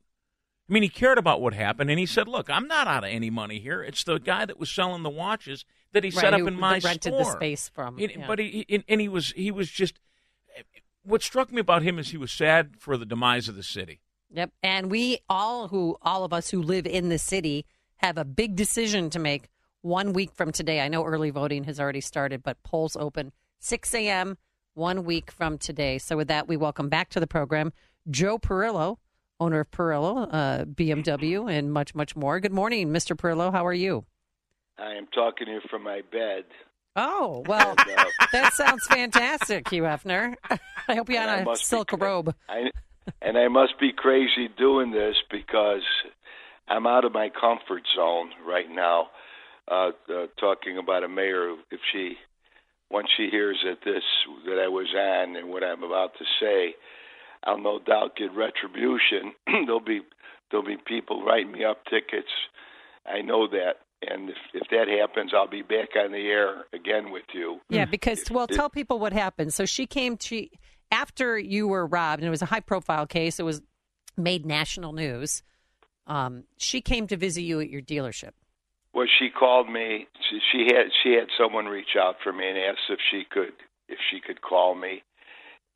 I 0.70 0.74
mean 0.74 0.82
he 0.82 0.90
cared 0.90 1.18
about 1.20 1.42
what 1.42 1.54
happened 1.54 1.90
and 1.92 2.00
he 2.00 2.06
said 2.08 2.28
look 2.28 2.50
I'm 2.50 2.68
not 2.68 2.88
out 2.88 3.04
of 3.04 3.10
any 3.12 3.30
money 3.30 3.60
here 3.60 3.84
it's 3.84 4.04
the 4.04 4.18
guy 4.18 4.46
that 4.46 4.60
was 4.60 4.72
selling 4.72 5.04
the 5.04 5.10
watches 5.10 5.66
that 5.92 6.04
he 6.04 6.10
Right, 6.10 6.22
set 6.22 6.34
up 6.34 6.40
in 6.42 6.60
my 6.60 6.80
rented 6.80 7.02
store 7.14 7.20
the 7.20 7.32
space 7.32 7.70
from. 7.70 8.00
And- 8.00 8.12
yeah. 8.12 8.28
but 8.28 8.40
he 8.40 8.66
and, 8.70 8.84
and 8.88 9.00
he 9.00 9.08
was 9.10 9.32
he 9.34 9.52
was 9.52 9.70
just 9.70 10.00
what 11.04 11.22
struck 11.22 11.52
me 11.52 11.60
about 11.60 11.84
him 11.84 12.00
is 12.00 12.10
he 12.10 12.18
was 12.18 12.32
sad 12.32 12.76
for 12.80 12.98
the 12.98 13.06
demise 13.06 13.48
of 13.48 13.56
the 13.56 13.64
city 13.64 14.00
Yep. 14.36 14.52
And 14.64 14.90
we 14.90 15.20
all 15.30 15.68
who 15.68 15.96
all 16.02 16.24
of 16.24 16.34
us 16.34 16.50
who 16.50 16.60
live 16.62 16.88
in 16.88 17.10
the 17.10 17.20
city 17.20 17.68
have 17.98 18.18
a 18.18 18.26
big 18.26 18.56
decision 18.56 19.12
to 19.12 19.20
make 19.20 19.48
one 19.82 20.12
week 20.12 20.32
from 20.34 20.52
today. 20.52 20.82
I 20.82 20.88
know 20.88 21.06
early 21.06 21.30
voting 21.30 21.66
has 21.66 21.80
already 21.80 22.02
started, 22.02 22.42
but 22.42 22.64
polls 22.64 22.98
open 23.00 23.32
6 23.60 23.94
a.m. 23.94 24.38
one 24.74 25.04
week 25.04 25.32
from 25.32 25.58
today. 25.58 25.98
So 25.98 26.18
with 26.18 26.28
that, 26.28 26.48
we 26.48 26.58
welcome 26.58 26.90
back 26.90 27.10
to 27.10 27.20
the 27.20 27.28
program 27.28 27.74
Joe 28.10 28.38
Perillo, 28.38 28.98
owner 29.40 29.62
of 29.62 29.72
Perillo, 29.72 30.28
uh, 30.32 30.66
BMW, 30.66 31.52
and 31.52 31.72
much, 31.72 31.96
much 31.96 32.16
more. 32.16 32.40
Good 32.40 32.54
morning, 32.54 32.90
Mr. 32.90 33.16
Perillo. 33.16 33.52
How 33.52 33.66
are 33.66 33.74
you? 33.74 34.06
I 34.78 34.94
am 34.94 35.08
talking 35.14 35.48
to 35.48 35.54
you 35.54 35.62
from 35.70 35.84
my 35.84 36.02
bed. 36.12 36.46
Oh, 36.96 37.44
well, 37.48 37.76
And, 37.90 38.00
uh, 38.00 38.06
that 38.32 38.54
sounds 38.54 38.86
fantastic, 38.88 39.70
Hugh 39.70 39.84
Hefner. 39.84 40.36
I 40.88 40.96
hope 40.96 41.10
you 41.10 41.18
had 41.18 41.42
a 41.42 41.46
be 41.46 41.56
silk 41.56 41.92
robe. 41.94 42.36
I, 42.50 42.72
and 43.22 43.38
I 43.38 43.48
must 43.48 43.80
be 43.80 43.92
crazy 43.96 44.50
doing 44.58 44.92
this 44.92 45.16
because 45.32 45.82
I'm 46.68 46.88
out 46.88 47.06
of 47.06 47.14
my 47.14 47.30
comfort 47.30 47.84
zone 47.96 48.32
right 48.46 48.70
now. 48.70 49.08
Uh, 49.66 49.92
uh, 50.10 50.28
talking 50.42 50.78
about 50.78 51.04
a 51.04 51.08
mayor, 51.08 51.56
if 51.72 51.80
she 51.94 52.18
once 52.94 53.08
she 53.18 53.28
hears 53.30 53.58
that 53.66 53.80
this 53.84 54.04
that 54.46 54.62
I 54.64 54.68
was 54.68 54.88
on 54.96 55.36
and 55.36 55.50
what 55.50 55.64
I'm 55.64 55.84
about 55.84 56.12
to 56.20 56.26
say, 56.40 56.76
I'll 57.44 57.58
no 57.58 57.80
doubt 57.80 58.16
get 58.16 58.30
retribution. 58.36 59.34
there'll 59.66 59.80
be 59.80 60.02
there'll 60.52 60.66
be 60.66 60.78
people 60.86 61.26
writing 61.26 61.52
me 61.52 61.66
up 61.66 61.84
tickets. 61.86 62.30
I 63.06 63.22
know 63.22 63.48
that, 63.48 63.78
and 64.08 64.30
if 64.30 64.38
if 64.54 64.68
that 64.70 64.88
happens, 64.88 65.32
I'll 65.36 65.50
be 65.50 65.64
back 65.64 65.90
on 65.98 66.12
the 66.12 66.20
air 66.20 66.66
again 66.72 67.12
with 67.12 67.26
you. 67.34 67.60
Yeah, 67.70 67.86
because 67.86 68.24
well, 68.30 68.46
it- 68.46 68.54
tell 68.54 68.70
people 68.70 69.00
what 69.00 69.12
happened. 69.12 69.54
So 69.54 69.66
she 69.66 69.88
came 69.88 70.16
to 70.18 70.48
after 70.92 71.38
you 71.38 71.68
were 71.68 71.88
robbed, 71.88 72.22
and 72.22 72.28
it 72.28 72.32
was 72.32 72.44
a 72.44 72.46
high-profile 72.46 73.08
case. 73.08 73.40
It 73.40 73.44
was 73.44 73.64
made 74.16 74.46
national 74.46 74.94
news. 74.94 75.42
Um, 76.06 76.44
she 76.58 76.82
came 76.82 77.08
to 77.08 77.18
visit 77.18 77.42
you 77.42 77.60
at 77.60 77.70
your 77.70 77.82
dealership. 77.82 78.34
Well, 78.94 79.08
she 79.20 79.30
called 79.30 79.70
me. 79.70 80.08
She, 80.30 80.40
she 80.52 80.66
had 80.74 80.88
she 81.04 81.14
had 81.14 81.28
someone 81.38 81.66
reach 81.66 81.96
out 82.00 82.16
for 82.24 82.34
me 82.34 82.48
and 82.50 82.58
asked 82.58 82.90
if 82.90 83.00
she 83.12 83.24
could 83.30 83.54
if 83.90 84.00
she 84.12 84.20
could 84.20 84.42
call 84.42 84.76
me 84.76 85.04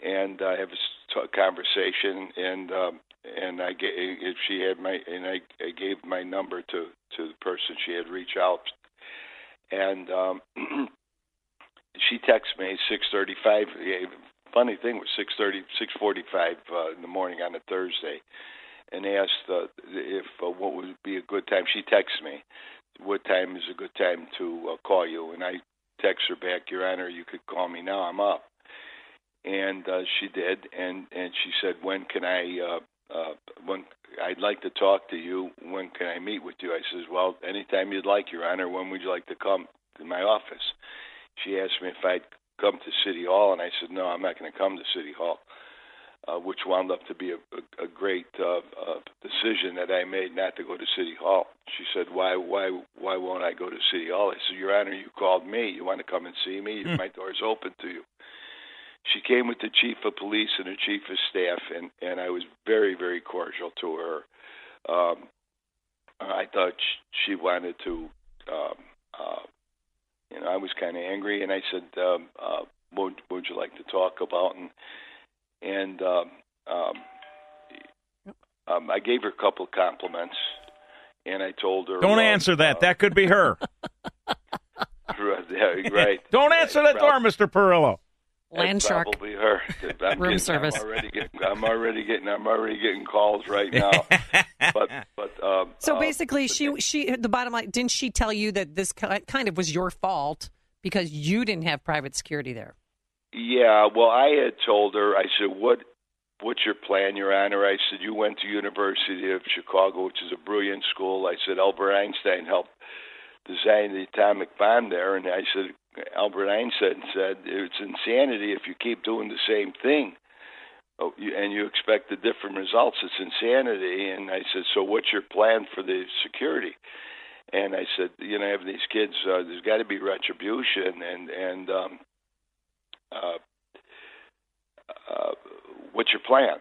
and 0.04 0.42
uh, 0.42 0.56
have 0.58 0.70
a 0.72 1.28
conversation. 1.36 2.30
And 2.38 2.72
um, 2.72 3.00
and 3.42 3.62
I 3.62 3.74
gave 3.74 3.92
if 4.22 4.38
she 4.48 4.62
had 4.62 4.80
my 4.80 4.98
and 5.08 5.26
I, 5.26 5.42
I 5.62 5.72
gave 5.78 5.98
my 6.06 6.24
number 6.24 6.62
to 6.62 6.86
to 7.18 7.28
the 7.28 7.36
person 7.42 7.76
she 7.86 7.94
had 7.94 8.10
reached 8.10 8.38
out. 8.38 8.62
And 9.72 10.10
um, 10.12 10.42
she 12.10 12.18
texted 12.20 12.60
me 12.60 12.78
six 12.90 13.06
thirty 13.12 13.36
five. 13.44 13.68
Funny 14.54 14.78
thing 14.82 14.98
was 14.98 15.08
six 15.18 15.34
thirty 15.38 15.62
six 15.80 15.94
forty 16.00 16.24
five 16.32 16.58
uh, 16.72 16.96
in 16.96 17.02
the 17.02 17.08
morning 17.08 17.40
on 17.42 17.56
a 17.56 17.60
Thursday, 17.70 18.22
and 18.92 19.06
asked 19.06 19.50
uh, 19.50 19.66
if 19.90 20.26
uh, 20.44 20.50
what 20.50 20.76
would 20.76 20.96
be 21.04 21.18
a 21.18 21.22
good 21.24 21.48
time. 21.48 21.64
She 21.74 21.82
texted 21.82 22.24
me 22.24 22.44
what 23.04 23.24
time 23.26 23.56
is 23.56 23.64
a 23.72 23.78
good 23.78 23.94
time 23.98 24.28
to 24.38 24.74
uh, 24.74 24.88
call 24.88 25.08
you? 25.08 25.34
And 25.34 25.44
I 25.44 25.54
text 26.02 26.24
her 26.30 26.36
back, 26.36 26.70
Your 26.72 26.88
Honor, 26.88 27.10
you 27.10 27.24
could 27.26 27.46
call 27.46 27.68
me 27.68 27.82
now. 27.82 28.02
I'm 28.02 28.20
up. 28.20 28.44
And 29.46 29.88
uh, 29.88 30.02
she 30.20 30.28
did, 30.28 30.60
and 30.78 31.08
and 31.12 31.32
she 31.44 31.52
said, 31.62 31.76
When 31.82 32.06
can 32.06 32.26
I? 32.26 32.60
Uh, 32.60 32.80
uh, 33.14 33.34
when 33.66 33.86
I'd 34.24 34.40
like 34.40 34.62
to 34.62 34.70
talk 34.72 35.10
to 35.10 35.16
you. 35.16 35.52
When 35.64 35.90
can 35.92 36.08
I 36.08 36.20
meet 36.20 36.44
with 36.44 36.56
you? 36.60 36.72
I 36.72 36.82
says, 36.92 37.06
Well, 37.12 37.38
anytime 37.48 37.92
you'd 37.92 38.06
like, 38.06 38.32
Your 38.32 38.46
Honor. 38.46 38.68
When 38.68 38.90
would 38.90 39.02
you 39.02 39.10
like 39.10 39.26
to 39.28 39.36
come 39.36 39.68
to 39.98 40.06
my 40.06 40.22
office? 40.22 40.74
She 41.44 41.58
asked 41.60 41.82
me 41.82 41.90
if 41.90 42.04
I'd 42.04 42.28
come 42.60 42.80
to 42.84 42.92
City 43.06 43.26
Hall, 43.26 43.54
and 43.54 43.62
I 43.62 43.70
said, 43.80 43.92
No, 43.92 44.08
I'm 44.08 44.22
not 44.22 44.38
going 44.40 44.52
to 44.52 44.58
come 44.58 44.76
to 44.76 44.84
City 44.94 45.14
Hall 45.18 45.40
uh, 46.28 46.40
which 46.40 46.60
wound 46.66 46.92
up 46.92 47.06
to 47.08 47.16
be 47.16 47.32
a, 47.32 47.36
a, 47.36 47.86
a 47.86 47.88
great 47.88 48.28
uh, 48.40 48.58
uh, 48.58 49.00
decision 49.22 49.76
that 49.76 49.92
I 49.92 50.04
made 50.04 50.36
not 50.36 50.56
to 50.58 50.64
go 50.64 50.76
to 50.76 50.86
City 50.98 51.16
Hall. 51.20 51.48
She 51.78 51.84
said, 51.94 52.08
"Why, 52.12 52.36
why, 52.36 52.82
why 53.00 53.18
won't 53.18 53.44
I 53.44 53.54
go 53.54 53.70
to 53.70 53.78
City 53.92 54.10
Hall?" 54.10 54.32
I 54.32 54.38
said, 54.48 54.58
"Your 54.58 54.78
Honor, 54.78 54.94
you 54.94 55.10
called 55.18 55.46
me. 55.46 55.70
You 55.70 55.86
want 55.86 56.00
to 56.00 56.12
come 56.12 56.26
and 56.26 56.36
see 56.46 56.60
me? 56.60 56.84
Hmm. 56.84 56.96
My 56.96 57.08
door's 57.10 57.42
open 57.44 57.72
to 57.82 57.88
you." 57.88 58.04
She 59.14 59.22
came 59.22 59.48
with 59.48 59.60
the 59.60 59.70
chief 59.70 59.98
of 60.04 60.18
police 60.18 60.50
and 60.58 60.68
the 60.68 60.76
chief 60.86 61.02
of 61.10 61.18
staff, 61.30 61.60
and 61.76 61.92
and 62.02 62.20
I 62.20 62.30
was 62.30 62.44
very, 62.66 62.96
very 62.96 63.22
cordial 63.22 63.72
to 63.82 63.96
her. 63.96 64.94
Um, 64.94 65.30
I 66.20 66.46
thought 66.52 66.74
sh- 66.78 67.26
she 67.26 67.36
wanted 67.36 67.76
to. 67.86 68.10
Um, 68.52 68.76
uh, 69.18 69.44
you 70.32 70.42
know, 70.42 70.48
I 70.48 70.58
was 70.58 70.72
kind 70.80 70.98
of 70.98 71.04
angry, 71.04 71.42
and 71.42 71.52
I 71.52 71.62
said, 71.72 72.02
um, 72.02 72.30
uh, 72.42 72.66
"What 72.92 73.14
what 73.28 73.38
would 73.38 73.46
you 73.50 73.56
like 73.56 73.76
to 73.78 73.84
talk 73.84 74.20
about?" 74.20 74.56
And 74.56 74.70
and 75.62 76.02
um, 76.02 76.32
um, 76.68 78.34
um, 78.68 78.90
I 78.92 79.00
gave 79.00 79.24
her 79.24 79.30
a 79.30 79.42
couple 79.42 79.66
of 79.66 79.72
compliments, 79.72 80.36
and 81.26 81.42
I 81.42 81.52
told 81.52 81.88
her, 81.90 82.00
don't 82.00 82.18
well, 82.18 82.20
answer 82.20 82.56
that 82.56 82.82
that 82.82 83.00
could 83.00 83.16
be 83.16 83.28
her 83.28 83.58
right. 85.20 86.20
don't 86.32 86.54
answer 86.54 86.84
that 86.84 86.98
door 86.98 87.20
Mr. 87.20 87.50
Perillo 87.50 88.00
Land 88.52 88.78
That's 88.78 88.88
shark. 88.88 89.08
probably 89.12 89.34
her. 89.34 89.62
I'm 90.02 90.20
Room 90.20 90.30
getting, 90.30 90.40
service. 90.40 90.76
I'm 90.76 90.84
already 90.84 91.10
getting. 91.12 91.44
I'm 91.46 91.66
already 91.66 92.06
getting. 92.06 92.30
I'm 92.30 92.48
already 92.48 92.80
getting 92.80 93.04
calls 93.04 93.46
right 93.50 93.72
now. 93.74 93.92
but 94.74 94.90
but 95.18 95.44
um, 95.44 95.72
So 95.80 95.98
uh, 95.98 96.00
basically, 96.00 96.48
she 96.48 96.80
she 96.80 97.14
the 97.14 97.28
bottom 97.28 97.52
line 97.52 97.70
didn't 97.70 97.92
she 97.92 98.10
tell 98.10 98.32
you 98.32 98.54
that 98.54 98.76
this 98.76 98.94
kind 98.94 99.50
of 99.50 99.58
was 99.58 99.74
your 99.76 99.92
fault 99.92 100.50
because 100.82 101.12
you 101.12 101.44
didn't 101.44 101.66
have 101.66 101.84
private 101.84 102.16
security 102.16 102.54
there? 102.54 102.76
Yeah, 103.34 103.88
well, 103.94 104.10
I 104.10 104.30
had 104.30 104.56
told 104.66 104.96
her. 104.96 105.16
I 105.16 105.26
said, 105.38 105.50
"What, 105.56 105.80
what's 106.42 106.66
your 106.66 106.76
plan, 106.76 107.16
Your 107.16 107.34
Honor?" 107.34 107.66
I 107.66 107.78
said, 107.90 108.00
"You 108.02 108.14
went 108.14 108.40
to 108.40 108.48
University 108.48 109.32
of 109.32 109.42
Chicago, 109.54 110.06
which 110.06 110.22
is 110.26 110.32
a 110.32 110.44
brilliant 110.46 110.84
school." 110.94 111.28
I 111.28 111.36
said, 111.46 111.60
"Albert 111.60 111.94
Einstein 111.94 112.46
helped 112.46 112.70
design 113.46 113.94
the 113.94 114.08
atomic 114.14 114.58
bomb 114.58 114.90
there," 114.90 115.16
and 115.16 115.28
I 115.28 115.44
said, 115.54 115.76
"Albert 116.16 116.50
Einstein 116.50 117.04
said 117.14 117.38
it's 117.46 117.80
insanity 117.80 118.54
if 118.54 118.68
you 118.68 118.76
keep 118.80 119.04
doing 119.04 119.30
the 119.30 119.40
same 119.48 119.74
thing." 119.82 120.16
Oh, 121.00 121.14
and 121.20 121.54
you 121.54 121.68
expect 121.68 122.10
the 122.10 122.16
different 122.16 122.58
results. 122.58 122.98
It's 123.04 123.14
insanity. 123.20 124.10
And 124.10 124.32
I 124.32 124.40
said, 124.52 124.64
so 124.74 124.82
what's 124.84 125.14
your 125.14 125.22
plan 125.22 125.68
for 125.76 125.84
the 125.84 126.04
security? 126.24 126.72
And 127.54 127.76
I 127.76 127.86
said, 127.96 128.10
you 128.18 128.40
know, 128.40 128.50
have 128.50 128.66
these 128.66 128.82
kids. 128.92 129.14
Uh, 129.24 129.44
there's 129.44 129.62
got 129.62 129.78
to 129.78 129.86
be 129.86 130.00
retribution, 130.00 131.02
and 131.04 131.30
and 131.30 131.70
um, 131.70 132.00
uh, 133.12 133.38
uh, 135.10 135.32
what's 135.94 136.12
your 136.12 136.22
plan? 136.26 136.58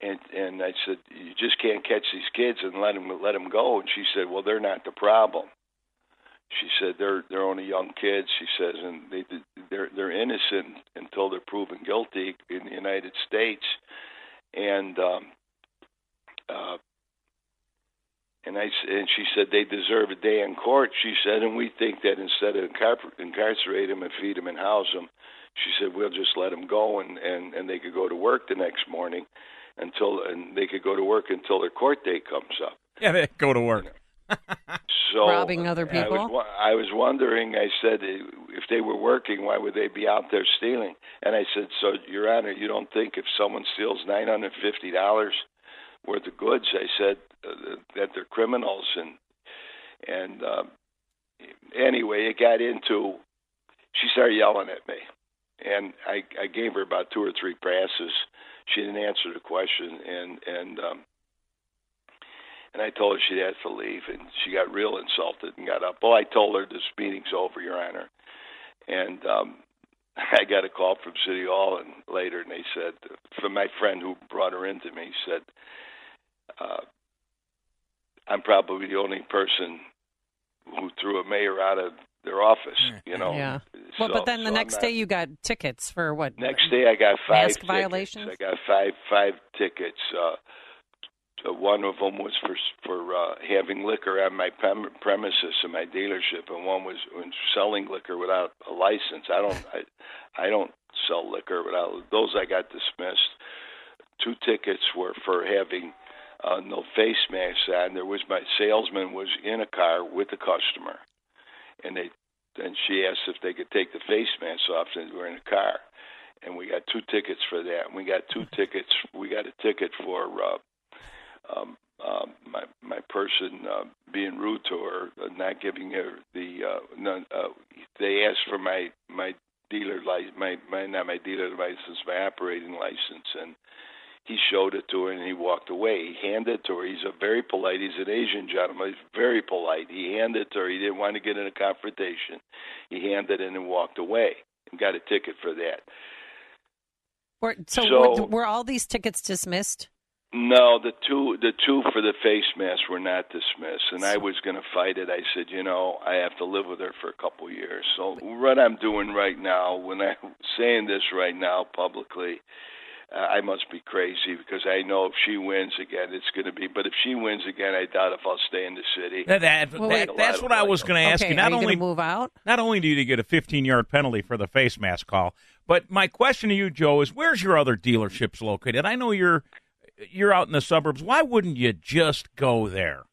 And 0.00 0.18
and 0.36 0.62
I 0.62 0.72
said, 0.84 0.98
you 1.10 1.32
just 1.38 1.60
can't 1.60 1.86
catch 1.86 2.04
these 2.12 2.28
kids 2.34 2.58
and 2.62 2.82
let 2.82 2.94
them 2.94 3.10
let 3.22 3.32
them 3.32 3.48
go. 3.48 3.80
And 3.80 3.88
she 3.94 4.04
said, 4.14 4.30
well, 4.30 4.42
they're 4.42 4.60
not 4.60 4.84
the 4.84 4.92
problem. 4.92 5.46
She 6.60 6.68
said 6.78 6.94
they're 6.98 7.24
they're 7.28 7.42
only 7.42 7.64
young 7.64 7.90
kids. 8.00 8.28
She 8.38 8.46
says, 8.58 8.74
and 8.82 9.10
they 9.10 9.24
they're 9.70 9.88
they're 9.94 10.12
innocent 10.12 10.78
until 10.94 11.30
they're 11.30 11.40
proven 11.46 11.78
guilty 11.84 12.36
in 12.50 12.64
the 12.64 12.74
United 12.74 13.12
States. 13.26 13.64
And 14.54 14.98
um, 14.98 15.22
uh, 16.48 16.76
and 18.46 18.56
I 18.56 18.68
and 18.88 19.08
she 19.16 19.24
said 19.34 19.46
they 19.50 19.64
deserve 19.64 20.10
a 20.10 20.14
day 20.14 20.42
in 20.42 20.54
court. 20.54 20.90
She 21.02 21.14
said, 21.24 21.42
and 21.42 21.56
we 21.56 21.70
think 21.78 22.02
that 22.02 22.20
instead 22.20 22.56
of 22.56 22.70
incar- 22.70 23.18
incarcerate 23.18 23.88
them 23.88 24.02
and 24.02 24.12
feed 24.20 24.36
them 24.36 24.46
and 24.46 24.56
house 24.56 24.86
them, 24.94 25.08
she 25.64 25.70
said 25.78 25.94
we'll 25.94 26.10
just 26.10 26.36
let 26.36 26.50
them 26.50 26.66
go 26.66 27.00
and 27.00 27.18
and 27.18 27.54
and 27.54 27.68
they 27.68 27.78
could 27.78 27.94
go 27.94 28.08
to 28.08 28.16
work 28.16 28.48
the 28.48 28.54
next 28.54 28.88
morning 28.88 29.26
until 29.78 30.22
and 30.26 30.56
they 30.56 30.66
could 30.66 30.82
go 30.82 30.96
to 30.96 31.04
work 31.04 31.26
until 31.28 31.60
their 31.60 31.70
court 31.70 32.04
date 32.04 32.28
comes 32.28 32.60
up. 32.64 32.78
Yeah, 33.00 33.12
they 33.12 33.28
go 33.38 33.52
to 33.52 33.60
work. 33.60 33.86
So 35.12 35.28
Robbing 35.28 35.66
other 35.66 35.88
I 35.90 36.08
was, 36.08 36.20
people? 36.26 36.42
I 36.58 36.74
was 36.74 36.88
wondering. 36.92 37.54
I 37.54 37.68
said, 37.80 38.00
if 38.02 38.64
they 38.68 38.80
were 38.80 38.96
working, 38.96 39.44
why 39.44 39.56
would 39.56 39.74
they 39.74 39.88
be 39.88 40.06
out 40.06 40.24
there 40.30 40.44
stealing? 40.58 40.94
And 41.22 41.34
I 41.34 41.44
said, 41.54 41.68
so 41.80 41.92
Your 42.10 42.32
Honor, 42.32 42.50
you 42.50 42.66
don't 42.66 42.92
think 42.92 43.14
if 43.16 43.24
someone 43.38 43.64
steals 43.74 44.00
nine 44.06 44.26
hundred 44.26 44.52
fifty 44.60 44.90
dollars 44.90 45.32
worth 46.06 46.26
of 46.26 46.36
goods, 46.36 46.66
I 46.72 46.86
said 46.98 47.16
uh, 47.48 47.76
that 47.94 48.10
they're 48.14 48.24
criminals, 48.24 48.84
and 48.96 49.14
and 50.06 50.42
um, 50.42 50.70
anyway, 51.74 52.28
it 52.28 52.38
got 52.38 52.60
into. 52.60 53.14
She 53.94 54.08
started 54.12 54.36
yelling 54.36 54.68
at 54.68 54.86
me, 54.86 55.00
and 55.64 55.92
I 56.06 56.22
I 56.40 56.46
gave 56.46 56.74
her 56.74 56.82
about 56.82 57.10
two 57.10 57.22
or 57.22 57.32
three 57.38 57.54
passes. 57.54 58.12
She 58.74 58.80
didn't 58.80 58.96
answer 59.02 59.32
the 59.32 59.40
question, 59.40 60.00
and 60.06 60.38
and 60.46 60.78
um, 60.78 61.00
and 62.74 62.82
I 62.82 62.90
told 62.90 63.16
her 63.16 63.22
she'd 63.28 63.42
have 63.42 63.54
to 63.62 63.72
leave, 63.72 64.02
and 64.08 64.28
she 64.44 64.52
got 64.52 64.72
real 64.72 64.98
insulted 64.98 65.56
and 65.56 65.66
got 65.66 65.82
up. 65.82 65.96
Well, 66.02 66.12
I 66.12 66.24
told 66.24 66.56
her 66.56 66.66
this 66.66 66.82
meeting's 66.98 67.32
over, 67.34 67.60
Your 67.60 67.80
Honor, 67.80 68.10
and 68.88 69.24
um, 69.24 69.54
I 70.16 70.44
got 70.44 70.64
a 70.64 70.68
call 70.68 70.96
from 71.02 71.14
City 71.26 71.44
Hall 71.46 71.78
and 71.78 72.02
later, 72.12 72.40
and 72.40 72.50
they 72.50 72.64
said 72.74 72.94
from 73.40 73.54
my 73.54 73.66
friend 73.78 74.02
who 74.02 74.16
brought 74.30 74.52
her 74.52 74.66
into 74.66 74.92
me 74.92 75.10
said, 75.26 75.42
uh, 76.60 76.84
"I'm 78.28 78.42
probably 78.42 78.88
the 78.88 78.96
only 78.96 79.20
person 79.30 79.80
who 80.70 80.90
threw 81.00 81.20
a 81.20 81.24
mayor 81.28 81.60
out 81.60 81.78
of 81.78 81.92
their 82.24 82.42
office." 82.42 82.80
You 83.04 83.18
know. 83.18 83.32
Yeah. 83.34 83.60
Well, 83.98 84.08
So- 84.08 84.14
but 84.14 84.26
then 84.26 84.40
the 84.44 84.48
so 84.50 84.54
next 84.54 84.74
not- 84.74 84.82
day 84.82 84.90
you 84.90 85.06
got 85.06 85.28
tickets 85.42 85.90
for 85.90 86.14
what? 86.14 86.38
Next 86.38 86.68
day, 86.70 86.88
I 86.88 86.94
got 86.94 87.18
five 87.28 87.44
Mask 87.44 87.54
tickets. 87.60 87.66
violations? 87.68 88.30
I 88.30 88.34
got 88.36 88.58
five 88.66 88.92
five 89.08 89.34
tickets. 89.56 89.98
Uh, 90.14 90.36
uh, 91.48 91.52
one 91.52 91.84
of 91.84 91.96
them 91.98 92.18
was 92.18 92.32
for 92.40 92.56
for 92.84 93.14
uh, 93.14 93.34
having 93.46 93.84
liquor 93.84 94.22
on 94.24 94.34
my 94.34 94.50
prem- 94.50 94.90
premises 95.00 95.54
in 95.64 95.70
my 95.70 95.84
dealership, 95.84 96.48
and 96.48 96.64
one 96.66 96.84
was 96.84 96.96
was 97.14 97.26
selling 97.54 97.86
liquor 97.88 98.16
without 98.16 98.52
a 98.68 98.72
license. 98.72 99.26
I 99.30 99.40
don't 99.42 99.64
I, 99.72 100.44
I 100.46 100.50
don't 100.50 100.72
sell 101.06 101.30
liquor 101.30 101.62
without 101.62 101.92
those. 102.10 102.34
I 102.36 102.44
got 102.46 102.70
dismissed. 102.70 103.30
Two 104.24 104.34
tickets 104.44 104.82
were 104.96 105.12
for 105.24 105.44
having 105.44 105.92
uh, 106.44 106.60
no 106.60 106.82
face 106.94 107.16
masks 107.30 107.68
on. 107.68 107.94
There 107.94 108.04
was 108.04 108.20
my 108.28 108.40
salesman 108.58 109.12
was 109.12 109.28
in 109.44 109.60
a 109.60 109.66
car 109.66 110.04
with 110.04 110.28
the 110.30 110.36
customer, 110.36 110.98
and 111.84 111.96
they 111.96 112.10
and 112.62 112.76
she 112.86 113.04
asked 113.06 113.28
if 113.28 113.36
they 113.42 113.52
could 113.52 113.70
take 113.70 113.92
the 113.92 114.00
face 114.08 114.28
masks 114.40 114.68
off, 114.70 114.88
we 114.96 115.16
were 115.16 115.26
in 115.26 115.36
a 115.36 115.50
car, 115.50 115.78
and 116.42 116.56
we 116.56 116.68
got 116.68 116.82
two 116.92 117.00
tickets 117.10 117.40
for 117.50 117.62
that. 117.62 117.86
And 117.86 117.94
we 117.94 118.04
got 118.04 118.22
two 118.32 118.44
tickets. 118.54 118.88
We 119.14 119.28
got 119.28 119.46
a 119.46 119.52
ticket 119.62 119.90
for 120.02 120.24
uh, 120.24 120.58
um, 121.54 121.76
um, 122.04 122.34
my 122.50 122.64
my 122.82 122.98
person 123.08 123.66
uh, 123.68 123.84
being 124.12 124.38
rude 124.38 124.60
to 124.68 124.78
her, 124.78 125.24
uh, 125.24 125.28
not 125.36 125.60
giving 125.60 125.90
her 125.92 126.18
the. 126.34 126.58
Uh, 126.64 126.78
none, 126.98 127.26
uh, 127.34 127.48
they 127.98 128.26
asked 128.28 128.48
for 128.48 128.58
my 128.58 128.88
my 129.08 129.34
dealer 129.70 130.02
license, 130.04 130.34
my 130.38 130.56
my 130.70 130.86
not 130.86 131.06
my 131.06 131.18
dealer 131.24 131.50
license, 131.50 131.98
my 132.06 132.26
operating 132.26 132.72
license, 132.72 133.28
and 133.40 133.54
he 134.26 134.36
showed 134.50 134.74
it 134.74 134.84
to 134.90 135.04
her 135.04 135.12
and 135.12 135.24
he 135.26 135.32
walked 135.32 135.70
away. 135.70 136.12
He 136.20 136.28
handed 136.28 136.60
it 136.60 136.64
to 136.66 136.78
her. 136.78 136.86
He's 136.86 137.04
a 137.06 137.16
very 137.18 137.42
polite. 137.42 137.80
He's 137.80 137.98
an 137.98 138.10
Asian 138.10 138.48
gentleman. 138.52 138.88
He's 138.88 139.04
very 139.14 139.42
polite. 139.42 139.86
He 139.88 140.14
handed 140.18 140.42
it 140.42 140.50
to 140.52 140.58
her. 140.60 140.68
He 140.68 140.78
didn't 140.78 140.98
want 140.98 141.14
to 141.14 141.20
get 141.20 141.36
in 141.38 141.46
a 141.46 141.50
confrontation. 141.52 142.40
He 142.90 143.10
handed 143.12 143.40
it 143.40 143.46
and 143.52 143.68
walked 143.68 143.98
away 143.98 144.32
and 144.70 144.80
got 144.80 144.94
a 144.94 145.00
ticket 145.00 145.36
for 145.40 145.54
that. 145.54 145.80
Were, 147.40 147.56
so 147.68 147.82
So- 147.82 148.22
were, 148.22 148.26
were 148.26 148.46
all 148.46 148.64
these 148.64 148.86
tickets 148.86 149.20
dismissed? 149.22 149.88
No, 150.32 150.78
the 150.82 150.92
two 151.08 151.38
the 151.40 151.52
two 151.64 151.82
for 151.92 152.02
the 152.02 152.12
face 152.22 152.44
mask 152.58 152.82
were 152.90 153.00
not 153.00 153.30
dismissed, 153.30 153.84
and 153.92 154.04
I 154.04 154.16
was 154.16 154.34
going 154.44 154.56
to 154.56 154.62
fight 154.74 154.98
it. 154.98 155.08
I 155.08 155.20
said, 155.32 155.46
you 155.48 155.62
know, 155.62 155.98
I 156.04 156.14
have 156.16 156.36
to 156.38 156.44
live 156.44 156.66
with 156.66 156.80
her 156.80 156.92
for 157.00 157.08
a 157.08 157.12
couple 157.22 157.48
years. 157.50 157.84
So 157.96 158.18
what 158.20 158.58
I'm 158.58 158.76
doing 158.76 159.14
right 159.14 159.38
now, 159.38 159.76
when 159.76 160.02
I'm 160.02 160.34
saying 160.58 160.88
this 160.88 161.02
right 161.14 161.34
now 161.34 161.64
publicly, 161.74 162.40
uh, 163.14 163.18
I 163.18 163.40
must 163.40 163.70
be 163.70 163.80
crazy 163.84 164.34
because 164.36 164.66
I 164.66 164.82
know 164.82 165.06
if 165.06 165.12
she 165.24 165.36
wins 165.36 165.72
again, 165.80 166.08
it's 166.12 166.24
going 166.34 166.44
to 166.46 166.52
be. 166.52 166.66
But 166.66 166.86
if 166.86 166.92
she 167.04 167.14
wins 167.14 167.42
again, 167.48 167.74
I 167.74 167.86
doubt 167.86 168.12
if 168.12 168.20
I'll 168.26 168.38
stay 168.48 168.66
in 168.66 168.74
the 168.74 168.82
city. 168.96 169.24
That, 169.26 169.40
that, 169.42 169.72
Well, 169.78 169.88
that- 169.90 170.08
wait. 170.08 170.16
that's 170.16 170.42
what 170.42 170.52
I 170.52 170.64
was 170.64 170.82
going 170.82 171.02
to 171.02 171.08
ask 171.12 171.22
Okay, 171.22 171.30
you. 171.30 171.36
Not 171.36 171.52
are 171.52 171.56
you 171.56 171.62
only 171.62 171.76
move 171.76 171.98
out, 172.00 172.32
not 172.44 172.58
only 172.58 172.80
do 172.80 172.88
you 172.88 173.04
get 173.04 173.18
a 173.20 173.24
15 173.24 173.64
yard 173.64 173.88
penalty 173.88 174.22
for 174.22 174.36
the 174.36 174.46
face 174.48 174.78
mask 174.78 175.06
call, 175.06 175.34
but 175.66 175.90
my 175.90 176.06
question 176.08 176.48
to 176.50 176.54
you, 176.54 176.68
Joe, 176.70 177.00
is 177.00 177.14
where's 177.14 177.42
your 177.42 177.56
other 177.56 177.76
dealerships 177.76 178.42
located? 178.42 178.84
I 178.84 178.94
know 178.96 179.10
you're 179.12 179.44
you're 180.10 180.32
out 180.34 180.46
in 180.46 180.52
the 180.52 180.60
suburbs. 180.60 181.02
Why 181.02 181.22
wouldn't 181.22 181.56
you 181.56 181.72
just 181.72 182.34
go 182.36 182.68
there? 182.68 183.04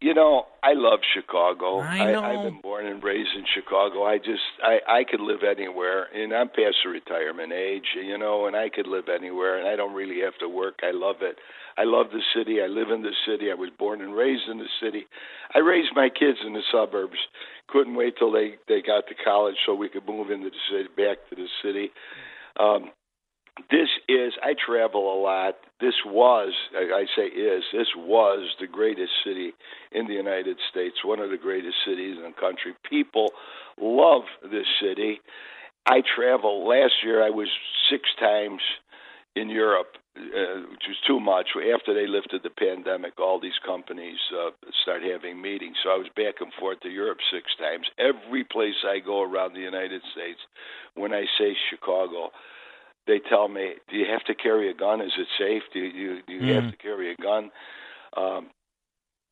You 0.00 0.14
know, 0.14 0.46
I 0.62 0.72
love 0.72 1.00
Chicago. 1.14 1.80
I 1.80 2.10
know. 2.10 2.22
I've 2.22 2.50
been 2.50 2.62
born 2.62 2.86
and 2.86 3.04
raised 3.04 3.36
in 3.36 3.44
Chicago. 3.54 4.04
I 4.04 4.16
just, 4.16 4.40
I, 4.62 4.78
I 4.88 5.04
could 5.04 5.20
live 5.20 5.40
anywhere, 5.44 6.06
and 6.14 6.32
I'm 6.32 6.48
past 6.48 6.76
the 6.82 6.90
retirement 6.90 7.52
age, 7.52 7.84
you 8.02 8.16
know, 8.16 8.46
and 8.46 8.56
I 8.56 8.70
could 8.70 8.86
live 8.86 9.10
anywhere, 9.14 9.58
and 9.58 9.68
I 9.68 9.76
don't 9.76 9.92
really 9.92 10.22
have 10.24 10.38
to 10.40 10.48
work. 10.48 10.80
I 10.82 10.92
love 10.92 11.16
it. 11.20 11.36
I 11.76 11.84
love 11.84 12.06
the 12.12 12.22
city. 12.34 12.62
I 12.62 12.66
live 12.66 12.88
in 12.88 13.02
the 13.02 13.12
city. 13.26 13.50
I 13.50 13.54
was 13.54 13.68
born 13.78 14.00
and 14.00 14.14
raised 14.14 14.48
in 14.50 14.56
the 14.56 14.72
city. 14.82 15.04
I 15.54 15.58
raised 15.58 15.90
my 15.94 16.08
kids 16.08 16.38
in 16.46 16.54
the 16.54 16.62
suburbs. 16.72 17.18
Couldn't 17.68 17.94
wait 17.94 18.14
till 18.18 18.32
they 18.32 18.56
they 18.68 18.80
got 18.80 19.06
to 19.08 19.14
college 19.22 19.56
so 19.66 19.74
we 19.74 19.88
could 19.88 20.06
move 20.06 20.30
into 20.30 20.48
the 20.48 20.62
city, 20.70 20.88
back 20.96 21.18
to 21.28 21.36
the 21.36 21.46
city. 21.62 21.90
Um, 22.58 22.90
this 23.70 23.88
is 24.08 24.32
I 24.42 24.54
travel 24.54 25.12
a 25.12 25.18
lot. 25.20 25.56
This 25.80 25.94
was 26.04 26.52
I 26.74 27.04
say 27.16 27.26
is 27.26 27.64
this 27.72 27.88
was 27.96 28.54
the 28.60 28.66
greatest 28.66 29.12
city 29.24 29.52
in 29.92 30.06
the 30.06 30.14
United 30.14 30.58
States, 30.70 30.96
one 31.04 31.20
of 31.20 31.30
the 31.30 31.38
greatest 31.38 31.76
cities 31.86 32.16
in 32.16 32.22
the 32.22 32.40
country. 32.40 32.74
People 32.88 33.32
love 33.80 34.22
this 34.42 34.66
city. 34.80 35.20
I 35.86 36.02
travel. 36.16 36.68
Last 36.68 36.94
year 37.02 37.22
I 37.24 37.30
was 37.30 37.48
six 37.90 38.08
times 38.18 38.60
in 39.36 39.48
Europe, 39.48 39.96
uh, 40.16 40.66
which 40.70 40.86
was 40.88 41.00
too 41.06 41.20
much. 41.20 41.48
After 41.74 41.94
they 41.94 42.06
lifted 42.06 42.42
the 42.42 42.50
pandemic, 42.50 43.18
all 43.18 43.40
these 43.40 43.58
companies 43.64 44.18
uh, 44.34 44.50
start 44.82 45.02
having 45.02 45.40
meetings. 45.40 45.76
So 45.82 45.90
I 45.90 45.96
was 45.96 46.08
back 46.16 46.40
and 46.40 46.52
forth 46.58 46.80
to 46.80 46.88
Europe 46.88 47.18
six 47.32 47.46
times. 47.58 47.86
Every 47.98 48.44
place 48.44 48.74
I 48.84 48.98
go 48.98 49.22
around 49.22 49.54
the 49.54 49.60
United 49.60 50.02
States, 50.12 50.40
when 50.94 51.12
I 51.12 51.24
say 51.38 51.56
Chicago, 51.70 52.30
they 53.06 53.18
tell 53.18 53.48
me, 53.48 53.74
"Do 53.88 53.96
you 53.96 54.06
have 54.06 54.24
to 54.24 54.34
carry 54.34 54.70
a 54.70 54.74
gun? 54.74 55.00
Is 55.00 55.12
it 55.18 55.28
safe? 55.38 55.62
Do 55.72 55.80
you 55.80 56.22
do 56.26 56.32
you 56.32 56.54
have 56.54 56.64
Mhm. 56.64 56.70
to 56.70 56.76
carry 56.76 57.12
a 57.12 57.16
gun?" 57.16 57.50
Um, 58.16 58.50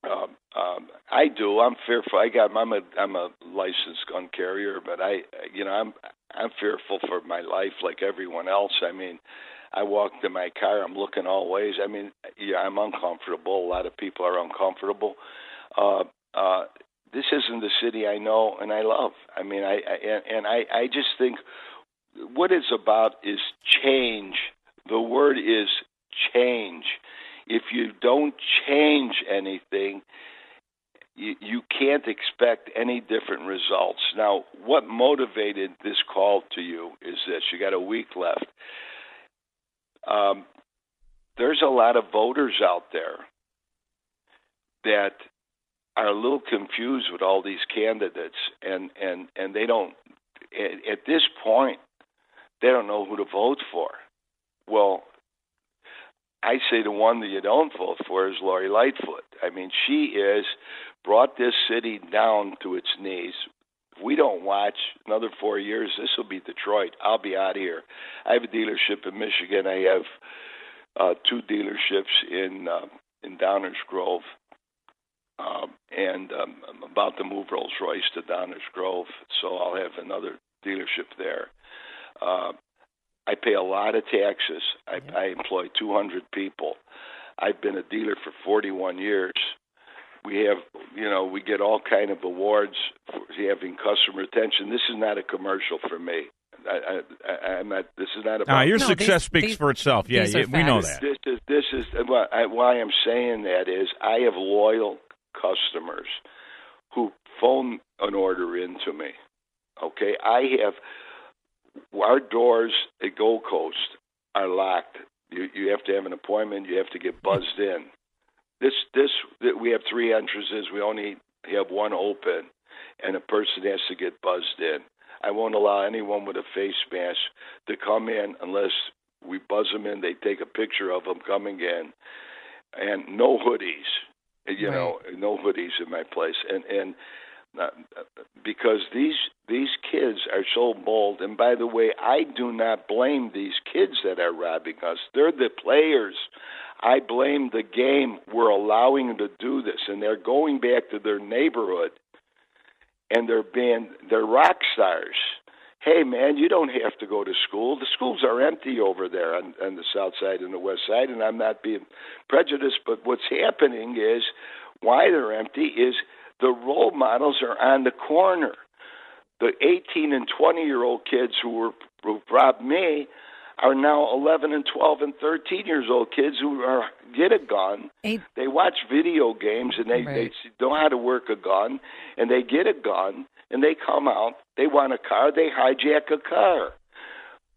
um, 0.05 0.37
um, 0.57 0.89
I 1.11 1.29
do. 1.29 1.61
I'm 1.61 1.77
fearful. 1.87 2.19
I 2.19 2.29
got. 2.29 2.57
I'm 2.57 2.73
a. 2.73 2.81
I'm 2.99 3.17
a 3.17 3.31
licensed 3.45 4.07
gun 4.11 4.29
carrier, 4.35 4.81
but 4.85 5.01
I, 5.01 5.23
you 5.53 5.65
know, 5.65 5.73
I'm. 5.73 5.95
I'm 6.35 6.51
fearful 6.61 6.99
for 7.09 7.21
my 7.23 7.41
life, 7.41 7.73
like 7.83 8.03
everyone 8.03 8.49
else. 8.49 8.73
I 8.83 8.93
mean, 8.93 9.19
I 9.73 9.83
walk 9.83 10.13
to 10.23 10.29
my 10.29 10.51
car. 10.59 10.83
I'm 10.85 10.95
looking 10.95 11.27
all 11.27 11.51
ways. 11.51 11.75
I 11.83 11.87
mean, 11.87 12.13
yeah, 12.39 12.59
I'm 12.59 12.79
uncomfortable. 12.79 13.67
A 13.67 13.69
lot 13.69 13.87
of 13.87 13.97
people 13.97 14.25
are 14.27 14.39
uncomfortable. 14.39 15.15
Uh, 15.77 16.05
uh, 16.35 16.65
this 17.13 17.25
isn't 17.33 17.61
the 17.61 17.71
city 17.83 18.07
I 18.07 18.19
know 18.19 18.57
and 18.61 18.73
I 18.73 18.83
love. 18.83 19.13
I 19.37 19.43
mean, 19.43 19.65
I, 19.65 19.77
I 19.77 20.07
and, 20.07 20.23
and 20.37 20.47
I, 20.47 20.65
I 20.73 20.87
just 20.87 21.09
think 21.19 21.39
what 22.35 22.53
it's 22.53 22.73
about 22.73 23.13
is 23.23 23.39
change. 23.83 24.37
The 24.89 25.01
word 25.01 25.39
is 25.39 25.69
change. 26.33 26.85
If 27.47 27.63
you 27.73 27.93
don't 28.01 28.35
change 28.67 29.15
anything, 29.31 30.03
you, 31.17 31.35
you 31.41 31.63
can't 31.77 32.05
expect 32.07 32.71
any 32.77 33.01
different 33.01 33.47
results. 33.47 34.01
Now, 34.17 34.45
what 34.65 34.87
motivated 34.87 35.73
this 35.83 35.97
call 36.13 36.43
to 36.55 36.61
you 36.61 36.93
is 37.03 37.17
this 37.27 37.43
you 37.53 37.59
got 37.59 37.73
a 37.73 37.81
week 37.81 38.09
left. 38.17 38.47
Um, 40.07 40.45
there's 41.37 41.63
a 41.63 41.71
lot 41.71 41.97
of 41.97 42.05
voters 42.13 42.55
out 42.63 42.85
there 42.93 43.19
that 44.85 45.17
are 45.97 46.09
a 46.09 46.15
little 46.15 46.41
confused 46.41 47.07
with 47.13 47.23
all 47.23 47.43
these 47.43 47.59
candidates, 47.75 48.37
and, 48.63 48.91
and, 49.01 49.29
and 49.37 49.55
they 49.55 49.67
don't, 49.67 49.95
at, 50.53 50.93
at 50.93 50.99
this 51.07 51.23
point, 51.43 51.79
they 52.61 52.69
don't 52.69 52.87
know 52.87 53.05
who 53.05 53.17
to 53.17 53.25
vote 53.25 53.59
for. 53.73 53.91
Well, 54.67 55.03
I 56.43 56.59
say 56.71 56.83
the 56.83 56.91
one 56.91 57.21
that 57.21 57.29
you 57.29 57.41
don't 57.41 57.73
vote 57.77 57.99
for 58.07 58.29
is 58.29 58.37
Lori 58.43 58.69
Lightfoot. 58.69 59.25
I 59.43 59.51
mean, 59.51 59.71
she 59.87 60.17
is 60.17 60.45
brought 61.05 61.37
this 61.37 61.55
city 61.69 62.01
down 62.13 62.55
to 62.63 62.77
its 62.77 62.89
knees. 63.01 63.35
If 63.97 64.05
we 64.05 64.15
don't 64.15 64.45
watch 64.45 64.77
another 65.07 65.31
four 65.41 65.59
years, 65.59 65.91
this 65.99 66.11
will 66.17 66.29
be 66.29 66.41
Detroit. 66.41 66.95
I'll 67.03 67.21
be 67.21 67.37
out 67.37 67.57
here. 67.57 67.83
I 68.25 68.35
have 68.35 68.45
a 68.45 68.47
dealership 68.47 69.07
in 69.07 69.19
Michigan. 69.19 69.67
I 69.67 69.93
have 69.93 70.03
uh, 70.99 71.15
two 71.29 71.41
dealerships 71.43 72.31
in 72.31 72.69
uh, 72.69 72.87
in 73.25 73.37
Downers 73.37 73.81
Grove, 73.89 74.23
um, 75.41 75.71
and 75.97 76.31
um, 76.33 76.57
I'm 76.69 76.91
about 76.91 77.17
to 77.19 77.25
move 77.25 77.47
Rolls 77.51 77.73
Royce 77.81 78.09
to 78.15 78.23
Downers 78.23 78.67
Grove, 78.73 79.07
so 79.41 79.57
I'll 79.57 79.77
have 79.77 79.93
another 80.01 80.39
dealership 80.65 81.11
there. 81.19 81.49
Uh, 82.21 82.53
I 83.27 83.35
pay 83.35 83.55
a 83.55 83.63
lot 83.63 83.95
of 83.95 84.05
taxes. 84.05 84.63
I, 84.87 85.01
I 85.17 85.27
employ 85.27 85.67
200 85.79 86.23
people. 86.33 86.75
I've 87.39 87.61
been 87.61 87.77
a 87.77 87.83
dealer 87.83 88.17
for 88.25 88.33
41 88.45 88.99
years. 88.99 89.35
We 90.25 90.47
have, 90.47 90.59
you 90.97 91.09
know, 91.09 91.27
we 91.27 91.43
get 91.43 91.61
all 91.61 91.81
kind 91.89 92.11
of 92.11 92.19
awards 92.25 92.75
for 93.07 93.21
having 93.37 93.77
customer 93.77 94.23
attention. 94.23 94.71
This 94.71 94.81
is 94.91 94.97
not 94.97 95.19
a 95.19 95.23
commercial 95.23 95.79
for 95.89 95.99
me. 95.99 96.25
I, 96.69 97.01
I, 97.25 97.47
I'm 97.53 97.69
not. 97.69 97.87
This 97.97 98.09
is 98.19 98.25
not 98.25 98.41
about. 98.41 98.53
Nah, 98.53 98.61
your 98.63 98.81
success 98.81 99.25
speaks 99.25 99.55
for 99.55 99.71
itself. 99.71 100.09
Yeah, 100.09 100.25
yeah 100.25 100.45
we 100.53 100.65
know 100.65 100.83
that. 100.83 101.01
This 101.01 101.17
is 101.25 101.39
this 101.47 101.65
is 101.73 101.85
why, 102.07 102.27
why 102.47 102.81
I'm 102.81 102.91
saying 103.07 103.45
that 103.45 103.69
is 103.69 103.89
I 104.03 104.25
have 104.25 104.35
loyal 104.35 104.99
customers 105.35 106.09
who 106.95 107.13
phone 107.41 107.79
an 108.01 108.15
order 108.15 108.57
in 108.57 108.77
to 108.85 108.93
me. 108.93 109.11
Okay, 109.83 110.17
I 110.23 110.41
have 110.65 110.75
our 111.95 112.21
doors 112.21 112.73
at 113.03 113.17
Gold 113.17 113.43
Coast 113.49 113.99
are 114.35 114.49
locked. 114.49 114.99
You 115.31 115.49
you 115.55 115.71
have 115.71 115.85
to 115.85 115.95
have 115.95 116.07
an 116.07 116.13
appointment. 116.13 116.69
You 116.69 116.77
have 116.79 116.91
to 116.91 116.99
get 116.99 117.23
buzzed 117.23 117.59
in. 117.59 117.87
This 118.61 118.73
this 118.95 119.11
we 119.61 119.71
have 119.71 119.83
three 119.89 120.13
entrances. 120.13 120.67
We 120.73 120.81
only 120.81 121.17
have 121.53 121.71
one 121.71 121.93
open, 121.93 122.51
and 123.03 123.17
a 123.17 123.21
person 123.21 123.63
has 123.65 123.81
to 123.89 123.95
get 123.95 124.21
buzzed 124.23 124.61
in. 124.61 124.79
I 125.23 125.31
won't 125.31 125.55
allow 125.55 125.85
anyone 125.85 126.25
with 126.25 126.37
a 126.37 126.45
face 126.55 126.81
mask 126.93 127.19
to 127.67 127.77
come 127.77 128.09
in 128.09 128.37
unless 128.41 128.71
we 129.27 129.39
buzz 129.49 129.67
them 129.73 129.87
in. 129.87 130.01
They 130.01 130.15
take 130.15 130.41
a 130.41 130.47
picture 130.47 130.91
of 130.91 131.05
them 131.05 131.19
coming 131.27 131.61
in, 131.61 131.93
and 132.75 133.17
no 133.17 133.39
hoodies. 133.39 133.91
You 134.47 134.69
right. 134.69 134.75
know, 134.75 134.99
no 135.17 135.37
hoodies 135.37 135.77
in 135.85 135.91
my 135.91 136.03
place, 136.05 136.37
and 136.49 136.65
and 136.65 136.95
because 138.45 138.81
these 138.95 139.17
these 139.49 139.69
kids 139.91 140.19
are 140.33 140.45
so 140.55 140.75
bold. 140.75 141.21
And 141.21 141.37
by 141.37 141.55
the 141.55 141.67
way, 141.67 141.93
I 142.01 142.25
do 142.37 142.53
not 142.53 142.89
blame 142.89 143.31
these 143.33 143.55
kids 143.73 143.95
that 144.05 144.19
are 144.21 144.33
robbing 144.33 144.77
us. 144.85 144.99
They're 145.15 145.33
the 145.33 145.51
players. 145.51 146.15
I 146.81 147.01
blame 147.01 147.51
the 147.53 147.63
game. 147.63 148.19
We're 148.33 148.51
allowing 148.51 149.09
them 149.09 149.19
to 149.19 149.31
do 149.41 149.63
this, 149.63 149.81
and 149.89 150.01
they're 150.01 150.17
going 150.17 150.61
back 150.61 150.91
to 150.91 150.99
their 150.99 151.19
neighborhood, 151.19 151.91
and 153.11 153.29
they're 153.29 153.43
being 153.43 153.91
they're 154.09 154.25
rock 154.25 154.59
stars. 154.75 155.17
Hey 155.81 156.03
man, 156.03 156.37
you 156.37 156.49
don't 156.49 156.71
have 156.71 156.99
to 156.99 157.07
go 157.07 157.25
to 157.25 157.33
school. 157.47 157.79
The 157.79 157.87
schools 157.95 158.23
are 158.25 158.41
empty 158.41 158.81
over 158.81 159.09
there 159.09 159.37
on, 159.37 159.55
on 159.63 159.77
the 159.77 159.85
south 159.95 160.15
side 160.21 160.41
and 160.41 160.53
the 160.53 160.59
west 160.59 160.83
side, 160.89 161.09
and 161.09 161.23
I'm 161.23 161.39
not 161.39 161.63
being 161.63 161.87
prejudiced, 162.29 162.81
but 162.85 163.07
what's 163.07 163.23
happening 163.31 163.97
is 163.97 164.23
why 164.81 165.11
they're 165.11 165.33
empty 165.33 165.67
is 165.67 165.95
the 166.41 166.49
role 166.49 166.91
models 166.93 167.37
are 167.43 167.59
on 167.61 167.85
the 167.85 167.91
corner. 167.91 168.53
The 169.41 169.53
18 169.61 170.13
and 170.13 170.27
20 170.39 170.63
year 170.65 170.83
old 170.83 171.03
kids 171.09 171.35
who 171.43 171.51
were 171.51 171.71
who 172.03 172.21
robbed 172.31 172.63
me 172.63 173.07
are 173.61 173.75
now 173.75 174.13
11 174.15 174.53
and 174.53 174.65
12 174.73 175.01
and 175.03 175.15
13 175.21 175.67
years 175.67 175.87
old 175.91 176.09
kids 176.15 176.37
who 176.41 176.61
are 176.63 176.85
get 177.17 177.33
a 177.33 177.39
gun. 177.39 177.91
Eight. 178.05 178.21
They 178.37 178.47
watch 178.47 178.75
video 178.91 179.35
games 179.35 179.75
and 179.79 179.91
they 179.91 180.03
Right. 180.03 180.33
they 180.61 180.65
know 180.65 180.75
how 180.77 180.89
to 180.89 180.97
work 180.97 181.29
a 181.29 181.37
gun 181.37 181.81
and 182.17 182.31
they 182.31 182.43
get 182.43 182.67
a 182.67 182.73
gun 182.73 183.27
and 183.51 183.63
they 183.63 183.75
come 183.75 184.07
out. 184.09 184.35
They 184.57 184.67
want 184.67 184.93
a 184.93 184.99
car. 184.99 185.33
They 185.33 185.49
hijack 185.51 186.11
a 186.13 186.19
car. 186.19 186.73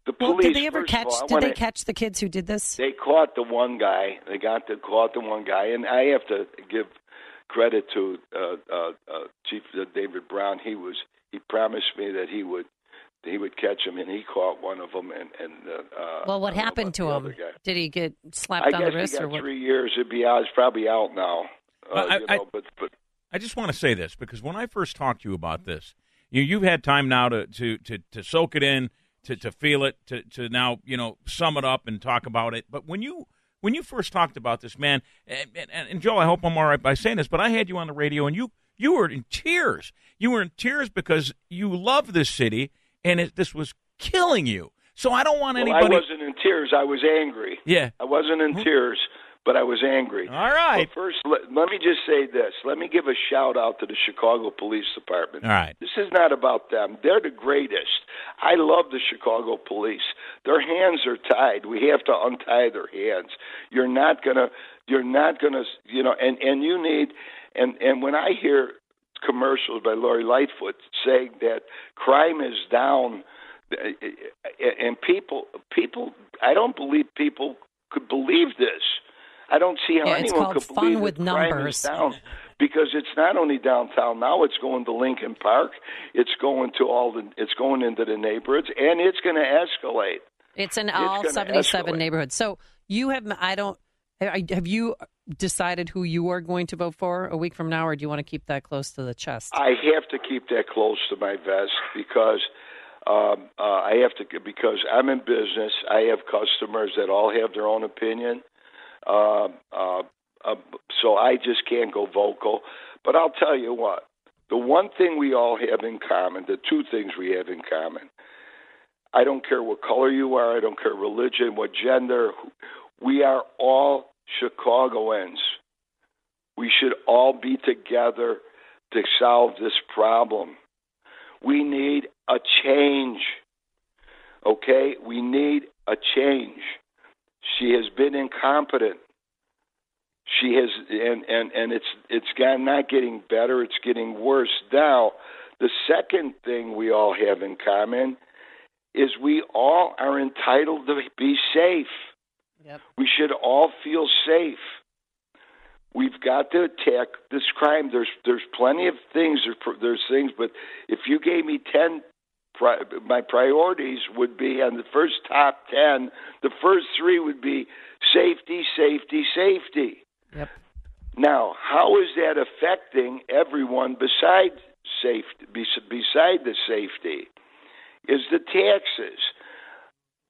The 0.06 0.12
Well, 0.18 0.32
police. 0.32 0.46
did 0.48 0.56
they 0.56 0.66
ever 0.66 0.82
catch? 0.82 1.06
all, 1.06 1.26
did 1.28 1.42
they 1.42 1.52
catch 1.52 1.84
the 1.84 1.94
kids 1.94 2.18
who 2.18 2.28
did 2.28 2.46
this? 2.48 2.74
they 2.76 2.90
caught 2.92 3.36
the 3.36 3.42
one 3.44 3.78
guy. 3.78 4.18
They 4.26 4.38
got 4.38 4.66
to 4.68 4.76
caught 4.76 5.14
the 5.14 5.20
one 5.20 5.44
guy, 5.44 5.66
and 5.66 5.86
I 5.86 6.06
have 6.06 6.26
to 6.26 6.46
give 6.68 6.86
credit 7.52 7.84
to 7.94 8.16
uh, 8.34 8.56
uh, 8.72 8.76
uh, 9.12 9.24
Chief 9.48 9.62
uh, 9.74 9.84
David 9.94 10.28
Brown. 10.28 10.58
He 10.64 10.74
was 10.74 10.96
he 11.30 11.38
promised 11.48 11.92
me 11.98 12.10
that 12.12 12.26
he 12.30 12.42
would 12.42 12.66
he 13.24 13.38
would 13.38 13.56
catch 13.56 13.82
him, 13.86 13.98
and 13.98 14.10
he 14.10 14.22
caught 14.24 14.60
one 14.62 14.80
of 14.80 14.90
them. 14.92 15.10
And 15.12 15.28
and 15.40 15.52
uh, 15.68 16.00
uh, 16.02 16.24
Well, 16.26 16.40
what 16.40 16.54
I 16.54 16.56
don't 16.56 16.56
know 16.56 16.64
happened 16.64 16.94
to 16.94 17.10
him? 17.10 17.24
guy. 17.38 17.50
Did 17.64 17.76
he 17.76 17.88
get 17.88 18.14
slapped 18.32 18.66
I 18.66 18.76
on 18.76 18.80
guess 18.82 18.90
the 18.92 18.96
wrist 18.96 19.12
he 19.12 19.18
got 19.18 19.24
or 19.24 19.28
what? 19.28 19.40
three 19.40 19.58
years. 19.60 19.92
It'd 19.96 20.08
be 20.10 20.24
out. 20.24 20.42
He's 20.44 20.52
probably 20.54 20.88
out 20.88 21.10
now. 21.14 21.44
Uh, 21.94 22.06
I- 22.08 22.16
you 22.18 22.26
I- 22.28 22.38
but 22.52 22.64
but 22.80 22.90
I 23.32 23.38
just 23.38 23.56
want 23.56 23.70
to 23.72 23.76
say 23.76 23.94
this 23.94 24.14
because 24.14 24.42
when 24.42 24.56
I 24.56 24.66
first 24.66 24.94
talked 24.96 25.22
to 25.22 25.28
you 25.28 25.34
about 25.34 25.64
this, 25.64 25.94
you 26.30 26.42
you've 26.42 26.62
had 26.64 26.82
time 26.82 27.08
now 27.08 27.28
to 27.28 27.46
to 27.46 27.78
to, 27.78 27.98
to 28.12 28.22
soak 28.22 28.54
it 28.56 28.62
in, 28.62 28.90
to, 29.24 29.36
to 29.36 29.50
feel 29.52 29.84
it, 29.84 29.96
to, 30.06 30.22
to 30.22 30.48
now 30.48 30.78
you 30.84 30.96
know 30.96 31.16
sum 31.26 31.56
it 31.56 31.64
up 31.64 31.86
and 31.86 32.00
talk 32.02 32.26
about 32.26 32.54
it. 32.54 32.64
But 32.70 32.86
when 32.86 33.02
you 33.02 33.26
when 33.62 33.74
you 33.74 33.82
first 33.82 34.12
talked 34.12 34.36
about 34.36 34.60
this, 34.60 34.78
man, 34.78 35.00
and, 35.26 35.48
and, 35.54 35.88
and 35.88 36.00
Joe, 36.02 36.18
I 36.18 36.26
hope 36.26 36.40
I'm 36.44 36.58
all 36.58 36.66
right 36.66 36.82
by 36.82 36.92
saying 36.92 37.16
this, 37.16 37.28
but 37.28 37.40
I 37.40 37.48
had 37.48 37.70
you 37.70 37.78
on 37.78 37.86
the 37.86 37.92
radio 37.94 38.26
and 38.26 38.36
you 38.36 38.50
you 38.76 38.94
were 38.94 39.08
in 39.08 39.24
tears. 39.30 39.92
You 40.18 40.32
were 40.32 40.42
in 40.42 40.50
tears 40.56 40.90
because 40.90 41.32
you 41.48 41.74
love 41.74 42.12
this 42.12 42.28
city 42.28 42.70
and 43.04 43.20
it, 43.20 43.36
this 43.36 43.54
was 43.54 43.72
killing 43.98 44.46
you. 44.46 44.72
So 44.94 45.12
I 45.12 45.22
don't 45.22 45.38
want 45.40 45.56
well, 45.56 45.62
anybody. 45.62 45.94
I 45.94 45.98
wasn't 46.00 46.22
in 46.22 46.34
tears. 46.42 46.72
I 46.76 46.84
was 46.84 47.02
angry. 47.04 47.58
Yeah. 47.64 47.90
I 48.00 48.04
wasn't 48.04 48.42
in 48.42 48.54
mm-hmm. 48.54 48.62
tears, 48.62 48.98
but 49.44 49.56
I 49.56 49.62
was 49.62 49.82
angry. 49.82 50.28
All 50.28 50.50
right. 50.50 50.88
But 50.88 50.94
first, 50.94 51.16
let, 51.24 51.40
let 51.52 51.68
me 51.68 51.78
just 51.78 52.00
say 52.06 52.26
this. 52.26 52.54
Let 52.64 52.78
me 52.78 52.88
give 52.88 53.06
a 53.06 53.14
shout 53.30 53.56
out 53.56 53.80
to 53.80 53.86
the 53.86 53.96
Chicago 54.06 54.50
Police 54.50 54.86
Department. 54.94 55.44
All 55.44 55.50
right. 55.50 55.76
This 55.80 55.90
is 55.96 56.08
not 56.12 56.32
about 56.32 56.70
them. 56.70 56.98
They're 57.02 57.20
the 57.20 57.30
greatest. 57.30 58.06
I 58.40 58.54
love 58.56 58.86
the 58.90 59.00
Chicago 59.00 59.56
police. 59.56 60.14
Their 60.44 60.60
hands 60.60 61.00
are 61.06 61.16
tied. 61.16 61.66
We 61.66 61.88
have 61.88 62.04
to 62.04 62.12
untie 62.12 62.70
their 62.70 62.86
hands. 62.92 63.30
You're 63.70 63.88
not 63.88 64.24
gonna. 64.24 64.48
You're 64.86 65.04
not 65.04 65.40
gonna. 65.40 65.64
You 65.86 66.02
know. 66.02 66.14
And 66.20 66.38
and 66.38 66.62
you 66.62 66.80
need. 66.80 67.08
And 67.54 67.74
and 67.82 68.02
when 68.02 68.14
I 68.14 68.30
hear 68.40 68.72
commercials 69.24 69.82
by 69.84 69.94
Lori 69.94 70.24
Lightfoot 70.24 70.76
saying 71.04 71.30
that 71.40 71.62
crime 71.94 72.40
is 72.40 72.54
down, 72.70 73.22
eh, 73.72 73.92
eh, 74.02 74.06
eh, 74.60 74.70
and 74.80 75.00
people 75.00 75.46
people, 75.70 76.12
I 76.40 76.54
don't 76.54 76.76
believe 76.76 77.06
people 77.16 77.56
could 77.90 78.08
believe 78.08 78.56
this. 78.58 78.82
I 79.52 79.58
don't 79.58 79.78
see 79.86 79.98
how 79.98 80.08
Yeah, 80.08 80.16
anyone 80.16 80.52
could 80.54 80.62
fun 80.62 80.74
believe 80.76 81.00
with 81.00 81.16
that 81.16 81.24
crime 81.26 81.50
numbers. 81.50 81.82
down 81.82 82.14
because 82.58 82.88
it's 82.94 83.14
not 83.16 83.36
only 83.36 83.58
downtown 83.58 84.18
now 84.20 84.44
it's 84.44 84.56
going 84.60 84.84
to 84.86 84.92
Lincoln 84.92 85.34
Park 85.34 85.72
it's 86.14 86.30
going 86.40 86.72
to 86.78 86.84
all 86.84 87.12
the 87.12 87.28
it's 87.36 87.52
going 87.54 87.82
into 87.82 88.04
the 88.04 88.16
neighborhoods 88.16 88.68
and 88.78 89.00
it's 89.00 89.18
going 89.20 89.36
to 89.36 89.42
escalate 89.64 90.20
It's 90.56 90.76
in 90.78 90.88
all 90.90 91.22
gonna 91.22 91.32
77 91.32 91.94
escalate. 91.94 91.98
neighborhoods. 91.98 92.34
So 92.34 92.58
you 92.88 93.10
have, 93.10 93.24
I 93.40 93.54
don't, 93.54 93.78
have 94.20 94.66
you 94.66 94.94
decided 95.38 95.88
who 95.88 96.02
you 96.02 96.28
are 96.28 96.40
going 96.40 96.66
to 96.68 96.76
vote 96.76 96.94
for 96.94 97.26
a 97.28 97.36
week 97.36 97.54
from 97.54 97.68
now, 97.68 97.86
or 97.86 97.96
do 97.96 98.02
you 98.02 98.08
want 98.08 98.18
to 98.20 98.22
keep 98.24 98.46
that 98.46 98.62
close 98.62 98.90
to 98.92 99.02
the 99.02 99.14
chest? 99.14 99.50
I 99.54 99.70
have 99.94 100.06
to 100.10 100.18
keep 100.28 100.48
that 100.48 100.68
close 100.68 100.98
to 101.10 101.16
my 101.16 101.36
vest 101.36 101.72
because 101.96 102.40
um, 103.06 103.48
uh, 103.58 103.62
I 103.62 103.94
have 104.02 104.14
to 104.18 104.40
because 104.40 104.78
I'm 104.92 105.08
in 105.08 105.18
business. 105.20 105.72
I 105.90 106.00
have 106.10 106.20
customers 106.30 106.92
that 106.96 107.08
all 107.08 107.32
have 107.32 107.52
their 107.54 107.66
own 107.66 107.82
opinion, 107.82 108.42
um, 109.06 109.54
uh, 109.72 110.02
uh, 110.44 110.54
so 111.00 111.16
I 111.16 111.36
just 111.36 111.68
can't 111.68 111.92
go 111.92 112.06
vocal. 112.06 112.60
But 113.04 113.16
I'll 113.16 113.32
tell 113.38 113.56
you 113.56 113.74
what: 113.74 114.04
the 114.50 114.56
one 114.56 114.88
thing 114.96 115.18
we 115.18 115.34
all 115.34 115.58
have 115.58 115.80
in 115.82 115.98
common, 116.06 116.44
the 116.46 116.58
two 116.68 116.82
things 116.90 117.12
we 117.18 117.30
have 117.30 117.48
in 117.48 117.62
common. 117.68 118.10
I 119.14 119.24
don't 119.24 119.46
care 119.46 119.62
what 119.62 119.82
color 119.82 120.10
you 120.10 120.36
are. 120.36 120.56
I 120.56 120.60
don't 120.60 120.80
care 120.80 120.94
religion, 120.94 121.54
what 121.54 121.70
gender. 121.74 122.30
We 123.00 123.22
are 123.22 123.42
all 123.58 124.06
Chicagoans. 124.40 125.38
We 126.56 126.70
should 126.80 126.94
all 127.06 127.38
be 127.38 127.56
together 127.56 128.38
to 128.92 129.02
solve 129.18 129.52
this 129.60 129.72
problem. 129.94 130.56
We 131.44 131.64
need 131.64 132.08
a 132.28 132.36
change. 132.64 133.20
Okay? 134.46 134.94
We 135.04 135.20
need 135.20 135.64
a 135.86 135.94
change. 136.14 136.60
She 137.58 137.72
has 137.72 137.84
been 137.96 138.14
incompetent. 138.14 138.98
She 140.40 140.54
has 140.54 140.70
and 140.88 141.24
and 141.28 141.52
and 141.52 141.72
it's 141.72 141.84
it's 142.08 142.32
got 142.38 142.60
not 142.60 142.88
getting 142.88 143.22
better, 143.28 143.62
it's 143.62 143.78
getting 143.84 144.20
worse. 144.20 144.62
Now, 144.72 145.12
the 145.60 145.68
second 145.88 146.34
thing 146.44 146.76
we 146.76 146.90
all 146.90 147.14
have 147.14 147.42
in 147.42 147.56
common 147.62 148.16
is 148.94 149.10
we 149.20 149.42
all 149.54 149.94
are 149.98 150.20
entitled 150.20 150.86
to 150.86 151.00
be 151.18 151.36
safe. 151.54 151.86
Yep. 152.64 152.80
We 152.98 153.08
should 153.08 153.32
all 153.32 153.70
feel 153.82 154.06
safe. 154.26 154.58
We've 155.94 156.20
got 156.24 156.50
to 156.52 156.64
attack 156.64 157.08
this 157.30 157.42
crime. 157.54 157.90
There's 157.90 158.08
there's 158.24 158.42
plenty 158.56 158.86
of 158.86 158.94
things. 159.12 159.40
There's, 159.44 159.76
there's 159.80 160.02
things, 160.08 160.30
but 160.36 160.50
if 160.88 161.00
you 161.06 161.18
gave 161.18 161.44
me 161.44 161.60
ten 161.72 162.02
pri- 162.54 162.84
my 163.04 163.20
priorities 163.20 164.00
would 164.16 164.36
be 164.36 164.62
on 164.62 164.76
the 164.76 164.84
first 164.92 165.14
top 165.28 165.58
ten. 165.70 166.10
The 166.42 166.50
first 166.62 166.86
three 166.98 167.18
would 167.18 167.40
be 167.40 167.66
safety, 168.12 168.62
safety, 168.76 169.24
safety. 169.34 170.04
Yep. 170.36 170.48
Now, 171.16 171.54
how 171.60 172.00
is 172.00 172.08
that 172.16 172.36
affecting 172.38 173.20
everyone 173.28 173.96
besides 173.98 174.60
safety? 175.02 175.46
Beside 175.52 176.44
the 176.44 176.54
safety, 176.66 177.28
is 178.08 178.20
the 178.30 178.38
taxes. 178.38 179.20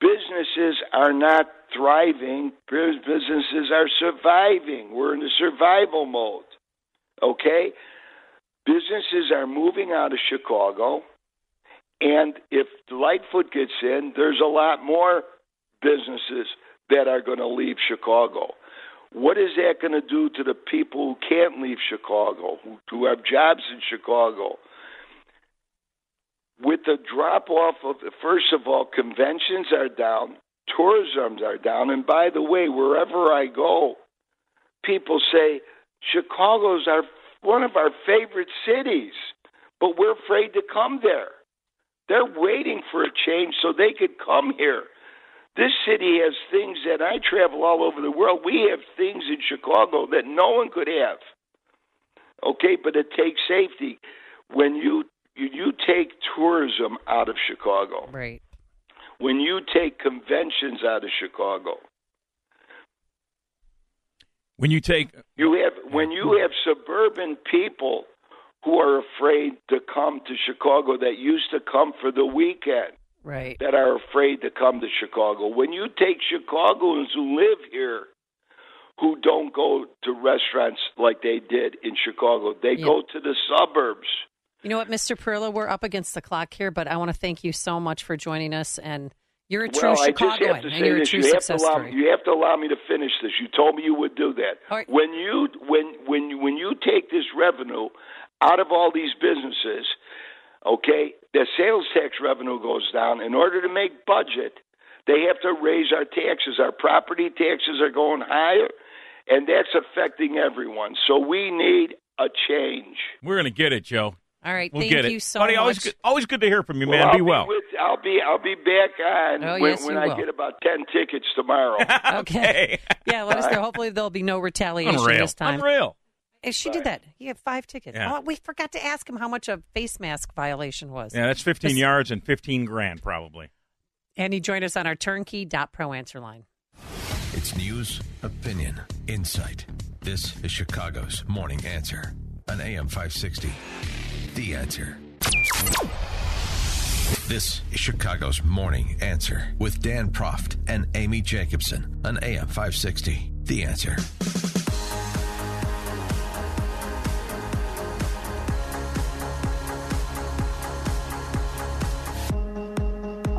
Businesses 0.00 0.82
are 0.92 1.12
not 1.12 1.46
thriving. 1.74 2.52
Businesses 2.68 3.70
are 3.72 3.88
surviving. 3.98 4.92
We're 4.92 5.14
in 5.14 5.22
a 5.22 5.30
survival 5.38 6.06
mode. 6.06 6.44
Okay? 7.22 7.72
Businesses 8.66 9.30
are 9.32 9.46
moving 9.46 9.92
out 9.92 10.12
of 10.12 10.18
Chicago. 10.28 11.02
And 12.02 12.34
if 12.50 12.66
Lightfoot 12.90 13.52
gets 13.52 13.72
in, 13.80 14.12
there's 14.16 14.40
a 14.42 14.48
lot 14.48 14.84
more 14.84 15.22
businesses 15.80 16.48
that 16.90 17.06
are 17.06 17.22
going 17.22 17.38
to 17.38 17.46
leave 17.46 17.76
Chicago. 17.88 18.54
What 19.12 19.38
is 19.38 19.50
that 19.56 19.80
going 19.80 19.92
to 19.92 20.00
do 20.00 20.28
to 20.30 20.42
the 20.42 20.54
people 20.54 21.14
who 21.14 21.28
can't 21.28 21.62
leave 21.62 21.76
Chicago, 21.88 22.58
who, 22.64 22.78
who 22.90 23.06
have 23.06 23.18
jobs 23.18 23.62
in 23.72 23.80
Chicago? 23.88 24.58
With 26.60 26.80
the 26.86 26.96
drop 27.14 27.48
off 27.50 27.76
of, 27.84 27.96
first 28.20 28.46
of 28.52 28.66
all, 28.66 28.84
conventions 28.84 29.68
are 29.72 29.88
down, 29.88 30.36
tourisms 30.76 31.40
are 31.42 31.58
down, 31.58 31.90
and 31.90 32.04
by 32.04 32.30
the 32.34 32.42
way, 32.42 32.68
wherever 32.68 33.32
I 33.32 33.46
go, 33.46 33.94
people 34.84 35.20
say 35.32 35.60
Chicago's 36.12 36.88
our 36.88 37.02
one 37.42 37.64
of 37.64 37.76
our 37.76 37.90
favorite 38.06 38.48
cities, 38.64 39.12
but 39.80 39.98
we're 39.98 40.14
afraid 40.14 40.52
to 40.54 40.62
come 40.72 41.00
there. 41.02 41.30
They're 42.12 42.26
waiting 42.26 42.82
for 42.90 43.04
a 43.04 43.08
change 43.26 43.54
so 43.62 43.72
they 43.72 43.94
could 43.98 44.18
come 44.18 44.52
here. 44.58 44.82
This 45.56 45.72
city 45.86 46.18
has 46.20 46.34
things 46.50 46.76
that 46.84 47.00
I 47.00 47.16
travel 47.18 47.64
all 47.64 47.82
over 47.82 48.02
the 48.02 48.10
world. 48.10 48.40
We 48.44 48.68
have 48.68 48.80
things 48.98 49.24
in 49.30 49.38
Chicago 49.40 50.06
that 50.10 50.26
no 50.26 50.50
one 50.50 50.68
could 50.70 50.88
have. 50.88 51.16
Okay, 52.44 52.76
but 52.76 52.96
it 52.96 53.06
takes 53.16 53.40
safety. 53.48 53.98
When 54.52 54.74
you 54.74 55.04
you, 55.36 55.48
you 55.54 55.72
take 55.86 56.10
tourism 56.36 56.98
out 57.08 57.30
of 57.30 57.36
Chicago, 57.48 58.10
right? 58.12 58.42
When 59.18 59.40
you 59.40 59.60
take 59.72 59.98
conventions 59.98 60.84
out 60.86 61.04
of 61.04 61.10
Chicago, 61.18 61.76
when 64.58 64.70
you 64.70 64.82
take 64.82 65.08
you 65.36 65.54
have 65.54 65.94
when 65.94 66.10
you 66.10 66.38
have 66.42 66.50
suburban 66.62 67.38
people 67.50 68.04
who 68.64 68.78
are 68.78 69.00
afraid 69.00 69.52
to 69.70 69.78
come 69.92 70.20
to 70.26 70.34
Chicago 70.46 70.96
that 70.98 71.18
used 71.18 71.50
to 71.50 71.58
come 71.60 71.92
for 72.00 72.12
the 72.12 72.24
weekend 72.26 72.92
right 73.24 73.56
that 73.60 73.74
are 73.74 73.96
afraid 73.96 74.40
to 74.42 74.50
come 74.50 74.80
to 74.80 74.88
Chicago. 75.00 75.46
When 75.48 75.72
you 75.72 75.86
take 75.88 76.18
Chicagoans 76.30 77.08
who 77.14 77.36
live 77.36 77.58
here 77.70 78.04
who 79.00 79.16
don't 79.20 79.52
go 79.54 79.86
to 80.04 80.12
restaurants 80.12 80.80
like 80.98 81.22
they 81.22 81.40
did 81.40 81.76
in 81.82 81.96
Chicago, 82.04 82.54
they 82.62 82.72
Yeah. 82.74 82.84
go 82.84 83.02
to 83.02 83.20
the 83.20 83.34
suburbs. 83.48 84.06
You 84.62 84.70
know 84.70 84.76
what, 84.76 84.88
Mr. 84.88 85.16
Perillo, 85.18 85.52
we're 85.52 85.68
up 85.68 85.82
against 85.82 86.14
the 86.14 86.22
clock 86.22 86.54
here, 86.54 86.70
but 86.70 86.86
I 86.86 86.96
want 86.96 87.08
to 87.10 87.16
thank 87.18 87.42
you 87.42 87.52
so 87.52 87.80
much 87.80 88.04
for 88.04 88.16
joining 88.16 88.54
us. 88.54 88.78
And 88.78 89.12
you're 89.48 89.64
a 89.64 89.68
true 89.68 89.88
well, 89.90 89.96
Chicagoan, 90.04 90.38
just 90.38 90.46
have 90.52 90.62
to 90.62 90.68
and 90.68 90.86
you're 90.86 90.96
a 90.98 91.04
true 91.06 91.18
you 91.20 91.26
have 91.26 91.34
to 91.34 91.40
success 91.40 91.62
allow 91.62 91.72
story. 91.78 91.92
you 91.94 92.08
have 92.10 92.22
to 92.24 92.30
allow 92.30 92.54
me 92.56 92.68
to 92.68 92.76
finish 92.86 93.10
this. 93.22 93.32
You 93.40 93.48
told 93.48 93.74
me 93.74 93.82
you 93.82 93.94
would 93.94 94.14
do 94.14 94.32
that. 94.34 94.58
Right. 94.70 94.88
When 94.88 95.12
you 95.14 95.48
when 95.66 95.94
when 96.06 96.40
when 96.42 96.56
you 96.56 96.74
take 96.74 97.10
this 97.10 97.24
revenue 97.36 97.88
out 98.42 98.60
of 98.60 98.68
all 98.70 98.90
these 98.92 99.12
businesses, 99.20 99.86
okay, 100.66 101.14
the 101.32 101.46
sales 101.56 101.84
tax 101.94 102.16
revenue 102.22 102.60
goes 102.60 102.90
down. 102.92 103.20
In 103.22 103.34
order 103.34 103.62
to 103.62 103.72
make 103.72 104.04
budget, 104.06 104.54
they 105.06 105.22
have 105.28 105.40
to 105.42 105.54
raise 105.62 105.92
our 105.92 106.04
taxes. 106.04 106.58
Our 106.60 106.72
property 106.72 107.28
taxes 107.30 107.80
are 107.80 107.90
going 107.90 108.22
higher, 108.26 108.68
and 109.28 109.48
that's 109.48 109.74
affecting 109.74 110.36
everyone. 110.38 110.94
So 111.06 111.18
we 111.18 111.50
need 111.50 111.94
a 112.18 112.26
change. 112.48 112.96
We're 113.22 113.34
going 113.36 113.44
to 113.44 113.50
get 113.50 113.72
it, 113.72 113.84
Joe. 113.84 114.14
All 114.44 114.52
right, 114.52 114.72
We'll 114.72 114.82
thank 114.82 114.92
get 114.92 115.04
it. 115.04 115.12
you 115.12 115.20
so 115.20 115.38
Buddy, 115.38 115.52
much. 115.52 115.60
always 115.60 115.78
good, 115.78 115.94
always 116.02 116.26
good 116.26 116.40
to 116.40 116.48
hear 116.48 116.64
from 116.64 116.80
you, 116.80 116.88
man. 116.88 117.06
I'll 117.06 117.14
Be 117.14 117.22
well. 117.22 117.46
with, 117.46 117.62
I'll 117.80 118.02
be 118.02 118.18
I'll 118.26 118.42
be 118.42 118.56
back 118.56 118.90
on 118.98 119.44
Oh, 119.44 119.52
when, 119.60 119.70
yes, 119.70 119.86
when 119.86 119.96
I 119.96 120.08
will. 120.08 120.16
get 120.16 120.28
about 120.28 120.54
ten 120.62 120.84
tickets 120.92 121.26
tomorrow. 121.36 121.78
Okay. 122.22 122.80
yeah, 123.06 123.22
let 123.22 123.38
us 123.38 123.52
know. 123.52 123.62
Hopefully, 123.62 123.90
there'll 123.90 124.10
be 124.10 124.24
no 124.24 124.40
retaliation 124.40 124.96
Unreal. 124.98 125.20
this 125.20 125.34
time. 125.34 125.60
Unreal. 125.60 125.96
And 126.44 126.54
she 126.54 126.70
did 126.70 126.84
that. 126.84 127.02
He 127.18 127.26
had 127.26 127.38
five 127.38 127.66
tickets. 127.66 127.96
Yeah. 127.96 128.16
Oh, 128.16 128.20
we 128.20 128.34
forgot 128.36 128.72
to 128.72 128.84
ask 128.84 129.08
him 129.08 129.16
how 129.16 129.28
much 129.28 129.48
a 129.48 129.62
face 129.74 130.00
mask 130.00 130.34
violation 130.34 130.90
was. 130.90 131.14
Yeah, 131.14 131.26
that's 131.26 131.42
15 131.42 131.70
Just- 131.70 131.78
yards 131.80 132.10
and 132.10 132.24
15 132.24 132.64
grand, 132.64 133.02
probably. 133.02 133.48
And 134.16 134.32
he 134.32 134.40
joined 134.40 134.64
us 134.64 134.76
on 134.76 134.86
our 134.86 134.96
turnkey.pro 134.96 135.92
answer 135.92 136.20
line. 136.20 136.44
It's 137.34 137.56
news, 137.56 138.00
opinion, 138.22 138.80
insight. 139.06 139.64
This 140.00 140.36
is 140.42 140.50
Chicago's 140.50 141.24
Morning 141.28 141.64
Answer 141.64 142.12
on 142.48 142.60
AM 142.60 142.88
560. 142.88 143.50
The 144.34 144.54
Answer. 144.54 144.98
This 147.28 147.62
is 147.70 147.80
Chicago's 147.80 148.42
Morning 148.42 148.96
Answer 149.00 149.54
with 149.58 149.80
Dan 149.80 150.10
Proft 150.10 150.56
and 150.66 150.86
Amy 150.94 151.20
Jacobson 151.22 152.00
on 152.04 152.18
AM 152.22 152.46
560. 152.48 153.30
The 153.44 153.62
Answer. 153.64 153.96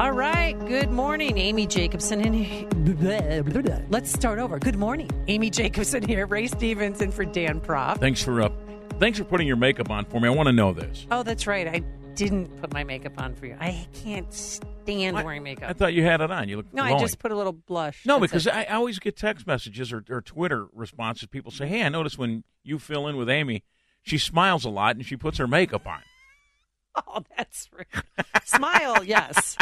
All 0.04 0.12
right. 0.12 0.60
Good 0.68 0.92
morning, 0.92 1.38
Amy 1.38 1.66
Jacobson. 1.66 2.20
And 2.26 3.90
let's 3.90 4.12
start 4.12 4.38
over. 4.38 4.60
Good 4.60 4.76
morning, 4.76 5.10
Amy 5.30 5.50
Jacobson 5.50 6.06
here. 6.06 6.26
Ray 6.26 6.48
Stevens 6.48 7.02
in 7.02 7.10
for 7.10 7.24
Dan 7.24 7.62
Proft. 7.62 8.02
Thanks 8.02 8.22
for 8.22 8.42
uh, 8.42 8.50
thanks 9.00 9.18
for 9.18 9.24
putting 9.24 9.48
your 9.48 9.56
makeup 9.56 9.90
on 9.90 10.04
for 10.04 10.20
me. 10.20 10.28
I 10.28 10.32
want 10.32 10.48
to 10.48 10.52
know 10.52 10.74
this. 10.74 11.08
Oh, 11.10 11.24
that's 11.24 11.48
right. 11.48 11.70
I 11.70 11.80
didn't 12.16 12.48
put 12.60 12.74
my 12.74 12.84
makeup 12.84 13.14
on 13.18 13.34
for 13.34 13.46
you. 13.46 13.56
I 13.62 13.88
can't 13.94 14.34
stand 14.34 15.24
wearing 15.24 15.42
makeup. 15.42 15.70
I 15.70 15.74
thought 15.74 15.94
you 15.94 16.04
had 16.04 16.20
it 16.20 16.30
on. 16.30 16.50
You 16.50 16.58
look 16.58 16.74
no, 16.74 16.84
glowing. 16.84 16.98
I 16.98 17.00
just 17.00 17.20
put 17.20 17.32
a 17.32 17.38
little 17.38 17.54
blush. 17.54 18.06
No, 18.06 18.20
That's 18.20 18.30
because 18.30 18.48
it. 18.48 18.54
I, 18.54 18.64
I 18.64 18.74
always 18.74 19.00
get 19.00 19.16
text 19.16 19.48
messages 19.48 19.94
or, 19.94 20.04
or 20.10 20.20
Twitter 20.20 20.68
responses. 20.74 21.30
People 21.30 21.50
say, 21.50 21.66
"Hey, 21.66 21.82
I 21.82 21.88
noticed 21.88 22.18
when 22.18 22.44
you 22.62 22.78
fill 22.78 23.08
in 23.08 23.16
with 23.16 23.30
Amy, 23.30 23.64
she 24.02 24.18
smiles 24.18 24.66
a 24.66 24.70
lot 24.70 24.98
and 24.98 25.06
she 25.06 25.16
puts 25.16 25.38
her 25.38 25.48
makeup 25.48 25.88
on." 25.88 26.02
Oh, 27.08 27.24
that's 27.38 27.70
right. 27.78 28.04
Smile, 28.46 29.04
yes. 29.04 29.58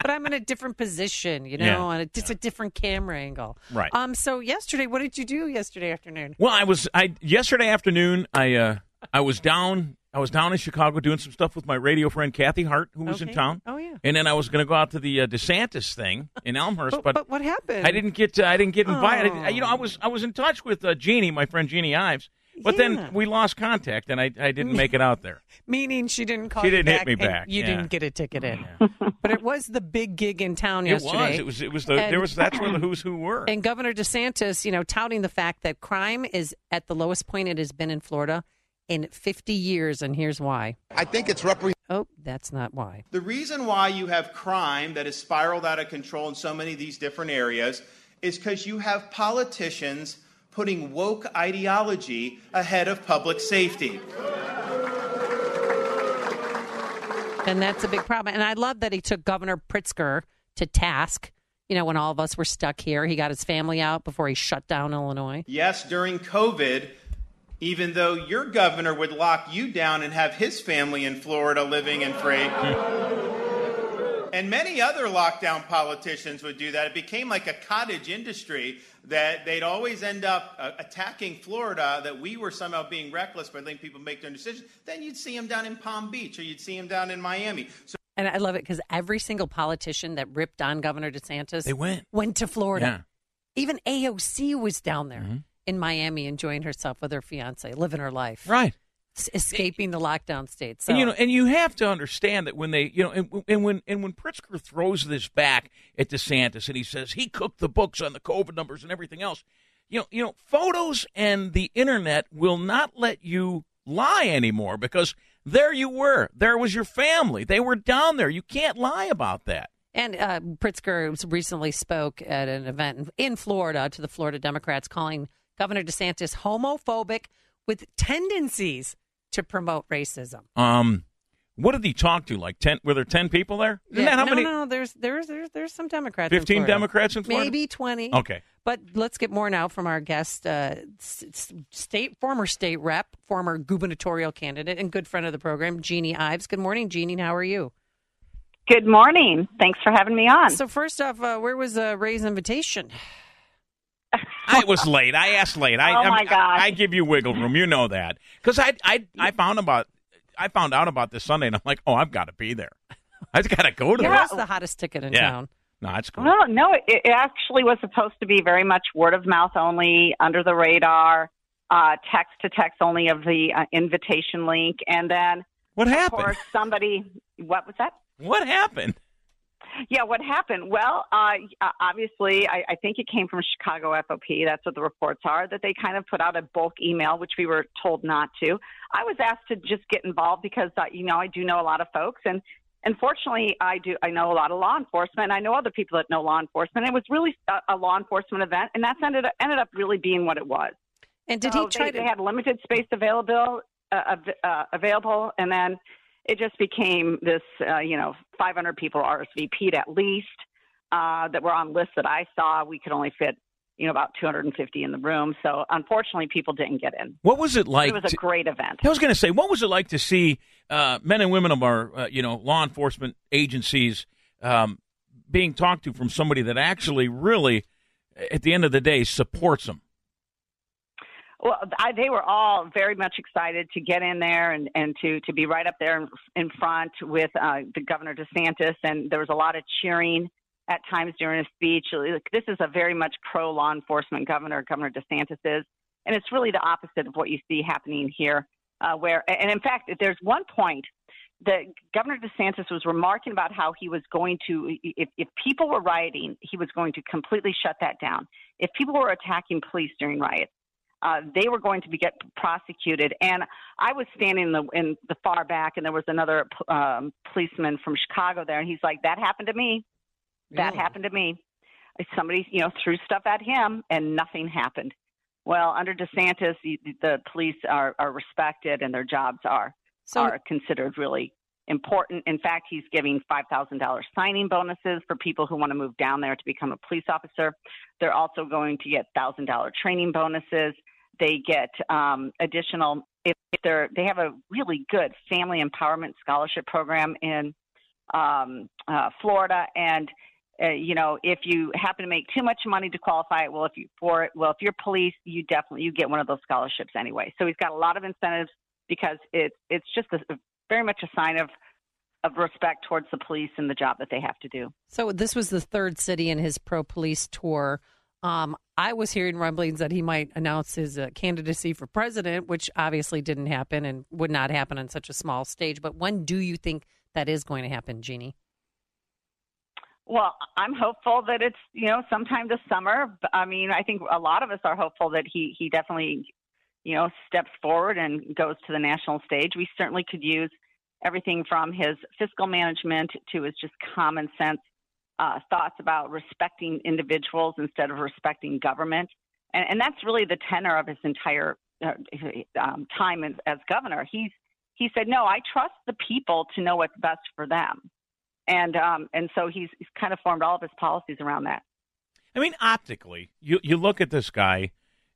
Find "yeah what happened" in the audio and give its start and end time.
179.88-180.70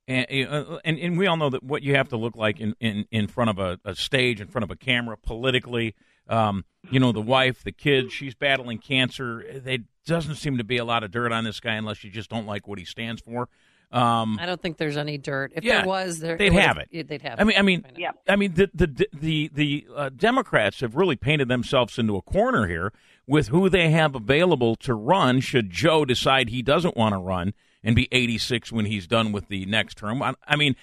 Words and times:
and 0.07 0.27
uh, 0.49 0.78
and, 0.85 0.99
and 0.99 1.19
we 1.19 1.27
all 1.27 1.37
know 1.37 1.51
that 1.51 1.62
what 1.62 1.83
you 1.83 1.97
have 1.97 2.09
to 2.11 2.16
look 2.16 2.37
like 2.37 2.61
in, 2.61 2.74
in, 2.81 3.07
in 3.11 3.27
front 3.27 3.51
of 3.51 3.59
a, 3.59 3.78
a 3.85 3.95
stage, 3.95 4.41
in 4.41 4.49
front 4.49 4.65
of 4.65 4.70
a 4.70 4.77
camera, 4.77 5.16
politically. 5.16 5.95
Um, 6.28 6.65
you 6.91 7.01
know, 7.01 7.13
the 7.13 7.21
wife, 7.21 7.63
the 7.65 7.73
kids, 7.73 8.13
she's 8.13 8.35
battling 8.35 8.79
cancer. 8.79 9.45
There 9.65 9.79
doesn't 10.07 10.37
seem 10.37 10.59
to 10.59 10.65
be 10.65 10.77
a 10.79 10.85
lot 10.85 11.03
of 11.03 11.11
dirt 11.11 11.33
on 11.33 11.45
this 11.45 11.61
guy 11.61 11.75
unless 11.75 12.05
you 12.05 12.11
just 12.11 12.31
don't 12.31 12.47
like 12.47 12.67
what 12.69 12.79
he 12.79 12.85
stands 12.85 13.21
for. 13.23 13.49
Um, 13.93 14.39
I 14.41 14.47
don't 14.47 14.61
think 14.61 14.79
there's 14.79 14.97
any 14.97 15.17
dirt. 15.17 15.53
If 15.55 15.63
yeah, 15.63 15.79
there 15.79 15.87
was, 15.87 16.19
there 16.19 16.37
they'd 16.37 16.53
it 16.53 16.53
have 16.55 16.79
it. 16.79 17.09
They'd 17.09 17.23
have. 17.23 17.39
I 17.39 17.45
mean, 17.45 17.57
it. 17.57 17.59
I 17.59 17.63
mean, 17.63 17.85
Yeah. 17.97 18.11
I 18.29 18.35
mean, 18.35 18.55
the 18.55 18.69
the 18.75 19.07
the 19.13 19.51
the 19.55 19.87
uh, 19.95 20.11
Democrats 20.15 20.81
have 20.81 20.97
really 20.97 21.15
painted 21.15 21.49
themselves 21.49 21.97
into 21.97 22.17
a 22.17 22.23
corner 22.23 22.67
here 22.67 22.93
with 23.29 23.49
who 23.49 23.69
they 23.69 23.91
have 23.91 24.17
available 24.17 24.75
to 24.77 24.95
run. 24.95 25.41
Should 25.41 25.71
Joe 25.71 26.05
decide 26.05 26.49
he 26.49 26.63
doesn't 26.63 26.97
want 26.97 27.15
to 27.15 27.19
run 27.19 27.55
and 27.87 27.95
be 27.95 28.09
86 28.11 28.73
when 28.73 28.87
he's 28.87 29.07
done 29.07 29.31
with 29.31 29.47
the 29.47 29.65
next 29.67 29.97
term, 29.99 30.21
I, 30.21 30.35
I 30.47 30.57
mean, 30.57 30.75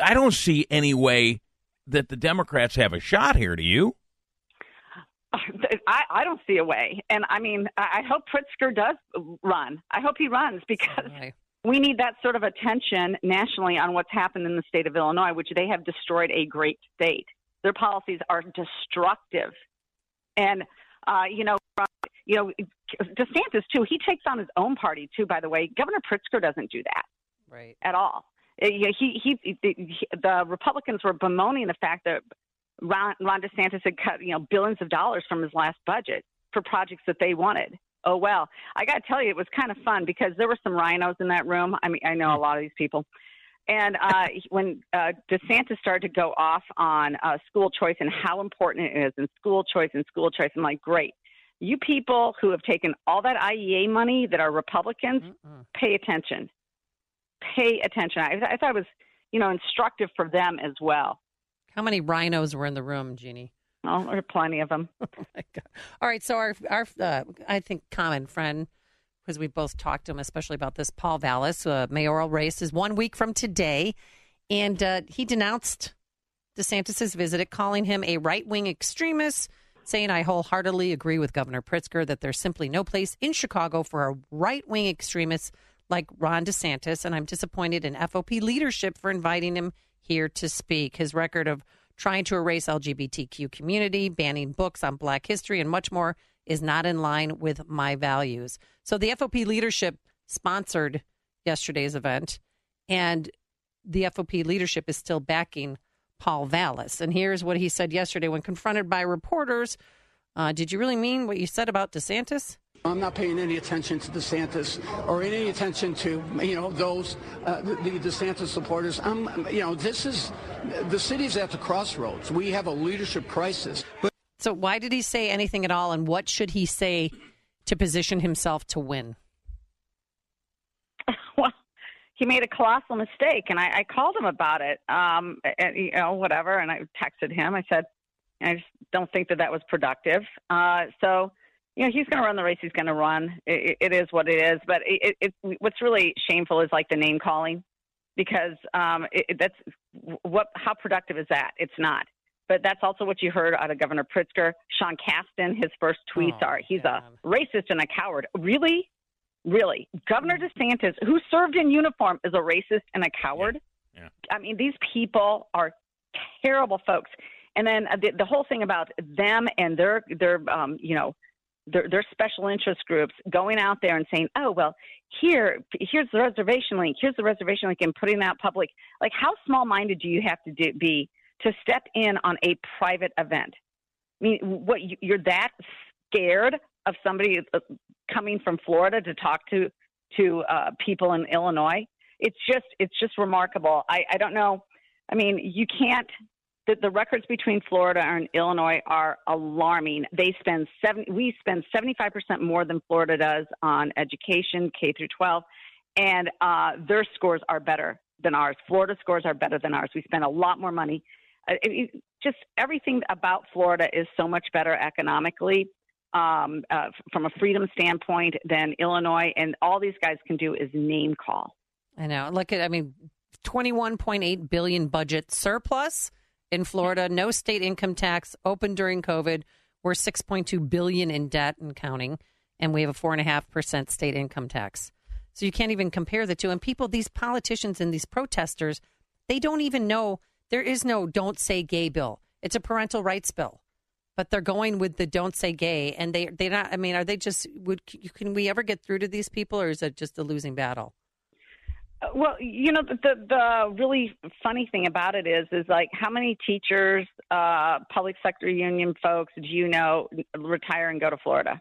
I 0.00 0.14
don't 0.14 0.32
see 0.32 0.64
any 0.70 0.94
way 0.94 1.40
that 1.88 2.08
the 2.08 2.16
Democrats 2.16 2.76
have 2.76 2.92
a 2.92 3.00
shot 3.00 3.34
here. 3.34 3.56
Do 3.56 3.64
you? 3.64 3.95
I, 5.86 6.02
I 6.10 6.24
don't 6.24 6.40
see 6.46 6.58
a 6.58 6.64
way. 6.64 7.02
And 7.10 7.24
I 7.28 7.38
mean, 7.38 7.66
I 7.76 8.02
hope 8.08 8.24
Pritzker 8.32 8.74
does 8.74 8.96
run. 9.42 9.80
I 9.90 10.00
hope 10.00 10.16
he 10.18 10.28
runs 10.28 10.62
because 10.68 11.10
we 11.64 11.80
need 11.80 11.98
that 11.98 12.14
sort 12.22 12.36
of 12.36 12.42
attention 12.42 13.16
nationally 13.22 13.76
on 13.76 13.92
what's 13.92 14.10
happened 14.10 14.46
in 14.46 14.56
the 14.56 14.62
state 14.68 14.86
of 14.86 14.96
Illinois, 14.96 15.32
which 15.32 15.48
they 15.54 15.66
have 15.66 15.84
destroyed 15.84 16.30
a 16.32 16.46
great 16.46 16.78
state. 16.94 17.26
Their 17.62 17.72
policies 17.72 18.20
are 18.28 18.42
destructive. 18.42 19.52
And, 20.36 20.62
uh, 21.06 21.24
you 21.30 21.44
know, 21.44 21.56
from, 21.76 21.86
you 22.24 22.36
know, 22.36 22.52
DeSantis, 23.02 23.62
too, 23.74 23.84
he 23.88 23.98
takes 24.06 24.22
on 24.28 24.38
his 24.38 24.48
own 24.56 24.76
party, 24.76 25.08
too, 25.16 25.26
by 25.26 25.40
the 25.40 25.48
way. 25.48 25.68
Governor 25.76 25.98
Pritzker 26.10 26.40
doesn't 26.40 26.70
do 26.70 26.82
that 26.84 27.02
right. 27.50 27.76
at 27.82 27.94
all. 27.94 28.24
Yeah, 28.62 28.88
He, 28.98 29.20
he, 29.22 29.58
he, 29.62 30.08
the 30.12 30.44
Republicans 30.46 31.00
were 31.02 31.12
bemoaning 31.12 31.66
the 31.66 31.74
fact 31.80 32.04
that 32.04 32.22
Ron, 32.82 33.14
Ron 33.20 33.40
DeSantis 33.40 33.80
had 33.84 33.96
cut, 33.96 34.20
you 34.20 34.32
know, 34.32 34.46
billions 34.50 34.78
of 34.80 34.88
dollars 34.88 35.24
from 35.28 35.42
his 35.42 35.52
last 35.54 35.78
budget 35.86 36.24
for 36.52 36.62
projects 36.62 37.02
that 37.06 37.16
they 37.20 37.34
wanted. 37.34 37.78
Oh 38.04 38.16
well, 38.16 38.48
I 38.76 38.84
got 38.84 38.94
to 38.94 39.02
tell 39.08 39.22
you, 39.22 39.30
it 39.30 39.36
was 39.36 39.46
kind 39.54 39.70
of 39.70 39.76
fun 39.84 40.04
because 40.04 40.32
there 40.38 40.46
were 40.46 40.58
some 40.62 40.72
rhinos 40.72 41.16
in 41.18 41.28
that 41.28 41.46
room. 41.46 41.74
I 41.82 41.88
mean, 41.88 42.00
I 42.04 42.14
know 42.14 42.34
a 42.34 42.38
lot 42.38 42.56
of 42.56 42.62
these 42.62 42.70
people. 42.78 43.04
And 43.68 43.96
uh, 44.00 44.28
when 44.50 44.80
uh, 44.92 45.12
DeSantis 45.30 45.78
started 45.80 46.02
to 46.02 46.08
go 46.08 46.32
off 46.36 46.62
on 46.76 47.16
uh, 47.24 47.36
school 47.48 47.68
choice 47.68 47.96
and 47.98 48.08
how 48.10 48.40
important 48.40 48.86
it 48.86 49.06
is, 49.06 49.12
and 49.16 49.28
school 49.36 49.64
choice 49.64 49.90
and 49.92 50.04
school 50.06 50.30
choice, 50.30 50.50
I'm 50.56 50.62
like, 50.62 50.80
great. 50.80 51.14
You 51.58 51.76
people 51.78 52.34
who 52.40 52.50
have 52.50 52.62
taken 52.62 52.94
all 53.06 53.22
that 53.22 53.36
IEA 53.36 53.90
money 53.90 54.28
that 54.30 54.38
are 54.38 54.52
Republicans, 54.52 55.22
pay 55.74 55.94
attention. 55.94 56.48
Pay 57.56 57.80
attention. 57.80 58.22
I, 58.22 58.52
I 58.52 58.56
thought 58.56 58.70
it 58.70 58.76
was, 58.76 58.84
you 59.32 59.40
know, 59.40 59.50
instructive 59.50 60.10
for 60.14 60.28
them 60.28 60.58
as 60.62 60.72
well. 60.80 61.18
How 61.76 61.82
many 61.82 62.00
rhinos 62.00 62.56
were 62.56 62.66
in 62.66 62.74
the 62.74 62.82
room, 62.82 63.16
Jeanne? 63.16 63.50
Oh, 63.84 64.04
there 64.06 64.18
are 64.18 64.22
plenty 64.22 64.60
of 64.60 64.70
them. 64.70 64.88
All 66.00 66.08
right, 66.08 66.22
so 66.22 66.36
our 66.36 66.54
our 66.70 66.86
uh, 66.98 67.24
I 67.46 67.60
think 67.60 67.82
common 67.90 68.26
friend, 68.26 68.66
because 69.22 69.38
we 69.38 69.46
both 69.46 69.76
talked 69.76 70.06
to 70.06 70.12
him, 70.12 70.18
especially 70.18 70.54
about 70.54 70.74
this, 70.74 70.90
Paul 70.90 71.18
Vallas, 71.18 71.66
uh, 71.66 71.86
mayoral 71.90 72.30
race 72.30 72.62
is 72.62 72.72
one 72.72 72.94
week 72.94 73.14
from 73.14 73.34
today, 73.34 73.94
and 74.48 74.82
uh, 74.82 75.02
he 75.06 75.24
denounced 75.24 75.94
DeSantis's 76.58 77.14
visit, 77.14 77.50
calling 77.50 77.84
him 77.84 78.02
a 78.04 78.16
right 78.16 78.46
wing 78.46 78.66
extremist, 78.66 79.50
saying 79.84 80.10
I 80.10 80.22
wholeheartedly 80.22 80.92
agree 80.92 81.18
with 81.18 81.34
Governor 81.34 81.60
Pritzker 81.60 82.06
that 82.06 82.22
there's 82.22 82.40
simply 82.40 82.70
no 82.70 82.84
place 82.84 83.18
in 83.20 83.34
Chicago 83.34 83.82
for 83.82 84.08
a 84.08 84.16
right 84.30 84.66
wing 84.66 84.88
extremist 84.88 85.54
like 85.90 86.06
Ron 86.18 86.46
DeSantis, 86.46 87.04
and 87.04 87.14
I'm 87.14 87.26
disappointed 87.26 87.84
in 87.84 87.94
FOP 87.94 88.40
leadership 88.40 88.96
for 88.98 89.10
inviting 89.10 89.56
him 89.56 89.72
here 90.06 90.28
to 90.28 90.48
speak. 90.48 90.96
His 90.96 91.14
record 91.14 91.48
of 91.48 91.64
trying 91.96 92.24
to 92.24 92.36
erase 92.36 92.66
LGBTQ 92.66 93.50
community, 93.50 94.08
banning 94.08 94.52
books 94.52 94.84
on 94.84 94.96
Black 94.96 95.26
history, 95.26 95.60
and 95.60 95.68
much 95.68 95.90
more 95.90 96.16
is 96.44 96.62
not 96.62 96.86
in 96.86 97.00
line 97.02 97.38
with 97.38 97.68
my 97.68 97.96
values. 97.96 98.58
So 98.84 98.98
the 98.98 99.10
FOP 99.10 99.46
leadership 99.46 99.96
sponsored 100.26 101.02
yesterday's 101.44 101.94
event, 101.94 102.38
and 102.88 103.30
the 103.84 104.04
FOP 104.04 104.44
leadership 104.44 104.88
is 104.88 104.96
still 104.96 105.20
backing 105.20 105.78
Paul 106.18 106.46
Vallas. 106.46 107.00
And 107.00 107.12
here's 107.12 107.44
what 107.44 107.56
he 107.56 107.68
said 107.68 107.92
yesterday 107.92 108.28
when 108.28 108.42
confronted 108.42 108.88
by 108.88 109.00
reporters. 109.02 109.76
Uh, 110.34 110.52
did 110.52 110.72
you 110.72 110.78
really 110.78 110.96
mean 110.96 111.26
what 111.26 111.38
you 111.38 111.46
said 111.46 111.68
about 111.68 111.92
DeSantis? 111.92 112.58
I'm 112.86 113.00
not 113.00 113.14
paying 113.14 113.38
any 113.38 113.56
attention 113.56 113.98
to 114.00 114.10
DeSantis 114.10 114.80
or 115.08 115.22
any 115.22 115.48
attention 115.48 115.94
to 115.96 116.22
you 116.40 116.54
know 116.54 116.70
those 116.70 117.16
uh, 117.44 117.62
the, 117.62 117.74
the 117.76 117.90
DeSantis 117.98 118.48
supporters. 118.48 119.00
I'm 119.02 119.46
you 119.50 119.60
know 119.60 119.74
this 119.74 120.06
is 120.06 120.32
the 120.88 120.98
city's 120.98 121.36
at 121.36 121.50
the 121.50 121.58
crossroads. 121.58 122.30
We 122.30 122.50
have 122.52 122.66
a 122.66 122.70
leadership 122.70 123.28
crisis. 123.28 123.84
But 124.02 124.12
So 124.38 124.52
why 124.52 124.78
did 124.78 124.92
he 124.92 125.02
say 125.02 125.30
anything 125.30 125.64
at 125.64 125.70
all, 125.70 125.92
and 125.92 126.06
what 126.06 126.28
should 126.28 126.50
he 126.50 126.66
say 126.66 127.10
to 127.66 127.76
position 127.76 128.20
himself 128.20 128.64
to 128.68 128.80
win? 128.80 129.16
well, 131.36 131.52
he 132.14 132.24
made 132.24 132.42
a 132.42 132.48
colossal 132.48 132.96
mistake, 132.96 133.44
and 133.48 133.58
I, 133.58 133.78
I 133.78 133.84
called 133.84 134.16
him 134.16 134.24
about 134.24 134.62
it. 134.62 134.80
Um, 134.88 135.38
and, 135.58 135.76
you 135.76 135.90
know, 135.92 136.14
whatever, 136.14 136.58
and 136.58 136.70
I 136.70 136.80
texted 137.00 137.32
him. 137.32 137.54
I 137.54 137.62
said, 137.68 137.84
I 138.42 138.54
just 138.54 138.66
don't 138.92 139.10
think 139.12 139.28
that 139.28 139.38
that 139.38 139.52
was 139.52 139.60
productive. 139.68 140.22
Uh, 140.48 140.86
so, 141.00 141.32
you 141.76 141.84
know, 141.84 141.92
he's 141.92 142.06
going 142.06 142.22
to 142.22 142.26
run 142.26 142.36
the 142.36 142.42
race. 142.42 142.58
He's 142.60 142.72
going 142.72 142.86
to 142.86 142.94
run. 142.94 143.38
It, 143.46 143.76
it 143.80 143.92
is 143.94 144.06
what 144.10 144.28
it 144.28 144.42
is. 144.42 144.58
But 144.66 144.82
it, 144.86 145.16
it, 145.20 145.34
what's 145.60 145.80
really 145.80 146.12
shameful 146.28 146.60
is 146.62 146.68
like 146.72 146.88
the 146.88 146.96
name 146.96 147.18
calling, 147.18 147.62
because 148.16 148.56
um, 148.74 149.06
that's 149.38 149.54
what. 150.22 150.48
How 150.56 150.74
productive 150.74 151.18
is 151.18 151.26
that? 151.30 151.52
It's 151.58 151.78
not. 151.78 152.06
But 152.48 152.62
that's 152.62 152.80
also 152.82 153.04
what 153.04 153.22
you 153.22 153.32
heard 153.32 153.54
out 153.54 153.70
of 153.70 153.78
Governor 153.78 154.04
Pritzker. 154.04 154.52
Sean 154.78 154.96
Casten, 154.96 155.56
his 155.56 155.70
first 155.80 155.98
tweets 156.16 156.40
are, 156.42 156.60
he's 156.66 156.84
a 156.84 157.02
racist 157.24 157.64
and 157.70 157.80
a 157.80 157.86
coward. 157.88 158.28
Really? 158.38 158.88
Really? 159.44 159.88
Governor 160.08 160.38
DeSantis, 160.38 160.94
who 161.04 161.18
served 161.28 161.56
in 161.56 161.72
uniform, 161.72 162.20
is 162.22 162.32
a 162.34 162.38
racist 162.38 162.82
and 162.94 163.04
a 163.04 163.10
coward? 163.20 163.58
Yeah. 163.96 164.08
I 164.30 164.38
mean, 164.38 164.56
these 164.56 164.74
people 164.92 165.48
are 165.54 165.72
terrible 166.44 166.80
folks. 166.86 167.10
And 167.56 167.66
then 167.66 167.88
uh, 167.88 167.96
the, 168.00 168.12
the 168.16 168.24
whole 168.24 168.46
thing 168.48 168.62
about 168.62 168.92
them 169.16 169.48
and 169.58 169.76
their, 169.76 170.04
their 170.20 170.48
um, 170.48 170.76
you 170.80 170.94
know, 170.94 171.16
their, 171.66 171.88
their 171.90 172.04
special 172.10 172.48
interest 172.48 172.80
groups 172.86 173.14
going 173.30 173.58
out 173.58 173.78
there 173.82 173.96
and 173.96 174.06
saying, 174.12 174.28
oh, 174.36 174.50
well, 174.52 174.74
here, 175.20 175.58
here's 175.80 176.08
the 176.12 176.18
reservation 176.20 176.78
link, 176.78 176.96
here's 177.00 177.16
the 177.16 177.24
reservation 177.24 177.68
link, 177.68 177.78
and 177.80 177.94
putting 177.94 178.18
that 178.20 178.38
public. 178.38 178.70
Like, 179.00 179.12
how 179.18 179.32
small 179.46 179.64
minded 179.64 180.00
do 180.00 180.08
you 180.08 180.22
have 180.26 180.38
to 180.44 180.52
do, 180.52 180.72
be 180.78 181.08
to 181.42 181.52
step 181.62 181.82
in 181.94 182.16
on 182.24 182.36
a 182.44 182.56
private 182.78 183.12
event? 183.18 183.52
I 184.20 184.24
mean, 184.24 184.38
what 184.42 184.80
you- 184.80 184.96
you're 185.00 185.22
that 185.24 185.50
scared 186.12 186.56
of 186.86 186.94
somebody 187.02 187.40
uh, 187.52 187.60
coming 188.12 188.38
from 188.40 188.58
Florida 188.64 189.00
to 189.02 189.14
talk 189.14 189.46
to 189.50 189.70
to 190.18 190.40
uh, 190.48 190.70
people 190.84 191.14
in 191.14 191.26
Illinois? 191.26 191.84
It's 192.20 192.36
just 192.50 192.64
it's 192.78 192.98
just 192.98 193.18
remarkable. 193.18 193.82
I, 193.90 194.04
I 194.10 194.16
don't 194.16 194.32
know. 194.32 194.64
I 195.10 195.14
mean, 195.14 195.38
you 195.38 195.66
can't. 195.66 196.08
The, 196.66 196.76
the 196.82 196.90
records 196.90 197.24
between 197.28 197.60
Florida 197.68 198.00
and 198.04 198.28
Illinois 198.34 198.80
are 198.86 199.18
alarming. 199.28 200.04
They 200.12 200.34
spend 200.40 200.66
seven. 200.84 201.04
We 201.10 201.34
spend 201.40 201.64
seventy 201.74 201.94
five 201.96 202.12
percent 202.12 202.42
more 202.42 202.64
than 202.64 202.80
Florida 202.88 203.16
does 203.16 203.46
on 203.62 203.92
education, 203.96 204.70
K 204.78 204.92
through 204.96 205.08
twelve, 205.16 205.44
and 205.96 206.30
uh, 206.40 206.72
their 206.88 207.04
scores 207.14 207.40
are 207.48 207.60
better 207.60 208.00
than 208.22 208.34
ours. 208.34 208.56
Florida 208.66 208.96
scores 209.00 209.22
are 209.24 209.34
better 209.34 209.58
than 209.62 209.74
ours. 209.74 209.90
We 209.94 210.02
spend 210.02 210.24
a 210.24 210.28
lot 210.28 210.58
more 210.58 210.72
money. 210.72 211.02
Uh, 211.48 211.54
it, 211.62 211.90
it- 211.94 212.02
just 212.22 212.38
everything 212.58 213.02
about 213.10 213.44
Florida 213.52 213.86
is 213.92 214.06
so 214.18 214.26
much 214.26 214.44
better 214.52 214.72
economically 214.74 215.68
um, 216.14 216.64
uh, 216.70 216.86
from 217.12 217.26
a 217.26 217.30
freedom 217.38 217.68
standpoint 217.78 218.34
than 218.48 218.74
Illinois, 218.80 219.32
and 219.36 219.54
all 219.62 219.78
these 219.78 219.94
guys 220.02 220.16
can 220.26 220.36
do 220.36 220.54
is 220.54 220.68
name 220.72 221.14
call. 221.14 221.54
I 221.96 222.06
know. 222.08 222.30
Look 222.32 222.52
at, 222.52 222.62
I 222.62 222.68
mean, 222.68 222.94
21.8 223.44 224.48
billion 224.50 224.88
budget 224.88 225.30
surplus 225.30 226.10
in 226.50 226.64
Florida, 226.64 227.08
no 227.08 227.30
state 227.30 227.62
income 227.62 227.94
tax, 227.94 228.36
open 228.44 228.74
during 228.74 229.02
COVID. 229.02 229.42
We're 229.82 229.92
6.2 229.92 230.68
billion 230.68 231.10
in 231.10 231.28
debt 231.28 231.56
and 231.60 231.74
counting, 231.74 232.18
and 232.58 232.72
we 232.72 232.80
have 232.82 232.90
a 232.90 232.94
four 232.94 233.12
and 233.12 233.20
a 233.20 233.24
half 233.24 233.48
percent 233.50 233.90
state 233.90 234.14
income 234.14 234.48
tax. 234.48 234.90
So 235.32 235.44
you 235.44 235.52
can't 235.52 235.72
even 235.72 235.90
compare 235.90 236.26
the 236.26 236.34
two. 236.34 236.50
And 236.50 236.60
people, 236.60 236.88
these 236.88 237.08
politicians 237.08 237.80
and 237.80 237.92
these 237.92 238.06
protesters, 238.06 238.80
they 239.28 239.38
don't 239.38 239.60
even 239.60 239.86
know 239.86 240.20
there 240.50 240.62
is 240.62 240.84
no 240.84 241.06
"Don't 241.06 241.38
Say 241.38 241.62
Gay" 241.62 241.88
bill. 241.88 242.20
It's 242.42 242.56
a 242.56 242.60
parental 242.60 243.02
rights 243.02 243.30
bill, 243.32 243.60
but 244.16 244.30
they're 244.30 244.40
going 244.40 244.78
with 244.78 244.96
the 244.96 245.06
"Don't 245.06 245.36
Say 245.36 245.52
Gay," 245.52 245.92
and 245.92 246.14
they 246.14 246.26
they 246.26 246.48
not. 246.48 246.72
I 246.72 246.76
mean, 246.76 246.94
are 246.94 247.04
they 247.04 247.16
just? 247.16 247.46
Would 247.54 247.82
can 248.14 248.34
we 248.34 248.48
ever 248.48 248.62
get 248.62 248.82
through 248.82 249.00
to 249.00 249.08
these 249.08 249.28
people, 249.28 249.60
or 249.60 249.68
is 249.68 249.82
it 249.82 249.96
just 249.96 250.18
a 250.18 250.22
losing 250.22 250.54
battle? 250.54 250.94
Well, 252.14 252.36
you 252.40 252.72
know, 252.72 252.82
the, 252.82 252.98
the 253.02 253.26
the 253.28 253.74
really 253.78 254.16
funny 254.42 254.68
thing 254.70 254.86
about 254.86 255.14
it 255.14 255.26
is, 255.26 255.46
is 255.52 255.64
like 255.68 255.88
how 255.92 256.10
many 256.10 256.36
teachers, 256.46 257.06
uh, 257.30 257.78
public 257.92 258.16
sector 258.22 258.48
union 258.48 258.94
folks 259.02 259.32
do 259.36 259.46
you 259.46 259.68
know 259.68 260.08
retire 260.36 260.90
and 260.90 261.00
go 261.00 261.10
to 261.10 261.16
Florida? 261.18 261.60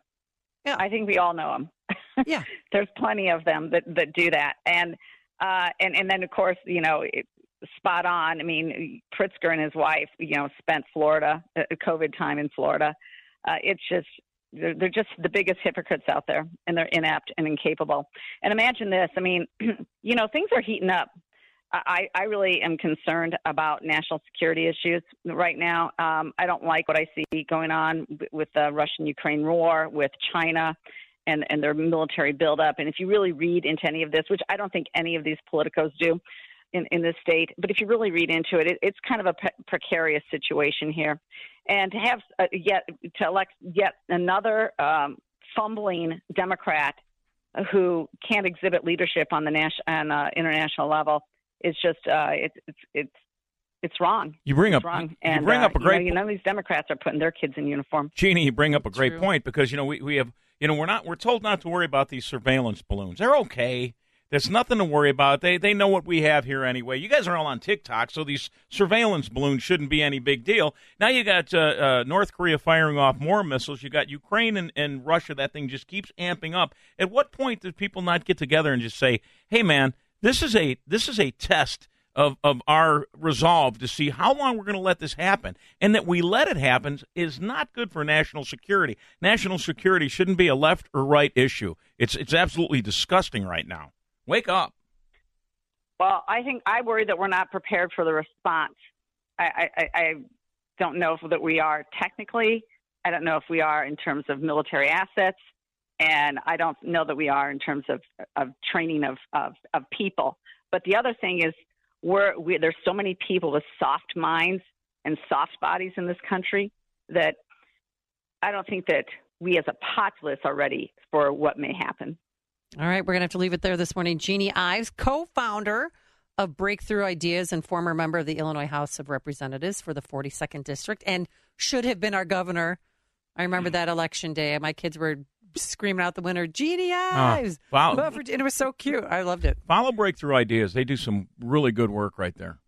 Yeah, 0.65 0.75
I 0.79 0.89
think 0.89 1.07
we 1.07 1.17
all 1.17 1.33
know 1.33 1.51
them. 1.51 1.97
yeah, 2.27 2.43
there's 2.71 2.87
plenty 2.97 3.29
of 3.29 3.45
them 3.45 3.69
that 3.71 3.83
that 3.95 4.13
do 4.13 4.31
that, 4.31 4.53
and 4.65 4.95
uh, 5.39 5.69
and 5.79 5.95
and 5.95 6.09
then 6.09 6.23
of 6.23 6.29
course, 6.31 6.57
you 6.65 6.81
know, 6.81 7.03
it, 7.03 7.27
spot 7.77 8.05
on. 8.05 8.39
I 8.39 8.43
mean, 8.43 9.01
Pritzker 9.17 9.51
and 9.51 9.61
his 9.61 9.73
wife, 9.75 10.09
you 10.19 10.35
know, 10.35 10.49
spent 10.59 10.85
Florida 10.93 11.43
uh, 11.57 11.63
COVID 11.85 12.17
time 12.17 12.39
in 12.39 12.49
Florida. 12.55 12.93
Uh, 13.47 13.55
it's 13.63 13.81
just 13.89 14.07
they're, 14.53 14.73
they're 14.73 14.89
just 14.89 15.09
the 15.21 15.29
biggest 15.29 15.59
hypocrites 15.63 16.05
out 16.09 16.25
there, 16.27 16.47
and 16.67 16.77
they're 16.77 16.89
inept 16.91 17.31
and 17.37 17.47
incapable. 17.47 18.09
And 18.43 18.51
imagine 18.51 18.89
this: 18.89 19.09
I 19.17 19.19
mean, 19.19 19.45
you 20.01 20.15
know, 20.15 20.27
things 20.31 20.49
are 20.55 20.61
heating 20.61 20.89
up. 20.89 21.09
I, 21.73 22.07
I 22.15 22.23
really 22.23 22.61
am 22.61 22.77
concerned 22.77 23.35
about 23.45 23.83
national 23.83 24.21
security 24.31 24.67
issues 24.67 25.03
right 25.25 25.57
now. 25.57 25.91
Um, 25.99 26.31
I 26.37 26.45
don't 26.45 26.63
like 26.63 26.87
what 26.87 26.97
I 26.97 27.05
see 27.15 27.45
going 27.49 27.71
on 27.71 28.07
with 28.31 28.47
the 28.55 28.71
Russian-Ukraine 28.71 29.45
war, 29.45 29.89
with 29.89 30.11
China, 30.31 30.73
and 31.27 31.45
and 31.49 31.61
their 31.61 31.73
military 31.73 32.31
buildup. 32.31 32.75
And 32.79 32.87
if 32.87 32.95
you 32.99 33.07
really 33.07 33.33
read 33.33 33.65
into 33.65 33.85
any 33.87 34.03
of 34.03 34.11
this, 34.11 34.23
which 34.29 34.41
I 34.47 34.55
don't 34.57 34.71
think 34.71 34.87
any 34.95 35.15
of 35.15 35.23
these 35.23 35.37
politicos 35.51 35.91
do, 35.99 36.19
in, 36.75 36.85
in 36.91 37.01
this 37.01 37.15
state. 37.21 37.49
But 37.57 37.71
if 37.71 37.79
you 37.79 37.87
really 37.87 38.11
read 38.11 38.29
into 38.29 38.59
it, 38.59 38.67
it 38.67 38.77
it's 38.81 38.97
kind 39.07 39.21
of 39.21 39.27
a 39.27 39.33
pre- 39.33 39.49
precarious 39.67 40.23
situation 40.29 40.91
here. 40.91 41.19
And 41.67 41.91
to 41.91 41.97
have 41.97 42.19
uh, 42.39 42.45
yet 42.51 42.87
to 43.17 43.27
elect 43.27 43.53
yet 43.61 43.93
another 44.09 44.71
um, 44.79 45.17
fumbling 45.55 46.21
Democrat 46.35 46.95
who 47.71 48.07
can't 48.29 48.45
exhibit 48.45 48.83
leadership 48.83 49.29
on 49.31 49.45
the 49.45 49.51
national 49.51 49.83
on 49.87 50.11
uh, 50.11 50.29
international 50.35 50.89
level 50.89 51.21
is 51.63 51.75
just 51.81 51.99
uh, 52.07 52.29
it's 52.31 52.55
it's 52.67 52.77
it's 52.93 53.15
it's 53.81 53.99
wrong. 53.99 54.35
You 54.43 54.55
bring 54.55 54.73
it's 54.73 54.83
up 54.83 54.85
wrong. 54.85 55.15
you 55.23 55.41
bring 55.41 55.61
uh, 55.61 55.65
up 55.65 55.75
a 55.75 55.79
great 55.79 56.05
You 56.05 56.09
know, 56.09 56.15
none 56.15 56.23
of 56.23 56.29
these 56.29 56.43
Democrats 56.43 56.87
are 56.89 56.95
putting 56.95 57.19
their 57.19 57.31
kids 57.31 57.53
in 57.57 57.67
uniform. 57.67 58.11
Jeanne, 58.15 58.37
you 58.37 58.51
bring 58.51 58.75
up 58.75 58.85
a 58.85 58.89
great 58.89 59.11
True. 59.11 59.19
point 59.19 59.43
because 59.43 59.71
you 59.71 59.77
know 59.77 59.85
we, 59.85 60.01
we 60.01 60.15
have 60.17 60.31
you 60.59 60.67
know 60.67 60.75
we're 60.75 60.85
not 60.85 61.05
we're 61.05 61.15
told 61.15 61.43
not 61.43 61.61
to 61.61 61.69
worry 61.69 61.85
about 61.85 62.09
these 62.09 62.25
surveillance 62.25 62.81
balloons. 62.81 63.19
They're 63.19 63.35
okay. 63.37 63.93
There's 64.31 64.49
nothing 64.49 64.79
to 64.79 64.83
worry 64.85 65.11
about. 65.11 65.41
They 65.41 65.57
they 65.57 65.73
know 65.73 65.87
what 65.87 66.05
we 66.05 66.23
have 66.23 66.45
here 66.45 66.63
anyway. 66.63 66.97
You 66.97 67.07
guys 67.07 67.27
are 67.27 67.37
all 67.37 67.45
on 67.45 67.59
TikTok, 67.59 68.09
so 68.09 68.23
these 68.23 68.49
surveillance 68.69 69.29
balloons 69.29 69.61
shouldn't 69.61 69.89
be 69.89 70.01
any 70.01 70.17
big 70.17 70.43
deal. 70.43 70.73
Now 70.99 71.09
you 71.09 71.23
got 71.23 71.53
uh, 71.53 71.59
uh, 71.59 72.03
North 72.07 72.33
Korea 72.33 72.57
firing 72.57 72.97
off 72.97 73.19
more 73.19 73.43
missiles. 73.43 73.83
You 73.83 73.89
got 73.89 74.09
Ukraine 74.09 74.57
and, 74.57 74.73
and 74.75 75.05
Russia. 75.05 75.35
That 75.35 75.53
thing 75.53 75.69
just 75.69 75.85
keeps 75.85 76.11
amping 76.17 76.55
up. 76.55 76.73
At 76.97 77.11
what 77.11 77.31
point 77.31 77.61
do 77.61 77.71
people 77.71 78.01
not 78.01 78.25
get 78.25 78.37
together 78.37 78.73
and 78.73 78.81
just 78.81 78.97
say, 78.97 79.21
"Hey, 79.47 79.61
man, 79.61 79.93
this 80.21 80.41
is 80.41 80.55
a 80.55 80.77
this 80.87 81.07
is 81.07 81.19
a 81.19 81.31
test." 81.31 81.87
Of, 82.17 82.37
of 82.45 82.61
our 82.65 83.07
resolve 83.13 83.77
to 83.79 83.89
see 83.89 84.09
how 84.09 84.33
long 84.33 84.57
we're 84.57 84.63
going 84.63 84.77
to 84.77 84.79
let 84.79 84.99
this 84.99 85.15
happen. 85.15 85.57
And 85.81 85.93
that 85.93 86.07
we 86.07 86.21
let 86.21 86.47
it 86.47 86.55
happen 86.55 87.01
is 87.13 87.41
not 87.41 87.73
good 87.73 87.91
for 87.91 88.05
national 88.05 88.45
security. 88.45 88.97
National 89.19 89.59
security 89.59 90.07
shouldn't 90.07 90.37
be 90.37 90.47
a 90.47 90.55
left 90.55 90.87
or 90.93 91.03
right 91.03 91.33
issue. 91.35 91.75
It's, 91.97 92.15
it's 92.15 92.33
absolutely 92.33 92.81
disgusting 92.81 93.43
right 93.43 93.67
now. 93.67 93.91
Wake 94.27 94.49
up. 94.49 94.73
Well, 95.99 96.23
I 96.27 96.43
think 96.43 96.61
I 96.65 96.81
worry 96.81 97.05
that 97.05 97.17
we're 97.17 97.27
not 97.27 97.51
prepared 97.51 97.91
for 97.95 98.03
the 98.03 98.13
response. 98.13 98.75
I, 99.39 99.69
I, 99.77 99.89
I 99.93 100.13
don't 100.79 100.97
know 100.97 101.13
if 101.21 101.29
that 101.29 101.41
we 101.41 101.59
are 101.59 101.85
technically. 102.01 102.63
I 103.05 103.11
don't 103.11 103.23
know 103.23 103.37
if 103.37 103.43
we 103.49 103.61
are 103.61 103.85
in 103.85 103.95
terms 103.95 104.25
of 104.29 104.41
military 104.41 104.89
assets, 104.89 105.37
and 105.99 106.39
I 106.45 106.57
don't 106.57 106.77
know 106.81 107.05
that 107.05 107.15
we 107.15 107.29
are 107.29 107.51
in 107.51 107.59
terms 107.59 107.85
of, 107.87 108.01
of 108.35 108.49
training 108.71 109.03
of, 109.03 109.17
of, 109.33 109.53
of 109.73 109.83
people. 109.91 110.37
But 110.71 110.81
the 110.85 110.95
other 110.95 111.13
thing 111.21 111.43
is, 111.43 111.53
we're, 112.01 112.37
we, 112.37 112.57
there's 112.57 112.75
so 112.83 112.93
many 112.93 113.17
people 113.27 113.51
with 113.51 113.63
soft 113.79 114.15
minds 114.15 114.63
and 115.05 115.17
soft 115.29 115.59
bodies 115.61 115.93
in 115.97 116.07
this 116.07 116.17
country 116.27 116.71
that 117.09 117.35
I 118.41 118.51
don't 118.51 118.67
think 118.67 118.85
that 118.87 119.05
we 119.39 119.57
as 119.57 119.65
a 119.67 119.73
populace 119.95 120.39
are 120.43 120.55
ready 120.55 120.93
for 121.11 121.31
what 121.31 121.57
may 121.57 121.73
happen. 121.73 122.17
All 122.79 122.85
right, 122.85 123.05
we're 123.05 123.13
going 123.13 123.21
to 123.21 123.25
have 123.25 123.31
to 123.31 123.37
leave 123.37 123.53
it 123.53 123.61
there 123.61 123.77
this 123.77 123.95
morning. 123.95 124.17
Jeanne 124.17 124.51
Ives, 124.55 124.89
co 124.89 125.27
founder 125.33 125.91
of 126.37 126.57
Breakthrough 126.57 127.03
Ideas 127.03 127.53
and 127.53 127.63
former 127.63 127.93
member 127.93 128.17
of 128.17 128.25
the 128.25 128.37
Illinois 128.37 128.67
House 128.67 128.99
of 128.99 129.09
Representatives 129.09 129.79
for 129.81 129.93
the 129.93 130.01
42nd 130.01 130.63
District, 130.63 131.03
and 131.07 131.27
should 131.55 131.85
have 131.85 131.99
been 131.99 132.13
our 132.13 132.25
governor. 132.25 132.79
I 133.37 133.43
remember 133.43 133.69
that 133.69 133.87
election 133.87 134.33
day. 134.33 134.57
My 134.59 134.73
kids 134.73 134.97
were 134.97 135.19
screaming 135.55 136.03
out 136.03 136.15
the 136.15 136.21
winner, 136.21 136.47
Jeanne 136.47 136.91
ah, 136.93 137.35
Ives. 137.35 137.59
wow. 137.71 137.95
Vote 137.95 138.29
And 138.29 138.41
it 138.41 138.43
was 138.43 138.53
so 138.53 138.73
cute. 138.73 139.03
I 139.05 139.21
loved 139.21 139.45
it. 139.45 139.57
Follow 139.67 139.91
Breakthrough 139.91 140.35
Ideas. 140.35 140.73
They 140.73 140.83
do 140.83 140.97
some 140.97 141.27
really 141.39 141.71
good 141.71 141.89
work 141.89 142.17
right 142.17 142.35
there. 142.35 142.59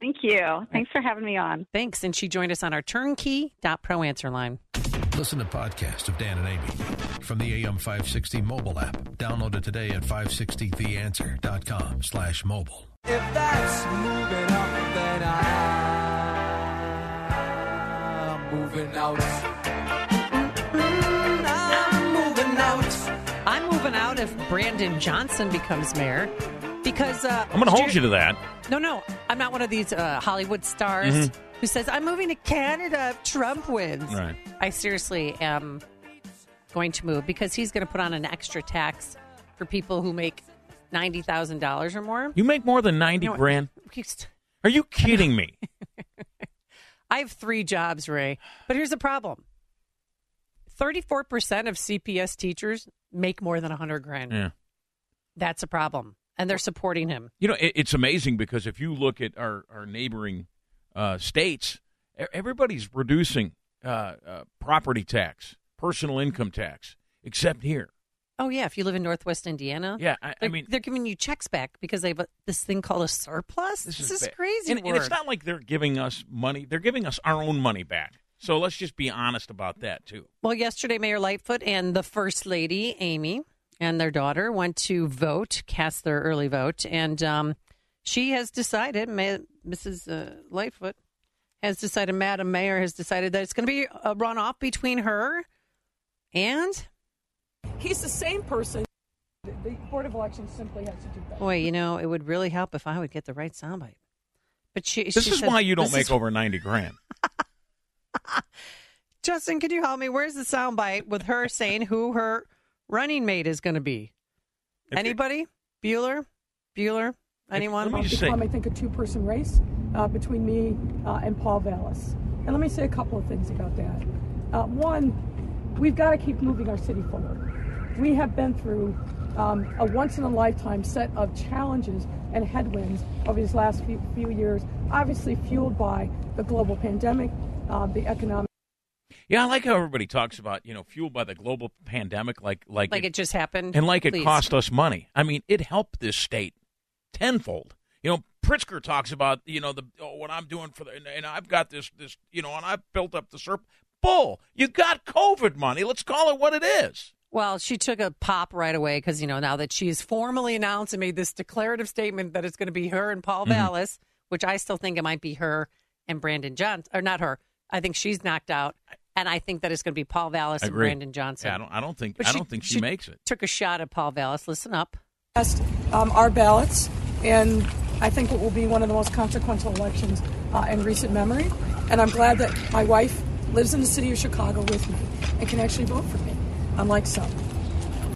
Thank 0.00 0.16
you. 0.22 0.66
Thanks 0.72 0.90
for 0.90 1.00
having 1.00 1.24
me 1.24 1.36
on. 1.36 1.66
Thanks. 1.72 2.04
And 2.04 2.14
she 2.14 2.28
joined 2.28 2.52
us 2.52 2.62
on 2.62 2.74
our 2.74 2.82
turnkey.pro 2.82 4.02
answer 4.02 4.30
line. 4.30 4.58
Listen 5.16 5.38
to 5.38 5.44
podcast 5.44 6.08
of 6.08 6.18
Dan 6.18 6.38
and 6.38 6.48
Amy 6.48 6.66
from 7.22 7.38
the 7.38 7.64
AM 7.64 7.78
560 7.78 8.42
mobile 8.42 8.78
app. 8.78 8.96
Download 9.16 9.54
it 9.54 9.62
today 9.64 9.90
at 9.90 10.02
560theanswer.com 10.02 12.02
slash 12.02 12.44
mobile. 12.44 12.86
If 13.04 13.20
that's 13.34 13.86
moving 13.86 14.50
up, 14.50 14.70
then 14.94 15.22
I'm 18.34 18.60
moving 18.60 18.96
out. 18.96 19.20
I'm 21.46 22.12
moving 22.12 22.56
out. 22.58 22.84
I'm 23.46 23.70
moving 23.70 23.94
out 23.94 24.18
if 24.18 24.34
Brandon 24.48 24.98
Johnson 25.00 25.48
becomes 25.50 25.94
mayor 25.96 26.28
because 26.82 27.24
uh, 27.24 27.44
I'm 27.50 27.60
going 27.60 27.66
to 27.66 27.70
hold 27.70 27.94
you 27.94 28.00
to 28.02 28.08
that. 28.08 28.36
No, 28.70 28.78
no, 28.78 29.02
I'm 29.28 29.38
not 29.38 29.52
one 29.52 29.62
of 29.62 29.70
these 29.70 29.92
uh, 29.92 30.20
Hollywood 30.20 30.64
stars 30.64 31.14
Mhm. 31.14 31.32
Who 31.64 31.68
says 31.68 31.88
I'm 31.88 32.04
moving 32.04 32.28
to 32.28 32.34
Canada 32.34 33.08
if 33.12 33.22
Trump 33.22 33.70
wins. 33.70 34.12
Right. 34.12 34.36
I 34.60 34.68
seriously 34.68 35.34
am 35.40 35.80
going 36.74 36.92
to 36.92 37.06
move 37.06 37.26
because 37.26 37.54
he's 37.54 37.72
going 37.72 37.86
to 37.86 37.90
put 37.90 38.02
on 38.02 38.12
an 38.12 38.26
extra 38.26 38.62
tax 38.62 39.16
for 39.56 39.64
people 39.64 40.02
who 40.02 40.12
make 40.12 40.42
ninety 40.92 41.22
thousand 41.22 41.60
dollars 41.60 41.96
or 41.96 42.02
more. 42.02 42.32
You 42.34 42.44
make 42.44 42.66
more 42.66 42.82
than 42.82 42.98
90 42.98 43.24
You 43.24 43.30
know 43.30 43.36
grand? 43.38 43.70
Are 44.64 44.68
you 44.68 44.84
kidding 44.84 45.34
me? 45.34 45.56
I 47.10 47.20
have 47.20 47.32
three 47.32 47.64
jobs, 47.64 48.10
Ray, 48.10 48.36
but 48.68 48.76
here's 48.76 48.90
the 48.90 48.98
problem: 48.98 49.44
thirty-four 50.68 51.24
percent 51.24 51.66
of 51.66 51.76
CPS 51.76 52.36
teachers 52.36 52.86
make 53.10 53.40
more 53.40 53.58
than 53.62 53.72
a 53.72 53.76
hundred 53.76 54.00
grand. 54.00 54.32
Yeah. 54.32 54.50
That's 55.34 55.62
a 55.62 55.66
problem, 55.66 56.16
and 56.36 56.50
they're 56.50 56.58
supporting 56.58 57.08
him. 57.08 57.30
You 57.40 57.48
know, 57.48 57.56
it, 57.58 57.72
it's 57.74 57.94
amazing 57.94 58.36
because 58.36 58.66
if 58.66 58.80
you 58.80 58.92
look 58.92 59.22
at 59.22 59.38
our, 59.38 59.64
our 59.72 59.86
neighboring 59.86 60.46
uh, 60.94 61.18
states, 61.18 61.80
everybody's 62.32 62.88
reducing 62.94 63.52
uh, 63.84 64.14
uh, 64.26 64.44
property 64.60 65.04
tax, 65.04 65.56
personal 65.76 66.18
income 66.18 66.50
tax, 66.50 66.96
except 67.22 67.62
here. 67.62 67.90
Oh 68.38 68.48
yeah, 68.48 68.64
if 68.64 68.76
you 68.76 68.82
live 68.84 68.96
in 68.96 69.02
Northwest 69.02 69.46
Indiana, 69.46 69.96
Yeah, 70.00 70.16
I, 70.20 70.34
I 70.42 70.48
mean, 70.48 70.66
they're 70.68 70.80
giving 70.80 71.06
you 71.06 71.14
checks 71.14 71.46
back 71.46 71.78
because 71.80 72.02
they 72.02 72.08
have 72.08 72.20
a, 72.20 72.26
this 72.46 72.64
thing 72.64 72.82
called 72.82 73.02
a 73.02 73.08
surplus. 73.08 73.84
This, 73.84 74.10
is, 74.10 74.22
bad. 74.22 74.34
crazy. 74.34 74.72
And, 74.72 74.84
and 74.84 74.96
it's 74.96 75.10
not 75.10 75.28
like 75.28 75.44
they're 75.44 75.60
giving 75.60 75.98
us 75.98 76.24
money; 76.28 76.64
they're 76.64 76.80
giving 76.80 77.06
us 77.06 77.20
our 77.24 77.40
own 77.42 77.60
money 77.60 77.84
back. 77.84 78.14
So 78.38 78.58
let's 78.58 78.76
just 78.76 78.96
be 78.96 79.08
honest 79.08 79.50
about 79.50 79.80
that 79.80 80.04
too. 80.04 80.26
Well, 80.42 80.54
yesterday, 80.54 80.98
Mayor 80.98 81.20
Lightfoot 81.20 81.62
and 81.62 81.94
the 81.94 82.02
First 82.02 82.44
Lady, 82.44 82.96
Amy, 82.98 83.42
and 83.78 84.00
their 84.00 84.10
daughter 84.10 84.50
went 84.50 84.76
to 84.76 85.06
vote, 85.06 85.62
cast 85.66 86.02
their 86.02 86.20
early 86.20 86.48
vote, 86.48 86.84
and 86.86 87.22
um, 87.22 87.54
she 88.04 88.30
has 88.30 88.50
decided, 88.50 89.08
Mrs. 89.08 90.08
Uh, 90.10 90.34
Lightfoot 90.50 90.96
has 91.62 91.78
decided, 91.78 92.14
Madam 92.14 92.50
Mayor 92.52 92.80
has 92.80 92.92
decided 92.92 93.32
that 93.32 93.42
it's 93.42 93.52
going 93.52 93.66
to 93.66 93.72
be 93.72 93.86
a 94.04 94.14
runoff 94.14 94.58
between 94.58 94.98
her 94.98 95.44
and, 96.32 96.86
He's 97.78 98.02
the 98.02 98.08
same 98.08 98.42
person. 98.42 98.84
The 99.44 99.70
Board 99.90 100.06
of 100.06 100.14
Elections 100.14 100.50
simply 100.56 100.84
has 100.84 100.94
to 100.94 101.08
do 101.08 101.22
that. 101.30 101.38
boy, 101.38 101.56
you 101.56 101.72
know, 101.72 101.98
it 101.98 102.06
would 102.06 102.26
really 102.26 102.50
help 102.50 102.74
if 102.74 102.86
I 102.86 102.98
would 102.98 103.10
get 103.10 103.24
the 103.24 103.34
right 103.34 103.52
soundbite. 103.52 103.96
But 104.74 104.86
she, 104.86 105.04
This 105.04 105.24
she 105.24 105.30
is 105.30 105.38
said- 105.40 105.48
why 105.48 105.60
you 105.60 105.74
don't 105.74 105.92
make 105.92 106.02
is- 106.02 106.10
over 106.10 106.30
ninety 106.30 106.58
grand. 106.58 106.94
Justin, 109.22 109.60
can 109.60 109.70
you 109.70 109.82
help 109.82 109.98
me? 109.98 110.08
Where's 110.08 110.34
the 110.34 110.42
soundbite 110.42 111.06
with 111.06 111.22
her 111.22 111.48
saying 111.48 111.82
who 111.82 112.12
her 112.12 112.46
running 112.88 113.24
mate 113.24 113.46
is 113.46 113.60
going 113.60 113.74
to 113.74 113.80
be? 113.80 114.12
Anybody? 114.92 115.46
Bueller? 115.82 116.26
Bueller? 116.76 117.14
Anyone? 117.50 117.88
It'll 117.88 118.02
become, 118.02 118.42
I 118.42 118.48
think, 118.48 118.66
a 118.66 118.70
two-person 118.70 119.24
race 119.24 119.60
uh, 119.94 120.08
between 120.08 120.44
me 120.44 120.76
uh, 121.06 121.20
and 121.22 121.38
Paul 121.40 121.60
Vallas. 121.60 122.14
And 122.46 122.48
let 122.52 122.60
me 122.60 122.68
say 122.68 122.84
a 122.84 122.88
couple 122.88 123.18
of 123.18 123.26
things 123.26 123.50
about 123.50 123.76
that. 123.76 124.02
Uh, 124.52 124.64
one, 124.66 125.12
we've 125.78 125.94
got 125.94 126.10
to 126.12 126.18
keep 126.18 126.40
moving 126.40 126.68
our 126.68 126.78
city 126.78 127.02
forward. 127.10 127.52
We 127.98 128.14
have 128.14 128.34
been 128.34 128.54
through 128.54 128.96
um, 129.36 129.72
a 129.78 129.84
once-in-a-lifetime 129.84 130.84
set 130.84 131.10
of 131.16 131.34
challenges 131.36 132.06
and 132.32 132.44
headwinds 132.46 133.04
over 133.26 133.40
these 133.40 133.54
last 133.54 133.84
few, 133.84 134.00
few 134.14 134.30
years, 134.30 134.62
obviously 134.90 135.36
fueled 135.36 135.78
by 135.78 136.10
the 136.36 136.42
global 136.42 136.76
pandemic, 136.76 137.30
uh, 137.68 137.86
the 137.86 138.06
economic. 138.06 138.48
Yeah, 139.28 139.44
I 139.44 139.46
like 139.46 139.64
how 139.64 139.76
everybody 139.76 140.06
talks 140.06 140.38
about 140.38 140.66
you 140.66 140.74
know 140.74 140.82
fueled 140.82 141.12
by 141.12 141.24
the 141.24 141.34
global 141.34 141.72
pandemic, 141.84 142.42
like 142.42 142.64
like 142.68 142.90
Like 142.90 143.04
it 143.04 143.14
just 143.14 143.32
happened? 143.32 143.74
and 143.76 143.86
like 143.86 144.04
it 144.04 144.12
Please. 144.12 144.24
cost 144.24 144.52
us 144.52 144.70
money. 144.70 145.08
I 145.14 145.22
mean, 145.22 145.42
it 145.48 145.62
helped 145.62 146.00
this 146.00 146.16
state 146.16 146.54
tenfold. 147.24 147.74
You 148.02 148.10
know, 148.10 148.24
Pritzker 148.44 148.80
talks 148.82 149.10
about 149.12 149.40
you 149.46 149.60
know 149.60 149.72
the 149.72 149.84
oh, 150.00 150.16
what 150.16 150.30
I'm 150.30 150.46
doing 150.46 150.70
for 150.74 150.84
the 150.84 150.90
and, 150.92 151.06
and 151.06 151.24
I've 151.26 151.48
got 151.48 151.70
this 151.70 151.90
this 151.96 152.16
you 152.30 152.42
know 152.42 152.54
and 152.54 152.64
I've 152.64 152.82
built 152.92 153.14
up 153.14 153.30
the 153.30 153.38
SERP. 153.38 153.60
Bull, 154.02 154.38
you 154.54 154.68
got 154.68 155.06
COVID 155.06 155.56
money. 155.56 155.82
Let's 155.82 156.02
call 156.02 156.30
it 156.30 156.38
what 156.38 156.52
it 156.52 156.62
is. 156.62 157.14
Well, 157.30 157.58
she 157.58 157.78
took 157.78 157.98
a 158.00 158.10
pop 158.20 158.52
right 158.52 158.74
away 158.74 158.98
because, 158.98 159.20
you 159.22 159.26
know, 159.26 159.40
now 159.40 159.56
that 159.56 159.72
she's 159.72 160.02
formally 160.02 160.54
announced 160.54 160.92
and 160.92 161.00
made 161.00 161.16
this 161.16 161.32
declarative 161.32 161.88
statement 161.88 162.34
that 162.34 162.44
it's 162.44 162.56
going 162.56 162.66
to 162.68 162.72
be 162.72 162.88
her 162.88 163.10
and 163.10 163.22
Paul 163.24 163.44
Mhm. 163.46 163.48
Vallas, 163.48 163.98
which 164.28 164.44
I 164.44 164.58
still 164.58 164.76
think 164.76 164.98
it 164.98 165.02
might 165.02 165.20
be 165.22 165.34
her 165.34 165.68
and 166.06 166.20
Brandon 166.20 166.54
Johnson, 166.54 166.90
or 166.94 167.00
not 167.02 167.20
her. 167.20 167.38
I 167.70 167.80
think 167.80 167.96
she's 167.96 168.22
knocked 168.22 168.50
out. 168.50 168.76
and 169.16 169.28
I 169.28 169.38
think 169.38 169.62
that 169.62 169.70
it's 169.72 169.82
going 169.82 169.92
to 169.92 169.98
be 169.98 170.04
Paul 170.04 170.30
Vallas 170.30 170.62
and. 170.62 170.72
Brandon 170.72 171.12
Johnson. 171.12 171.48
Yeah, 171.48 171.54
I 171.54 171.58
don't. 171.58 171.72
I 171.72 171.80
don't 171.80 171.96
think. 171.96 172.16
But 172.18 172.26
I 172.26 172.32
she- 172.32 172.38
don't 172.38 172.50
think 172.50 172.62
she, 172.64 172.74
she- 172.74 172.80
makes 172.80 173.08
it. 173.08 173.20
Took 173.24 173.42
a 173.44 173.46
shot 173.46 173.80
at 173.80 173.90
Paul 173.90 174.10
Vallas. 174.12 174.46
Listen 174.46 174.74
up. 174.74 174.96
um, 175.92 176.10
our 176.12 176.30
ballots, 176.30 176.88
and 177.24 177.62
I 178.00 178.10
think 178.10 178.30
it 178.32 178.40
will 178.40 178.50
be 178.50 178.66
one 178.66 178.82
of 178.82 178.88
the 178.88 178.94
most 178.94 179.12
consequential 179.12 179.74
elections 179.74 180.22
uh, 180.52 180.66
in 180.70 180.82
recent 180.84 181.12
memory. 181.12 181.50
And 181.90 182.00
I'm 182.00 182.10
glad 182.10 182.38
that 182.38 182.72
my 182.72 182.84
wife 182.84 183.22
lives 183.52 183.74
in 183.74 183.80
the 183.80 183.86
city 183.86 184.10
of 184.12 184.18
Chicago 184.18 184.60
with 184.62 184.88
me 184.90 184.96
and 185.40 185.48
can 185.48 185.60
actually 185.60 185.84
vote 185.84 186.04
for 186.04 186.18
me, 186.18 186.32
unlike 186.76 187.06
some. 187.06 187.30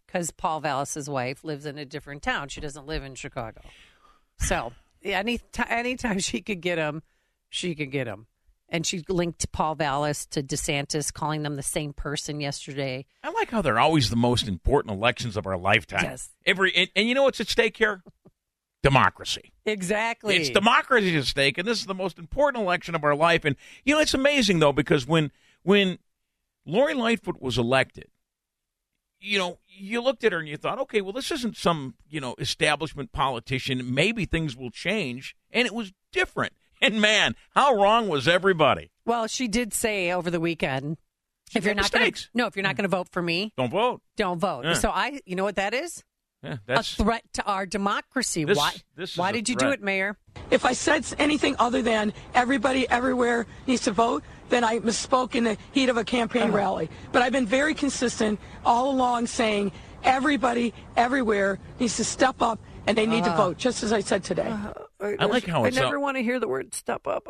because 0.06 0.30
Paul 0.30 0.60
Vallas's 0.60 1.08
wife 1.08 1.44
lives 1.44 1.66
in 1.66 1.78
a 1.78 1.84
different 1.84 2.22
town. 2.22 2.48
She 2.48 2.60
doesn't 2.60 2.86
live 2.86 3.02
in 3.04 3.14
Chicago. 3.14 3.60
So 4.38 4.72
any 5.04 5.38
t- 5.38 5.62
anytime 5.68 6.18
she 6.18 6.40
could 6.40 6.60
get 6.60 6.78
him, 6.78 7.02
she 7.50 7.74
could 7.74 7.90
get 7.90 8.06
him. 8.06 8.26
And 8.70 8.84
she 8.86 9.02
linked 9.08 9.50
Paul 9.50 9.76
Vallas 9.76 10.26
to 10.26 10.42
DeSantis, 10.42 11.10
calling 11.10 11.42
them 11.42 11.56
the 11.56 11.62
same 11.62 11.94
person 11.94 12.38
yesterday. 12.38 13.06
I 13.22 13.30
like 13.30 13.50
how 13.50 13.62
they're 13.62 13.78
always 13.78 14.10
the 14.10 14.16
most 14.16 14.46
important 14.46 14.94
elections 14.94 15.38
of 15.38 15.46
our 15.46 15.56
lifetime. 15.56 16.04
Yes. 16.04 16.28
Every 16.44 16.74
and, 16.76 16.88
and 16.94 17.08
you 17.08 17.14
know 17.14 17.22
what's 17.22 17.40
at 17.40 17.48
stake 17.48 17.78
here? 17.78 18.02
Democracy. 18.82 19.52
Exactly. 19.66 20.36
It's 20.36 20.50
democracy 20.50 21.16
at 21.16 21.24
stake, 21.24 21.58
and 21.58 21.66
this 21.66 21.80
is 21.80 21.86
the 21.86 21.94
most 21.94 22.18
important 22.18 22.62
election 22.62 22.94
of 22.94 23.04
our 23.04 23.14
life. 23.14 23.44
And 23.44 23.56
you 23.84 23.94
know, 23.94 24.00
it's 24.00 24.14
amazing 24.14 24.60
though 24.60 24.72
because 24.72 25.06
when 25.06 25.30
when 25.62 25.98
Lori 26.64 26.94
Lightfoot 26.94 27.42
was 27.42 27.58
elected, 27.58 28.08
you 29.20 29.38
know, 29.38 29.58
you 29.66 30.00
looked 30.00 30.22
at 30.24 30.32
her 30.32 30.38
and 30.38 30.48
you 30.48 30.56
thought, 30.56 30.78
okay, 30.78 31.00
well, 31.00 31.12
this 31.12 31.30
isn't 31.32 31.56
some 31.56 31.94
you 32.08 32.20
know 32.20 32.34
establishment 32.38 33.12
politician. 33.12 33.92
Maybe 33.94 34.24
things 34.24 34.56
will 34.56 34.70
change, 34.70 35.34
and 35.50 35.66
it 35.66 35.74
was 35.74 35.92
different. 36.12 36.52
And 36.80 37.00
man, 37.00 37.34
how 37.56 37.74
wrong 37.74 38.06
was 38.06 38.28
everybody? 38.28 38.92
Well, 39.04 39.26
she 39.26 39.48
did 39.48 39.74
say 39.74 40.12
over 40.12 40.30
the 40.30 40.38
weekend, 40.38 40.98
if 41.52 41.64
you're 41.64 41.74
not 41.74 41.90
going 41.90 42.12
to 42.12 42.28
no, 42.34 42.46
if 42.46 42.54
you're 42.54 42.62
not 42.62 42.76
going 42.76 42.84
to 42.88 42.96
vote 42.96 43.08
for 43.10 43.20
me, 43.20 43.52
Don't 43.56 43.70
vote. 43.70 44.00
don't 44.16 44.38
vote. 44.38 44.64
Yeah. 44.64 44.74
So 44.74 44.90
I, 44.90 45.20
you 45.26 45.34
know 45.34 45.42
what 45.42 45.56
that 45.56 45.74
is? 45.74 46.04
Yeah, 46.42 46.56
a 46.68 46.82
threat 46.82 47.24
to 47.34 47.44
our 47.44 47.66
democracy. 47.66 48.44
This- 48.44 48.56
why? 48.58 48.74
this 48.94 49.16
why 49.16 49.32
did 49.32 49.48
you 49.48 49.56
do 49.56 49.70
it, 49.70 49.82
Mayor? 49.82 50.16
If 50.50 50.64
I 50.64 50.72
said 50.72 51.04
anything 51.18 51.56
other 51.58 51.82
than 51.82 52.12
everybody 52.32 52.88
everywhere 52.88 53.46
needs 53.66 53.82
to 53.82 53.90
vote, 53.90 54.22
then 54.48 54.62
I 54.64 54.78
misspoke 54.78 55.34
in 55.34 55.44
the 55.44 55.56
heat 55.72 55.88
of 55.88 55.96
a 55.96 56.04
campaign 56.04 56.52
rally. 56.52 56.88
But 57.12 57.22
I've 57.22 57.32
been 57.32 57.44
very 57.46 57.74
consistent 57.74 58.38
all 58.64 58.90
along 58.90 59.26
saying 59.26 59.72
everybody 60.04 60.72
everywhere 60.96 61.58
needs 61.80 61.96
to 61.96 62.04
step 62.04 62.40
up 62.40 62.60
and 62.86 62.96
they 62.96 63.04
need 63.06 63.24
to 63.24 63.30
Ah. 63.32 63.36
vote, 63.36 63.58
just 63.58 63.82
as 63.82 63.92
I 63.92 64.00
said 64.00 64.22
today. 64.24 64.48
I 65.00 65.26
like 65.26 65.44
how 65.44 65.64
it's 65.64 65.76
I 65.76 65.80
never 65.82 65.96
up- 65.96 66.02
want 66.02 66.16
to 66.18 66.22
hear 66.22 66.38
the 66.40 66.48
word 66.48 66.72
"step 66.74 67.06
up." 67.06 67.26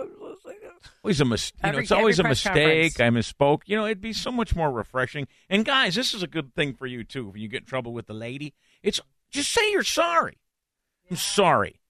Always 1.05 1.21
a 1.21 1.25
mis- 1.25 1.53
you 1.65 1.73
know, 1.73 1.79
it's 1.79 1.93
always 1.93 2.19
a 2.19 2.23
mistake. 2.23 2.97
conference. 2.97 3.01
I 3.01 3.11
misspoke. 3.11 3.61
You 3.67 3.77
know, 3.77 3.87
it'd 3.87 4.01
be 4.01 4.13
so 4.13 4.31
much 4.31 4.55
more 4.55 4.71
refreshing. 4.71 5.27
And 5.49 5.65
guys, 5.65 5.95
this 5.95 6.15
is 6.15 6.23
a 6.23 6.27
good 6.27 6.55
thing 6.55 6.75
for 6.75 6.87
you 6.87 7.05
too. 7.05 7.31
If 7.31 7.37
you 7.37 7.49
get 7.49 7.63
in 7.63 7.67
trouble 7.67 7.93
with 7.93 8.07
the 8.07 8.15
lady, 8.15 8.55
it's 8.83 9.01
just 9.31 9.51
say 9.53 9.71
you're 9.71 9.83
sorry. 9.83 10.39
I'm 11.11 11.17
sorry. 11.17 11.81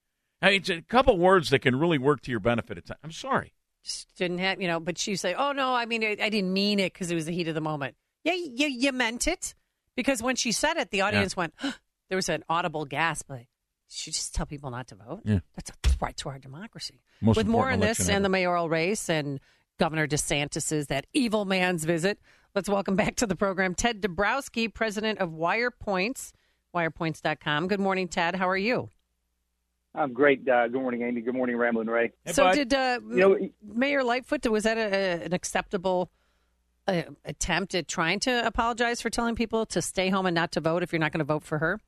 I 0.40 0.50
mean, 0.50 0.56
it's 0.60 0.70
a 0.70 0.82
couple 0.82 1.18
words 1.18 1.50
that 1.50 1.60
can 1.60 1.76
really 1.76 1.98
work 1.98 2.20
to 2.22 2.30
your 2.30 2.40
benefit. 2.40 2.78
At 2.78 2.86
time. 2.86 2.98
I'm 3.02 3.12
sorry. 3.12 3.52
Just 3.84 4.14
didn't 4.16 4.38
have, 4.38 4.60
you 4.60 4.68
know. 4.68 4.80
But 4.80 4.98
she 4.98 5.16
say, 5.16 5.34
"Oh 5.34 5.52
no, 5.52 5.74
I 5.74 5.86
mean, 5.86 6.04
I, 6.04 6.16
I 6.20 6.28
didn't 6.28 6.52
mean 6.52 6.78
it 6.78 6.92
because 6.92 7.10
it 7.10 7.14
was 7.14 7.26
the 7.26 7.32
heat 7.32 7.48
of 7.48 7.54
the 7.54 7.60
moment." 7.60 7.96
Yeah, 8.24 8.34
you, 8.34 8.68
you 8.68 8.92
meant 8.92 9.26
it 9.26 9.54
because 9.96 10.22
when 10.22 10.36
she 10.36 10.52
said 10.52 10.76
it, 10.76 10.90
the 10.90 11.00
audience 11.00 11.36
went. 11.36 11.54
there 12.08 12.16
was 12.16 12.28
an 12.28 12.44
audible 12.48 12.84
gasp. 12.84 13.28
Like, 13.30 13.48
she 13.88 14.10
just 14.10 14.34
tell 14.34 14.46
people 14.46 14.70
not 14.70 14.88
to 14.88 14.94
vote. 14.94 15.22
Yeah. 15.24 15.40
That's 15.56 15.70
a 15.70 15.88
threat 15.88 16.16
to 16.18 16.28
our 16.28 16.38
democracy. 16.38 17.00
Most 17.20 17.36
With 17.36 17.46
more 17.46 17.70
on 17.70 17.80
this 17.80 17.98
election 17.98 18.16
and 18.16 18.24
the 18.24 18.28
mayoral 18.28 18.68
race 18.68 19.08
and 19.08 19.40
Governor 19.78 20.06
DeSantis's 20.06 20.88
that 20.88 21.06
evil 21.12 21.44
man's 21.44 21.84
visit, 21.84 22.18
let's 22.54 22.68
welcome 22.68 22.96
back 22.96 23.16
to 23.16 23.26
the 23.26 23.36
program 23.36 23.74
Ted 23.74 24.00
Dabrowski, 24.00 24.72
president 24.72 25.18
of 25.18 25.30
Wirepoints, 25.30 26.32
wirepoints.com. 26.74 27.68
Good 27.68 27.80
morning, 27.80 28.08
Ted. 28.08 28.36
How 28.36 28.48
are 28.48 28.56
you? 28.56 28.90
I'm 29.94 30.12
great. 30.12 30.46
Uh, 30.48 30.68
good 30.68 30.80
morning, 30.80 31.02
Amy. 31.02 31.22
Good 31.22 31.34
morning, 31.34 31.56
Ramblin' 31.56 31.88
Ray. 31.88 32.12
so 32.26 32.52
did 32.52 32.72
uh, 32.74 33.00
you 33.08 33.16
know, 33.16 33.38
Mayor 33.64 34.04
Lightfoot? 34.04 34.46
Was 34.48 34.64
that 34.64 34.76
a, 34.76 34.94
a, 34.94 35.24
an 35.24 35.32
acceptable 35.32 36.10
uh, 36.86 37.02
attempt 37.24 37.74
at 37.74 37.88
trying 37.88 38.20
to 38.20 38.46
apologize 38.46 39.00
for 39.00 39.10
telling 39.10 39.34
people 39.34 39.66
to 39.66 39.80
stay 39.82 40.10
home 40.10 40.26
and 40.26 40.34
not 40.34 40.52
to 40.52 40.60
vote 40.60 40.82
if 40.82 40.92
you're 40.92 41.00
not 41.00 41.12
going 41.12 41.18
to 41.20 41.24
vote 41.24 41.42
for 41.42 41.58
her? 41.58 41.80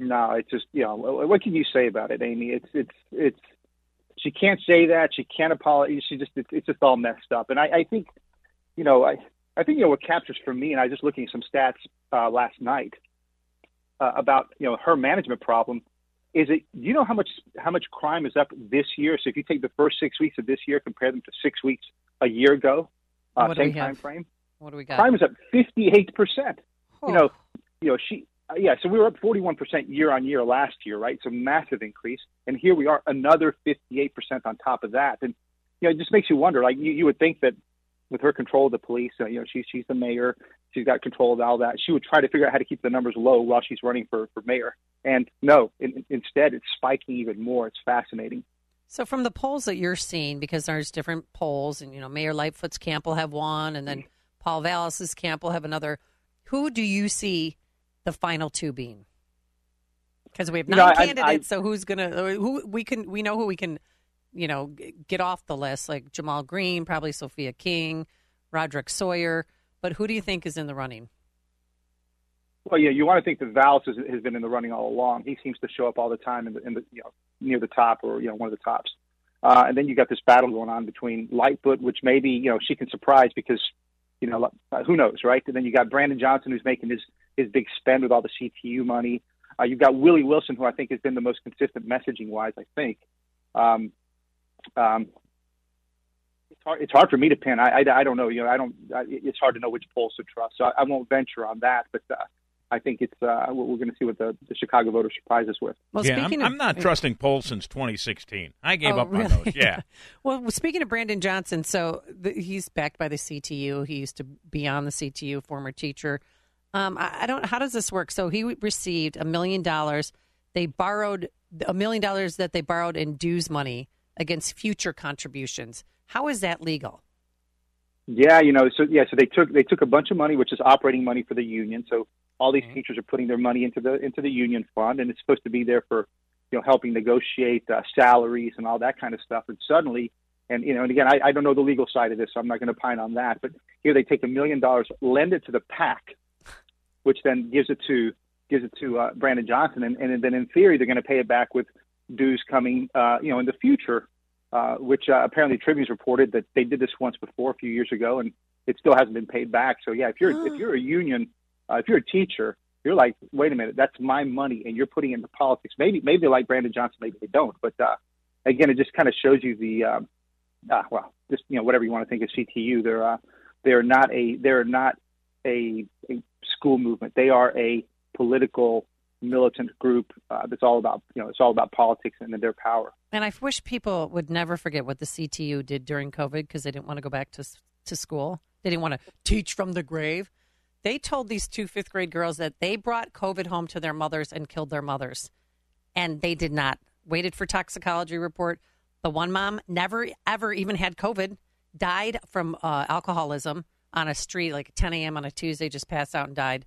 No, 0.00 0.32
it's 0.32 0.50
just 0.50 0.64
you 0.72 0.82
know, 0.82 0.96
what 0.96 1.42
can 1.42 1.54
you 1.54 1.64
say 1.72 1.86
about 1.86 2.10
it, 2.10 2.22
Amy? 2.22 2.46
It's 2.48 2.68
it's 2.72 2.90
it's. 3.12 3.40
She 4.18 4.30
can't 4.30 4.60
say 4.66 4.86
that. 4.86 5.10
She 5.14 5.24
can't 5.24 5.52
apologize. 5.52 6.02
She 6.08 6.16
just 6.16 6.32
it's, 6.36 6.48
it's 6.52 6.66
just 6.66 6.82
all 6.82 6.96
messed 6.96 7.32
up. 7.34 7.48
And 7.48 7.58
I, 7.58 7.66
I 7.66 7.84
think, 7.84 8.08
you 8.76 8.84
know, 8.84 9.04
I 9.04 9.16
I 9.56 9.62
think 9.62 9.76
you 9.76 9.84
know 9.84 9.90
what 9.90 10.02
captures 10.02 10.38
for 10.44 10.54
me. 10.54 10.72
And 10.72 10.80
I 10.80 10.84
was 10.84 10.92
just 10.92 11.04
looking 11.04 11.24
at 11.24 11.30
some 11.30 11.42
stats 11.42 11.74
uh, 12.12 12.30
last 12.30 12.60
night 12.60 12.94
uh, 14.00 14.12
about 14.16 14.54
you 14.58 14.66
know 14.66 14.78
her 14.82 14.96
management 14.96 15.40
problem. 15.42 15.82
Is 16.32 16.48
it? 16.48 16.62
You 16.72 16.94
know 16.94 17.04
how 17.04 17.14
much 17.14 17.28
how 17.58 17.70
much 17.70 17.84
crime 17.90 18.24
is 18.24 18.36
up 18.36 18.48
this 18.56 18.86
year? 18.96 19.18
So 19.22 19.28
if 19.28 19.36
you 19.36 19.42
take 19.42 19.60
the 19.60 19.70
first 19.76 19.98
six 20.00 20.18
weeks 20.18 20.38
of 20.38 20.46
this 20.46 20.60
year, 20.66 20.80
compare 20.80 21.10
them 21.10 21.20
to 21.22 21.32
six 21.42 21.62
weeks 21.62 21.84
a 22.22 22.26
year 22.26 22.52
ago, 22.52 22.88
uh, 23.36 23.54
same 23.54 23.74
time 23.74 23.96
frame. 23.96 24.24
What 24.58 24.70
do 24.70 24.76
we 24.76 24.84
got? 24.84 24.98
Crime 24.98 25.14
is 25.14 25.22
up 25.22 25.32
58 25.52 26.14
percent. 26.14 26.60
Oh. 27.02 27.08
You 27.08 27.14
know, 27.14 27.28
you 27.80 27.88
know 27.88 27.98
she. 28.08 28.26
Yeah, 28.56 28.74
so 28.82 28.88
we 28.88 28.98
were 28.98 29.06
up 29.06 29.18
41 29.18 29.56
percent 29.56 29.88
year 29.88 30.10
on 30.12 30.24
year 30.24 30.42
last 30.44 30.76
year, 30.84 30.98
right? 30.98 31.18
So 31.22 31.30
massive 31.30 31.82
increase, 31.82 32.20
and 32.46 32.56
here 32.56 32.74
we 32.74 32.86
are 32.86 33.02
another 33.06 33.56
58 33.64 34.14
percent 34.14 34.46
on 34.46 34.56
top 34.56 34.84
of 34.84 34.92
that, 34.92 35.18
and 35.22 35.34
you 35.80 35.88
know 35.88 35.94
it 35.94 35.98
just 35.98 36.12
makes 36.12 36.28
you 36.30 36.36
wonder. 36.36 36.62
Like 36.62 36.76
you, 36.76 36.92
you 36.92 37.04
would 37.04 37.18
think 37.18 37.40
that 37.40 37.54
with 38.10 38.20
her 38.22 38.32
control 38.32 38.66
of 38.66 38.72
the 38.72 38.78
police, 38.78 39.12
uh, 39.20 39.26
you 39.26 39.40
know, 39.40 39.46
she's 39.50 39.64
she's 39.70 39.84
the 39.88 39.94
mayor, 39.94 40.36
she's 40.72 40.84
got 40.84 41.00
control 41.02 41.32
of 41.32 41.40
all 41.40 41.58
that. 41.58 41.76
She 41.84 41.92
would 41.92 42.02
try 42.02 42.20
to 42.20 42.28
figure 42.28 42.46
out 42.46 42.52
how 42.52 42.58
to 42.58 42.64
keep 42.64 42.82
the 42.82 42.90
numbers 42.90 43.14
low 43.16 43.40
while 43.40 43.60
she's 43.60 43.82
running 43.82 44.06
for 44.10 44.28
for 44.34 44.42
mayor, 44.44 44.76
and 45.04 45.30
no, 45.42 45.70
in, 45.80 46.04
instead 46.10 46.54
it's 46.54 46.66
spiking 46.76 47.16
even 47.16 47.40
more. 47.40 47.68
It's 47.68 47.78
fascinating. 47.84 48.44
So 48.88 49.06
from 49.06 49.22
the 49.22 49.30
polls 49.30 49.66
that 49.66 49.76
you're 49.76 49.94
seeing, 49.94 50.40
because 50.40 50.66
there's 50.66 50.90
different 50.90 51.32
polls, 51.32 51.80
and 51.80 51.94
you 51.94 52.00
know, 52.00 52.08
Mayor 52.08 52.34
Lightfoot's 52.34 52.78
camp 52.78 53.06
will 53.06 53.14
have 53.14 53.30
one, 53.30 53.76
and 53.76 53.86
then 53.86 54.04
Paul 54.40 54.62
Vallas's 54.62 55.14
camp 55.14 55.44
will 55.44 55.50
have 55.50 55.64
another. 55.64 55.98
Who 56.46 56.70
do 56.70 56.82
you 56.82 57.08
see 57.08 57.56
the 58.04 58.12
final 58.12 58.50
two 58.50 58.72
being? 58.72 59.04
Because 60.30 60.50
we 60.50 60.58
have 60.58 60.68
You 60.68 60.76
nine 60.76 60.78
know, 60.78 60.94
I- 60.96 61.02
I- 61.02 61.06
candidates, 61.06 61.48
so 61.48 61.62
who's 61.62 61.84
gonna? 61.84 62.10
Who 62.34 62.66
we 62.66 62.84
can? 62.84 63.10
We 63.10 63.22
know 63.22 63.36
who 63.36 63.46
we 63.46 63.56
can. 63.56 63.78
You 64.32 64.46
know, 64.46 64.70
get 65.08 65.20
off 65.20 65.44
the 65.46 65.56
list 65.56 65.88
like 65.88 66.12
Ja'Mal 66.12 66.46
Green, 66.46 66.84
probably 66.84 67.10
Sophia 67.10 67.52
King, 67.52 68.06
Roderick 68.52 68.88
Sawyer. 68.88 69.44
But 69.80 69.94
who 69.94 70.06
do 70.06 70.14
you 70.14 70.20
think 70.22 70.46
is 70.46 70.56
in 70.56 70.68
the 70.68 70.74
running? 70.74 71.08
Well, 72.64 72.78
yeah, 72.78 72.90
you 72.90 73.06
want 73.06 73.18
to 73.18 73.24
think 73.24 73.40
that 73.40 73.46
Vallas 73.48 73.82
has, 73.86 73.96
has 74.08 74.22
been 74.22 74.36
in 74.36 74.42
the 74.42 74.48
running 74.48 74.70
all 74.72 74.88
along. 74.88 75.24
He 75.24 75.36
seems 75.42 75.58
to 75.60 75.68
show 75.68 75.88
up 75.88 75.98
all 75.98 76.08
the 76.08 76.16
time 76.18 76.46
in 76.46 76.52
the, 76.52 76.60
in 76.64 76.74
the 76.74 76.84
you 76.92 77.02
know 77.02 77.10
near 77.40 77.58
the 77.58 77.66
top 77.66 78.00
or 78.04 78.20
you 78.20 78.28
know 78.28 78.34
one 78.36 78.52
of 78.52 78.56
the 78.56 78.62
tops. 78.62 78.92
Uh, 79.42 79.64
and 79.66 79.76
then 79.76 79.88
you 79.88 79.96
got 79.96 80.08
this 80.08 80.20
battle 80.24 80.50
going 80.50 80.68
on 80.68 80.84
between 80.86 81.28
Lightfoot, 81.32 81.80
which 81.80 81.98
maybe 82.04 82.30
you 82.30 82.50
know 82.50 82.58
she 82.62 82.76
can 82.76 82.88
surprise 82.88 83.30
because 83.34 83.60
you 84.20 84.28
know 84.28 84.48
who 84.86 84.94
knows, 84.96 85.24
right? 85.24 85.42
And 85.48 85.56
then 85.56 85.64
you 85.64 85.72
got 85.72 85.90
Brandon 85.90 86.20
Johnson, 86.20 86.52
who's 86.52 86.64
making 86.64 86.90
his 86.90 87.00
his 87.36 87.48
big 87.50 87.66
spend 87.76 88.02
with 88.02 88.12
all 88.12 88.22
the 88.22 88.28
CTU 88.40 88.84
money. 88.84 89.22
Uh, 89.58 89.64
you've 89.64 89.78
got 89.78 89.94
Willie 89.94 90.22
Wilson, 90.22 90.56
who 90.56 90.64
I 90.64 90.72
think 90.72 90.90
has 90.90 91.00
been 91.00 91.14
the 91.14 91.20
most 91.20 91.40
consistent 91.42 91.88
messaging 91.88 92.28
wise. 92.28 92.52
I 92.58 92.64
think. 92.74 92.98
Um, 93.54 93.92
um, 94.76 95.08
it's 96.50 96.60
hard, 96.64 96.82
it's 96.82 96.92
hard 96.92 97.10
for 97.10 97.16
me 97.16 97.28
to 97.28 97.36
pin. 97.36 97.58
I, 97.58 97.80
I, 97.80 98.00
I 98.00 98.04
don't 98.04 98.16
know. 98.16 98.28
You 98.28 98.44
know, 98.44 98.48
I 98.50 98.56
don't. 98.56 98.74
I, 98.94 99.04
it's 99.08 99.38
hard 99.38 99.54
to 99.54 99.60
know 99.60 99.70
which 99.70 99.84
polls 99.94 100.14
to 100.16 100.24
trust. 100.24 100.54
So 100.58 100.64
I, 100.64 100.72
I 100.78 100.84
won't 100.84 101.08
venture 101.08 101.46
on 101.46 101.60
that. 101.60 101.86
But 101.92 102.02
uh, 102.10 102.16
I 102.70 102.78
think 102.78 103.00
it's 103.00 103.20
uh, 103.22 103.46
we're 103.48 103.64
we're 103.64 103.76
going 103.78 103.90
to 103.90 103.96
see 103.98 104.04
what 104.04 104.18
the, 104.18 104.36
the 104.48 104.54
Chicago 104.54 104.90
voters 104.90 105.12
surprise 105.22 105.48
us 105.48 105.56
with. 105.60 105.76
yeah, 106.02 106.24
I'm, 106.24 106.42
I'm 106.42 106.56
not 106.56 106.78
trusting 106.78 107.16
polls 107.16 107.46
since 107.46 107.66
2016. 107.66 108.52
I 108.62 108.76
gave 108.76 108.94
Oh, 108.94 109.00
up 109.00 109.08
really? 109.10 109.24
on 109.24 109.44
those. 109.44 109.54
Yeah. 109.56 109.80
well, 110.22 110.50
speaking 110.50 110.82
of 110.82 110.88
Brandon 110.88 111.20
Johnson, 111.20 111.64
so 111.64 112.02
the, 112.08 112.32
he's 112.32 112.68
backed 112.68 112.98
by 112.98 113.08
the 113.08 113.16
CTU. 113.16 113.86
He 113.86 113.96
used 113.96 114.16
to 114.18 114.24
be 114.24 114.68
on 114.68 114.84
the 114.84 114.90
CTU, 114.92 115.42
former 115.44 115.72
teacher. 115.72 116.20
Um, 116.72 116.98
I, 116.98 117.22
I 117.22 117.26
don't. 117.26 117.44
How 117.44 117.58
does 117.58 117.72
this 117.72 117.90
work? 117.90 118.10
So 118.10 118.28
he 118.28 118.44
received 118.44 119.16
a 119.16 119.24
million 119.24 119.62
dollars. 119.62 120.12
They 120.54 120.66
borrowed 120.66 121.28
a 121.66 121.74
million 121.74 122.00
dollars 122.00 122.36
that 122.36 122.52
they 122.52 122.60
borrowed 122.60 122.96
in 122.96 123.14
dues 123.16 123.50
money 123.50 123.88
against 124.16 124.58
future 124.58 124.92
contributions. 124.92 125.84
How 126.06 126.28
is 126.28 126.40
that 126.40 126.60
legal? 126.60 127.02
Yeah, 128.06 128.40
you 128.40 128.52
know, 128.52 128.68
so 128.76 128.84
yeah, 128.88 129.04
so 129.08 129.16
they 129.16 129.26
took 129.26 129.52
they 129.52 129.62
took 129.62 129.82
a 129.82 129.86
bunch 129.86 130.10
of 130.10 130.16
money, 130.16 130.36
which 130.36 130.52
is 130.52 130.60
operating 130.64 131.04
money 131.04 131.22
for 131.22 131.34
the 131.34 131.44
union. 131.44 131.84
So 131.88 132.06
all 132.38 132.52
these 132.52 132.64
teachers 132.74 132.98
are 132.98 133.02
putting 133.02 133.28
their 133.28 133.38
money 133.38 133.64
into 133.64 133.80
the 133.80 133.94
into 134.04 134.20
the 134.20 134.30
union 134.30 134.64
fund, 134.74 134.98
and 134.98 135.10
it's 135.10 135.20
supposed 135.20 135.44
to 135.44 135.50
be 135.50 135.62
there 135.64 135.82
for 135.88 136.08
you 136.50 136.58
know 136.58 136.62
helping 136.62 136.92
negotiate 136.92 137.68
uh, 137.70 137.82
salaries 137.94 138.54
and 138.56 138.66
all 138.66 138.78
that 138.80 138.98
kind 138.98 139.14
of 139.14 139.20
stuff. 139.20 139.44
And 139.48 139.58
suddenly, 139.68 140.10
and 140.48 140.64
you 140.64 140.74
know, 140.74 140.82
and 140.82 140.90
again, 140.90 141.06
I, 141.06 141.20
I 141.26 141.32
don't 141.32 141.44
know 141.44 141.54
the 141.54 141.60
legal 141.60 141.86
side 141.92 142.10
of 142.10 142.18
this, 142.18 142.30
so 142.34 142.40
I'm 142.40 142.48
not 142.48 142.58
going 142.58 142.68
to 142.68 142.74
pine 142.74 142.98
on 142.98 143.14
that. 143.14 143.40
But 143.40 143.52
here 143.82 143.94
they 143.94 144.02
take 144.02 144.24
a 144.24 144.28
million 144.28 144.58
dollars, 144.58 144.88
lend 145.00 145.32
it 145.32 145.44
to 145.46 145.52
the 145.52 145.60
PAC, 145.60 146.16
which 147.02 147.18
then 147.24 147.50
gives 147.50 147.70
it 147.70 147.78
to 147.86 148.12
gives 148.48 148.64
it 148.64 148.72
to 148.80 148.98
uh, 148.98 149.10
Brandon 149.14 149.46
Johnson, 149.46 149.84
and, 149.84 149.96
and 149.96 150.22
then 150.22 150.34
in 150.34 150.46
theory 150.46 150.76
they're 150.76 150.86
going 150.86 150.96
to 150.96 151.02
pay 151.02 151.20
it 151.20 151.28
back 151.28 151.54
with 151.54 151.66
dues 152.12 152.42
coming, 152.50 152.90
uh, 152.94 153.18
you 153.22 153.30
know, 153.30 153.38
in 153.38 153.46
the 153.46 153.52
future. 153.52 154.08
Uh, 154.52 154.74
which 154.78 155.04
uh, 155.08 155.22
apparently 155.22 155.56
Tribune's 155.56 155.88
reported 155.88 156.32
that 156.32 156.44
they 156.56 156.64
did 156.64 156.80
this 156.80 156.90
once 156.98 157.16
before 157.16 157.52
a 157.52 157.54
few 157.54 157.70
years 157.70 157.88
ago, 157.92 158.18
and 158.18 158.32
it 158.66 158.76
still 158.80 158.94
hasn't 158.94 159.12
been 159.12 159.26
paid 159.26 159.52
back. 159.52 159.76
So 159.84 159.92
yeah, 159.92 160.08
if 160.08 160.20
you're 160.20 160.44
if 160.44 160.58
you're 160.58 160.74
a 160.74 160.80
union, 160.80 161.28
uh, 161.68 161.76
if 161.76 161.86
you're 161.86 161.98
a 161.98 162.04
teacher, 162.04 162.56
you're 162.82 162.96
like, 162.96 163.14
wait 163.30 163.52
a 163.52 163.54
minute, 163.54 163.76
that's 163.76 163.94
my 164.00 164.24
money, 164.24 164.64
and 164.66 164.76
you're 164.76 164.86
putting 164.86 165.12
it 165.12 165.14
into 165.14 165.28
politics. 165.28 165.74
Maybe 165.78 166.00
maybe 166.02 166.22
they 166.22 166.26
like 166.26 166.48
Brandon 166.48 166.72
Johnson, 166.72 166.98
maybe 167.00 167.16
they 167.20 167.28
don't. 167.28 167.54
But 167.62 167.74
uh, 167.78 167.94
again, 168.44 168.70
it 168.70 168.76
just 168.76 168.92
kind 168.92 169.08
of 169.08 169.14
shows 169.14 169.38
you 169.44 169.54
the 169.54 169.84
um, 169.84 170.08
uh, 170.68 170.82
well, 170.90 171.12
just 171.30 171.44
you 171.48 171.56
know 171.56 171.62
whatever 171.62 171.84
you 171.84 171.92
want 171.92 172.08
to 172.08 172.10
think 172.10 172.22
of 172.22 172.30
CTU. 172.36 172.82
They're 172.82 173.04
uh, 173.04 173.16
they're 173.62 173.82
not 173.82 174.12
a 174.12 174.36
they're 174.36 174.64
not 174.64 174.98
a, 175.46 175.86
a 176.10 176.22
school 176.52 176.78
movement. 176.78 177.14
They 177.14 177.28
are 177.28 177.56
a 177.56 177.84
political 178.16 178.86
militant 179.22 179.70
group 179.78 180.12
uh, 180.30 180.46
that's 180.46 180.62
all 180.62 180.78
about 180.78 181.02
you 181.14 181.22
know 181.22 181.28
it's 181.28 181.40
all 181.40 181.50
about 181.50 181.72
politics 181.72 182.16
and 182.20 182.32
their 182.40 182.52
power. 182.52 182.92
And 183.12 183.24
I 183.24 183.32
wish 183.40 183.62
people 183.64 184.08
would 184.08 184.30
never 184.30 184.56
forget 184.56 184.86
what 184.86 184.98
the 184.98 185.06
CTU 185.06 185.64
did 185.64 185.84
during 185.84 186.10
COVID 186.10 186.42
because 186.42 186.62
they 186.62 186.70
didn't 186.70 186.86
want 186.86 186.98
to 186.98 187.02
go 187.02 187.10
back 187.10 187.30
to 187.32 187.44
to 187.86 187.96
school. 187.96 188.40
They 188.62 188.70
didn't 188.70 188.82
want 188.82 188.94
to 188.94 189.00
teach 189.24 189.54
from 189.54 189.72
the 189.72 189.82
grave. 189.82 190.30
They 190.82 190.98
told 190.98 191.28
these 191.28 191.46
two 191.46 191.66
fifth 191.66 191.90
grade 191.90 192.10
girls 192.10 192.38
that 192.38 192.54
they 192.60 192.76
brought 192.76 193.12
COVID 193.12 193.48
home 193.48 193.66
to 193.68 193.80
their 193.80 193.92
mothers 193.92 194.32
and 194.32 194.48
killed 194.48 194.70
their 194.70 194.82
mothers, 194.82 195.30
and 195.94 196.20
they 196.20 196.34
did 196.34 196.52
not. 196.52 196.78
Waited 197.06 197.34
for 197.34 197.46
toxicology 197.46 198.18
report. 198.18 198.60
The 199.02 199.10
one 199.10 199.32
mom 199.32 199.60
never 199.66 200.08
ever 200.26 200.52
even 200.52 200.76
had 200.76 200.96
COVID, 200.96 201.36
died 201.76 202.18
from 202.26 202.56
uh, 202.62 202.86
alcoholism 202.88 203.64
on 203.92 204.08
a 204.08 204.14
street 204.14 204.52
like 204.52 204.72
10 204.74 204.92
a.m. 204.94 205.16
on 205.16 205.24
a 205.24 205.30
Tuesday, 205.30 205.68
just 205.68 205.88
passed 205.88 206.14
out 206.14 206.26
and 206.28 206.36
died, 206.36 206.64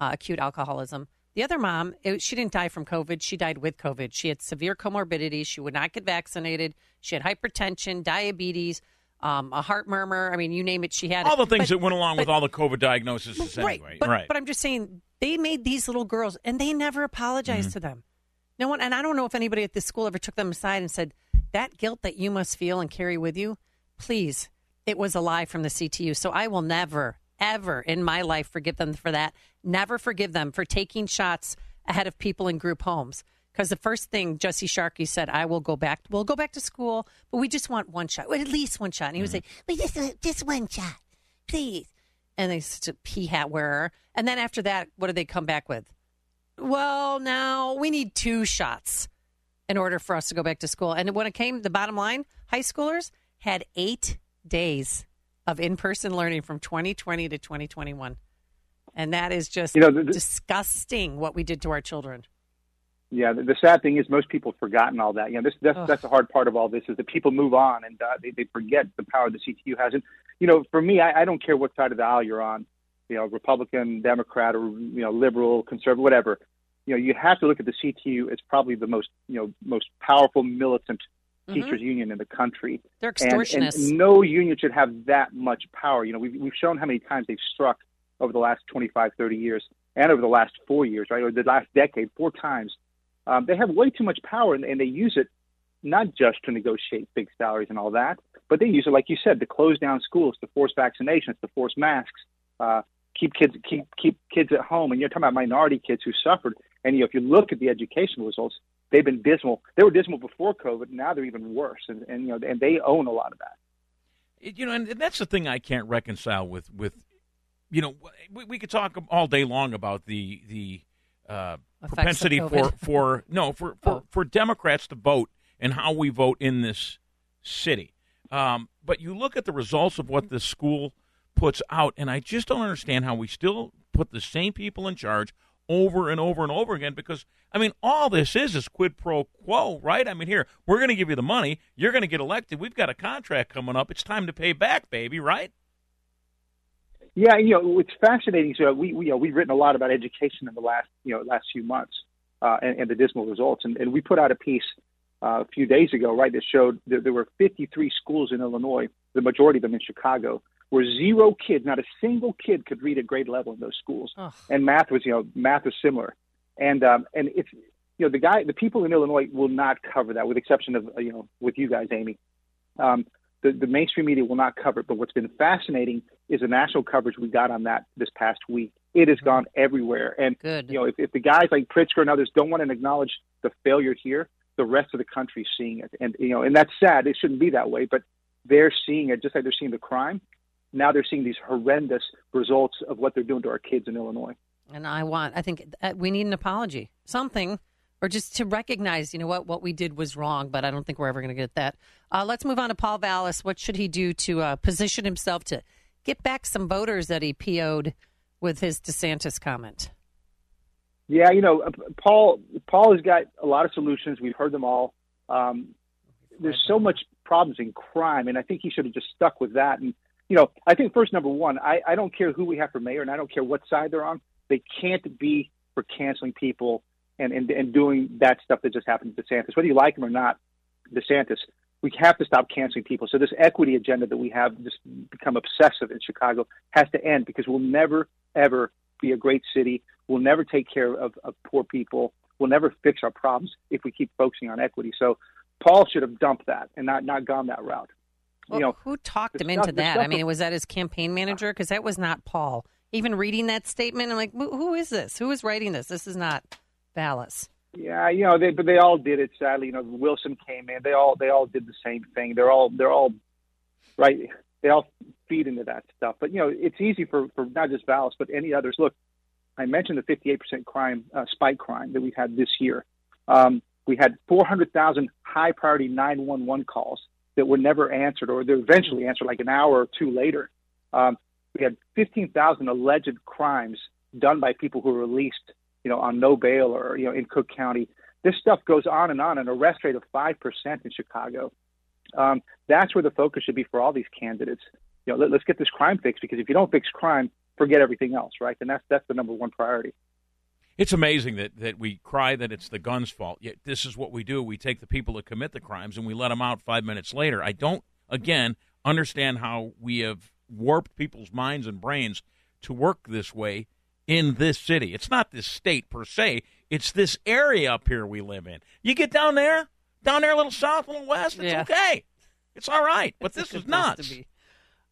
uh, 0.00 0.10
acute 0.12 0.38
alcoholism. 0.38 1.08
The 1.34 1.42
other 1.42 1.58
mom, 1.58 1.94
it, 2.02 2.20
she 2.20 2.36
didn't 2.36 2.52
die 2.52 2.68
from 2.68 2.84
COVID. 2.84 3.22
She 3.22 3.36
died 3.36 3.58
with 3.58 3.78
COVID. 3.78 4.10
She 4.12 4.28
had 4.28 4.42
severe 4.42 4.74
comorbidities. 4.76 5.46
She 5.46 5.60
would 5.62 5.72
not 5.74 5.92
get 5.92 6.04
vaccinated. 6.04 6.74
She 7.00 7.14
had 7.14 7.24
hypertension, 7.24 8.02
diabetes, 8.04 8.82
um, 9.20 9.52
a 9.52 9.62
heart 9.62 9.88
murmur. 9.88 10.30
I 10.32 10.36
mean, 10.36 10.52
you 10.52 10.62
name 10.62 10.84
it, 10.84 10.92
she 10.92 11.08
had 11.08 11.26
all 11.26 11.34
it. 11.34 11.36
the 11.36 11.46
things 11.46 11.68
But- 11.70 11.76
that 11.76 11.78
went 11.78 11.94
along 11.94 12.18
with 12.18 12.28
all 12.28 12.40
the 12.40 12.48
COVID 12.50 12.78
diagnoses 12.80 13.56
right, 13.56 13.80
anyway. 13.80 13.96
But, 13.98 14.08
right. 14.08 14.28
but 14.28 14.36
I'm 14.36 14.46
just 14.46 14.60
saying 14.60 15.00
they 15.20 15.36
made 15.38 15.64
these 15.64 15.88
little 15.88 16.04
girls 16.04 16.36
and 16.44 16.60
they 16.60 16.72
never 16.72 17.02
apologized 17.02 17.70
Mhm. 17.70 17.74
to 17.74 17.80
them. 17.80 18.02
No 18.58 18.68
one, 18.68 18.80
and 18.80 18.94
I 18.94 19.00
don't 19.00 19.16
know 19.16 19.24
if 19.24 19.34
anybody 19.34 19.62
at 19.62 19.72
this 19.72 19.84
school 19.86 20.06
ever 20.06 20.18
took 20.18 20.34
them 20.36 20.50
aside 20.50 20.82
and 20.82 20.90
said, 20.90 21.14
that 21.52 21.76
guilt 21.76 22.02
that 22.02 22.16
you 22.16 22.30
must 22.30 22.56
feel 22.56 22.80
and 22.80 22.90
carry 22.90 23.16
with 23.16 23.36
you, 23.36 23.58
please, 23.98 24.48
it 24.86 24.98
was 24.98 25.14
a 25.14 25.20
lie 25.20 25.44
from 25.44 25.62
the 25.62 25.68
CTU. 25.68 26.16
So 26.16 26.30
I 26.30 26.48
will 26.48 26.62
never, 26.62 27.18
ever 27.38 27.80
in 27.80 28.02
my 28.02 28.22
life 28.22 28.48
forgive 28.48 28.76
them 28.76 28.94
for 28.94 29.10
that. 29.10 29.34
Never 29.62 29.98
forgive 29.98 30.32
them 30.32 30.52
for 30.52 30.64
taking 30.64 31.06
shots 31.06 31.56
ahead 31.86 32.06
of 32.06 32.18
people 32.18 32.48
in 32.48 32.58
group 32.58 32.82
homes. 32.82 33.24
Because 33.52 33.68
the 33.68 33.76
first 33.76 34.10
thing 34.10 34.38
Jesse 34.38 34.66
Sharkey 34.66 35.04
said, 35.04 35.28
I 35.28 35.44
will 35.44 35.60
go 35.60 35.76
back, 35.76 36.00
we'll 36.10 36.24
go 36.24 36.36
back 36.36 36.52
to 36.52 36.60
school, 36.60 37.06
but 37.30 37.36
we 37.36 37.48
just 37.48 37.68
want 37.68 37.90
one 37.90 38.08
shot, 38.08 38.28
well, 38.28 38.40
at 38.40 38.48
least 38.48 38.80
one 38.80 38.92
shot. 38.92 39.08
And 39.08 39.16
he 39.16 39.22
was 39.22 39.32
mm-hmm. 39.32 39.46
like, 39.66 39.66
we 39.68 39.76
just, 39.76 39.96
want 39.96 40.22
just 40.22 40.46
one 40.46 40.68
shot, 40.68 40.96
please. 41.46 41.86
And 42.38 42.50
they 42.50 42.60
said, 42.60 42.96
pea 43.02 43.26
hat 43.26 43.50
wearer. 43.50 43.92
And 44.14 44.26
then 44.26 44.38
after 44.38 44.62
that, 44.62 44.88
what 44.96 45.08
did 45.08 45.16
they 45.16 45.26
come 45.26 45.44
back 45.44 45.68
with? 45.68 45.84
Well, 46.58 47.18
now 47.20 47.74
we 47.74 47.90
need 47.90 48.14
two 48.14 48.46
shots 48.46 49.08
in 49.68 49.76
order 49.76 49.98
for 49.98 50.16
us 50.16 50.28
to 50.28 50.34
go 50.34 50.42
back 50.42 50.60
to 50.60 50.68
school. 50.68 50.92
And 50.92 51.14
when 51.14 51.26
it 51.26 51.34
came, 51.34 51.60
the 51.60 51.70
bottom 51.70 51.96
line, 51.96 52.24
high 52.46 52.60
schoolers 52.60 53.10
had 53.38 53.64
eight 53.76 54.18
days 54.46 55.06
of 55.46 55.60
in 55.60 55.76
person 55.76 56.14
learning 56.14 56.42
from 56.42 56.58
2020 56.58 57.28
to 57.28 57.38
2021. 57.38 58.16
And 58.94 59.14
that 59.14 59.32
is 59.32 59.48
just 59.48 59.74
You 59.74 59.80
know, 59.82 59.90
the- 59.90 60.04
the- 60.04 60.12
disgusting 60.12 61.16
what 61.18 61.34
we 61.34 61.42
did 61.42 61.62
to 61.62 61.70
our 61.70 61.80
children. 61.80 62.24
Yeah, 63.10 63.34
the, 63.34 63.42
the 63.42 63.56
sad 63.60 63.82
thing 63.82 63.98
is 63.98 64.08
most 64.08 64.28
people 64.30 64.52
have 64.52 64.58
forgotten 64.58 64.98
all 64.98 65.12
that. 65.14 65.30
You 65.30 65.36
know, 65.36 65.42
this 65.42 65.54
that's, 65.60 65.76
Ugh. 65.78 65.86
that's 65.86 66.00
the 66.02 66.08
hard 66.08 66.28
part 66.30 66.48
of 66.48 66.56
all 66.56 66.68
this 66.70 66.84
is 66.88 66.96
that 66.96 67.06
people 67.06 67.30
move 67.30 67.52
on 67.52 67.84
and 67.84 68.00
uh, 68.00 68.14
they, 68.22 68.30
they 68.30 68.44
forget 68.44 68.86
the 68.96 69.02
power 69.04 69.28
the 69.28 69.38
CTU 69.38 69.78
has. 69.78 69.92
And 69.92 70.02
you 70.40 70.46
know, 70.46 70.64
for 70.70 70.80
me, 70.80 71.00
I, 71.00 71.22
I 71.22 71.24
don't 71.26 71.42
care 71.44 71.56
what 71.56 71.74
side 71.76 71.92
of 71.92 71.98
the 71.98 72.04
aisle 72.04 72.22
you're 72.22 72.40
on, 72.40 72.64
you 73.10 73.16
know, 73.16 73.26
Republican, 73.26 74.00
Democrat, 74.00 74.54
or 74.56 74.64
you 74.66 75.02
know, 75.02 75.10
liberal, 75.10 75.62
conservative, 75.62 76.02
whatever. 76.02 76.38
You 76.86 76.94
know, 76.94 76.98
you 76.98 77.12
have 77.14 77.38
to 77.40 77.46
look 77.46 77.60
at 77.60 77.66
the 77.66 77.74
CTU 77.84 78.32
as 78.32 78.38
probably 78.48 78.76
the 78.76 78.86
most 78.86 79.08
you 79.28 79.36
know 79.36 79.52
most 79.64 79.90
powerful 80.00 80.42
militant 80.42 81.00
Mhm. 81.52 81.64
teachers 81.64 81.80
union 81.80 82.10
in 82.10 82.18
the 82.18 82.24
country. 82.24 82.80
They're 83.00 83.12
And- 83.20 83.32
and, 83.64 83.98
no 83.98 84.22
union 84.22 84.56
should 84.58 84.72
have 84.72 85.04
that 85.06 85.32
much 85.32 85.64
power. 85.72 86.04
You 86.04 86.12
know, 86.12 86.18
we've, 86.18 86.34
we've 86.40 86.54
shown 86.54 86.78
how 86.78 86.86
many 86.86 86.98
times 86.98 87.26
they've 87.26 87.38
struck 87.54 87.78
over 88.20 88.32
the 88.32 88.38
last 88.38 88.62
25, 88.68 89.12
30 89.16 89.36
years 89.36 89.66
and 89.96 90.10
over 90.10 90.20
the 90.20 90.28
last 90.28 90.52
four 90.66 90.86
years, 90.86 91.08
right, 91.10 91.22
or 91.22 91.30
the 91.30 91.42
last 91.42 91.66
decade, 91.74 92.10
four 92.16 92.30
times. 92.30 92.76
Um, 93.26 93.46
they 93.46 93.56
have 93.56 93.70
way 93.70 93.90
too 93.90 94.04
much 94.04 94.20
power, 94.22 94.54
and, 94.54 94.64
and 94.64 94.80
they 94.80 94.84
use 94.84 95.16
it 95.16 95.28
not 95.82 96.14
just 96.14 96.42
to 96.44 96.52
negotiate 96.52 97.08
big 97.14 97.28
salaries 97.38 97.68
and 97.70 97.78
all 97.78 97.90
that, 97.90 98.18
but 98.48 98.60
they 98.60 98.66
use 98.66 98.86
it, 98.86 98.90
like 98.90 99.08
you 99.08 99.16
said, 99.22 99.40
to 99.40 99.46
close 99.46 99.78
down 99.78 100.00
schools, 100.00 100.36
to 100.40 100.46
force 100.48 100.72
vaccinations, 100.76 101.38
to 101.40 101.48
force 101.54 101.74
masks, 101.76 102.20
uh, 102.60 102.82
keep 103.14 103.34
kids 103.34 103.54
keep 103.68 103.84
keep 103.96 104.18
kids 104.32 104.50
at 104.52 104.60
home. 104.60 104.92
And 104.92 105.00
you're 105.00 105.08
talking 105.08 105.24
about 105.24 105.34
minority 105.34 105.80
kids 105.84 106.02
who 106.04 106.12
suffered. 106.12 106.54
And 106.84 106.94
you 106.94 107.00
know, 107.00 107.06
if 107.06 107.14
you 107.14 107.20
look 107.20 107.52
at 107.52 107.58
the 107.58 107.68
educational 107.68 108.26
results, 108.26 108.56
they've 108.92 109.04
been 109.04 109.22
dismal. 109.22 109.62
They 109.76 109.82
were 109.82 109.90
dismal 109.90 110.18
before 110.18 110.54
COVID. 110.54 110.90
Now 110.90 111.14
they're 111.14 111.24
even 111.24 111.54
worse. 111.54 111.80
And, 111.88 112.02
and 112.08 112.22
you 112.22 112.38
know, 112.38 112.46
and 112.46 112.60
they 112.60 112.78
own 112.78 113.06
a 113.06 113.10
lot 113.10 113.32
of 113.32 113.38
that. 113.38 113.56
You 114.40 114.66
know, 114.66 114.72
and 114.72 114.86
that's 114.88 115.18
the 115.18 115.26
thing 115.26 115.48
I 115.48 115.58
can't 115.58 115.88
reconcile 115.88 116.46
with 116.46 116.72
with 116.72 116.92
you 117.70 117.80
know 117.80 117.94
we, 118.32 118.44
we 118.44 118.58
could 118.58 118.70
talk 118.70 118.96
all 119.08 119.26
day 119.26 119.44
long 119.44 119.72
about 119.72 120.06
the 120.06 120.42
the 120.48 120.82
uh, 121.28 121.56
propensity 121.86 122.38
for 122.38 122.70
for 122.72 123.24
no 123.28 123.52
for 123.52 123.76
for, 123.82 123.90
Oh. 123.90 124.02
for 124.10 124.24
Democrats 124.24 124.86
to 124.88 124.94
vote 124.94 125.30
and 125.58 125.74
how 125.74 125.92
we 125.92 126.08
vote 126.08 126.36
in 126.40 126.60
this 126.62 126.98
city. 127.42 127.94
Um, 128.30 128.68
but 128.84 129.00
you 129.00 129.16
look 129.16 129.36
at 129.36 129.44
the 129.44 129.52
results 129.52 129.98
of 129.98 130.08
what 130.08 130.28
this 130.28 130.44
school 130.44 130.92
puts 131.36 131.62
out, 131.70 131.94
and 131.96 132.10
I 132.10 132.18
just 132.20 132.48
don't 132.48 132.62
understand 132.62 133.04
how 133.04 133.14
we 133.14 133.26
still 133.26 133.72
put 133.92 134.10
the 134.10 134.20
same 134.20 134.52
people 134.52 134.88
in 134.88 134.96
charge 134.96 135.32
over 135.72 136.10
and 136.10 136.20
over 136.20 136.42
and 136.42 136.52
over 136.52 136.74
again. 136.74 136.94
Because 136.94 137.24
I 137.52 137.58
mean, 137.58 137.72
all 137.82 138.10
this 138.10 138.36
is 138.36 138.54
is 138.54 138.68
quid 138.68 138.96
pro 138.96 139.24
quo, 139.24 139.80
right? 139.82 140.06
I 140.06 140.14
mean, 140.14 140.28
here 140.28 140.46
we're 140.66 140.78
going 140.78 140.88
to 140.88 140.94
give 140.94 141.08
you 141.08 141.16
the 141.16 141.22
money, 141.22 141.58
you're 141.74 141.92
going 141.92 142.02
to 142.02 142.08
get 142.08 142.20
elected. 142.20 142.60
We've 142.60 142.74
got 142.74 142.90
a 142.90 142.94
contract 142.94 143.52
coming 143.52 143.76
up. 143.76 143.90
It's 143.90 144.02
time 144.02 144.26
to 144.26 144.32
pay 144.32 144.52
back, 144.52 144.90
baby, 144.90 145.18
right? 145.18 145.52
Yeah, 147.14 147.36
you 147.36 147.50
know, 147.50 147.78
it's 147.78 147.92
fascinating. 148.00 148.54
So 148.56 148.72
we, 148.72 148.92
we 148.92 149.06
you 149.06 149.10
know, 149.10 149.18
we've 149.18 149.34
written 149.34 149.50
a 149.50 149.56
lot 149.56 149.76
about 149.76 149.90
education 149.90 150.48
in 150.48 150.54
the 150.54 150.60
last, 150.60 150.88
you 151.04 151.14
know, 151.14 151.22
last 151.22 151.46
few 151.52 151.62
months 151.62 151.92
uh, 152.40 152.56
and, 152.62 152.80
and 152.80 152.90
the 152.90 152.94
dismal 152.94 153.26
results. 153.26 153.64
And, 153.64 153.76
and 153.76 153.92
we 153.92 154.00
put 154.00 154.18
out 154.18 154.30
a 154.30 154.34
piece 154.34 154.62
uh, 155.22 155.42
a 155.42 155.44
few 155.52 155.66
days 155.66 155.90
ago, 155.92 156.16
right, 156.16 156.32
that 156.32 156.42
showed 156.50 156.80
that 156.86 157.04
there 157.04 157.12
were 157.12 157.28
53 157.38 157.90
schools 158.00 158.32
in 158.32 158.40
Illinois, 158.40 158.88
the 159.14 159.20
majority 159.20 159.58
of 159.58 159.62
them 159.62 159.74
in 159.74 159.80
Chicago, 159.80 160.42
where 160.72 160.86
zero 160.86 161.36
kids, 161.46 161.66
not 161.66 161.78
a 161.78 161.82
single 162.00 162.34
kid, 162.42 162.64
could 162.64 162.82
read 162.82 162.96
at 162.96 163.06
grade 163.06 163.28
level 163.28 163.52
in 163.52 163.60
those 163.60 163.76
schools. 163.76 164.14
Ugh. 164.16 164.32
And 164.48 164.64
math 164.64 164.90
was, 164.90 165.04
you 165.04 165.12
know, 165.12 165.26
math 165.34 165.66
was 165.66 165.74
similar. 165.82 166.14
And 166.56 166.82
um, 166.82 167.04
and 167.12 167.28
it's, 167.36 167.50
you 167.52 168.06
know, 168.06 168.08
the 168.08 168.18
guy, 168.18 168.42
the 168.44 168.54
people 168.54 168.86
in 168.86 168.92
Illinois 168.94 169.28
will 169.30 169.48
not 169.48 169.76
cover 169.82 170.14
that, 170.14 170.26
with 170.26 170.38
exception 170.38 170.74
of, 170.74 170.88
you 170.96 171.12
know, 171.12 171.28
with 171.40 171.58
you 171.58 171.68
guys, 171.68 171.88
Amy. 171.92 172.18
Um, 172.78 173.04
the, 173.42 173.52
the 173.52 173.66
mainstream 173.66 174.06
media 174.06 174.24
will 174.24 174.36
not 174.36 174.56
cover 174.56 174.80
it. 174.80 174.86
But 174.86 174.96
what's 174.96 175.12
been 175.12 175.28
fascinating 175.36 176.00
is 176.30 176.40
the 176.40 176.48
national 176.48 176.84
coverage 176.84 177.18
we 177.18 177.28
got 177.28 177.50
on 177.50 177.64
that 177.64 177.84
this 177.98 178.08
past 178.14 178.40
week. 178.48 178.72
It 178.94 179.08
has 179.08 179.18
gone 179.18 179.44
everywhere. 179.54 180.18
And 180.18 180.38
Good. 180.38 180.70
you 180.70 180.78
know, 180.78 180.84
if, 180.84 180.94
if 180.96 181.12
the 181.12 181.20
guys 181.20 181.48
like 181.50 181.68
Pritzker 181.68 181.98
and 181.98 182.08
others 182.08 182.30
don't 182.34 182.48
want 182.48 182.62
to 182.62 182.72
acknowledge 182.72 183.12
the 183.42 183.50
failure 183.62 183.94
here, 184.02 184.30
the 184.56 184.64
rest 184.64 184.94
of 184.94 184.98
the 184.98 185.04
country's 185.04 185.48
seeing 185.58 185.80
it. 185.80 185.90
And 186.00 186.16
you 186.18 186.30
know, 186.30 186.40
and 186.40 186.56
that's 186.56 186.72
sad. 186.80 187.06
It 187.06 187.18
shouldn't 187.20 187.40
be 187.40 187.50
that 187.50 187.68
way, 187.68 187.84
but 187.84 188.04
they're 188.46 188.72
seeing 188.86 189.10
it 189.10 189.20
just 189.20 189.34
like 189.34 189.44
they're 189.44 189.52
seeing 189.52 189.70
the 189.70 189.76
crime. 189.76 190.22
Now 190.72 190.92
they're 190.92 191.04
seeing 191.08 191.24
these 191.24 191.36
horrendous 191.46 192.02
results 192.32 192.76
of 192.88 192.98
what 192.98 193.14
they're 193.14 193.22
doing 193.24 193.42
to 193.42 193.48
our 193.48 193.58
kids 193.58 193.88
in 193.88 193.96
Illinois. 193.96 194.34
And 194.72 194.86
I 194.86 195.02
want, 195.02 195.34
I 195.36 195.42
think 195.42 195.64
uh, 195.82 195.92
we 195.96 196.10
need 196.10 196.26
an 196.26 196.32
apology, 196.32 196.90
something, 197.04 197.58
or 198.00 198.08
just 198.08 198.36
to 198.36 198.46
recognize, 198.46 199.12
you 199.12 199.20
know 199.20 199.26
what, 199.26 199.46
what 199.46 199.62
we 199.62 199.72
did 199.72 199.96
was 199.96 200.16
wrong. 200.16 200.48
But 200.48 200.64
I 200.64 200.70
don't 200.70 200.86
think 200.86 200.98
we're 200.98 201.08
ever 201.08 201.20
going 201.20 201.34
to 201.34 201.40
get 201.40 201.54
that. 201.54 201.76
Uh, 202.10 202.24
let's 202.26 202.44
move 202.44 202.58
on 202.58 202.70
to 202.70 202.74
Paul 202.74 202.98
Vallas. 202.98 203.44
What 203.44 203.58
should 203.58 203.76
he 203.76 203.88
do 203.88 204.12
to 204.14 204.40
uh, 204.40 204.56
position 204.56 205.04
himself 205.04 205.44
to 205.44 205.62
get 206.04 206.22
back 206.22 206.46
some 206.46 206.68
voters 206.68 207.06
that 207.08 207.22
he 207.22 207.32
PO'd 207.32 207.94
with 208.40 208.60
his 208.60 208.80
DeSantis 208.80 209.40
comment? 209.40 209.90
Yeah, 211.08 211.30
you 211.30 211.42
know, 211.42 211.60
uh, 211.60 211.70
Paul. 212.02 212.40
Paul 212.66 212.92
has 212.92 213.02
got 213.02 213.24
a 213.42 213.46
lot 213.46 213.66
of 213.66 213.72
solutions. 213.74 214.20
We've 214.20 214.34
heard 214.34 214.52
them 214.52 214.64
all. 214.64 214.94
Um, 215.28 215.74
there's 216.40 216.62
so 216.66 216.78
much 216.78 217.00
problems 217.24 217.56
in 217.58 217.72
crime, 217.72 218.28
and 218.28 218.38
I 218.38 218.42
think 218.42 218.60
he 218.62 218.70
should 218.70 218.84
have 218.84 218.94
just 218.94 219.06
stuck 219.14 219.40
with 219.40 219.54
that. 219.54 219.80
And 219.80 219.94
you 220.32 220.38
know, 220.38 220.50
I 220.66 220.74
think 220.74 220.94
first 220.94 221.12
number 221.12 221.28
one, 221.28 221.58
I, 221.58 221.82
I 221.86 221.94
don't 221.94 222.16
care 222.16 222.32
who 222.32 222.46
we 222.46 222.56
have 222.56 222.70
for 222.72 222.80
mayor, 222.80 223.02
and 223.02 223.10
I 223.10 223.18
don't 223.18 223.30
care 223.30 223.44
what 223.44 223.60
side 223.68 223.90
they're 223.90 224.02
on. 224.02 224.18
They 224.48 224.62
can't 224.80 225.18
be 225.18 225.50
for 225.74 225.82
canceling 225.82 226.32
people 226.32 226.82
and 227.18 227.34
and, 227.34 227.50
and 227.50 227.70
doing 227.74 228.08
that 228.20 228.38
stuff 228.42 228.62
that 228.62 228.72
just 228.72 228.86
happened 228.86 229.14
to 229.14 229.22
DeSantis, 229.22 229.54
whether 229.54 229.68
you 229.68 229.74
like 229.74 229.98
him 229.98 230.06
or 230.06 230.08
not. 230.08 230.38
DeSantis, 230.90 231.36
we 231.82 231.92
have 231.98 232.16
to 232.16 232.24
stop 232.24 232.48
canceling 232.48 232.82
people. 232.82 233.06
So 233.10 233.18
this 233.18 233.28
equity 233.36 233.76
agenda 233.76 234.06
that 234.06 234.16
we 234.16 234.30
have 234.30 234.56
just 234.64 234.78
become 235.10 235.36
obsessive 235.36 235.90
in 235.90 235.98
Chicago 236.00 236.46
has 236.70 236.86
to 236.92 237.04
end 237.04 237.26
because 237.26 237.46
we'll 237.46 237.58
never 237.58 238.08
ever 238.34 238.72
be 239.02 239.12
a 239.12 239.18
great 239.18 239.42
city. 239.54 239.82
We'll 240.08 240.20
never 240.22 240.44
take 240.44 240.66
care 240.72 240.94
of, 240.94 241.12
of 241.24 241.34
poor 241.44 241.62
people. 241.62 242.14
We'll 242.38 242.48
never 242.48 242.72
fix 242.82 243.00
our 243.02 243.10
problems 243.10 243.50
if 243.68 243.84
we 243.84 243.90
keep 243.90 244.10
focusing 244.16 244.48
on 244.48 244.60
equity. 244.60 244.92
So 244.98 245.18
Paul 245.62 245.84
should 245.92 246.00
have 246.00 246.18
dumped 246.18 246.46
that 246.46 246.70
and 246.74 246.86
not 246.86 247.04
not 247.04 247.26
gone 247.26 247.48
that 247.48 247.62
route. 247.62 247.90
Well, 248.52 248.60
you 248.60 248.66
know, 248.66 248.76
who 248.84 248.98
talked 248.98 249.40
him 249.40 249.50
stuff- 249.50 249.68
into 249.68 249.72
that? 249.76 249.98
I 249.98 250.06
mean, 250.06 250.26
was 250.26 250.38
that 250.38 250.52
his 250.52 250.66
campaign 250.66 251.14
manager? 251.14 251.50
Because 251.50 251.68
that 251.68 251.82
was 251.82 251.96
not 251.96 252.24
Paul. 252.24 252.66
Even 252.92 253.14
reading 253.14 253.46
that 253.46 253.66
statement, 253.66 254.10
I'm 254.10 254.16
like, 254.16 254.32
who 254.32 254.50
who 254.50 254.74
is 254.74 254.90
this? 254.90 255.18
Who 255.18 255.30
is 255.30 255.42
writing 255.42 255.72
this? 255.72 255.86
This 255.86 256.06
is 256.06 256.16
not 256.16 256.44
Vallas. 256.94 257.48
Yeah, 257.74 258.10
you 258.10 258.24
know, 258.24 258.36
they 258.38 258.50
but 258.50 258.66
they 258.66 258.76
all 258.76 258.98
did 258.98 259.18
it. 259.18 259.30
Sadly, 259.38 259.68
you 259.68 259.72
know, 259.72 259.82
Wilson 259.82 260.36
came 260.46 260.68
in. 260.68 260.82
They 260.82 260.92
all 260.92 261.16
they 261.16 261.30
all 261.30 261.46
did 261.46 261.66
the 261.66 261.72
same 261.82 262.04
thing. 262.14 262.34
They're 262.34 262.50
all 262.50 262.68
they're 262.68 262.92
all 262.92 263.14
right. 263.96 264.28
They 264.60 264.68
all 264.68 264.86
feed 265.28 265.46
into 265.46 265.64
that 265.64 265.84
stuff. 265.96 266.16
But 266.20 266.32
you 266.32 266.38
know, 266.40 266.52
it's 266.54 266.78
easy 266.78 267.06
for 267.06 267.28
for 267.34 267.46
not 267.46 267.70
just 267.70 267.86
Vallas 267.86 268.14
but 268.18 268.28
any 268.28 268.52
others. 268.52 268.76
Look, 268.78 268.94
I 269.56 269.64
mentioned 269.64 269.96
the 269.96 270.02
58% 270.02 270.66
crime 270.66 271.04
uh, 271.14 271.24
spike 271.30 271.56
crime 271.56 271.94
that 271.94 272.02
we've 272.02 272.14
had 272.14 272.36
this 272.36 272.48
year. 272.60 272.84
Um, 273.26 273.62
we 273.86 273.96
had 273.96 274.16
400,000 274.28 275.08
high 275.22 275.52
priority 275.52 275.88
911 275.88 276.64
calls 276.64 277.00
that 277.36 277.46
were 277.46 277.58
never 277.58 277.90
answered, 277.90 278.30
or 278.30 278.44
they're 278.44 278.56
eventually 278.56 279.06
answered 279.06 279.26
like 279.26 279.40
an 279.40 279.48
hour 279.48 279.80
or 279.80 279.88
two 279.98 280.10
later. 280.10 280.50
Um, 280.92 281.16
we 281.54 281.64
had 281.64 281.76
15,000 281.94 282.68
alleged 282.68 283.24
crimes 283.24 283.78
done 284.18 284.40
by 284.40 284.52
people 284.52 284.80
who 284.80 284.92
were 284.92 285.00
released, 285.00 285.52
you 285.84 285.90
know, 285.90 285.98
on 286.00 286.20
no 286.20 286.36
bail 286.36 286.66
or 286.68 286.96
you 286.96 287.06
know 287.06 287.12
in 287.12 287.24
Cook 287.24 287.48
County. 287.54 287.88
This 288.22 288.34
stuff 288.40 288.60
goes 288.64 288.86
on 288.86 289.10
and 289.10 289.20
on. 289.20 289.38
An 289.38 289.48
arrest 289.48 289.84
rate 289.84 289.96
of 289.96 290.02
five 290.12 290.38
percent 290.40 290.82
in 290.84 290.90
Chicago. 290.90 291.52
Um, 292.16 292.42
that's 292.68 292.94
where 292.94 293.02
the 293.02 293.10
focus 293.10 293.44
should 293.44 293.54
be 293.54 293.64
for 293.64 293.80
all 293.80 293.92
these 293.92 294.06
candidates. 294.18 294.62
You 295.06 295.12
know, 295.12 295.18
let, 295.18 295.30
let's 295.30 295.44
get 295.44 295.58
this 295.58 295.70
crime 295.70 295.98
fixed 295.98 296.20
because 296.20 296.38
if 296.38 296.48
you 296.48 296.54
don't 296.54 296.70
fix 296.70 296.88
crime, 296.88 297.30
forget 297.56 297.80
everything 297.80 298.14
else, 298.14 298.32
right? 298.40 298.56
And 298.60 298.70
that's 298.70 298.84
that's 298.88 299.06
the 299.08 299.14
number 299.14 299.32
one 299.32 299.50
priority. 299.50 299.94
It's 300.78 300.92
amazing 300.92 301.36
that, 301.36 301.52
that 301.58 301.78
we 301.78 302.00
cry 302.02 302.34
that 302.36 302.50
it's 302.50 302.68
the 302.68 302.78
gun's 302.78 303.10
fault. 303.10 303.38
Yet 303.40 303.56
this 303.64 303.84
is 303.84 303.96
what 303.96 304.10
we 304.10 304.24
do. 304.24 304.42
We 304.42 304.56
take 304.56 304.80
the 304.80 304.86
people 304.86 305.14
that 305.14 305.26
commit 305.26 305.52
the 305.52 305.60
crimes 305.60 305.96
and 305.98 306.06
we 306.06 306.14
let 306.14 306.28
them 306.28 306.42
out 306.42 306.62
five 306.62 306.84
minutes 306.84 307.12
later. 307.12 307.42
I 307.42 307.52
don't, 307.52 307.84
again, 308.08 308.56
understand 308.84 309.38
how 309.38 309.72
we 309.80 310.00
have 310.00 310.30
warped 310.48 310.96
people's 310.96 311.32
minds 311.32 311.66
and 311.66 311.80
brains 311.80 312.22
to 312.62 312.72
work 312.72 313.06
this 313.08 313.34
way 313.34 313.66
in 314.06 314.34
this 314.34 314.58
city. 314.58 314.94
It's 314.94 315.10
not 315.10 315.30
this 315.30 315.46
state 315.46 315.88
per 315.90 316.04
se. 316.04 316.42
It's 316.70 316.90
this 316.90 317.18
area 317.26 317.72
up 317.72 317.86
here 317.88 318.06
we 318.06 318.20
live 318.22 318.46
in. 318.46 318.60
You 318.82 318.94
get 318.94 319.10
down 319.10 319.34
there, 319.34 319.68
down 320.02 320.22
there 320.22 320.32
a 320.32 320.36
little 320.36 320.50
south, 320.50 320.88
a 320.88 320.90
little 320.92 321.06
west, 321.06 321.36
it's 321.38 321.44
Yeah. 321.52 321.62
okay. 321.62 322.04
It's 322.54 322.68
all 322.68 322.84
right. 322.84 323.14
But 323.20 323.26
It's 323.28 323.36
this 323.36 323.44
is 323.54 323.62
place 323.64 323.66
nuts. 323.66 324.14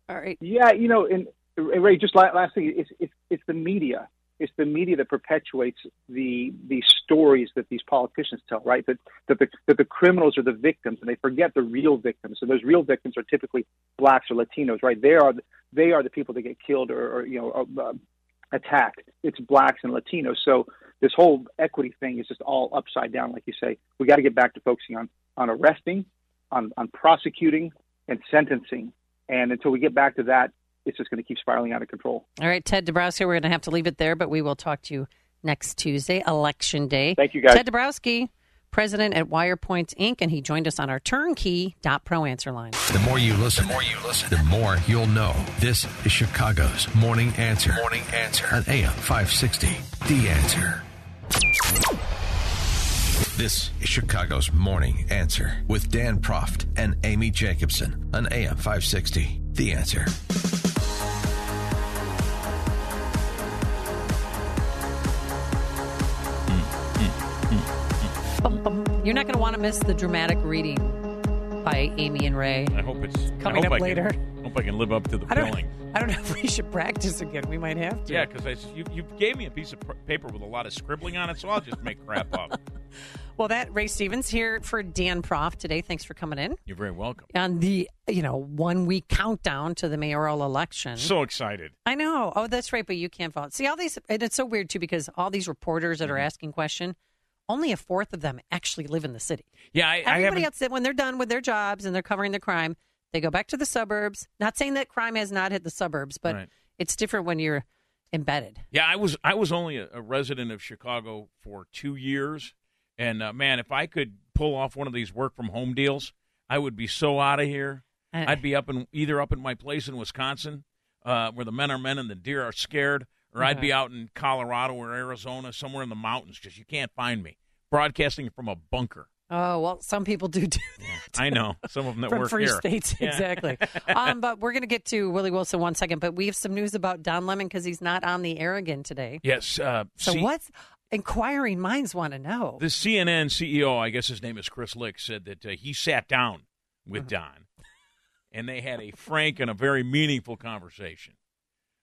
All 0.09 0.17
right. 0.17 0.39
Yeah, 0.41 0.73
you 0.73 0.89
know, 0.89 1.07
and 1.07 1.27
and 1.57 1.83
Ray, 1.83 1.97
just 1.97 2.15
la- 2.15 2.31
last 2.35 2.55
thing, 2.55 2.73
it's 2.77 2.91
it's 2.99 3.13
it's 3.29 3.43
the 3.47 3.53
media. 3.55 4.09
It's 4.41 4.53
the 4.57 4.65
media 4.65 4.97
that 4.97 5.09
perpetuates 5.09 5.79
the 6.09 6.53
the 6.67 6.83
stories 7.05 7.51
that 7.57 7.69
these 7.69 7.83
politicians 7.87 8.41
tell, 8.49 8.63
right? 8.65 8.85
That 8.87 8.99
that 9.29 9.39
the 9.39 9.49
that 9.67 9.77
the 9.77 9.85
criminals 9.85 10.39
are 10.39 10.43
the 10.43 10.53
victims, 10.53 10.99
and 11.01 11.09
they 11.09 11.17
forget 11.17 11.53
the 11.55 11.63
real 11.63 11.99
victims. 11.99 12.39
So 12.41 12.47
those 12.47 12.63
real 12.63 12.83
victims 12.83 13.17
are 13.17 13.23
typically 13.23 13.67
blacks 13.99 14.27
or 14.31 14.43
Latinos, 14.43 14.83
right? 14.83 15.01
They 15.01 15.15
are 15.15 15.35
the, 15.35 15.43
they 15.73 15.93
are 15.93 16.03
the 16.03 16.11
people 16.11 16.35
that 16.35 16.43
get 16.43 16.57
killed 16.67 16.91
or, 16.91 17.19
or 17.19 17.27
you 17.27 17.39
know 17.39 17.69
uh, 17.79 17.93
attacked. 18.51 19.03
It's 19.23 19.39
blacks 19.39 19.81
and 19.85 19.93
Latinos. 19.93 20.37
So 20.45 20.67
this 21.01 21.13
whole 21.15 21.45
equity 21.59 21.95
thing 22.01 22.19
is 22.19 22.27
just 22.27 22.41
all 22.41 22.71
upside 22.73 23.13
down, 23.13 23.33
like 23.33 23.45
you 23.47 23.55
say. 23.63 23.79
We 23.99 24.07
got 24.07 24.17
to 24.17 24.23
get 24.23 24.35
back 24.35 24.55
to 24.55 24.61
focusing 24.61 24.97
on 24.97 25.09
on 25.37 25.51
arresting, 25.51 26.07
on 26.51 26.73
on 26.79 26.89
prosecuting, 26.89 27.73
and 28.09 28.21
sentencing. 28.31 28.93
And 29.29 29.53
until 29.53 29.71
we 29.71 29.79
get 29.79 29.95
back 29.95 30.17
to 30.17 30.25
that, 30.25 30.51
it's 30.91 30.99
just 30.99 31.09
going 31.09 31.23
to 31.23 31.27
keep 31.27 31.39
spiraling 31.39 31.73
out 31.73 31.81
of 31.81 31.89
control. 31.89 32.27
All 32.41 32.49
right, 32.49 32.65
Ted 32.65 32.85
Dabrowski, 32.85 33.27
we're 33.27 33.35
going 33.35 33.43
to 33.43 33.49
have 33.49 33.63
to 33.63 33.71
leave 33.71 33.87
it 33.87 33.97
there, 33.97 34.17
but 34.17 34.29
we 34.29 34.43
will 34.43 34.57
talk 34.57 34.83
to 34.83 34.95
you 34.95 35.07
next 35.43 35.79
Tuesday, 35.79 36.23
Election 36.27 36.89
Day. 36.89 37.15
Thank 37.15 37.35
you, 37.35 37.41
guys. 37.41 37.55
Ted 37.55 37.67
Dabrowski, 37.67 38.29
president 38.71 39.15
at 39.15 39.27
WirePoint 39.29 39.95
Inc., 39.97 40.17
and 40.21 40.31
he 40.31 40.41
joined 40.43 40.67
us 40.67 40.79
on 40.79 40.91
our 40.91 41.01
turnkey.pro 41.01 42.25
answer 42.25 42.53
line. 42.53 42.73
The 42.93 43.03
more 43.07 43.19
you 43.19 43.35
listen, 43.35 43.67
the 43.67 43.73
more 43.73 43.83
you 43.83 43.97
listen, 44.05 44.31
the 44.31 44.45
more 44.45 44.77
you'll 44.87 45.07
know. 45.07 45.35
This 45.61 45.87
is 46.05 46.13
Chicago's 46.13 46.93
Morning 46.95 47.33
Answer. 47.39 47.73
Morning 47.75 48.03
Answer 48.13 48.47
on 48.53 48.65
AM 48.67 48.91
560. 48.91 49.69
The 50.09 50.29
Answer. 50.29 50.83
This 53.37 53.71
is 53.81 53.89
Chicago's 53.89 54.53
Morning 54.53 55.07
Answer 55.09 55.63
with 55.67 55.91
Dan 55.91 56.21
Proft 56.21 56.67
and 56.77 56.97
Amy 57.05 57.31
Jacobson 57.31 58.11
on 58.13 58.31
AM 58.33 58.57
560. 58.57 59.41
The 59.53 59.73
Answer. 59.73 60.07
Bum, 68.43 68.63
bum. 68.63 68.85
You're 69.05 69.15
not 69.15 69.27
going 69.27 69.35
to 69.35 69.41
want 69.41 69.55
to 69.55 69.61
miss 69.61 69.79
the 69.79 69.93
dramatic 69.95 70.39
reading 70.43 70.77
by 71.65 71.93
Amy 71.99 72.27
and 72.27 72.37
Ray. 72.37 72.67
I 72.75 72.81
hope 72.81 72.97
it's 73.05 73.33
Coming 73.43 73.67
up 73.67 73.73
I 73.73 73.79
later. 73.79 74.11
Can, 74.11 74.45
hope 74.45 74.57
I 74.59 74.63
can 74.63 74.79
live 74.79 74.93
up 74.93 75.09
to 75.09 75.19
the 75.19 75.27
I 75.29 75.35
billing. 75.35 75.69
I 75.95 75.99
don't 75.99 76.09
know 76.11 76.19
if 76.19 76.35
we 76.35 76.47
should 76.49 76.71
practice 76.73 77.21
again. 77.21 77.45
We 77.49 77.59
might 77.59 77.77
have 77.77 78.05
to. 78.05 78.13
Yeah, 78.13 78.25
because 78.25 78.65
you, 78.75 78.85
you 78.93 79.03
gave 79.19 79.37
me 79.37 79.47
a 79.47 79.51
piece 79.51 79.73
of 79.75 79.81
paper 80.07 80.29
with 80.29 80.41
a 80.41 80.47
lot 80.47 80.65
of 80.67 80.73
scribbling 80.73 81.17
on 81.19 81.29
it, 81.29 81.39
so 81.39 81.49
I'll 81.51 81.61
just 81.61 81.83
make 81.83 82.05
crap 82.07 82.33
up. 82.37 82.61
Well, 83.37 83.49
that 83.49 83.73
Ray 83.73 83.87
Stevens 83.87 84.29
here 84.29 84.61
for 84.61 84.83
Dan 84.83 85.23
Proft 85.23 85.57
today. 85.57 85.81
Thanks 85.81 86.05
for 86.05 86.13
coming 86.13 86.39
in 86.39 86.57
You're 86.67 86.77
very 86.77 86.91
welcome. 86.91 87.27
on 87.35 87.61
the 87.61 87.89
you 88.07 88.21
know 88.21 88.37
one 88.37 88.85
week 88.85 89.09
countdown 89.09 89.75
to 89.77 89.89
the 89.89 89.97
mayoral 89.97 90.45
election. 90.45 90.99
So 90.99 91.23
excited. 91.23 91.71
I 91.87 91.95
know. 91.95 92.35
Oh, 92.37 92.49
that's 92.49 92.71
right. 92.71 92.85
But 92.85 92.97
you 92.97 93.09
can't 93.09 93.33
vote. 93.33 93.55
See 93.55 93.67
all 93.67 93.77
these, 93.77 93.99
and 94.11 94.23
it's 94.23 94.37
so 94.37 94.45
weird 94.45 94.69
too 94.69 94.79
because 94.79 95.09
all 95.17 95.31
these 95.31 95.49
reporters 95.49 96.01
that 96.01 96.11
are 96.11 96.17
Mm-hmm. 96.17 96.27
asking 96.27 96.53
question, 96.53 96.97
only 97.51 97.73
a 97.73 97.77
fourth 97.77 98.13
of 98.13 98.21
them 98.21 98.41
actually 98.51 98.87
live 98.87 99.05
in 99.05 99.13
the 99.13 99.21
city. 99.21 99.45
Yeah, 99.73 99.89
I, 99.89 99.97
I 99.97 99.99
Everybody 99.99 100.43
haven't. 100.43 100.63
else, 100.63 100.71
when 100.71 100.83
they're 100.83 100.93
done 100.93 101.19
with 101.19 101.29
their 101.29 101.41
jobs 101.41 101.85
and 101.85 101.95
they're 101.95 102.03
covering 102.03 102.33
the 102.33 102.41
crime, 102.41 102.77
they 103.13 103.21
go 103.21 103.31
back 103.31 103.47
to 103.49 103.57
the 103.57 103.67
suburbs. 103.67 104.29
Not 104.39 104.57
saying 104.57 104.75
that 104.75 104.89
crime 104.89 105.17
has 105.17 105.31
not 105.33 105.53
hit 105.53 105.65
the 105.65 105.71
suburbs, 105.71 106.17
but 106.19 106.35
Right. 106.35 106.49
it's 106.79 106.97
different 106.97 107.27
when 107.27 107.39
you're 107.39 107.65
embedded. 108.13 108.61
Yeah, 108.71 108.87
I 108.87 108.97
was 108.97 109.17
I 109.23 109.35
was 109.35 109.53
only 109.53 109.77
a, 109.77 109.89
a 109.93 110.01
resident 110.01 110.51
of 110.53 110.63
Chicago 110.63 111.29
for 111.43 111.67
two 111.73 111.95
years, 111.97 112.55
and 112.99 113.23
uh, 113.23 113.33
man, 113.33 113.59
if 113.59 113.71
I 113.73 113.87
could 113.87 114.15
pull 114.35 114.55
off 114.55 114.77
one 114.77 114.87
of 114.87 114.93
these 114.93 115.13
work 115.15 115.35
from 115.37 115.47
home 115.49 115.75
deals, 115.75 116.13
I 116.49 116.59
would 116.59 116.77
be 116.77 116.87
so 116.87 117.21
out 117.21 117.41
of 117.41 117.47
here. 117.47 117.85
Uh. 118.13 118.25
I'd 118.29 118.43
be 118.43 118.55
up 118.55 118.69
in 118.69 118.87
either 118.93 119.21
up 119.21 119.33
in 119.33 119.41
my 119.41 119.55
place 119.55 119.87
in 119.89 119.97
Wisconsin, 119.97 120.65
uh, 121.05 121.31
where 121.33 121.45
the 121.45 121.53
men 121.53 121.71
are 121.71 121.79
men 121.79 121.99
and 121.99 122.11
the 122.11 122.15
deer 122.17 122.43
are 122.43 122.53
scared, 122.53 123.07
or 123.35 123.45
I'd 123.45 123.61
be 123.61 123.73
out 123.73 123.91
in 123.91 124.11
Colorado 124.15 124.75
or 124.75 124.95
Arizona, 124.95 125.53
somewhere 125.53 125.83
in 125.83 125.89
the 125.89 125.95
mountains, 125.95 126.39
because 126.41 126.59
you 126.59 126.65
can't 126.65 126.91
find 126.93 127.23
me 127.23 127.37
broadcasting 127.71 128.31
from 128.31 128.49
a 128.49 128.57
bunker. 128.57 129.09
Oh 129.33 129.61
well, 129.61 129.81
some 129.81 130.05
people 130.05 130.27
do 130.27 130.45
do 130.47 130.59
that. 130.81 131.21
I 131.21 131.31
know 131.31 131.55
some 131.69 131.87
of 131.87 131.95
them 131.95 132.01
that 132.01 132.11
From 132.11 132.19
work 132.19 132.31
free 132.31 132.47
here. 132.47 132.57
states, 132.57 132.97
Yeah. 132.99 133.11
exactly. 133.11 133.57
um, 133.95 134.21
but 134.21 134.41
we're 134.41 134.51
going 134.51 134.63
to 134.63 134.67
get 134.67 134.87
to 134.87 135.09
Willie 135.11 135.31
Wilson 135.31 135.61
one 135.61 135.77
second. 135.77 136.01
But 136.01 136.17
we 136.17 136.27
have 136.27 136.35
some 136.35 136.53
news 136.53 136.75
about 136.75 137.03
Don 137.05 137.27
Lemon 137.27 137.47
because 137.47 137.65
he's 137.65 137.81
not 137.81 138.03
on 138.03 138.23
the 138.23 138.41
air 138.41 138.57
again 138.57 138.83
today. 138.83 139.21
Yes. 139.23 139.61
Uh, 139.61 139.85
So 139.97 140.13
C- 140.15 140.21
what's 140.21 140.51
inquiring 140.91 141.61
minds 141.61 141.95
want 141.95 142.13
to 142.13 142.19
know? 142.19 142.59
The 142.61 142.67
CNN 142.67 143.27
CEO, 143.27 143.79
I 143.79 143.91
guess 143.91 144.09
his 144.09 144.21
name 144.21 144.37
is 144.37 144.49
Chris 144.49 144.75
Licht, 144.75 145.01
said 145.01 145.25
that 145.27 145.47
uh, 145.47 145.51
he 145.51 145.73
sat 145.73 146.09
down 146.09 146.43
with 146.85 147.03
Uh-huh. 147.13 147.23
Don, 147.27 147.65
and 148.33 148.49
they 148.49 148.61
had 148.63 148.81
a 148.81 148.91
frank 148.97 149.39
and 149.39 149.49
a 149.49 149.55
very 149.55 149.85
meaningful 149.85 150.37
conversation, 150.37 151.15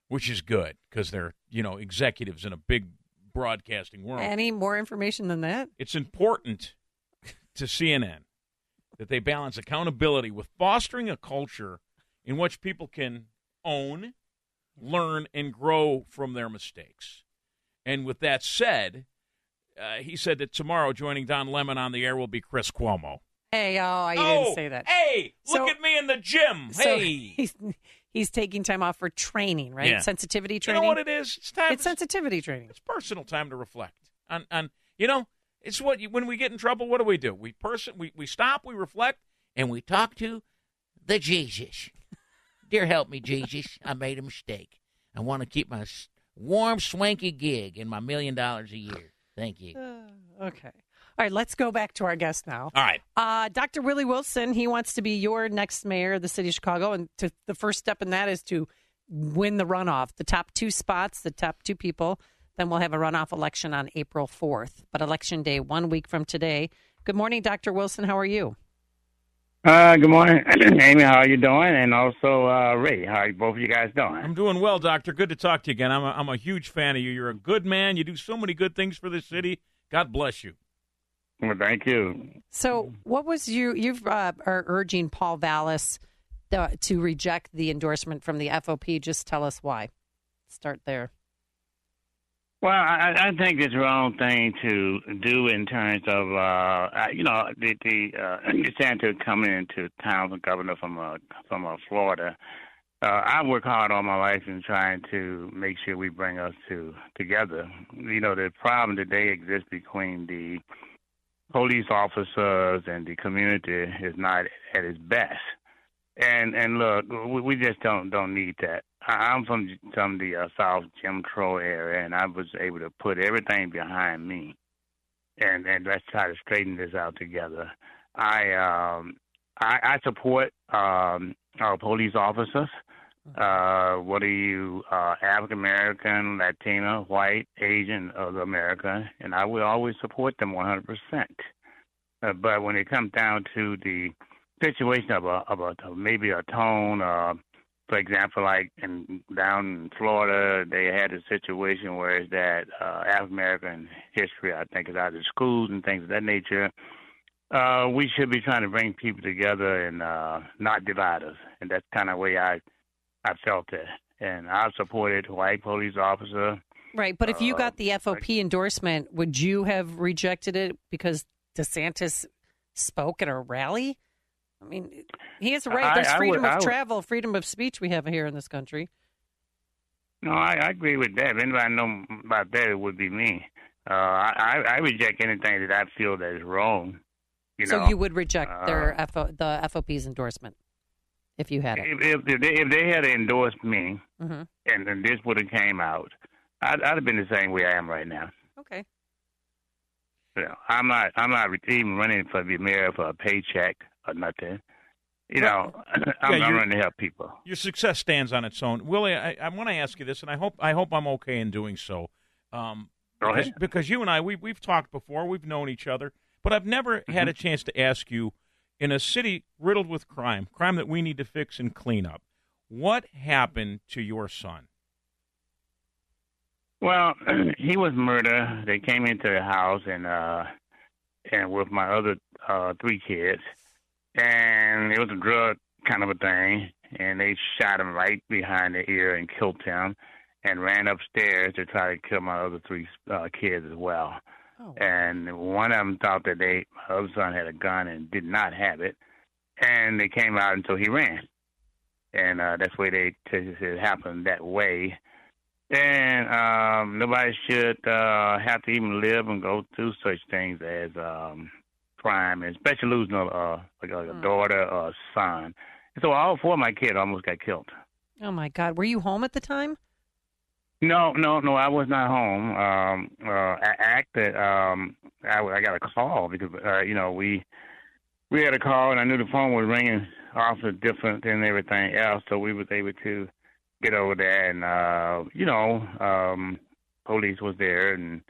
which 0.08 0.30
is 0.30 0.42
good 0.42 0.78
because 0.90 1.12
they're 1.12 1.34
you 1.50 1.64
know 1.64 1.78
executives 1.78 2.46
in 2.46 2.54
a 2.54 2.58
big 2.58 2.88
broadcasting 3.34 4.04
world. 4.04 4.22
Any 4.22 4.52
more 4.52 4.78
information 4.78 5.28
than 5.28 5.42
that? 5.42 5.70
it's 5.78 5.96
important 5.96 6.74
to 7.56 7.66
CNN 7.66 8.20
that 8.98 9.10
they 9.10 9.20
balance 9.20 9.58
accountability 9.58 10.32
with 10.32 10.48
fostering 10.58 11.10
a 11.10 11.18
culture 11.18 11.80
in 12.26 12.38
which 12.38 12.62
people 12.62 12.88
can 12.88 13.26
own, 13.64 14.14
learn, 14.80 15.28
and 15.34 15.54
grow 15.54 16.06
from 16.10 16.34
their 16.34 16.50
mistakes. 16.50 17.24
And 17.86 18.06
with 18.06 18.20
that 18.20 18.44
said, 18.44 19.06
uh, 19.80 19.98
he 19.98 20.16
said 20.16 20.40
that 20.40 20.52
tomorrow 20.52 20.94
joining 20.94 21.26
Don 21.26 21.48
Lemon 21.48 21.78
on 21.78 21.92
the 21.92 22.06
air 22.06 22.16
will 22.16 22.28
be 22.28 22.42
Chris 22.42 22.72
Cuomo. 22.72 23.20
Hey, 23.52 23.80
oh, 23.80 24.10
you 24.10 24.20
oh, 24.20 24.44
didn't 24.44 24.56
say 24.56 24.68
that. 24.68 24.88
Hey, 24.88 25.34
So- 25.44 25.60
look 25.60 25.70
at 25.70 25.80
me 25.80 25.98
in 25.98 26.08
the 26.08 26.18
gym. 26.18 26.70
So 26.72 26.84
hey. 26.84 27.50
he's 28.14 28.30
taking 28.30 28.64
time 28.64 28.84
off 28.84 28.98
for 28.98 29.10
training, 29.10 29.74
right? 29.74 29.90
Yeah. 29.90 30.00
Sensitivity 30.00 30.60
training. 30.60 30.82
You 30.82 30.86
know 30.86 30.88
what 30.88 30.98
it 30.98 31.08
is? 31.08 31.38
It's 31.38 31.52
time. 31.52 31.74
It's 31.74 31.84
sensitivity 31.84 32.42
training. 32.42 32.70
It's 32.70 32.80
personal 32.80 33.24
time 33.24 33.50
to 33.50 33.56
reflect 33.56 33.96
on. 34.30 34.46
on 34.52 34.70
you 34.98 35.08
know, 35.08 35.28
it's 35.62 35.82
what 35.82 36.00
you, 36.00 36.10
when 36.10 36.26
we 36.26 36.38
get 36.38 36.52
in 36.52 36.58
trouble. 36.58 36.88
What 36.88 37.00
do 37.00 37.04
we 37.04 37.18
do? 37.18 37.34
We 37.34 37.52
person 37.52 37.96
we, 37.98 38.12
we 38.16 38.26
stop, 38.26 38.62
we 38.66 38.74
reflect, 38.74 39.20
and 39.56 39.70
we 39.70 39.82
talk 39.82 40.16
to 40.16 40.42
the 41.06 41.20
Jesus. 41.20 41.90
Dear 42.70 42.86
help 42.86 43.10
me, 43.10 43.20
Jesus. 43.20 43.78
I 43.84 43.94
made 43.94 44.20
a 44.20 44.22
mistake. 44.22 44.80
I 45.16 45.22
want 45.22 45.42
to 45.42 45.48
keep 45.48 45.70
my 45.70 45.86
warm, 46.36 46.80
swanky 46.80 47.32
gig 47.32 47.78
and 47.78 47.90
my 47.90 48.00
million 48.00 48.36
dollars 48.36 48.72
a 48.72 48.78
year. 48.78 49.14
Thank 49.36 49.62
you. 49.62 49.78
Uh, 49.78 50.46
okay. 50.46 50.72
All 51.20 51.26
right, 51.26 51.32
let's 51.32 51.56
go 51.56 51.72
back 51.72 51.94
to 51.94 52.06
our 52.06 52.16
guest 52.16 52.46
now. 52.46 52.70
All 52.76 52.84
right. 52.84 53.02
Uh, 53.16 53.50
Dr. 53.50 53.82
Willie 53.82 54.06
Wilson, 54.06 54.54
he 54.54 54.68
wants 54.68 54.94
to 54.94 55.02
be 55.02 55.16
your 55.16 55.50
next 55.50 55.84
mayor 55.84 56.14
of 56.14 56.22
the 56.22 56.28
city 56.28 56.50
of 56.50 56.54
Chicago. 56.54 56.92
And 56.92 57.10
to, 57.18 57.32
the 57.48 57.56
first 57.56 57.80
step 57.80 58.04
in 58.04 58.12
that 58.12 58.30
is 58.30 58.44
to 58.44 58.68
win 59.10 59.58
the 59.58 59.66
runoff, 59.66 60.10
the 60.18 60.24
top 60.24 60.54
two 60.54 60.70
spots, 60.70 61.22
the 61.22 61.32
top 61.32 61.64
two 61.64 61.76
people. 61.76 62.20
Then 62.58 62.70
we'll 62.70 62.80
have 62.80 62.94
a 62.94 62.98
runoff 62.98 63.32
election 63.32 63.74
on 63.74 63.90
April 63.96 64.28
4th. 64.28 64.84
But 64.92 65.02
election 65.02 65.42
day, 65.42 65.60
one 65.60 65.90
week 65.90 66.08
from 66.08 66.24
today. 66.24 66.70
Good 67.04 67.16
morning, 67.16 67.42
Dr. 67.42 67.74
Wilson. 67.74 68.04
How 68.04 68.18
are 68.18 68.26
you? 68.26 68.56
Uh, 69.64 69.98
good 69.98 70.10
morning, 70.12 70.44
Amy. 70.82 71.02
How 71.02 71.18
are 71.18 71.28
you 71.28 71.38
doing? 71.38 71.76
And 71.76 71.96
also, 71.96 72.48
uh, 72.48 72.76
Ray, 72.76 73.06
how 73.06 73.22
are 73.22 73.34
both 73.34 73.56
of 73.56 73.60
you 73.60 73.68
guys 73.68 73.92
doing? 73.96 74.14
I'm 74.14 74.36
doing 74.36 74.60
well, 74.60 74.78
Doctor. 74.78 75.14
Good 75.14 75.30
to 75.30 75.36
talk 75.36 75.64
to 75.64 75.72
you 75.72 75.74
again. 75.74 75.92
I'm 75.92 76.04
a, 76.04 76.12
I'm 76.12 76.30
a 76.30 76.38
huge 76.38 76.70
fan 76.70 76.96
of 76.96 77.02
you. 77.02 77.10
You're 77.10 77.30
a 77.30 77.36
good 77.36 77.66
man. 77.66 77.98
You 77.98 78.04
do 78.04 78.16
so 78.16 78.38
many 78.38 78.54
good 78.54 78.76
things 78.76 78.98
for 78.98 79.10
this 79.10 79.26
city. 79.26 79.60
God 79.92 80.14
bless 80.14 80.44
you. 80.44 80.54
Well, 81.42 81.56
thank 81.58 81.86
you. 81.86 82.30
So, 82.50 82.94
what 83.04 83.26
was 83.26 83.48
you? 83.48 83.74
You 83.76 83.96
uh, 84.06 84.32
are 84.46 84.64
urging 84.68 85.10
Paul 85.10 85.38
Vallas 85.38 86.00
uh, 86.52 86.70
to 86.82 87.00
reject 87.00 87.52
the 87.54 87.70
endorsement 87.70 88.24
from 88.24 88.40
the 88.40 88.48
FOP. 88.48 89.00
Just 89.00 89.28
tell 89.28 89.44
us 89.44 89.60
why. 89.62 89.90
Start 90.50 90.82
there. 90.86 91.12
Well, 92.60 92.72
I, 92.72 93.14
I 93.16 93.32
think 93.38 93.62
it's 93.62 93.72
the 93.72 93.80
wrong 93.80 94.18
thing 94.18 94.52
to 94.64 95.00
do 95.22 95.48
in 95.48 95.68
terms 95.68 96.02
of, 96.08 96.34
uh, 96.34 96.90
you 97.14 97.24
know, 97.24 97.50
the 97.56 97.76
the 97.84 98.12
uh, 98.18 98.38
DeSantis 98.52 99.24
coming 99.24 99.54
into 99.54 99.90
town, 100.04 100.32
the 100.32 100.38
governor 100.40 100.76
from 100.76 100.98
uh, 100.98 101.18
from 101.48 101.68
uh, 101.68 101.76
Florida. 101.88 102.36
Uh, 103.04 103.22
I 103.26 103.44
work 103.46 103.64
hard 103.64 103.92
all 103.92 104.02
my 104.02 104.16
life 104.16 104.42
in 104.48 104.64
trying 104.66 105.04
to 105.12 105.52
make 105.54 105.78
sure 105.86 105.96
we 105.96 106.10
bring 106.10 106.40
us 106.40 106.54
to 106.70 106.96
together. 107.16 107.70
You 107.96 108.20
know, 108.20 108.34
the 108.34 108.50
problem 108.60 108.98
today 108.98 109.30
exists 109.30 109.68
between 109.70 110.26
the 110.26 110.58
police 111.52 111.86
officers 111.90 112.84
and 112.88 113.06
the 113.06 113.16
community 113.16 113.84
is 114.02 114.14
not 114.18 114.46
at 114.74 114.84
its 114.84 114.98
best. 114.98 115.40
And 116.18 116.56
and 116.56 116.80
look, 116.80 117.06
we, 117.44 117.56
just 117.56 117.80
don't 117.82 118.10
don't 118.10 118.34
need 118.34 118.56
that. 118.62 118.84
I'm 119.08 119.46
from 119.46 119.70
from 119.94 120.18
the 120.18 120.36
uh, 120.36 120.48
South 120.58 120.84
Jim 121.02 121.22
Crow 121.22 121.58
area, 121.58 122.04
and 122.04 122.16
I 122.16 122.26
was 122.26 122.48
able 122.60 122.80
to 122.80 122.90
put 123.00 123.20
everything 123.20 123.70
behind 123.70 124.28
me, 124.28 124.56
and 125.40 125.68
and 125.68 125.86
let's 125.86 126.04
try 126.10 126.28
to 126.28 126.34
straighten 126.42 126.76
this 126.76 126.96
out 126.96 127.16
together. 127.18 127.72
I 128.16 128.54
um 128.54 129.18
I, 129.62 129.80
I 129.84 130.00
support 130.04 130.52
um 130.74 131.36
our 131.60 131.78
police 131.80 132.16
officers. 132.16 132.70
Uh, 133.36 133.96
what 133.98 134.24
are 134.24 134.28
you, 134.28 134.84
uh, 134.92 135.16
African 135.22 135.60
American, 135.60 136.38
Latino, 136.38 137.04
white, 137.08 137.48
Asian, 137.60 138.12
of 138.12 138.38
America, 138.38 139.10
and 139.20 139.36
I 139.36 139.46
will 139.46 139.64
always 139.64 139.96
support 140.02 140.36
them 140.40 140.54
100%. 140.54 140.86
Uh, 142.24 142.34
but 142.34 142.64
when 142.64 142.76
it 142.76 142.90
comes 142.90 143.12
down 143.12 143.44
to 143.54 143.78
the 143.84 144.10
situation 144.64 145.12
of 145.12 145.26
a 145.26 145.44
of 145.48 145.60
a 145.60 145.76
of 145.84 145.98
maybe 145.98 146.32
a 146.32 146.42
tone, 146.52 147.02
uh, 147.02 147.34
for 147.90 147.98
example, 148.00 148.44
like 148.44 148.72
in 148.82 149.22
down 149.36 149.66
in 149.66 149.90
Florida, 149.98 150.68
they 150.70 150.86
had 150.86 151.14
a 151.14 151.22
situation 151.30 151.96
where 151.96 152.18
it's 152.18 152.30
that 152.32 152.66
uh, 152.82 153.04
African 153.08 153.34
American 153.34 153.90
history, 154.14 154.54
I 154.54 154.64
think, 154.74 154.90
is 154.90 154.96
out 154.96 155.16
of 155.16 155.26
schools 155.28 155.70
and 155.72 155.84
things 155.84 156.04
of 156.04 156.10
that 156.10 156.24
nature. 156.24 156.72
Uh, 157.52 157.88
we 157.94 158.10
should 158.18 158.30
be 158.30 158.42
trying 158.42 158.64
to 158.64 158.68
bring 158.68 158.94
people 158.94 159.22
together 159.22 159.88
and 159.88 160.02
uh, 160.02 160.40
not 160.60 160.84
divide 160.86 161.24
us, 161.24 161.36
and 161.62 161.70
that's 161.70 161.86
kind 161.94 162.10
of 162.10 162.18
way 162.18 162.38
I 162.38 162.60
I 163.26 163.34
felt 163.44 163.72
it. 163.74 163.86
And 164.20 164.50
I 164.50 164.70
supported 164.76 165.30
white 165.30 165.62
police 165.62 165.96
officer. 165.98 166.62
Right, 166.96 167.16
but 167.18 167.30
if 167.30 167.42
you 167.42 167.54
Uh, 167.54 167.58
got 167.58 167.78
the 167.78 167.90
FOP 167.92 168.40
endorsement, 168.40 169.14
would 169.14 169.40
you 169.40 169.66
have 169.66 170.00
rejected 170.00 170.56
it 170.56 170.78
because 170.90 171.26
DeSantis 171.56 172.26
spoke 172.74 173.22
at 173.22 173.28
a 173.28 173.38
rally? 173.38 173.98
I 174.62 174.66
mean, 174.66 175.04
he 175.40 175.52
has 175.52 175.68
a 175.68 175.70
right. 175.70 175.94
There's 175.94 176.08
I 176.08 176.14
would- 176.14 176.18
freedom 176.18 176.46
I 176.46 176.48
of 176.50 176.56
would- 176.56 176.64
travel, 176.64 177.02
freedom 177.04 177.36
of 177.36 177.46
speech 177.46 177.80
we 177.80 177.90
have 177.90 178.08
here 178.08 178.26
in 178.26 178.34
this 178.34 178.48
country. 178.48 178.90
No, 180.24 180.32
I, 180.32 180.56
I 180.56 180.70
agree 180.70 180.98
with 180.98 181.16
that. 181.18 181.36
If 181.36 181.44
anybody 181.44 181.76
know 181.76 182.04
about 182.26 182.50
that, 182.52 182.70
it 182.70 182.80
would 182.80 182.98
be 182.98 183.10
me. 183.10 183.46
Uh, 183.88 183.94
I, 183.94 184.64
I 184.68 184.78
reject 184.80 185.24
anything 185.24 185.68
that 185.68 185.72
I 185.72 185.86
feel 185.96 186.18
that 186.18 186.36
is 186.38 186.42
wrong. 186.44 187.00
You 187.60 187.68
so 187.68 187.82
know, 187.82 187.88
you 187.88 187.98
would 187.98 188.14
reject 188.14 188.52
uh, 188.52 188.66
their 188.66 188.96
FO, 189.12 189.26
the 189.28 189.60
FOP's 189.72 190.08
endorsement 190.08 190.56
if 191.38 191.52
you 191.52 191.62
had 191.62 191.78
it. 191.80 191.86
if, 191.88 192.02
if, 192.02 192.22
if 192.28 192.42
they 192.42 192.54
if 192.62 192.70
they 192.72 192.88
had 192.90 193.06
endorsed 193.06 193.64
me 193.64 194.00
hmm 194.22 194.44
and 194.66 194.86
then 194.88 195.02
this 195.02 195.20
would 195.26 195.38
have 195.40 195.50
came 195.50 195.80
out, 195.80 196.12
I'd, 196.62 196.82
I'd 196.82 196.96
have 196.96 197.06
been 197.06 197.18
the 197.18 197.36
same 197.36 197.52
way 197.52 197.66
I 197.66 197.78
am 197.78 197.90
right 197.90 198.08
now. 198.08 198.30
Okay. 198.60 198.84
You 200.36 200.44
know, 200.44 200.56
I'm 200.70 200.88
not 200.88 201.12
I'm 201.16 201.32
not 201.32 201.50
even 201.68 201.96
running 201.96 202.26
for 202.30 202.44
the 202.44 202.58
mayor 202.58 202.92
for 202.96 203.10
a 203.10 203.14
paycheck 203.14 203.78
or 204.08 204.14
nothing. 204.14 204.60
You 205.30 205.42
know, 205.42 205.72
I'm, 206.22 206.34
Yeah, 206.40 206.46
I'm 206.48 206.54
running 206.56 206.78
to 206.78 206.84
help 206.84 206.96
people. 206.98 207.32
Your 207.46 207.56
success 207.56 208.00
stands 208.00 208.32
on 208.32 208.46
its 208.46 208.62
own, 208.62 208.86
Willie. 208.86 209.16
I, 209.16 209.36
I 209.42 209.50
want 209.50 209.70
to 209.70 209.76
ask 209.76 210.00
you 210.00 210.06
this, 210.06 210.22
and 210.22 210.30
I 210.30 210.38
hope 210.38 210.54
I 210.60 210.74
hope 210.74 210.94
I'm 210.94 211.08
okay 211.08 211.40
in 211.40 211.50
doing 211.52 211.76
so. 211.76 212.10
Um, 212.54 212.90
Go 213.20 213.30
because, 213.30 213.48
ahead. 213.48 213.54
because 213.60 213.90
you 213.90 214.02
and 214.02 214.10
I 214.10 214.22
we 214.22 214.36
we've 214.36 214.62
talked 214.62 214.92
before, 214.92 215.26
we've 215.28 215.46
known 215.46 215.70
each 215.70 215.88
other, 215.88 216.14
but 216.44 216.54
I've 216.54 216.66
never 216.66 217.00
Mm-hmm. 217.00 217.12
had 217.14 217.28
a 217.28 217.34
chance 217.34 217.64
to 217.64 217.80
ask 217.80 218.12
you 218.12 218.32
in 218.80 218.92
a 218.92 219.00
city 219.00 219.44
riddled 219.60 219.88
with 219.88 220.08
crime, 220.08 220.48
crime 220.54 220.76
that 220.76 220.88
we 220.88 221.02
need 221.02 221.18
to 221.18 221.26
fix 221.26 221.60
and 221.60 221.74
clean 221.74 222.06
up. 222.06 222.22
What 222.70 223.06
happened 223.14 223.80
to 223.90 224.02
your 224.02 224.28
son? 224.28 224.68
Well, 226.82 227.14
he 227.58 227.78
was 227.78 227.94
murdered. 227.94 228.66
They 228.68 228.80
came 228.80 229.06
into 229.06 229.30
the 229.30 229.42
house 229.42 229.82
and 229.86 230.06
uh 230.06 230.44
and 231.32 231.52
with 231.52 231.72
my 231.72 231.90
other 231.90 232.16
uh 232.48 232.74
three 232.80 233.02
kids 233.06 233.42
and 234.16 234.92
it 234.92 235.00
was 235.00 235.10
a 235.12 235.16
drug 235.16 235.58
kind 235.90 236.04
of 236.04 236.10
a 236.10 236.16
thing 236.16 236.70
and 237.00 237.20
they 237.20 237.36
shot 237.60 237.80
him 237.80 237.94
right 237.94 238.24
behind 238.30 238.76
the 238.76 238.90
ear 238.90 239.16
and 239.16 239.30
killed 239.40 239.62
him 239.64 239.96
and 240.44 240.62
ran 240.62 240.88
upstairs 240.88 241.54
to 241.56 241.66
try 241.66 241.96
to 241.96 242.02
kill 242.10 242.22
my 242.22 242.40
other 242.40 242.62
three 242.68 242.88
uh 243.12 243.28
kids 243.40 243.66
as 243.70 243.76
well. 243.76 244.14
And 244.78 245.38
one 245.38 245.72
of 245.72 245.78
them 245.78 245.98
thought 246.02 246.24
that 246.26 246.40
they 246.40 246.66
other 246.90 247.10
son 247.16 247.34
had 247.34 247.48
a 247.48 247.54
gun 247.54 247.88
and 247.88 248.10
did 248.12 248.24
not 248.24 248.54
have 248.54 248.82
it 248.82 248.96
and 249.60 250.00
they 250.00 250.08
came 250.08 250.38
out 250.38 250.54
until 250.54 250.76
he 250.76 250.90
ran. 250.90 251.28
And 252.14 252.42
uh 252.42 252.58
that's 252.60 252.78
why 252.78 252.90
they 252.90 253.16
it 253.32 253.80
happened 253.80 254.26
that 254.26 254.44
way 254.44 254.98
and 255.70 256.30
um, 256.30 256.98
nobody 256.98 257.34
should 257.50 257.78
uh, 257.88 258.40
have 258.40 258.62
to 258.64 258.72
even 258.72 259.02
live 259.02 259.28
and 259.28 259.42
go 259.42 259.64
through 259.76 259.94
such 260.04 260.20
things 260.32 260.60
as 260.62 260.92
um, 260.96 261.52
crime, 261.98 262.44
and 262.44 262.56
especially 262.56 262.90
losing 262.90 263.16
a, 263.16 263.26
uh, 263.26 263.62
like 263.82 263.92
a, 263.92 264.12
a 264.12 264.22
daughter 264.22 264.64
or 264.64 264.90
a 264.90 264.94
son. 265.14 265.54
And 265.96 266.02
so 266.02 266.12
all 266.12 266.38
four 266.42 266.54
of 266.54 266.60
my 266.60 266.72
kids 266.72 266.94
almost 266.96 267.26
got 267.26 267.40
killed. 267.42 267.68
Oh 268.22 268.32
my 268.32 268.50
God, 268.50 268.78
were 268.78 268.86
you 268.86 269.02
home 269.02 269.24
at 269.24 269.34
the 269.34 269.42
time? 269.42 269.78
No, 270.82 271.12
no, 271.14 271.40
no. 271.40 271.56
I 271.56 271.68
was 271.68 271.88
not 271.88 272.08
home. 272.08 272.52
Um, 272.56 273.10
uh, 273.26 273.30
I 273.30 273.76
acted. 273.80 274.36
Um, 274.36 274.96
I, 275.24 275.42
I 275.42 275.62
got 275.62 275.76
a 275.76 275.80
call 275.80 276.28
because 276.30 276.50
uh, 276.64 276.82
you 276.82 276.94
know 276.94 277.12
we 277.12 277.44
we 278.30 278.44
had 278.44 278.54
a 278.54 278.60
call, 278.60 278.92
and 278.92 279.00
I 279.00 279.04
knew 279.04 279.18
the 279.18 279.26
phone 279.32 279.54
was 279.54 279.66
ringing 279.66 280.06
off 280.36 280.62
of 280.64 280.80
different 280.80 281.24
than 281.24 281.44
everything 281.44 281.96
else, 281.96 282.24
so 282.30 282.38
we 282.38 282.54
was 282.54 282.68
able 282.72 282.94
to 283.04 283.28
get 283.82 283.94
over 283.94 284.16
there, 284.16 284.50
and 284.50 284.64
uh, 284.64 285.30
you 285.34 285.46
know, 285.46 285.88
um, 286.00 286.60
police 287.06 287.42
was 287.42 287.56
there, 287.58 287.94
and 287.94 288.22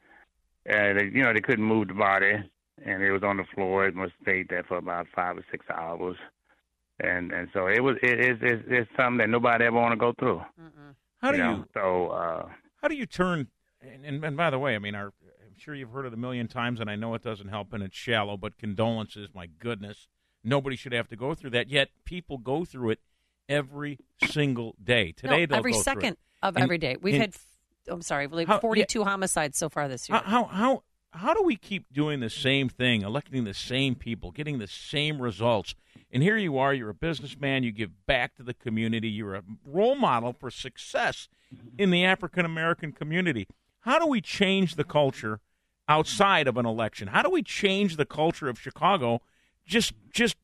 uh, 0.70 0.94
they, 0.94 1.10
you 1.14 1.24
know 1.24 1.34
they 1.34 1.42
couldn't 1.42 1.66
move 1.66 1.90
the 1.90 1.94
body, 1.94 2.34
and 2.86 3.04
it 3.04 3.12
was 3.12 3.24
on 3.24 3.38
the 3.38 3.46
floor. 3.56 3.88
It 3.88 3.96
must 3.96 4.14
stayed 4.22 4.50
there 4.50 4.64
for 4.64 4.78
about 4.78 5.08
five 5.14 5.38
or 5.38 5.46
six 5.52 5.66
hours, 5.70 6.16
and 7.00 7.32
and 7.32 7.50
so 7.54 7.68
it 7.68 7.82
was 7.84 7.98
it 8.02 8.20
is 8.20 8.38
it's, 8.42 8.64
it's 8.68 8.90
something 8.96 9.18
that 9.18 9.30
nobody 9.30 9.66
ever 9.66 9.76
want 9.76 9.92
to 9.92 9.98
go 9.98 10.14
through. 10.18 10.42
How 11.20 11.32
do 11.32 11.38
know? 11.38 11.52
you 11.58 11.66
So 11.74 12.08
uh, 12.10 12.50
how 12.82 12.88
do 12.88 12.96
you 12.96 13.06
turn? 13.06 13.48
And, 13.82 14.06
and, 14.06 14.24
and 14.24 14.38
by 14.38 14.50
the 14.50 14.60
way, 14.60 14.76
I 14.76 14.80
mean, 14.80 14.96
our, 14.96 15.08
I'm 15.08 15.56
sure 15.58 15.74
you've 15.76 15.92
heard 15.92 16.06
it 16.06 16.14
a 16.14 16.18
million 16.18 16.48
times, 16.48 16.80
and 16.80 16.90
I 16.90 16.96
know 16.96 17.14
it 17.14 17.24
doesn't 17.24 17.48
help, 17.50 17.74
and 17.74 17.84
it's 17.84 17.96
shallow. 17.96 18.38
But 18.38 18.58
condolences, 18.58 19.30
my 19.34 19.48
goodness, 19.48 20.08
nobody 20.44 20.76
should 20.76 20.94
have 20.94 21.08
to 21.10 21.16
go 21.16 21.34
through 21.36 21.52
that. 21.52 21.70
Yet 21.70 21.90
people 22.06 22.38
go 22.38 22.66
through 22.66 22.92
it 22.92 23.00
every 23.50 24.00
single 24.30 24.76
day. 24.84 25.12
Today, 25.12 25.46
no, 25.46 25.58
every 25.58 25.72
go 25.74 25.82
second 25.82 26.14
it. 26.14 26.20
of 26.44 26.56
And- 26.56 26.64
every 26.64 26.78
day. 26.78 26.98
We've 27.02 27.16
and 27.16 27.22
had, 27.24 27.36
I'm 27.88 28.02
sorry, 28.02 28.28
like 28.28 28.48
How- 28.48 28.60
42 28.60 29.04
homicides 29.04 29.58
so 29.58 29.70
far 29.70 29.88
this 29.88 30.10
year. 30.10 30.22
How, 30.24 30.46
how 30.46 30.84
how 31.12 31.34
do 31.34 31.42
we 31.44 31.56
keep 31.56 31.92
doing 31.92 32.20
the 32.20 32.30
same 32.30 32.70
thing, 32.70 33.02
electing 33.02 33.44
the 33.44 33.54
same 33.54 33.96
people, 33.96 34.32
getting 34.32 34.60
the 34.60 34.68
same 34.68 35.22
results? 35.22 35.76
And 36.12 36.22
here 36.22 36.38
you 36.38 36.58
are, 36.58 36.74
you're 36.74 36.90
a 36.90 36.94
businessman, 36.96 37.64
you 37.64 37.72
give 37.72 38.06
back 38.06 38.36
to 38.36 38.44
the 38.44 38.54
community, 38.54 39.10
you're 39.10 39.36
a 39.36 39.44
role 39.66 39.96
model 39.96 40.34
for 40.34 40.52
success 40.52 41.28
in 41.78 41.92
the 41.92 42.06
African 42.06 42.46
American 42.46 42.92
community. 42.92 43.48
How 43.82 44.00
do 44.00 44.08
we 44.08 44.22
change 44.22 44.76
the 44.76 44.84
culture 44.84 45.40
outside 45.88 46.48
of 46.48 46.58
an 46.58 46.66
election? 46.66 47.08
How 47.08 47.22
do 47.22 47.30
we 47.30 47.42
change 47.42 47.96
the 47.96 48.06
culture 48.06 48.50
of 48.50 48.60
Chicago 48.60 49.22
just 49.66 49.94
just 50.12 50.38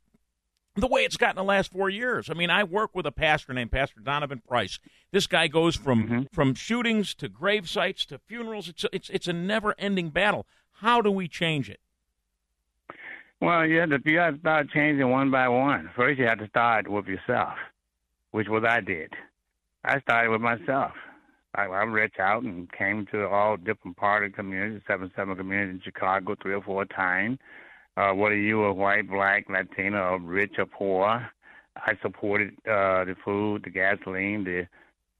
the 0.75 0.87
way 0.87 1.01
it's 1.01 1.17
gotten 1.17 1.35
the 1.35 1.43
last 1.43 1.71
four 1.71 1.89
years. 1.89 2.29
I 2.29 2.33
mean, 2.33 2.49
I 2.49 2.63
work 2.63 2.95
with 2.95 3.05
a 3.05 3.11
pastor 3.11 3.53
named 3.53 3.71
Pastor 3.71 3.99
Donovan 3.99 4.41
Price. 4.47 4.79
This 5.11 5.27
guy 5.27 5.47
goes 5.47 5.75
from 5.75 6.03
mm-hmm. 6.03 6.21
from 6.31 6.55
shootings 6.55 7.13
to 7.15 7.29
grave 7.29 7.69
sites 7.69 8.05
to 8.07 8.19
funerals. 8.19 8.67
It's 8.67 8.83
a, 8.83 8.89
it's 8.91 9.09
it's 9.09 9.27
a 9.27 9.33
never 9.33 9.75
ending 9.77 10.09
battle. 10.09 10.45
How 10.77 11.01
do 11.01 11.11
we 11.11 11.27
change 11.27 11.69
it? 11.69 11.79
Well, 13.39 13.65
yeah, 13.65 13.85
the, 13.85 13.99
you 14.05 14.19
have 14.19 14.35
to 14.35 14.39
start 14.39 14.69
changing 14.71 15.09
one 15.09 15.29
by 15.29 15.49
one. 15.49 15.89
First, 15.95 16.17
you 16.17 16.25
have 16.25 16.39
to 16.39 16.47
start 16.47 16.87
with 16.87 17.07
yourself, 17.07 17.53
which 18.31 18.47
was 18.47 18.63
I 18.63 18.79
did. 18.79 19.13
I 19.83 19.99
started 19.99 20.31
with 20.31 20.41
myself. 20.41 20.93
I, 21.55 21.65
I 21.65 21.83
reached 21.83 22.19
out 22.19 22.43
and 22.43 22.71
came 22.71 23.05
to 23.11 23.27
all 23.27 23.57
different 23.57 23.97
part 23.97 24.23
of 24.23 24.31
the 24.31 24.35
communities, 24.35 24.81
seven 24.87 25.11
seven 25.15 25.35
communities 25.35 25.75
in 25.75 25.81
Chicago, 25.83 26.35
three 26.41 26.53
or 26.53 26.63
four 26.63 26.85
times. 26.85 27.37
Uh, 27.97 28.11
whether 28.11 28.35
you 28.35 28.59
were 28.59 28.73
white, 28.73 29.09
black, 29.09 29.45
Latino, 29.49 30.17
rich 30.17 30.53
or 30.57 30.65
poor. 30.65 31.29
I 31.75 31.93
supported 32.01 32.51
uh, 32.65 33.05
the 33.05 33.15
food, 33.23 33.63
the 33.63 33.69
gasoline, 33.69 34.43
the. 34.43 34.67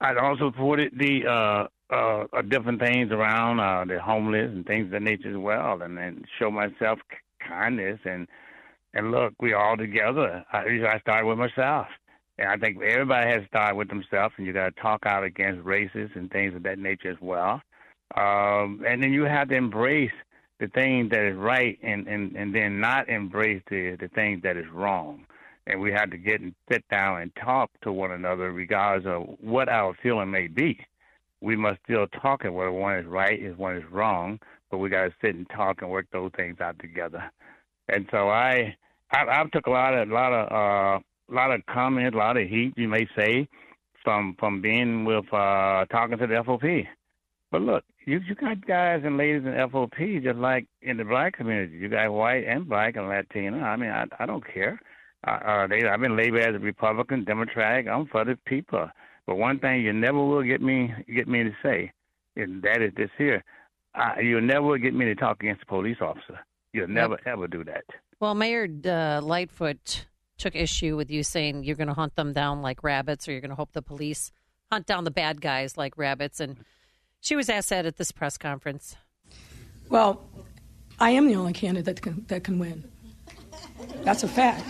I 0.02 0.16
also 0.16 0.52
supported 0.52 0.94
the 0.98 1.26
uh, 1.26 1.68
uh, 1.94 2.42
different 2.44 2.80
things 2.82 3.12
around 3.12 3.60
uh, 3.60 3.86
the 3.86 4.02
homeless 4.02 4.52
and 4.52 4.66
things 4.66 4.86
of 4.86 4.92
that 4.92 5.02
nature 5.02 5.30
as 5.30 5.38
well, 5.38 5.82
and 5.82 5.98
then 5.98 6.24
show 6.40 6.52
myself 6.52 7.00
kindness 7.48 8.00
and 8.06 8.28
and 8.94 9.12
look, 9.12 9.34
we 9.40 9.54
all 9.54 9.76
together. 9.76 10.46
I, 10.52 10.60
I 10.88 11.00
started 11.00 11.26
with 11.28 11.40
myself, 11.40 11.88
and 12.38 12.50
I 12.50 12.58
think 12.58 12.82
everybody 12.82 13.30
has 13.32 13.42
to 13.42 13.48
start 13.48 13.76
with 13.76 13.90
themselves, 13.90 14.36
and 14.38 14.46
you 14.46 14.54
got 14.54 14.76
to 14.76 14.82
talk 14.82 15.06
out 15.06 15.24
against 15.24 15.66
races 15.66 16.12
and 16.16 16.30
things 16.30 16.56
of 16.56 16.64
that 16.64 16.78
nature 16.78 17.10
as 17.10 17.18
well. 17.20 17.62
Um, 18.16 18.84
and 18.88 19.02
then 19.02 19.12
you 19.12 19.24
have 19.24 19.50
to 19.50 19.56
embrace 19.56 20.12
the 20.60 20.68
thing 20.68 21.10
that 21.10 21.24
is 21.26 21.36
right, 21.36 21.78
and 21.84 22.08
and 22.08 22.36
and 22.36 22.54
then 22.54 22.80
not 22.80 23.10
embrace 23.10 23.62
the 23.70 23.98
the 24.00 24.08
thing 24.10 24.42
that 24.44 24.58
is 24.58 24.70
wrong. 24.72 25.26
And 25.66 25.80
we 25.80 25.94
have 25.94 26.12
to 26.12 26.18
get 26.18 26.42
and 26.42 26.54
sit 26.70 26.84
down 26.90 27.22
and 27.22 27.32
talk 27.36 27.72
to 27.84 27.92
one 27.92 28.12
another, 28.12 28.52
regardless 28.52 29.08
of 29.08 29.38
what 29.40 29.70
our 29.70 29.96
feeling 30.04 30.30
may 30.30 30.48
be 30.48 30.78
we 31.44 31.58
must 31.58 31.80
still 31.84 32.08
talk 32.08 32.46
and 32.46 32.56
whether 32.56 32.72
one 32.72 32.98
is 32.98 33.06
right 33.06 33.40
and 33.40 33.58
one 33.58 33.76
is 33.76 33.84
wrong, 33.92 34.40
but 34.72 34.78
we 34.78 34.90
got 34.90 35.04
to 35.04 35.14
sit 35.22 35.36
and 35.36 35.48
talk 35.50 35.82
and 35.82 35.92
work 35.92 36.08
those 36.14 36.32
things 36.38 36.60
out 36.62 36.80
together. 36.80 37.30
And 37.90 38.08
so 38.12 38.30
I, 38.30 38.76
I, 39.12 39.26
I 39.28 39.44
took 39.52 39.68
a 39.68 39.70
lot 39.70 39.94
of, 39.94 40.10
a 40.10 40.14
lot 40.14 40.32
of, 40.32 40.52
uh, 40.52 41.04
a 41.30 41.34
lot 41.34 41.52
of 41.52 41.66
comments, 41.66 42.16
a 42.16 42.18
lot 42.18 42.38
of 42.38 42.48
heat, 42.48 42.74
you 42.78 42.88
may 42.88 43.06
say, 43.18 43.48
from 44.04 44.36
from 44.40 44.62
being 44.62 45.06
with 45.06 45.26
uh, 45.34 45.86
talking 45.86 46.18
to 46.18 46.28
the 46.28 46.44
FOP. 46.44 46.86
But 47.54 47.62
look, 47.62 47.84
you 48.08 48.20
you 48.28 48.34
got 48.34 48.66
guys 48.66 49.04
and 49.06 49.16
ladies 49.16 49.44
in 49.46 49.54
FOP 49.54 50.24
just 50.24 50.40
like 50.40 50.66
in 50.82 50.98
the 50.98 51.04
black 51.04 51.38
community. 51.38 51.78
You 51.78 51.88
got 51.88 52.12
white 52.12 52.46
and 52.48 52.68
black 52.68 52.96
and 52.96 53.08
Latino. 53.08 53.60
I 53.60 53.76
mean, 53.76 53.92
I 53.92 54.06
I 54.20 54.26
don't 54.26 54.44
care. 54.44 54.82
Uh, 55.28 55.32
uh, 55.32 55.68
they 55.68 55.88
I've 55.88 56.00
been 56.00 56.18
labeled 56.18 56.42
as 56.42 56.56
a 56.56 56.60
Republican, 56.60 57.26
Democratic. 57.26 57.88
I'm 57.88 58.08
for 58.08 58.26
the 58.26 58.40
people. 58.48 58.90
But 59.28 59.36
one 59.36 59.60
thing 59.60 59.82
you 59.82 59.94
never 59.94 60.18
will 60.18 60.42
get 60.42 60.64
me 60.64 60.96
get 61.14 61.28
me 61.28 61.44
to 61.44 61.52
say, 61.62 61.94
and 62.36 62.64
that 62.64 62.82
is 62.82 62.92
this 62.98 63.12
here. 63.20 63.44
I, 63.94 64.22
you'll 64.22 64.42
never 64.42 64.80
get 64.80 64.96
me 64.96 65.06
to 65.06 65.14
talk 65.14 65.44
against 65.44 65.62
a 65.62 65.68
police 65.68 65.98
officer. 66.02 66.40
You'll 66.74 66.88
never 66.88 67.20
yep. 67.24 67.34
ever 67.34 67.48
do 67.48 67.64
that. 67.66 67.84
Well, 68.20 68.34
Mayor 68.34 68.68
uh, 68.84 69.22
Lightfoot 69.22 70.08
took 70.40 70.56
issue 70.56 70.98
with 70.98 71.12
you 71.12 71.22
saying 71.22 71.66
you're 71.66 71.76
going 71.76 71.88
to 71.88 71.94
hunt 71.94 72.16
them 72.16 72.34
down 72.34 72.64
like 72.64 72.84
rabbits, 72.84 73.28
or 73.28 73.32
you're 73.32 73.42
going 73.42 73.50
to 73.50 73.56
hope 73.56 73.74
the 73.74 73.84
police 73.84 74.32
hunt 74.72 74.88
down 74.88 75.04
the 75.04 75.12
bad 75.12 75.40
guys 75.40 75.78
like 75.78 76.00
rabbits. 76.00 76.40
And 76.40 76.58
she 77.24 77.36
was 77.36 77.50
asked 77.50 77.70
that 77.70 77.86
at 77.86 77.98
this 77.98 78.12
press 78.12 78.38
conference. 78.38 78.96
Well, 79.90 80.22
I 81.00 81.12
am 81.12 81.28
the 81.28 81.36
only 81.36 81.54
candidate 81.54 81.86
that 81.96 82.02
can, 82.02 82.26
that 82.28 82.44
can 82.44 82.60
win. 82.60 82.84
That's 84.04 84.24
a 84.24 84.28
fact. 84.28 84.70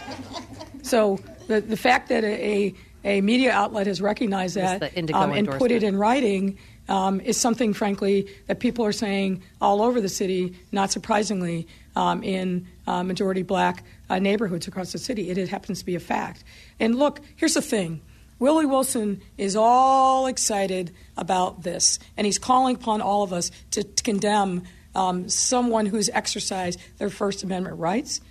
So 0.84 1.20
the 1.48 1.62
the 1.62 1.78
fact 1.78 2.10
that 2.10 2.24
a, 2.24 2.74
a 3.04 3.22
media 3.22 3.52
outlet 3.52 3.88
has 3.88 4.02
recognized 4.02 4.56
that 4.56 4.98
um, 5.14 5.32
and 5.32 5.50
put 5.50 5.72
it 5.72 5.82
in 5.84 5.98
writing 5.98 6.58
um, 6.90 7.22
is 7.22 7.40
something, 7.40 7.74
frankly, 7.74 8.28
that 8.48 8.60
people 8.60 8.86
are 8.86 8.92
saying 8.92 9.42
all 9.62 9.82
over 9.82 10.02
the 10.02 10.10
city, 10.10 10.56
not 10.72 10.92
surprisingly, 10.92 11.68
um, 11.96 12.22
in 12.24 12.68
uh, 12.86 13.04
majority 13.04 13.42
black 13.42 13.84
uh, 14.10 14.20
neighborhoods 14.20 14.68
across 14.68 14.92
the 14.92 15.00
city. 15.00 15.30
It, 15.30 15.38
it 15.38 15.50
happens 15.50 15.80
to 15.80 15.86
be 15.86 15.96
a 15.96 16.00
fact. 16.00 16.44
And 16.80 16.96
look, 16.96 17.22
here's 17.36 17.54
the 17.56 17.62
thing. 17.62 18.02
Willie 18.40 18.66
Wilson 18.66 19.22
is 19.38 19.56
all 19.56 20.28
excited 20.28 20.92
about 21.18 21.64
this, 21.64 22.00
and 22.18 22.26
he's 22.26 22.40
calling 22.40 22.76
upon 22.76 23.02
all 23.02 23.24
of 23.24 23.34
us 23.34 23.52
to, 23.72 23.84
to 23.84 24.04
condemn 24.04 24.64
um, 24.96 25.30
someone 25.30 25.86
who's 25.86 26.10
exercised 26.10 26.80
their 26.98 27.10
First 27.10 27.44
Amendment 27.44 27.80
rights. 27.80 28.22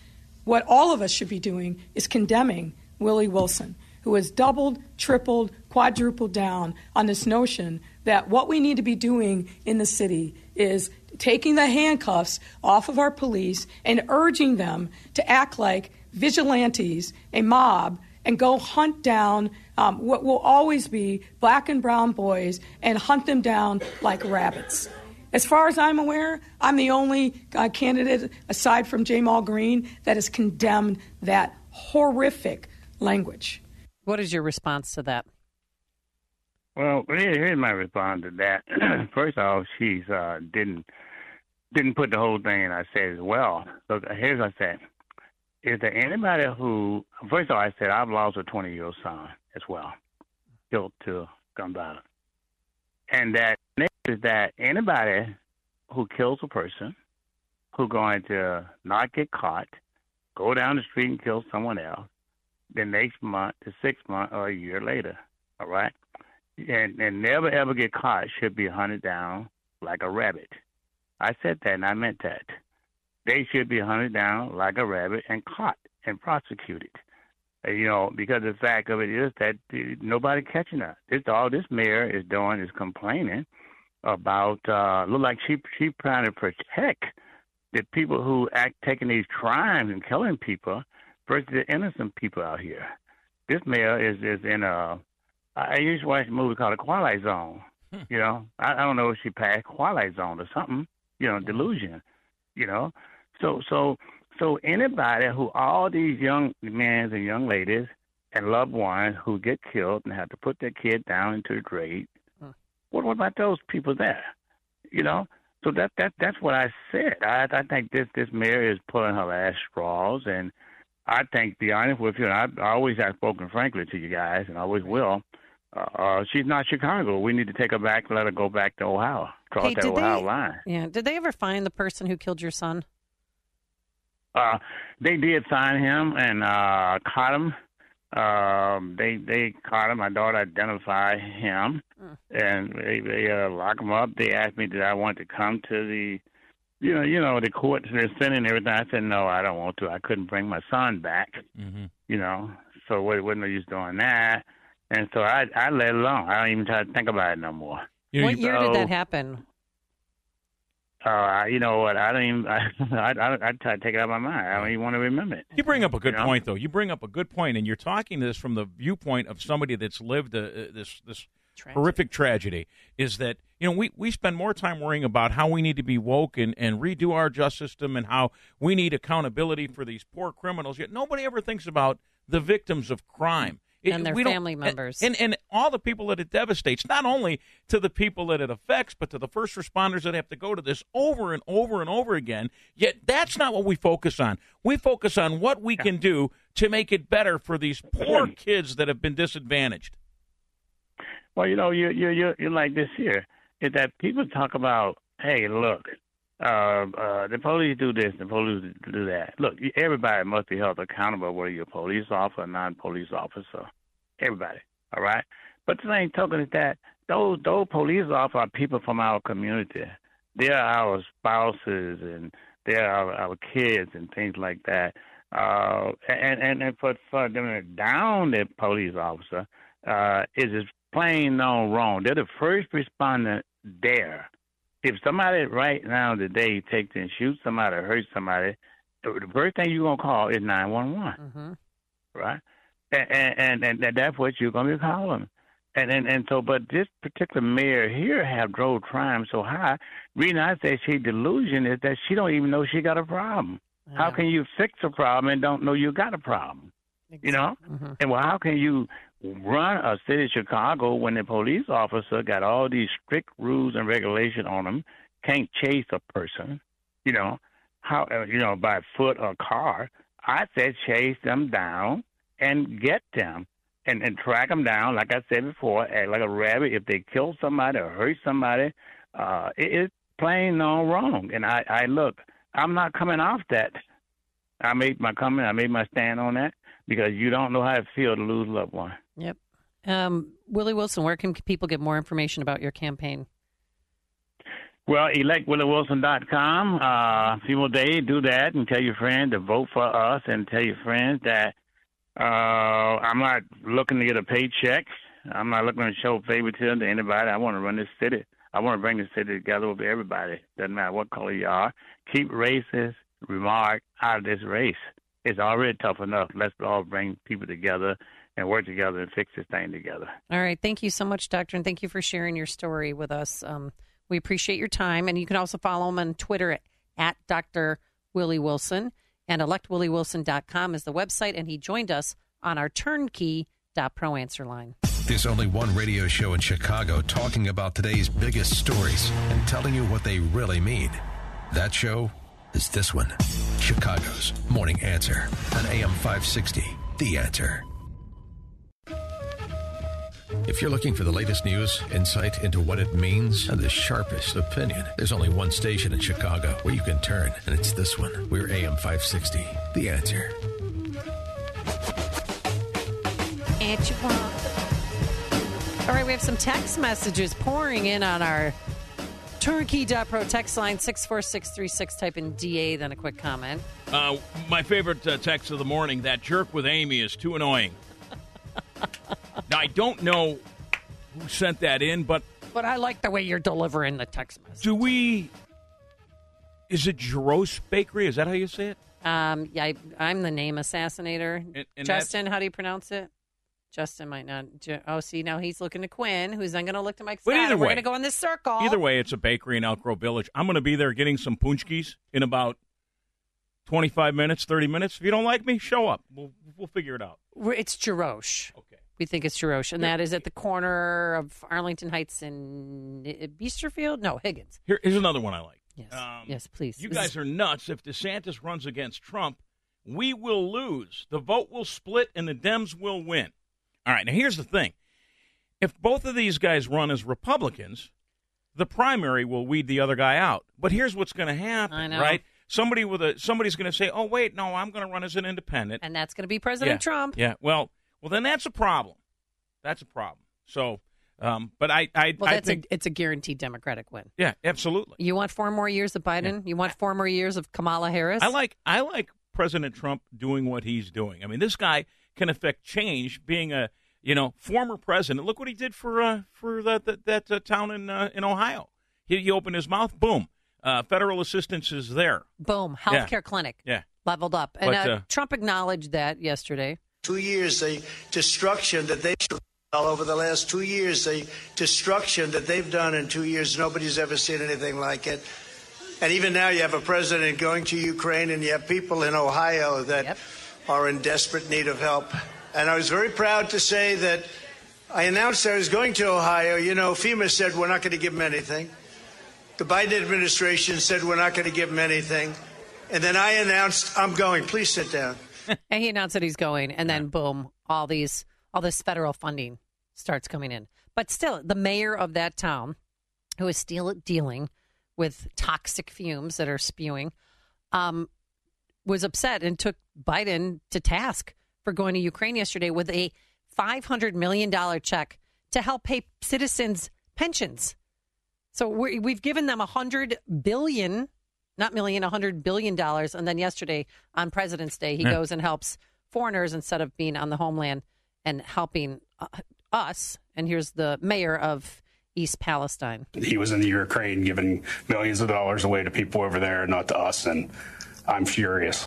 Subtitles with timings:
[0.44, 5.50] What all of us should be doing is condemning Willie Wilson who has doubled, tripled,
[5.68, 10.34] quadrupled down on this notion that what we need to be doing in the city
[10.54, 17.12] is taking the handcuffs off of our police and urging them to act like vigilantes,
[17.32, 22.60] a mob, and go hunt down um, what will always be black and brown boys
[22.82, 24.88] and hunt them down like rabbits.
[25.32, 30.16] As far as I'm aware, I'm the only uh, candidate, aside from Ja'Mal Green, that
[30.16, 32.68] has condemned that horrific
[33.00, 33.62] language.
[34.04, 35.24] What is your response to that?
[36.76, 38.64] Well, here's my response to that.
[39.14, 40.86] First off, she's uh, didn't
[41.74, 42.72] didn't put the whole thing in.
[42.72, 43.64] I said as well.
[43.88, 44.78] So here's what I said:
[45.62, 47.04] Is there anybody who?
[47.30, 49.92] First of all, I said I've lost a 20 year old son as well,
[50.70, 52.06] killed to gun violence,
[53.10, 53.58] and that
[54.08, 55.36] is that anybody
[55.88, 56.96] who kills a person
[57.76, 59.68] who going to not get caught,
[60.34, 62.08] go down the street and kill someone else,
[62.74, 65.16] the next month, the six month, or a year later.
[65.60, 65.92] All right,
[66.58, 69.48] and and never ever get caught should be hunted down
[69.80, 70.48] like a rabbit.
[71.20, 72.42] I said that, and I meant that.
[73.26, 75.76] They should be hunted down like a rabbit and caught
[76.06, 76.90] and prosecuted.
[77.66, 79.54] Uh, you know, because the fact of it is that
[80.00, 80.96] nobody catching us.
[81.08, 83.46] This all this mayor is doing is complaining
[84.04, 84.58] about.
[84.68, 87.04] uh Look like she she trying to protect
[87.72, 90.82] the people who act taking these crimes and killing people
[91.28, 92.86] versus the innocent people out here.
[93.48, 94.98] This mayor is is in a.
[95.54, 97.60] I used to watch a movie called The Twilight Zone.
[97.92, 98.02] Hmm.
[98.08, 100.86] You know, I, I don't know if she passed Twilight Zone or something.
[101.20, 102.02] You know, delusion.
[102.54, 102.92] You know,
[103.42, 103.96] so so
[104.38, 107.86] so anybody who all these young men and young ladies
[108.32, 111.60] and loved ones who get killed and have to put their kid down into the
[111.60, 112.06] grave.
[112.40, 112.50] Hmm.
[112.90, 114.24] What, what about those people there?
[114.90, 115.26] You know,
[115.64, 117.16] so that that that's what I said.
[117.22, 120.50] I I think this this mayor is pulling her last straws, and
[121.06, 124.08] I think, be honest with you, and I, I always have spoken frankly to you
[124.08, 125.22] guys, and I always will.
[125.74, 127.18] Uh, uh, she's not Chicago.
[127.18, 129.84] We need to take her back, let her go back to Ohio, cross hey, that
[129.84, 130.60] Ohio they, line.
[130.66, 130.86] Yeah.
[130.86, 132.84] Did they ever find the person who killed your son?
[134.34, 134.58] Uh,
[135.00, 137.54] they did find him and uh, caught him.
[138.14, 139.98] Um, they they caught him.
[139.98, 142.16] My daughter identified him, mm.
[142.30, 144.10] and they they uh, locked him up.
[144.16, 146.20] They asked me did I want to come to the
[146.82, 148.72] you know, you know, the court they're sending everything.
[148.72, 149.88] I said, no, I don't want to.
[149.88, 151.30] I couldn't bring my son back.
[151.58, 151.84] Mm-hmm.
[152.08, 152.50] You know,
[152.88, 153.22] so what?
[153.22, 154.42] What no use doing that?
[154.90, 156.28] And so I I let it alone.
[156.28, 157.80] I don't even try to think about it no more.
[158.10, 159.46] You what year did that happen?
[161.04, 161.96] Uh, you know what?
[161.96, 162.46] I don't even.
[162.46, 164.46] I, I, I, I try to take it out of my mind.
[164.46, 165.46] I don't even want to remember it.
[165.56, 166.24] You bring up a good you know?
[166.24, 166.54] point, though.
[166.54, 169.74] You bring up a good point, and you're talking this from the viewpoint of somebody
[169.76, 171.26] that's lived a, uh, this this
[171.74, 172.66] horrific tragedy
[172.96, 175.82] is that you know we, we spend more time worrying about how we need to
[175.82, 180.04] be woke and, and redo our justice system and how we need accountability for these
[180.14, 181.98] poor criminals yet nobody ever thinks about
[182.28, 185.02] the victims of crime And their family members.
[185.02, 188.50] and, and all the people that it devastates not only to the people that it
[188.50, 191.80] affects but to the first responders that have to go to this over and over
[191.80, 195.76] and over again yet that's not what we focus on we focus on what we
[195.76, 199.96] can do to make it better for these poor kids that have been disadvantaged
[201.34, 203.26] Well, you know, you you you you're like this here.
[203.60, 205.88] Is that people talk about, hey, look,
[206.42, 209.34] uh, uh, the police do this, the police do that.
[209.38, 213.66] Look, everybody must be held accountable, whether you're a police officer or non-police officer.
[214.20, 214.58] Everybody,
[214.96, 215.24] all right.
[215.66, 216.78] But the same token is that
[217.08, 219.84] those those police officers are people from our community.
[220.34, 222.32] They're our spouses and
[222.66, 224.94] they're our, our kids and things like that.
[225.30, 229.46] Uh, and and and for for them to down the police officer
[229.86, 232.02] uh, is just plain known wrong.
[232.02, 233.42] They're the first responder
[233.82, 234.28] there.
[234.82, 238.56] If somebody right now today takes and shoots somebody or hurts somebody,
[239.04, 241.52] the first thing you're gonna call is nine one one, Mm-hmm.
[242.18, 242.40] right?
[242.90, 245.28] And and, and and that's what you're gonna be calling.
[245.74, 249.78] And, and and so, but this particular mayor here have drove crime so high.
[250.14, 253.60] Reason I say she delusion is that she don't even know she got a problem.
[253.94, 256.72] How can you fix a problem and don't know you got a problem?
[257.20, 257.56] You know?
[257.70, 257.92] Mm-hmm.
[258.00, 258.86] And well, how can you
[259.22, 263.86] run a city of Chicago when the police officer got all these strict rules and
[263.86, 264.84] regulation on them,
[265.24, 266.60] can't chase a person,
[267.04, 267.38] you know,
[267.80, 269.90] how uh, you know by foot or car?
[270.26, 272.04] I said chase them down
[272.40, 273.46] and get them
[273.86, 274.94] and and track them down.
[274.94, 276.72] Like I said before, act like a rabbit.
[276.72, 278.72] If they kill somebody or hurt somebody,
[279.14, 281.30] uh, it, it's plain no wrong.
[281.34, 282.20] And I I look,
[282.54, 283.72] I'm not coming off that.
[284.60, 285.48] I made my comment.
[285.48, 286.54] I made my stand on that
[286.86, 288.92] because you don't know how it feels to lose a loved one.
[289.16, 289.36] Yep.
[289.86, 293.26] Um, Willie Wilson, where can people get more information about your campaign?
[294.86, 296.80] Well, electwilliewilson.com.
[296.82, 300.62] Uh, people day, do that and tell your friends to vote for us and tell
[300.62, 301.54] your friends that
[302.18, 304.86] uh, I'm not looking to get a paycheck.
[305.30, 307.30] I'm not looking to show favoritism to anybody.
[307.30, 308.24] I want to run this city.
[308.52, 310.40] I want to bring the city together with everybody.
[310.58, 311.72] Doesn't matter what color you are.
[312.12, 312.94] Keep racist
[313.28, 314.74] remark out of this race.
[315.24, 316.30] It's already tough enough.
[316.34, 317.96] Let's all bring people together
[318.36, 320.08] and work together and fix this thing together.
[320.30, 320.58] All right.
[320.60, 323.42] Thank you so much, Doctor, and thank you for sharing your story with us.
[323.42, 323.72] Um,
[324.08, 325.08] we appreciate your time.
[325.08, 326.62] And you can also follow him on Twitter at,
[326.96, 327.78] at Dr.
[328.14, 328.92] Willie Wilson.
[329.28, 331.34] And electwilliewilson.com is the website.
[331.36, 334.74] And he joined us on our turnkey.pro answer line.
[335.06, 339.84] There's only one radio show in Chicago talking about today's biggest stories and telling you
[339.86, 340.90] what they really mean.
[341.52, 342.10] That show
[342.54, 343.12] is this one
[343.58, 346.64] Chicago's Morning Answer on AM 560.
[346.98, 347.64] The Answer.
[350.48, 354.36] If you're looking for the latest news, insight into what it means, and the sharpest
[354.36, 358.28] opinion, there's only one station in Chicago where you can turn, and it's this one.
[358.30, 359.46] We're AM 560.
[359.74, 360.30] The Answer.
[363.60, 363.94] Answer
[365.88, 368.52] All right, we have some text messages pouring in on our
[369.40, 371.96] turnkey.pro text line 64636.
[371.96, 373.60] Type in DA, then a quick comment.
[373.92, 374.16] Uh,
[374.48, 377.72] my favorite uh, text of the morning that jerk with Amy is too annoying.
[379.50, 380.38] Now, I don't know
[381.18, 382.22] who sent that in, but
[382.54, 384.62] But I like the way you're delivering the text message.
[384.62, 385.30] do we.
[386.68, 388.06] Is it Jaros Bakery?
[388.06, 388.78] Is that how you say it?
[389.06, 391.36] Um, yeah, I, I'm the name assassinator.
[391.54, 393.10] And- and Justin, how do you pronounce it?
[393.72, 394.44] Justin might not.
[394.86, 397.36] Oh, see, now he's looking to Quinn, who's then going to look to Mike But
[397.36, 398.52] either and We're going to go in this circle.
[398.60, 400.28] Either way, it's a bakery in Elk Grove Village.
[400.34, 402.58] I'm going to be there getting some paczkis in about
[403.72, 404.96] 25 minutes, 30 minutes.
[404.98, 406.02] If you don't like me, show up.
[406.14, 407.18] We'll, we'll figure it out.
[407.56, 408.50] It's Jarosch.
[408.54, 408.76] Okay.
[408.98, 413.10] We think it's Jarosch, and that is at the corner of Arlington Heights and uh,
[413.40, 414.00] Biesterfield.
[414.00, 414.60] No, Higgins.
[414.66, 415.62] Here, here's another one I like.
[415.74, 416.82] Yes, Um, yes, please.
[416.82, 417.70] You guys are nuts.
[417.70, 419.38] If DeSantis runs against Trump,
[419.86, 421.06] we will lose.
[421.08, 423.32] The vote will split and the Dems will win.
[423.86, 424.74] All right, now here's the thing.
[425.62, 427.90] If both of these guys run as Republicans,
[428.54, 430.44] the primary will weed the other guy out.
[430.58, 432.00] But here's what's going to happen, I know.
[432.02, 432.22] right?
[432.52, 435.16] Somebody with a somebody's going to say, "Oh, wait, no, I'm going to run as
[435.16, 436.78] an independent." and that's going to be President yeah.
[436.78, 437.14] Trump.
[437.16, 437.34] Yeah.
[437.40, 437.70] Well,
[438.02, 438.96] well then that's a problem.
[439.64, 440.18] That's a problem.
[440.44, 440.80] So,
[441.18, 444.10] um, but I I, Well, I think a it's a guaranteed Democratic win.
[444.18, 444.96] yeah, absolutely.
[444.98, 446.46] You want four more years of Biden?
[446.46, 448.22] You want four more years of Kamala Harris?
[448.22, 451.24] I like I like President Trump doing what he's doing.
[451.24, 453.24] I mean, this guy can affect change.
[453.24, 453.70] Being a
[454.02, 457.40] you know former president, look what he did for uh, for that that, that uh,
[457.40, 458.68] town in uh, in Ohio.
[459.06, 460.28] He, he opened his mouth, boom,
[460.62, 462.22] uh, federal assistance is there.
[462.38, 463.06] Boom, Yeah.
[463.06, 466.78] healthcare clinic Yeah, leveled up, and But, uh, uh, Trump acknowledged that yesterday.
[467.02, 469.14] Two years, the destruction that they
[469.74, 471.26] over the last two years, the
[471.56, 475.24] destruction that they've done in two years, nobody's ever seen anything like it.
[476.02, 479.14] And even now, you have a president going to Ukraine, and you have people in
[479.14, 480.18] Ohio that yep.
[480.68, 482.12] are in desperate need of help.
[482.54, 484.26] And I was very proud to say that
[484.92, 486.56] I announced I was going to Ohio.
[486.56, 488.68] You know, FEMA said we're not going to give them anything.
[489.62, 492.34] The Biden administration said we're not going to give them anything.
[492.90, 494.42] And then I announced I'm going.
[494.42, 495.14] Please sit down.
[495.70, 499.60] and he announced that he's going, and then boom, all these all this federal funding
[499.94, 500.66] starts coming in.
[500.96, 502.74] But still, the mayor of that town,
[503.38, 504.50] who is still dealing
[504.96, 507.12] with toxic fumes that are spewing,
[507.70, 508.08] um,
[508.84, 513.12] was upset and took Biden to task for going to Ukraine yesterday with a
[513.56, 514.50] $500 million
[514.82, 515.20] check
[515.52, 517.76] to help pay citizens' pensions.
[518.52, 521.08] So we have given them a hundred billion,
[521.56, 525.12] not million, a hundred billion dollars, and then yesterday on President's Day, he yeah.
[525.12, 525.78] goes and helps
[526.10, 527.82] foreigners instead of being on the homeland
[528.24, 529.26] and helping uh,
[529.72, 530.18] us.
[530.36, 531.82] And here's the mayor of
[532.14, 533.06] East Palestine.
[533.14, 536.88] He was in the Ukraine giving millions of dollars away to people over there, not
[536.88, 537.50] to us, and
[538.06, 538.86] I'm furious.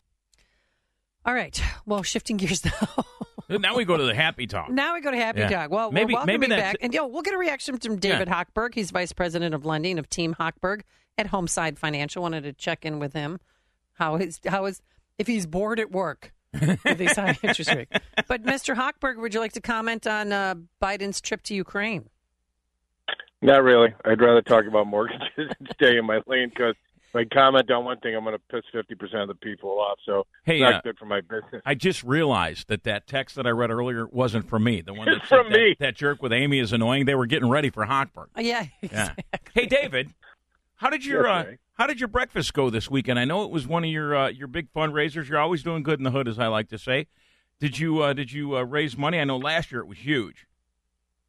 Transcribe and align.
All 1.26 1.34
right. 1.34 1.60
Well, 1.88 2.04
shifting 2.04 2.38
gears 2.38 2.64
now. 2.64 3.06
now 3.60 3.76
we 3.76 3.86
go 3.86 3.98
to 3.98 4.04
the 4.04 4.16
happy 4.16 4.48
talk. 4.48 4.70
Now 4.70 4.94
we 4.94 5.02
go 5.02 5.12
to 5.12 5.18
happy 5.18 5.40
yeah. 5.40 5.50
talk. 5.50 5.72
Well, 5.72 5.92
maybe 5.92 6.14
we're 6.14 6.26
maybe 6.26 6.48
back, 6.48 6.78
and 6.82 6.94
yo, 6.94 7.08
we'll 7.08 7.22
get 7.22 7.34
a 7.34 7.38
reaction 7.38 7.78
from 7.78 7.98
David 7.98 8.28
yeah. 8.28 8.44
Hochberg. 8.44 8.74
He's 8.74 8.92
vice 8.92 9.14
president 9.14 9.54
of 9.54 9.66
lending 9.66 10.00
of 10.00 10.10
Team 10.10 10.36
Hochberg 10.40 10.82
at 11.18 11.28
Homeside 11.28 11.78
Financial. 11.78 12.22
Wanted 12.22 12.44
to 12.44 12.54
check 12.54 12.86
in 12.86 13.00
with 13.00 13.14
him. 13.14 13.40
How 13.94 14.16
is 14.16 14.40
how 14.48 14.66
is 14.66 14.82
if 15.18 15.28
he's 15.28 15.46
bored 15.46 15.80
at 15.80 15.92
work? 15.92 16.32
with 16.86 16.98
these 16.98 17.16
high 17.16 17.38
interest 17.44 17.74
rates. 17.74 17.92
But 18.28 18.44
Mr. 18.44 18.76
Hochberg, 18.76 19.18
would 19.18 19.34
you 19.34 19.40
like 19.40 19.54
to 19.54 19.62
comment 19.62 20.08
on 20.08 20.32
uh, 20.32 20.56
Biden's 20.82 21.20
trip 21.20 21.44
to 21.44 21.54
Ukraine? 21.54 22.10
Not 23.42 23.64
really. 23.64 23.94
I'd 24.06 24.22
rather 24.22 24.42
talk 24.42 24.66
about 24.66 24.88
mortgages 24.88 25.22
and 25.38 25.70
stay 25.74 25.98
in 25.98 26.06
my 26.06 26.22
lane 26.28 26.50
because 26.50 26.76
if 26.76 26.85
I 27.16 27.26
comment 27.26 27.70
on 27.72 27.86
one 27.86 28.00
thing, 28.00 28.16
I'm 28.16 28.24
going 28.24 28.38
to 28.38 28.42
piss 28.52 28.64
50% 28.74 29.22
of 29.22 29.28
the 29.28 29.36
people 29.36 29.72
off. 29.80 30.00
So 30.06 30.26
hey, 30.44 30.60
not 30.60 30.76
uh, 30.76 30.82
good 30.84 30.98
for 30.98 31.06
my 31.06 31.22
business. 31.22 31.62
I 31.66 31.76
just 31.76 32.04
realized 32.04 32.68
that 32.68 32.84
that 32.84 33.08
text 33.08 33.36
that 33.36 33.48
I 33.48 33.52
read 33.52 33.72
earlier 33.72 34.08
wasn't 34.08 34.48
from 34.50 34.64
me. 34.64 34.82
The 34.82 34.94
one 34.94 35.06
that 35.12 35.26
from 35.26 35.50
that, 35.50 35.58
me. 35.58 35.76
That, 35.80 35.96
jerk 35.96 36.22
with 36.22 36.34
Amy 36.34 36.60
is 36.60 36.74
annoying. 36.74 37.06
They 37.06 37.16
were 37.16 37.26
getting 37.26 37.50
ready 37.50 37.70
for 37.70 37.86
Hochberg. 37.86 38.28
Uh, 38.38 38.42
yeah, 38.42 38.66
exactly. 38.82 39.24
yeah. 39.32 39.40
Hey, 39.54 39.66
David, 39.66 40.14
how 40.76 40.90
did 40.90 41.06
your 41.06 41.28
uh, 41.28 41.46
how 41.74 41.88
did 41.88 42.00
your 42.00 42.08
breakfast 42.08 42.54
go 42.54 42.70
this 42.70 42.90
weekend? 42.90 43.20
I 43.20 43.26
know 43.26 43.44
it 43.44 43.52
was 43.52 43.68
one 43.68 43.84
of 43.84 43.90
your 43.90 44.16
uh, 44.16 44.30
your 44.30 44.48
big 44.48 44.72
fundraisers. 44.74 45.30
You're 45.30 45.40
always 45.40 45.64
doing 45.64 45.84
good 45.84 46.00
in 46.00 46.04
the 46.04 46.12
hood, 46.12 46.28
as 46.28 46.40
I 46.40 46.48
like 46.48 46.70
to 46.70 46.78
say. 46.78 47.08
Did 47.60 47.80
you 47.80 48.02
uh, 48.02 48.14
did 48.14 48.32
you 48.32 48.58
uh, 48.58 48.64
raise 48.64 48.98
money? 48.98 49.20
I 49.20 49.24
know 49.24 49.38
last 49.38 49.72
year 49.72 49.82
it 49.82 49.88
was 49.88 50.00
huge. 50.00 50.48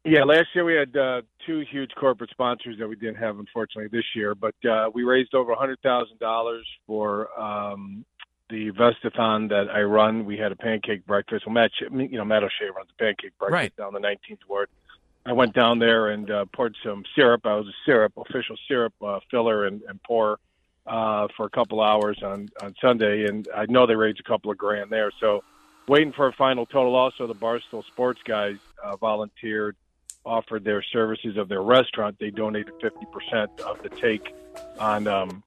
Yeah, 0.07 0.23
last 0.23 0.47
year 0.55 0.63
we 0.63 0.73
had 0.73 0.95
uh, 0.95 1.21
two 1.45 1.65
huge 1.69 1.91
corporate 1.95 2.29
sponsors 2.29 2.77
that 2.79 2.87
we 2.87 2.95
didn't 2.95 3.17
have, 3.17 3.39
unfortunately, 3.39 3.89
this 3.91 4.05
year. 4.15 4.35
But 4.35 4.55
uh, 4.65 4.89
we 4.93 5.03
raised 5.03 5.35
over 5.35 5.51
a 5.51 5.55
hundred 5.57 5.81
thousand 5.81 6.19
dollars 6.19 6.65
for 6.85 7.27
um, 7.39 8.05
the 8.49 8.71
Vestathon 8.71 9.49
that 9.49 9.69
I 9.69 9.81
run. 9.81 10.25
We 10.25 10.37
had 10.37 10.53
a 10.53 10.55
pancake 10.55 11.05
breakfast. 11.05 11.45
Well, 11.45 11.53
Matt, 11.53 11.71
you 11.81 12.17
know, 12.17 12.23
Matt 12.23 12.43
O'Shea 12.43 12.69
runs 12.73 12.89
a 12.89 13.03
pancake 13.03 13.37
breakfast 13.37 13.51
right. 13.51 13.75
down 13.75 13.93
the 13.93 13.99
19th 13.99 14.47
ward. 14.47 14.69
I 15.25 15.33
went 15.33 15.53
down 15.53 15.77
there 15.79 16.07
and 16.07 16.31
uh, 16.31 16.45
poured 16.53 16.75
some 16.85 17.03
syrup. 17.13 17.45
I 17.45 17.55
was 17.55 17.67
a 17.67 17.75
syrup, 17.85 18.13
official 18.15 18.55
syrup 18.65 18.93
uh, 19.05 19.19
filler 19.29 19.65
and, 19.65 19.81
and 19.89 20.01
pour 20.03 20.39
uh, 20.85 21.27
for 21.35 21.47
a 21.47 21.49
couple 21.49 21.81
hours 21.81 22.17
on 22.23 22.47
on 22.63 22.73
Sunday, 22.79 23.25
and 23.25 23.45
I 23.53 23.65
know 23.65 23.85
they 23.85 23.95
raised 23.95 24.21
a 24.21 24.23
couple 24.23 24.51
of 24.51 24.57
grand 24.57 24.89
there. 24.89 25.11
So, 25.19 25.43
waiting 25.89 26.13
for 26.13 26.27
a 26.27 26.33
final 26.33 26.65
total. 26.65 26.95
Also, 26.95 27.27
the 27.27 27.35
Barstool 27.35 27.85
Sports 27.87 28.21
guys 28.23 28.55
uh, 28.81 28.95
volunteered, 28.95 29.75
offered 30.27 30.63
their 30.63 30.83
services 30.93 31.37
of 31.37 31.49
their 31.49 31.63
restaurant. 31.63 32.17
They 32.19 32.29
donated 32.29 32.73
fifty 32.81 33.05
percent 33.11 33.49
of 33.61 33.81
the 33.81 33.89
take 33.89 34.33
on 34.79 35.07
um, 35.07 35.43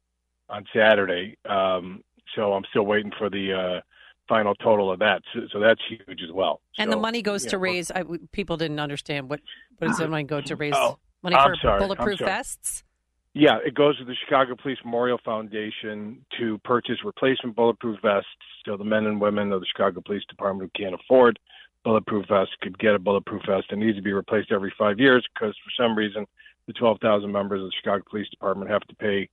on 0.48 0.64
Saturday. 0.74 1.36
Um, 1.48 2.02
so 2.34 2.52
I'm 2.52 2.64
still 2.70 2.86
waiting 2.86 3.12
for 3.18 3.28
the 3.28 3.52
uh, 3.52 3.80
final 4.28 4.54
total 4.54 4.90
of 4.90 5.00
that. 5.00 5.22
So, 5.34 5.40
so 5.52 5.60
that's 5.60 5.80
huge 5.88 6.22
as 6.22 6.32
well. 6.32 6.60
And 6.78 6.88
so, 6.88 6.96
the 6.96 7.00
money 7.00 7.22
goes 7.22 7.44
to 7.46 7.56
know, 7.56 7.60
raise. 7.60 7.90
I, 7.90 8.04
people 8.32 8.56
didn't 8.56 8.80
understand 8.80 9.28
what 9.28 9.40
what 9.78 9.88
does 9.88 9.98
the 9.98 10.08
money 10.08 10.24
go 10.24 10.40
to 10.40 10.56
raise? 10.56 10.74
Oh, 10.74 10.98
money 11.22 11.36
I'm 11.36 11.50
for 11.50 11.56
sorry, 11.60 11.80
bulletproof 11.80 12.18
vests. 12.20 12.84
Yeah, 13.32 13.58
it 13.64 13.74
goes 13.74 13.96
to 13.98 14.04
the 14.04 14.16
Chicago 14.24 14.56
Police 14.60 14.78
Memorial 14.84 15.20
Foundation 15.24 16.24
to 16.38 16.58
purchase 16.64 16.96
replacement 17.04 17.54
bulletproof 17.54 18.00
vests 18.02 18.28
so 18.66 18.76
the 18.76 18.84
men 18.84 19.06
and 19.06 19.20
women 19.20 19.52
of 19.52 19.60
the 19.60 19.66
Chicago 19.66 20.02
Police 20.04 20.24
Department 20.28 20.70
who 20.74 20.82
can't 20.82 20.94
afford 21.00 21.38
bulletproof 21.84 22.26
vests 22.28 22.54
could 22.60 22.78
get 22.78 22.94
a 22.94 22.98
bulletproof 22.98 23.42
vest 23.48 23.66
and 23.70 23.80
needs 23.80 23.96
to 23.96 24.02
be 24.02 24.12
replaced 24.12 24.52
every 24.52 24.72
five 24.78 24.98
years 24.98 25.26
because 25.34 25.54
for 25.64 25.82
some 25.82 25.96
reason 25.96 26.26
the 26.66 26.72
12,000 26.74 27.30
members 27.30 27.60
of 27.60 27.66
the 27.66 27.72
Chicago 27.80 28.04
Police 28.08 28.28
Department 28.28 28.70
have 28.70 28.82
to 28.82 28.94
pay 28.96 29.28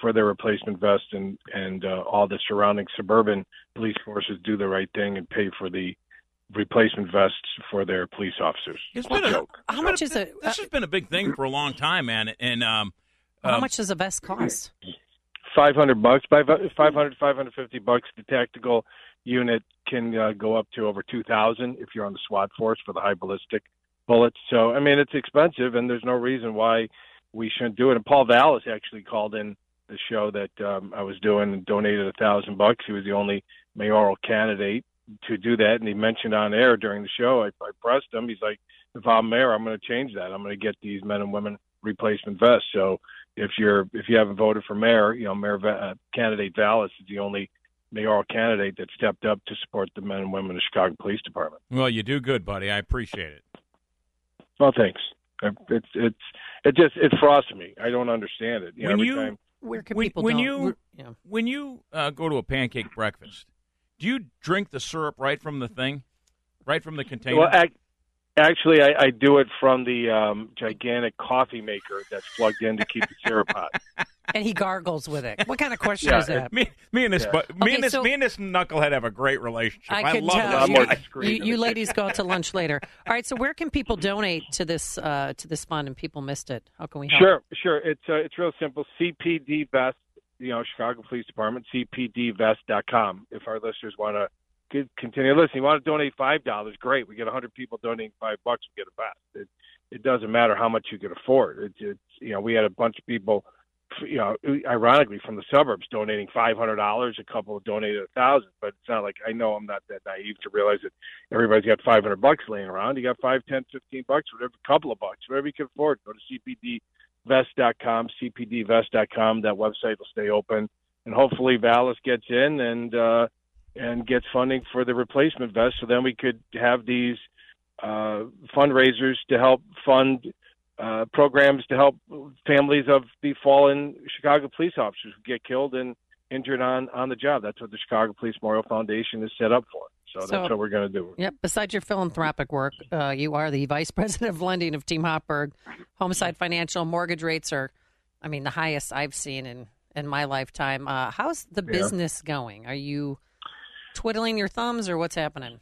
for 0.00 0.12
their 0.12 0.24
replacement 0.24 0.80
vest 0.80 1.04
and 1.12 1.38
and 1.54 1.84
uh, 1.84 2.02
all 2.02 2.26
the 2.26 2.38
surrounding 2.48 2.86
suburban 2.96 3.46
police 3.74 3.96
forces 4.04 4.36
do 4.44 4.56
the 4.56 4.66
right 4.66 4.88
thing 4.94 5.16
and 5.16 5.28
pay 5.30 5.50
for 5.58 5.70
the 5.70 5.96
replacement 6.54 7.10
vests 7.10 7.36
for 7.70 7.84
their 7.84 8.06
police 8.06 8.34
officers. 8.40 8.80
It's 8.94 9.06
been 9.06 9.24
a, 9.24 9.46
how 9.68 9.82
much 9.82 10.02
is 10.02 10.14
it? 10.14 10.34
This 10.42 10.58
has 10.58 10.68
been 10.68 10.82
a 10.82 10.88
big 10.88 11.08
thing 11.08 11.34
for 11.34 11.44
a 11.44 11.50
long 11.50 11.72
time, 11.72 12.06
man. 12.06 12.30
And 12.40 12.62
um, 12.62 12.92
how 13.42 13.54
um, 13.54 13.60
much 13.60 13.76
does 13.76 13.90
a 13.90 13.94
vest 13.94 14.22
cost? 14.22 14.72
Five 15.54 15.74
hundred 15.74 16.02
bucks. 16.02 16.24
Five 16.28 16.46
hundred, 16.46 16.72
five 16.76 16.94
hundred 17.36 17.54
fifty 17.54 17.78
bucks. 17.78 18.08
The 18.16 18.22
tactical 18.24 18.84
unit 19.24 19.62
can 19.86 20.16
uh, 20.16 20.32
go 20.32 20.56
up 20.56 20.66
to 20.74 20.86
over 20.86 21.02
two 21.02 21.22
thousand 21.24 21.76
if 21.78 21.90
you're 21.94 22.06
on 22.06 22.12
the 22.12 22.18
SWAT 22.26 22.50
force 22.56 22.78
for 22.84 22.92
the 22.92 23.00
high 23.00 23.14
ballistic 23.14 23.62
bullets. 24.06 24.36
So 24.50 24.72
I 24.72 24.80
mean, 24.80 24.98
it's 24.98 25.14
expensive, 25.14 25.74
and 25.74 25.88
there's 25.88 26.04
no 26.04 26.12
reason 26.12 26.54
why 26.54 26.88
we 27.32 27.50
shouldn't 27.50 27.76
do 27.76 27.90
it. 27.90 27.96
And 27.96 28.04
Paul 28.04 28.26
Vallas 28.26 28.64
actually 28.70 29.02
called 29.02 29.34
in 29.34 29.56
the 29.88 29.98
show 30.10 30.30
that 30.30 30.66
um, 30.66 30.92
I 30.96 31.02
was 31.02 31.18
doing 31.20 31.52
and 31.52 31.64
donated 31.66 32.06
a 32.06 32.12
thousand 32.18 32.56
bucks. 32.56 32.84
He 32.86 32.92
was 32.92 33.04
the 33.04 33.12
only 33.12 33.44
mayoral 33.74 34.16
candidate 34.24 34.84
to 35.28 35.36
do 35.36 35.56
that, 35.56 35.76
and 35.80 35.88
he 35.88 35.94
mentioned 35.94 36.34
on 36.34 36.54
air 36.54 36.76
during 36.76 37.02
the 37.02 37.08
show. 37.18 37.42
I, 37.42 37.48
I 37.62 37.70
pressed 37.80 38.12
him. 38.12 38.28
He's 38.28 38.42
like, 38.42 38.60
"If 38.94 39.06
I'm 39.06 39.28
mayor, 39.28 39.52
I'm 39.52 39.64
going 39.64 39.78
to 39.78 39.86
change 39.86 40.14
that. 40.14 40.32
I'm 40.32 40.42
going 40.42 40.58
to 40.58 40.64
get 40.64 40.76
these 40.80 41.02
men 41.04 41.20
and 41.20 41.32
women 41.32 41.58
replacement 41.82 42.38
vests." 42.38 42.68
So 42.72 43.00
if 43.36 43.50
you're 43.58 43.88
if 43.92 44.08
you 44.08 44.16
haven't 44.16 44.36
voted 44.36 44.64
for 44.64 44.74
mayor, 44.74 45.14
you 45.14 45.24
know, 45.24 45.34
mayor 45.34 45.58
uh, 45.66 45.94
candidate 46.14 46.54
Vallas 46.56 46.92
is 47.00 47.06
the 47.08 47.18
only 47.18 47.50
mayoral 47.92 48.24
candidate 48.24 48.76
that 48.78 48.88
stepped 48.96 49.24
up 49.24 49.40
to 49.46 49.54
support 49.62 49.90
the 49.94 50.00
men 50.00 50.18
and 50.18 50.32
women 50.32 50.52
of 50.52 50.56
the 50.56 50.62
Chicago 50.62 50.96
Police 50.98 51.20
Department. 51.22 51.62
Well, 51.70 51.90
you 51.90 52.02
do 52.02 52.20
good, 52.20 52.44
buddy. 52.44 52.70
I 52.70 52.78
appreciate 52.78 53.32
it. 53.32 53.44
Well, 54.58 54.72
thanks. 54.76 55.00
It's 55.68 55.88
it's 55.94 56.16
it 56.64 56.76
just 56.76 56.96
it 56.96 57.12
frosts 57.18 57.52
me. 57.54 57.74
I 57.82 57.90
don't 57.90 58.08
understand 58.08 58.64
it. 58.64 58.74
You 58.76 58.88
when 58.88 58.98
know, 58.98 59.02
you 59.02 59.14
time, 59.16 59.38
where 59.60 59.82
can 59.82 59.96
when, 59.96 60.06
people 60.06 60.22
when 60.22 60.38
you 60.38 60.76
yeah. 60.96 61.10
when 61.28 61.46
you 61.46 61.82
uh, 61.92 62.10
go 62.10 62.28
to 62.28 62.36
a 62.36 62.42
pancake 62.42 62.94
breakfast, 62.94 63.46
do 63.98 64.06
you 64.06 64.20
drink 64.40 64.70
the 64.70 64.78
syrup 64.78 65.16
right 65.18 65.42
from 65.42 65.58
the 65.58 65.68
thing, 65.68 66.04
right 66.64 66.82
from 66.82 66.96
the 66.96 67.04
container? 67.04 67.38
Well, 67.38 67.50
ac- 67.52 67.72
actually, 68.36 68.82
I, 68.82 68.94
I 68.98 69.10
do 69.10 69.38
it 69.38 69.48
from 69.60 69.84
the 69.84 70.10
um, 70.10 70.50
gigantic 70.56 71.16
coffee 71.16 71.60
maker 71.60 72.02
that's 72.10 72.26
plugged 72.36 72.62
in 72.62 72.76
to 72.76 72.84
keep 72.86 73.02
the 73.08 73.14
syrup 73.26 73.48
hot. 73.52 73.70
and 74.34 74.44
he 74.44 74.52
gargles 74.52 75.08
with 75.08 75.24
it. 75.24 75.42
What 75.46 75.58
kind 75.58 75.72
of 75.72 75.78
question 75.78 76.10
Yeah, 76.10 76.18
is 76.18 76.26
that? 76.26 76.52
me, 76.52 76.70
me 76.92 77.04
and 77.04 77.12
this, 77.12 77.26
Yeah. 77.26 77.32
me 77.32 77.40
Okay, 77.62 77.74
and 77.74 77.84
this, 77.84 77.92
so- 77.92 78.02
me 78.02 78.12
and 78.12 78.22
this 78.22 78.36
knucklehead 78.36 78.92
have 78.92 79.04
a 79.04 79.10
great 79.10 79.40
relationship. 79.42 79.92
I 79.92 80.12
can 80.12 80.24
love 80.24 80.36
tell. 80.36 80.66
this 80.86 80.98
You, 81.14 81.20
you, 81.22 81.44
you 81.44 81.56
ladies 81.56 81.92
go 81.92 82.04
out 82.04 82.14
to 82.16 82.24
lunch 82.24 82.54
later. 82.54 82.80
All 83.06 83.12
right. 83.12 83.26
So 83.26 83.36
where 83.36 83.54
can 83.54 83.70
people 83.70 83.96
donate 83.96 84.42
to 84.52 84.64
this 84.64 84.96
uh, 84.98 85.34
to 85.36 85.48
this 85.48 85.64
fund? 85.64 85.88
And 85.88 85.96
people 85.96 86.22
missed 86.22 86.50
it. 86.50 86.68
How 86.78 86.86
can 86.86 87.00
we 87.00 87.08
help? 87.08 87.20
Sure, 87.20 87.42
sure. 87.62 87.78
It's 87.78 88.00
uh, 88.08 88.14
it's 88.14 88.38
real 88.38 88.52
simple. 88.60 88.84
CPD 89.00 89.70
Vest, 89.70 89.96
you 90.38 90.48
know, 90.50 90.62
Chicago 90.76 91.02
Police 91.08 91.26
Department, 91.26 91.66
CPDVest.com. 91.74 93.26
If 93.30 93.42
our 93.46 93.56
listeners 93.56 93.94
want 93.98 94.16
to 94.16 94.28
continue 94.98 95.34
listening, 95.34 95.56
you 95.56 95.62
want 95.62 95.84
to 95.84 95.90
donate 95.90 96.14
five 96.16 96.44
dollars, 96.44 96.76
great. 96.80 97.08
We 97.08 97.16
get 97.16 97.28
a 97.28 97.30
hundred 97.30 97.54
people 97.54 97.78
donating 97.82 98.12
five 98.20 98.38
bucks, 98.44 98.66
we 98.74 98.82
get 98.82 98.88
a 98.88 99.02
vest. 99.02 99.18
It 99.34 99.48
it 99.94 100.02
doesn't 100.02 100.30
matter 100.30 100.56
how 100.56 100.68
much 100.68 100.88
you 100.90 100.98
can 100.98 101.12
afford. 101.12 101.58
It's 101.58 101.78
it's 101.80 102.20
you 102.20 102.30
know, 102.30 102.40
we 102.40 102.54
had 102.54 102.64
a 102.64 102.70
bunch 102.70 102.98
of 102.98 103.06
people 103.06 103.44
you 104.00 104.16
know, 104.16 104.36
ironically 104.66 105.20
from 105.24 105.36
the 105.36 105.44
suburbs 105.52 105.86
donating 105.90 106.28
five 106.32 106.56
hundred 106.56 106.76
dollars. 106.76 107.18
A 107.20 107.32
couple 107.32 107.58
donated 107.60 108.02
a 108.02 108.06
thousand, 108.14 108.50
but 108.60 108.68
it's 108.68 108.88
not 108.88 109.02
like 109.02 109.16
I 109.26 109.32
know 109.32 109.54
I'm 109.54 109.66
not 109.66 109.82
that 109.88 110.00
naive 110.06 110.38
to 110.42 110.50
realize 110.52 110.78
that 110.82 110.92
everybody's 111.32 111.66
got 111.66 111.82
five 111.82 112.02
hundred 112.02 112.20
bucks 112.20 112.44
laying 112.48 112.68
around. 112.68 112.96
You 112.96 113.02
got 113.02 113.20
five, 113.20 113.42
ten, 113.48 113.64
fifteen 113.70 114.04
bucks, 114.08 114.32
whatever, 114.32 114.52
a 114.64 114.66
couple 114.66 114.92
of 114.92 114.98
bucks, 114.98 115.28
whatever 115.28 115.46
you 115.46 115.52
can 115.52 115.66
afford. 115.66 115.98
Go 116.06 116.12
to 116.12 116.80
cpdvest.com, 117.28 118.08
cpdvest.com. 118.22 119.42
That 119.42 119.54
website 119.54 119.98
will 119.98 120.06
stay 120.10 120.30
open, 120.30 120.68
and 121.06 121.14
hopefully 121.14 121.56
Vallas 121.56 121.98
gets 122.04 122.24
in 122.28 122.60
and 122.60 122.94
uh, 122.94 123.28
and 123.76 124.06
gets 124.06 124.26
funding 124.32 124.62
for 124.72 124.84
the 124.84 124.94
replacement 124.94 125.52
vest. 125.54 125.76
So 125.80 125.86
then 125.86 126.02
we 126.02 126.14
could 126.14 126.40
have 126.54 126.84
these 126.86 127.16
uh, 127.82 128.24
fundraisers 128.54 129.14
to 129.28 129.38
help 129.38 129.62
fund 129.84 130.32
uh, 130.78 131.04
programs 131.12 131.64
to 131.66 131.76
help 131.76 131.96
families 132.46 132.84
of 132.88 133.04
the 133.22 133.34
fallen 133.42 133.94
Chicago 134.16 134.48
police 134.54 134.72
officers 134.78 135.12
who 135.16 135.22
get 135.32 135.44
killed 135.44 135.74
and 135.74 135.94
injured 136.30 136.60
on 136.60 136.88
on 136.90 137.08
the 137.08 137.16
job. 137.16 137.42
That's 137.42 137.60
what 137.60 137.70
the 137.70 137.78
Chicago 137.78 138.14
Police 138.18 138.34
Memorial 138.42 138.64
Foundation 138.68 139.22
is 139.22 139.30
set 139.38 139.52
up 139.52 139.64
for. 139.70 139.82
So, 140.12 140.20
So- 140.26 140.26
that's 140.26 140.50
what 140.50 140.58
we're 140.58 140.68
going 140.68 140.90
to 140.90 140.98
do. 140.98 141.14
Yep. 141.18 141.34
Besides 141.42 141.72
your 141.74 141.80
philanthropic 141.82 142.52
work, 142.52 142.74
uh, 142.90 143.10
you 143.16 143.34
are 143.34 143.50
the 143.50 143.66
vice 143.66 143.90
president 143.98 144.30
of 144.30 144.42
lending 144.42 144.74
of 144.74 144.84
Team 144.86 145.02
Hochberg. 145.02 145.52
Homeside 146.00 146.36
Financial 146.36 146.84
mortgage 146.84 147.22
rates 147.22 147.52
are, 147.52 147.70
I 148.20 148.28
mean, 148.28 148.42
the 148.44 148.50
highest 148.50 148.92
I've 148.92 149.14
seen 149.14 149.46
in 149.46 149.66
in 149.94 150.06
my 150.06 150.24
lifetime. 150.24 150.88
Uh, 150.88 151.10
how's 151.10 151.44
the 151.52 151.62
Yeah. 151.64 151.72
business 151.72 152.22
going? 152.22 152.66
Are 152.66 152.74
you 152.74 153.18
twiddling 153.94 154.38
your 154.38 154.48
thumbs, 154.48 154.88
or 154.88 154.96
what's 154.98 155.14
happening? 155.14 155.60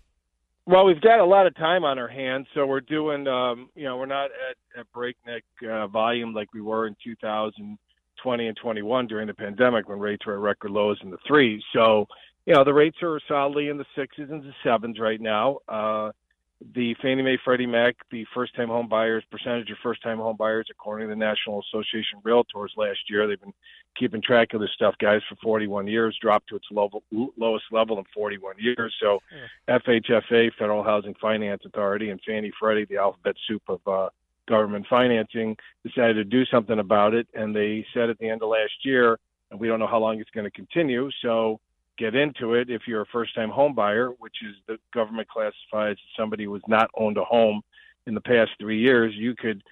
Well, 0.67 0.85
we've 0.85 1.01
got 1.01 1.19
a 1.19 1.25
lot 1.25 1.47
of 1.47 1.57
time 1.57 1.85
on 1.85 1.99
our 1.99 2.09
hands, 2.09 2.47
so 2.55 2.67
we're 2.67 2.81
doing. 2.81 3.27
Um, 3.27 3.71
you 3.75 3.85
know, 3.85 3.97
we're 3.97 4.07
not 4.07 4.27
at, 4.27 4.81
at 4.81 4.93
breakneck 4.93 5.43
uh, 5.69 5.87
volume 5.89 6.33
like 6.33 6.53
we 6.55 6.61
were 6.61 6.87
in 6.87 6.95
2020 7.03 8.47
and 8.47 8.57
21 8.57 9.07
during 9.07 9.27
the 9.27 9.35
pandemic 9.35 9.89
when 9.89 9.99
rates 9.99 10.25
were 10.27 10.35
at 10.35 10.39
record 10.39 10.71
lows 10.71 10.99
in 11.03 11.11
the 11.11 11.19
threes. 11.27 11.63
So, 11.73 12.07
you 12.47 12.55
know, 12.55 12.63
the 12.63 12.75
rates 12.75 12.99
are 13.03 13.19
solidly 13.27 13.69
in 13.69 13.79
the 13.79 13.87
sixes 13.97 14.31
and 14.31 14.43
the 14.43 14.53
sevens 14.63 14.99
right 14.99 15.21
now. 15.21 15.59
Uh, 15.69 16.13
the 16.75 16.95
Fannie 17.01 17.23
Mae, 17.23 17.39
Freddie 17.43 17.67
Mac, 17.67 17.97
the 18.11 18.27
first-time 18.35 18.69
home 18.69 18.89
buyers 18.89 19.25
percentage 19.31 19.71
of 19.71 19.79
first-time 19.83 20.19
home 20.19 20.37
buyers, 20.37 20.67
according 20.71 21.09
to 21.09 21.15
the 21.15 21.19
National 21.19 21.61
Association 21.61 22.19
of 22.19 22.23
Realtors 22.25 22.77
last 22.77 22.99
year, 23.09 23.27
they've 23.27 23.41
been 23.41 23.55
keeping 23.97 24.21
track 24.21 24.53
of 24.53 24.61
this 24.61 24.71
stuff, 24.75 24.95
guys, 25.01 25.23
for 25.29 25.37
41 25.37 25.87
years, 25.87 26.17
dropped 26.21 26.49
to 26.51 26.57
its 26.57 26.67
level, 26.71 27.03
lowest 27.37 27.65
level 27.73 27.99
in 27.99 28.05
41 28.15 28.57
years. 28.59 28.95
So, 29.01 29.21
FHFA, 29.69 30.53
Federal 30.59 30.83
Housing 30.83 31.15
Finance 31.21 31.63
Authority, 31.65 32.11
and 32.11 32.21
Fannie 32.27 32.53
Freddie, 32.59 32.85
the 32.85 32.99
alphabet 32.99 33.37
soup 33.49 33.63
of 33.69 33.81
uh, 33.87 34.11
government 34.49 34.87
financing, 34.89 35.57
decided 35.85 36.15
to 36.15 36.25
do 36.25 36.45
something 36.47 36.79
about 36.79 37.15
it. 37.15 37.27
And 37.35 37.57
they 37.57 37.87
said 37.95 38.11
at 38.11 38.19
the 38.19 38.29
end 38.29 38.43
of 38.43 38.51
last 38.51 38.85
year, 38.85 39.19
and 39.51 39.59
we 39.59 39.67
don't 39.67 39.79
know 39.79 39.87
how 39.87 39.99
long 39.99 40.21
it's 40.21 40.31
going 40.31 40.45
to 40.45 40.51
continue. 40.51 41.11
So 41.23 41.59
get 42.01 42.15
into 42.15 42.55
it 42.55 42.71
if 42.71 42.83
you're 42.87 43.03
a 43.03 43.07
first 43.13 43.35
time 43.35 43.51
home 43.51 43.75
buyer, 43.75 44.09
which 44.19 44.37
is 44.43 44.57
the 44.67 44.79
government 44.95 45.29
classifies 45.29 45.97
somebody 46.19 46.45
who 46.45 46.55
has 46.55 46.63
not 46.67 46.91
owned 46.97 47.19
a 47.19 47.25
home 47.25 47.61
in 48.07 48.15
the 48.15 48.21
past 48.23 48.51
three 48.59 48.81
years, 48.81 49.13
you 49.15 49.37
could 49.37 49.63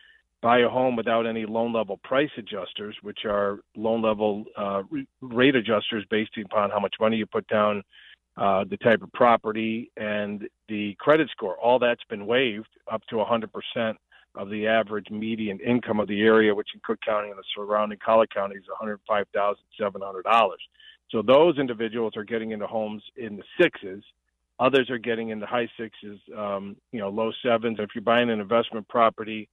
buy 0.42 0.58
a 0.58 0.68
home 0.68 0.94
without 0.94 1.26
any 1.26 1.46
loan 1.46 1.72
level 1.72 1.96
price 2.04 2.30
adjusters, 2.36 2.94
which 3.02 3.20
are 3.24 3.60
loan 3.76 4.02
level 4.02 4.44
uh, 4.56 4.82
rate 5.22 5.56
adjusters 5.56 6.04
based 6.10 6.36
upon 6.44 6.70
how 6.70 6.78
much 6.78 6.94
money 7.00 7.16
you 7.16 7.26
put 7.26 7.48
down, 7.48 7.82
uh, 8.36 8.62
the 8.68 8.76
type 8.76 9.02
of 9.02 9.10
property, 9.12 9.90
and 9.96 10.46
the 10.68 10.94
credit 11.00 11.28
score. 11.30 11.56
All 11.56 11.78
that's 11.78 12.04
been 12.10 12.26
waived 12.26 12.68
up 12.92 13.02
to 13.08 13.16
100% 13.16 13.94
of 14.34 14.50
the 14.50 14.66
average 14.68 15.10
median 15.10 15.58
income 15.60 15.98
of 15.98 16.06
the 16.06 16.20
area, 16.20 16.54
which 16.54 16.68
in 16.74 16.80
Cook 16.84 17.00
County 17.04 17.30
and 17.30 17.38
the 17.38 17.42
surrounding 17.56 17.98
Collar 18.04 18.26
County 18.26 18.56
is 18.56 18.64
$105,700. 18.80 20.52
So 21.10 21.22
those 21.22 21.58
individuals 21.58 22.16
are 22.16 22.24
getting 22.24 22.50
into 22.50 22.66
homes 22.66 23.02
in 23.16 23.36
the 23.36 23.44
sixes. 23.60 24.02
Others 24.60 24.90
are 24.90 24.98
getting 24.98 25.30
into 25.30 25.46
high 25.46 25.68
sixes, 25.78 26.18
um, 26.36 26.76
you 26.92 27.00
know, 27.00 27.08
low 27.08 27.30
sevens. 27.42 27.78
If 27.80 27.90
you're 27.94 28.02
buying 28.02 28.30
an 28.30 28.40
investment 28.40 28.88
property 28.88 29.48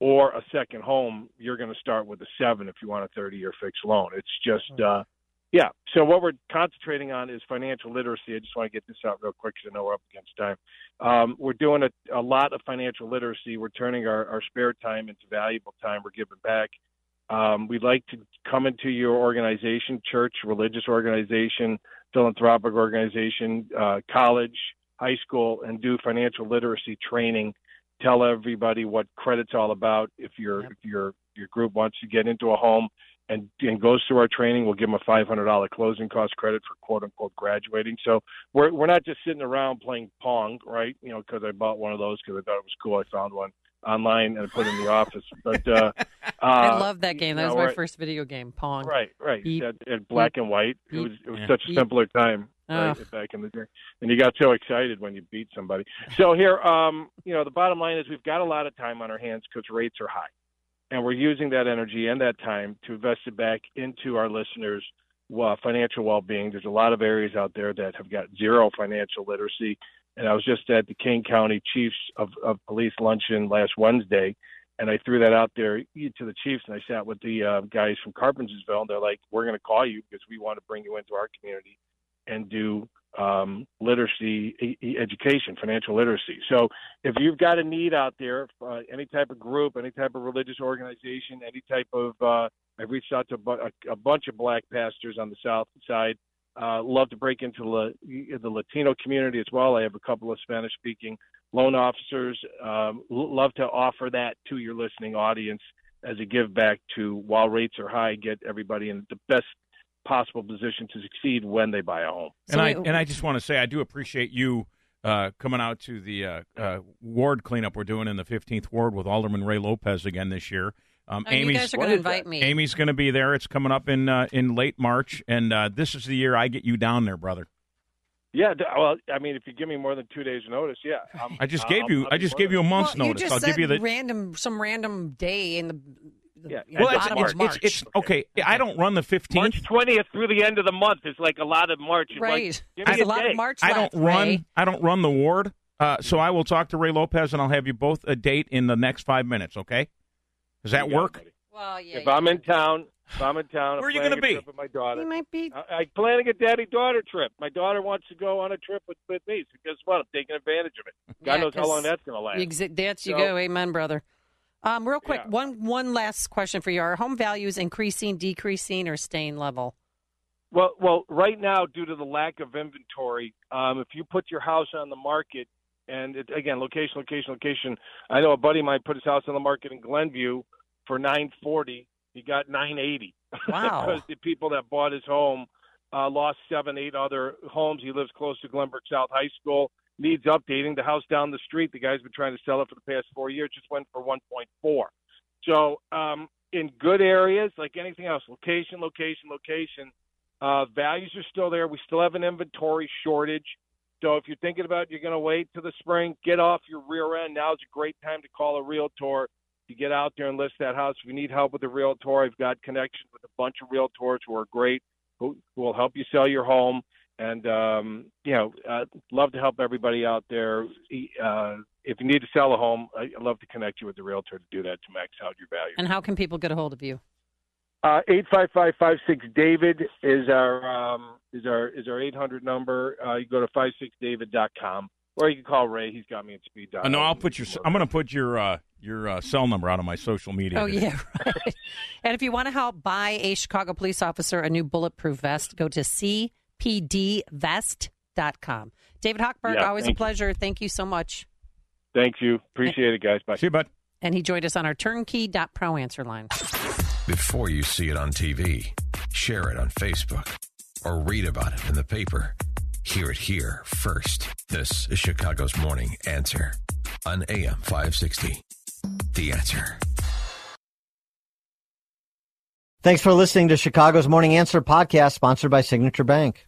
or 0.00 0.30
a 0.30 0.42
second 0.50 0.82
home, 0.82 1.28
you're 1.38 1.56
going 1.56 1.72
to 1.72 1.78
start 1.78 2.06
with 2.06 2.20
a 2.22 2.26
seven 2.40 2.68
if 2.68 2.76
you 2.80 2.88
want 2.88 3.04
a 3.04 3.08
30 3.14 3.36
year 3.36 3.52
fixed 3.60 3.84
loan. 3.84 4.08
It's 4.16 4.26
just, 4.44 4.80
uh, 4.80 5.04
yeah. 5.52 5.68
So 5.94 6.04
what 6.04 6.22
we're 6.22 6.32
concentrating 6.52 7.12
on 7.12 7.30
is 7.30 7.40
financial 7.48 7.92
literacy. 7.92 8.36
I 8.36 8.38
just 8.38 8.54
want 8.56 8.70
to 8.70 8.76
get 8.76 8.86
this 8.86 8.98
out 9.06 9.18
real 9.22 9.32
quick 9.32 9.54
because 9.54 9.72
I 9.72 9.78
know 9.78 9.84
we're 9.84 9.94
up 9.94 10.02
against 10.10 10.36
time. 10.36 10.56
Um, 11.00 11.36
we're 11.38 11.54
doing 11.54 11.82
a, 11.82 11.90
a 12.14 12.20
lot 12.20 12.52
of 12.52 12.60
financial 12.66 13.08
literacy. 13.08 13.56
We're 13.56 13.70
turning 13.70 14.06
our, 14.06 14.26
our 14.26 14.42
spare 14.42 14.74
time 14.74 15.08
into 15.08 15.22
valuable 15.30 15.74
time. 15.80 16.02
We're 16.04 16.10
giving 16.10 16.38
back. 16.42 16.70
Um, 17.30 17.68
we'd 17.68 17.82
like 17.82 18.04
to 18.06 18.18
come 18.50 18.66
into 18.66 18.88
your 18.88 19.14
organization, 19.14 20.00
church, 20.10 20.34
religious 20.44 20.84
organization, 20.88 21.78
philanthropic 22.12 22.72
organization, 22.72 23.68
uh, 23.78 24.00
college, 24.10 24.56
high 24.96 25.16
school, 25.22 25.62
and 25.62 25.80
do 25.80 25.98
financial 26.02 26.46
literacy 26.48 26.98
training. 27.08 27.52
Tell 28.00 28.24
everybody 28.24 28.84
what 28.84 29.06
credit's 29.16 29.54
all 29.54 29.72
about. 29.72 30.10
If 30.18 30.32
your 30.38 30.64
if 30.64 30.78
your 30.82 31.12
your 31.34 31.48
group 31.48 31.74
wants 31.74 31.98
to 32.00 32.06
get 32.06 32.26
into 32.26 32.52
a 32.52 32.56
home 32.56 32.88
and 33.28 33.48
and 33.60 33.80
goes 33.80 34.02
through 34.06 34.18
our 34.18 34.28
training, 34.28 34.64
we'll 34.64 34.74
give 34.74 34.88
them 34.88 34.94
a 34.94 35.04
five 35.04 35.26
hundred 35.26 35.46
dollar 35.46 35.68
closing 35.68 36.08
cost 36.08 36.34
credit 36.36 36.62
for 36.66 36.76
quote 36.80 37.02
unquote 37.02 37.34
graduating. 37.36 37.96
So 38.04 38.20
we're 38.54 38.72
we're 38.72 38.86
not 38.86 39.04
just 39.04 39.18
sitting 39.26 39.42
around 39.42 39.80
playing 39.80 40.10
pong, 40.22 40.58
right? 40.64 40.96
You 41.02 41.10
know, 41.10 41.22
because 41.26 41.42
I 41.44 41.52
bought 41.52 41.78
one 41.78 41.92
of 41.92 41.98
those 41.98 42.18
because 42.24 42.40
I 42.40 42.42
thought 42.42 42.58
it 42.58 42.64
was 42.64 42.76
cool. 42.82 42.96
I 42.96 43.02
found 43.12 43.34
one 43.34 43.50
online 43.88 44.36
and 44.36 44.40
I 44.40 44.46
put 44.46 44.66
it 44.66 44.70
in 44.74 44.84
the 44.84 44.90
office. 44.90 45.24
But 45.44 45.66
uh, 45.66 45.92
I 46.40 46.68
uh, 46.68 46.80
love 46.80 47.00
that 47.00 47.14
game. 47.14 47.36
That 47.36 47.44
was 47.46 47.52
know, 47.54 47.58
my 47.58 47.64
we're- 47.66 47.74
first 47.74 47.96
video 47.96 48.24
game, 48.24 48.52
Pong. 48.52 48.84
Right, 48.84 49.10
right. 49.18 49.42
Beep. 49.42 49.62
At, 49.62 49.76
at 49.90 50.08
black 50.08 50.36
and 50.36 50.48
white, 50.50 50.76
it 50.76 50.90
Beep. 50.90 51.02
was 51.02 51.12
it 51.26 51.30
was 51.30 51.40
Yeah. 51.40 51.46
such 51.48 51.62
a 51.64 51.68
Beep. 51.68 51.78
simpler 51.78 52.06
time 52.06 52.48
right, 52.68 53.10
back 53.10 53.32
in 53.34 53.40
the 53.42 53.48
day, 53.48 53.64
and 54.02 54.10
you 54.10 54.18
got 54.18 54.34
so 54.40 54.52
excited 54.52 55.00
when 55.00 55.14
you 55.14 55.22
beat 55.30 55.48
somebody. 55.54 55.84
So 56.16 56.34
here, 56.34 56.58
um, 56.58 57.08
you 57.24 57.32
know, 57.32 57.44
the 57.44 57.50
bottom 57.50 57.80
line 57.80 57.96
is 57.98 58.06
we've 58.08 58.22
got 58.22 58.40
a 58.40 58.44
lot 58.44 58.66
of 58.66 58.76
time 58.76 59.00
on 59.00 59.10
our 59.10 59.18
hands 59.18 59.44
because 59.48 59.68
rates 59.70 59.96
are 60.00 60.08
high, 60.08 60.28
and 60.90 61.02
we're 61.04 61.12
using 61.12 61.48
that 61.50 61.66
energy 61.66 62.08
and 62.08 62.20
that 62.20 62.38
time 62.40 62.76
to 62.86 62.94
invest 62.94 63.20
it 63.26 63.36
back 63.36 63.62
into 63.76 64.16
our 64.16 64.28
listeners' 64.28 64.84
well, 65.28 65.56
financial 65.62 66.04
well-being. 66.04 66.50
There's 66.50 66.64
a 66.64 66.70
lot 66.70 66.92
of 66.92 67.02
areas 67.02 67.36
out 67.36 67.52
there 67.54 67.74
that 67.74 67.94
have 67.96 68.10
got 68.10 68.26
zero 68.38 68.70
financial 68.76 69.24
literacy, 69.26 69.78
and 70.16 70.28
I 70.28 70.34
was 70.34 70.44
just 70.44 70.68
at 70.70 70.86
the 70.86 70.94
Kane 70.94 71.22
County 71.22 71.60
Chiefs 71.74 71.96
of, 72.16 72.30
of 72.44 72.58
Police 72.66 72.92
luncheon 73.00 73.48
last 73.48 73.72
Wednesday, 73.76 74.34
and 74.78 74.88
I 74.88 74.98
threw 75.04 75.18
that 75.20 75.32
out 75.32 75.50
there 75.56 75.78
to 75.78 75.84
the 76.24 76.34
chiefs, 76.44 76.62
and 76.66 76.76
I 76.76 76.92
sat 76.92 77.04
with 77.04 77.20
the 77.20 77.42
uh, 77.42 77.60
guys 77.62 77.96
from 78.02 78.12
Carpentersville, 78.12 78.80
and 78.80 78.88
they're 78.88 79.00
like, 79.00 79.20
"We're 79.30 79.44
going 79.44 79.56
to 79.56 79.60
call 79.60 79.84
you 79.86 80.02
because 80.08 80.24
we 80.30 80.38
want 80.38 80.56
to 80.58 80.62
bring 80.68 80.84
you 80.84 80.96
into 80.96 81.14
our 81.14 81.28
community 81.40 81.78
and 82.26 82.48
do 82.48 82.88
um, 83.18 83.66
literacy 83.80 84.54
e- 84.60 84.96
education, 84.98 85.56
financial 85.60 85.96
literacy." 85.96 86.38
So, 86.48 86.68
if 87.02 87.14
you've 87.18 87.38
got 87.38 87.58
a 87.58 87.64
need 87.64 87.92
out 87.92 88.14
there, 88.18 88.46
uh, 88.64 88.80
any 88.92 89.06
type 89.06 89.30
of 89.30 89.38
group, 89.38 89.76
any 89.76 89.90
type 89.90 90.14
of 90.14 90.22
religious 90.22 90.60
organization, 90.60 91.40
any 91.46 91.62
type 91.68 91.88
of, 91.92 92.14
uh, 92.22 92.48
I've 92.78 92.90
reached 92.90 93.12
out 93.12 93.28
to 93.28 93.34
a, 93.34 93.38
bu- 93.38 93.52
a, 93.52 93.92
a 93.92 93.96
bunch 93.96 94.28
of 94.28 94.36
black 94.36 94.64
pastors 94.72 95.16
on 95.20 95.30
the 95.30 95.36
south 95.44 95.68
side. 95.86 96.16
Uh, 96.60 96.82
love 96.82 97.08
to 97.10 97.16
break 97.16 97.42
into 97.42 97.68
la- 97.68 97.90
the 98.02 98.50
Latino 98.50 98.94
community 99.02 99.38
as 99.38 99.46
well. 99.52 99.76
I 99.76 99.82
have 99.82 99.94
a 99.94 100.00
couple 100.00 100.32
of 100.32 100.38
Spanish 100.40 100.72
speaking 100.74 101.16
loan 101.52 101.74
officers. 101.74 102.38
Um, 102.62 103.02
l- 103.10 103.34
love 103.34 103.52
to 103.54 103.64
offer 103.64 104.10
that 104.12 104.36
to 104.48 104.58
your 104.58 104.74
listening 104.74 105.14
audience 105.14 105.62
as 106.04 106.18
a 106.20 106.24
give 106.24 106.54
back 106.54 106.80
to 106.96 107.16
while 107.16 107.48
rates 107.48 107.78
are 107.78 107.88
high, 107.88 108.14
get 108.14 108.38
everybody 108.48 108.90
in 108.90 109.06
the 109.10 109.18
best 109.28 109.46
possible 110.06 110.42
position 110.42 110.88
to 110.92 111.00
succeed 111.02 111.44
when 111.44 111.70
they 111.70 111.80
buy 111.80 112.02
a 112.02 112.08
home. 112.08 112.30
And 112.50 112.60
I 112.60 112.70
and 112.70 112.96
I 112.96 113.04
just 113.04 113.22
want 113.22 113.36
to 113.36 113.40
say 113.40 113.58
I 113.58 113.66
do 113.66 113.80
appreciate 113.80 114.30
you 114.30 114.66
uh, 115.04 115.30
coming 115.38 115.60
out 115.60 115.78
to 115.80 116.00
the 116.00 116.24
uh, 116.24 116.42
uh, 116.56 116.78
ward 117.00 117.44
cleanup 117.44 117.76
we're 117.76 117.84
doing 117.84 118.08
in 118.08 118.16
the 118.16 118.24
15th 118.24 118.72
ward 118.72 118.94
with 118.94 119.06
Alderman 119.06 119.44
Ray 119.44 119.58
Lopez 119.58 120.04
again 120.06 120.28
this 120.28 120.50
year. 120.50 120.74
Um, 121.08 121.24
Oh, 121.28 121.32
you 121.34 121.52
guys 121.52 121.72
are 121.72 121.78
gonna 121.78 121.94
invite 121.94 122.26
me. 122.26 122.42
Amy's 122.42 122.74
going 122.74 122.88
to 122.88 122.92
be 122.94 123.10
there. 123.10 123.34
It's 123.34 123.46
coming 123.46 123.72
up 123.72 123.88
in 123.88 124.08
uh, 124.08 124.26
in 124.32 124.54
late 124.54 124.78
March, 124.78 125.22
and 125.26 125.52
uh, 125.52 125.70
this 125.72 125.94
is 125.94 126.04
the 126.04 126.14
year 126.16 126.36
I 126.36 126.48
get 126.48 126.64
you 126.64 126.76
down 126.76 127.04
there, 127.06 127.16
brother. 127.16 127.48
Yeah, 128.34 128.52
well, 128.76 128.96
I 129.12 129.18
mean, 129.18 129.36
if 129.36 129.44
you 129.46 129.54
give 129.54 129.68
me 129.68 129.76
more 129.78 129.94
than 129.94 130.06
two 130.14 130.22
days' 130.22 130.42
notice, 130.50 130.76
yeah. 130.84 130.98
I'm, 131.20 131.38
I 131.40 131.46
just 131.46 131.64
I'll- 131.64 131.70
gave 131.70 131.90
you 131.90 132.02
I'll 132.04 132.08
I 132.12 132.16
be 132.18 132.22
just 132.22 132.36
gave 132.36 132.52
you 132.52 132.60
a 132.60 132.62
month's 132.62 132.94
Well, 132.94 133.08
notice. 133.08 133.22
You 133.22 133.28
just 133.28 133.32
I'll 133.32 133.40
said 133.40 133.46
give 133.46 133.58
you 133.58 133.66
the 133.66 133.80
random 133.80 134.36
some 134.36 134.60
random 134.60 135.10
day 135.18 135.56
in 135.56 135.68
the, 135.68 135.80
the 136.42 136.50
Yeah. 136.50 136.60
well, 136.78 136.88
it's, 136.94 137.08
bottom 137.08 137.40
it's, 137.40 137.56
it's, 137.56 137.64
it's 137.82 137.84
okay. 137.96 138.24
I 138.44 138.58
don't 138.58 138.76
run 138.78 138.92
the 138.92 139.00
15th. 139.00 139.34
March 139.34 139.62
20th 139.62 140.04
through 140.12 140.28
the 140.28 140.44
end 140.44 140.58
of 140.58 140.66
the 140.66 140.72
month 140.72 141.00
is 141.06 141.16
like 141.18 141.38
a 141.38 141.44
lot 141.44 141.70
of 141.70 141.80
March. 141.80 142.08
It's 142.10 142.20
Right. 142.20 142.62
Like, 142.76 142.86
give 142.86 142.96
me 142.96 143.00
a 143.02 143.06
lot 143.06 143.26
of. 143.26 143.34
March 143.34 143.60
I 143.62 143.72
don't 143.72 143.94
left, 143.94 144.04
run. 144.04 144.28
Ray. 144.28 144.44
I 144.58 144.64
don't 144.66 144.82
run 144.82 145.00
the 145.00 145.10
ward. 145.10 145.52
Uh, 145.80 145.96
so 146.02 146.18
I 146.18 146.28
will 146.30 146.44
talk 146.44 146.68
to 146.70 146.76
Ray 146.76 146.90
Lopez, 146.90 147.32
and 147.32 147.40
I'll 147.40 147.48
have 147.48 147.66
you 147.66 147.72
both 147.72 148.04
a 148.06 148.14
date 148.14 148.46
in 148.50 148.66
the 148.66 148.76
next 148.76 149.04
five 149.04 149.24
minutes. 149.26 149.56
Okay? 149.56 149.88
Does 150.62 150.72
that 150.72 150.88
You 150.88 150.94
it, 150.94 150.96
work? 150.96 151.24
Well, 151.52 151.80
yeah. 151.80 151.98
If 151.98 152.08
I'm 152.08 152.28
in 152.28 152.40
town, 152.42 152.86
if 153.14 153.20
I'm 153.22 153.36
in 153.36 153.46
town, 153.48 153.74
I'm 153.76 153.80
Where 153.80 153.88
are 153.88 153.90
you 153.90 154.00
gonna 154.02 154.20
be? 154.20 154.32
trip 154.34 154.46
with 154.46 154.56
my 154.56 154.66
daughter. 154.66 155.00
He 155.00 155.06
might 155.06 155.30
be. 155.30 155.50
I, 155.54 155.74
I'm 155.76 155.86
planning 155.96 156.28
a 156.28 156.32
daddy-daughter 156.32 157.02
trip. 157.10 157.32
My 157.40 157.48
daughter 157.48 157.80
wants 157.82 158.06
to 158.08 158.14
go 158.14 158.40
on 158.40 158.52
a 158.52 158.56
trip 158.58 158.82
with, 158.86 158.98
with 159.08 159.22
me. 159.26 159.44
So 159.50 159.58
guess 159.64 159.76
what? 159.84 159.96
I'm 159.96 160.04
taking 160.14 160.36
advantage 160.36 160.74
of 160.80 160.86
it. 160.86 161.24
God 161.24 161.34
Yeah, 161.34 161.40
knows 161.40 161.54
how 161.54 161.66
long 161.66 161.82
that's 161.82 162.02
going 162.04 162.16
to 162.16 162.20
last. 162.20 162.38
Exi- 162.38 162.76
that's 162.76 163.06
you 163.06 163.12
So- 163.14 163.18
go. 163.18 163.36
Amen, 163.38 163.72
brother. 163.72 164.02
Um, 164.64 164.88
real 164.88 165.00
quick, 165.00 165.22
one 165.28 165.64
one 165.64 165.94
last 165.94 166.28
question 166.28 166.60
for 166.60 166.70
you: 166.72 166.80
Are 166.82 166.96
home 166.96 167.16
values 167.16 167.56
increasing, 167.58 168.16
decreasing, 168.16 168.88
or 168.88 168.96
staying 168.96 169.36
level? 169.36 169.76
Well, 170.50 170.70
well, 170.80 171.04
right 171.08 171.38
now, 171.40 171.66
due 171.66 171.84
to 171.86 171.94
the 171.94 172.04
lack 172.04 172.40
of 172.40 172.56
inventory, 172.56 173.34
um, 173.52 173.78
if 173.78 173.88
you 173.94 174.02
put 174.02 174.30
your 174.30 174.40
house 174.40 174.66
on 174.74 174.88
the 174.90 174.96
market, 174.96 175.46
and 175.88 176.16
it, 176.16 176.28
again, 176.34 176.60
location, 176.60 176.96
location, 176.96 177.32
location. 177.32 177.76
I 178.10 178.20
know 178.20 178.32
a 178.32 178.36
buddy 178.36 178.60
of 178.60 178.66
mine 178.66 178.80
put 178.84 178.96
his 178.96 179.04
house 179.04 179.24
on 179.28 179.34
the 179.34 179.40
market 179.40 179.72
in 179.72 179.80
Glenview 179.80 180.42
for 180.86 180.98
nine 180.98 181.30
forty. 181.42 181.86
He 182.14 182.22
got 182.22 182.48
nine 182.48 182.78
eighty. 182.78 183.14
Wow. 183.48 183.84
because 183.84 184.02
the 184.08 184.14
people 184.16 184.48
that 184.50 184.70
bought 184.70 184.92
his 184.92 185.04
home 185.04 185.46
uh, 185.92 186.08
lost 186.08 186.38
seven, 186.50 186.78
eight 186.78 186.94
other 186.94 187.34
homes. 187.50 187.80
He 187.82 187.92
lives 187.92 188.10
close 188.16 188.40
to 188.40 188.48
Glenbrook 188.48 188.86
South 188.90 189.08
High 189.10 189.30
School. 189.40 189.70
Needs 189.98 190.24
updating. 190.24 190.76
The 190.76 190.82
house 190.82 191.02
down 191.10 191.30
the 191.30 191.38
street, 191.44 191.72
the 191.72 191.80
guy's 191.80 192.00
been 192.00 192.12
trying 192.14 192.36
to 192.36 192.42
sell 192.44 192.62
it 192.62 192.68
for 192.68 192.76
the 192.76 192.92
past 192.92 193.06
four 193.14 193.30
years, 193.30 193.50
just 193.52 193.66
went 193.70 193.86
for 193.92 194.00
one 194.00 194.18
point 194.32 194.48
four. 194.62 194.90
So, 195.44 195.80
um, 195.92 196.28
in 196.52 196.70
good 196.78 197.00
areas, 197.00 197.50
like 197.58 197.76
anything 197.76 198.06
else, 198.06 198.22
location, 198.28 198.80
location, 198.80 199.28
location, 199.30 199.90
uh, 200.40 200.66
values 200.66 201.12
are 201.16 201.24
still 201.30 201.50
there. 201.50 201.66
We 201.66 201.78
still 201.84 202.00
have 202.00 202.14
an 202.14 202.22
inventory 202.22 202.88
shortage. 203.04 203.44
So 204.02 204.16
if 204.16 204.24
you're 204.28 204.36
thinking 204.36 204.64
about 204.64 204.90
you're 204.90 205.00
going 205.00 205.12
to 205.12 205.18
wait 205.18 205.48
to 205.54 205.60
the 205.60 205.72
spring, 205.80 206.16
get 206.24 206.38
off 206.38 206.60
your 206.68 206.82
rear 206.88 207.16
end. 207.24 207.34
Now 207.34 207.52
is 207.52 207.58
a 207.62 207.72
great 207.72 207.96
time 208.02 208.22
to 208.22 208.28
call 208.28 208.56
a 208.56 208.62
realtor 208.62 209.28
to 209.68 209.74
get 209.74 209.92
out 209.92 210.12
there 210.16 210.28
and 210.28 210.38
list 210.38 210.54
that 210.60 210.74
house. 210.74 210.94
If 211.02 211.08
you 211.08 211.14
need 211.14 211.30
help 211.30 211.52
with 211.52 211.62
a 211.62 211.68
realtor, 211.68 212.22
I've 212.22 212.36
got 212.38 212.60
connections 212.62 213.08
with 213.12 213.22
a 213.24 213.28
bunch 213.36 213.56
of 213.62 213.68
realtors 213.70 214.18
who 214.26 214.36
are 214.36 214.46
great, 214.52 214.82
who, 215.18 215.36
who 215.56 215.62
will 215.62 215.74
help 215.74 215.92
you 215.94 216.04
sell 216.10 216.28
your 216.28 216.44
home. 216.44 216.80
And 217.18 217.46
um, 217.48 218.04
you 218.24 218.32
know, 218.32 218.52
uh, 218.68 218.84
love 219.10 219.32
to 219.32 219.38
help 219.38 219.58
everybody 219.58 220.06
out 220.06 220.24
there. 220.30 220.62
Uh, 221.22 221.56
if 221.84 222.00
you 222.00 222.06
need 222.06 222.20
to 222.20 222.28
sell 222.32 222.54
a 222.54 222.56
home, 222.56 222.88
I- 222.96 223.10
I'd 223.16 223.22
love 223.22 223.40
to 223.40 223.46
connect 223.46 223.80
you 223.80 223.88
with 223.88 223.96
the 223.96 224.04
realtor 224.04 224.38
to 224.38 224.44
do 224.52 224.62
that 224.62 224.78
to 224.82 224.92
max 224.94 225.10
out 225.24 225.34
your 225.38 225.48
value. 225.50 225.74
And 225.78 225.88
how 225.88 226.00
can 226.00 226.14
people 226.14 226.38
get 226.38 226.52
a 226.52 226.54
hold 226.54 226.72
of 226.72 226.80
you? 226.80 227.00
Uh, 227.82 228.00
eight 228.08 228.24
five 228.32 228.48
five 228.52 228.74
five 228.78 228.96
six 229.06 229.24
David 229.34 229.82
is 230.02 230.28
our 230.28 230.94
um, 230.94 231.14
is 231.32 231.46
our 231.46 231.68
is 231.68 231.86
our 231.86 232.00
eight 232.00 232.14
hundred 232.14 232.42
number. 232.44 232.96
Uh, 233.04 233.16
you 233.16 233.26
go 233.26 233.40
to 233.40 233.48
five 233.54 233.70
six 233.80 233.94
david.com 234.00 234.88
or 235.16 235.28
you 235.30 235.36
can 235.36 235.44
call 235.44 235.68
Ray. 235.68 235.92
He's 235.92 236.04
got 236.10 236.26
me 236.26 236.34
at 236.34 236.40
speed 236.44 236.70
dial. 236.72 236.82
Uh, 236.84 236.88
no, 236.88 237.00
I'll 237.00 237.14
put 237.14 237.38
your. 237.38 237.46
I'm 237.64 237.72
going 237.72 237.86
to 237.86 237.90
put 237.90 238.12
your 238.12 238.36
uh, 238.38 238.58
your 238.80 239.08
uh, 239.08 239.20
cell 239.20 239.46
number 239.46 239.68
out 239.68 239.78
on 239.78 239.84
my 239.84 239.94
social 239.94 240.32
media. 240.32 240.58
Oh 240.60 240.66
today. 240.66 240.80
yeah, 240.88 240.98
right. 241.26 241.54
and 242.02 242.14
if 242.14 242.22
you 242.22 242.32
want 242.32 242.46
to 242.46 242.52
help 242.52 242.82
buy 242.82 243.10
a 243.20 243.34
Chicago 243.36 243.74
police 243.74 244.02
officer 244.02 244.40
a 244.40 244.50
new 244.50 244.64
bulletproof 244.64 245.20
vest, 245.20 245.54
go 245.56 245.68
to 245.68 245.80
cpdvest.com. 245.80 246.32
David 249.00 249.22
Hochberg, 249.22 249.54
Yeah, 249.54 249.68
always 249.68 249.84
a 249.84 249.86
thank 249.86 249.94
you. 249.94 249.98
pleasure. 249.98 250.34
Thank 250.34 250.60
you 250.60 250.68
so 250.68 250.84
much. 250.84 251.28
Thank 251.94 252.16
you. 252.20 252.40
Appreciate 252.54 252.94
it, 252.94 253.00
guys. 253.02 253.20
Bye. 253.26 253.36
See 253.36 253.46
you, 253.46 253.50
bud. 253.52 253.68
And 254.00 254.14
he 254.14 254.22
joined 254.22 254.44
us 254.44 254.56
on 254.56 254.66
our 254.66 254.74
turnkey.pro 254.74 255.76
answer 255.76 256.04
line. 256.04 256.28
Before 257.06 257.48
you 257.48 257.62
see 257.62 257.88
it 257.88 257.96
on 257.96 258.10
TV, 258.10 258.72
share 259.12 259.50
it 259.50 259.58
on 259.58 259.70
Facebook, 259.70 260.36
or 260.84 261.00
read 261.00 261.24
about 261.24 261.54
it 261.54 261.68
in 261.68 261.74
the 261.74 261.84
paper, 261.84 262.34
hear 262.84 263.10
it 263.10 263.18
here 263.18 263.62
first. 263.64 264.28
This 264.48 264.88
is 264.88 264.98
Chicago's 264.98 265.56
Morning 265.56 265.96
Answer 266.06 266.52
on 267.06 267.24
AM 267.28 267.56
560. 267.62 268.40
The 269.14 269.32
Answer. 269.32 269.78
Thanks 272.82 273.02
for 273.02 273.12
listening 273.12 273.48
to 273.48 273.56
Chicago's 273.56 274.08
Morning 274.08 274.36
Answer 274.36 274.62
podcast 274.62 275.12
sponsored 275.12 275.50
by 275.50 275.62
Signature 275.62 276.04
Bank. 276.04 276.47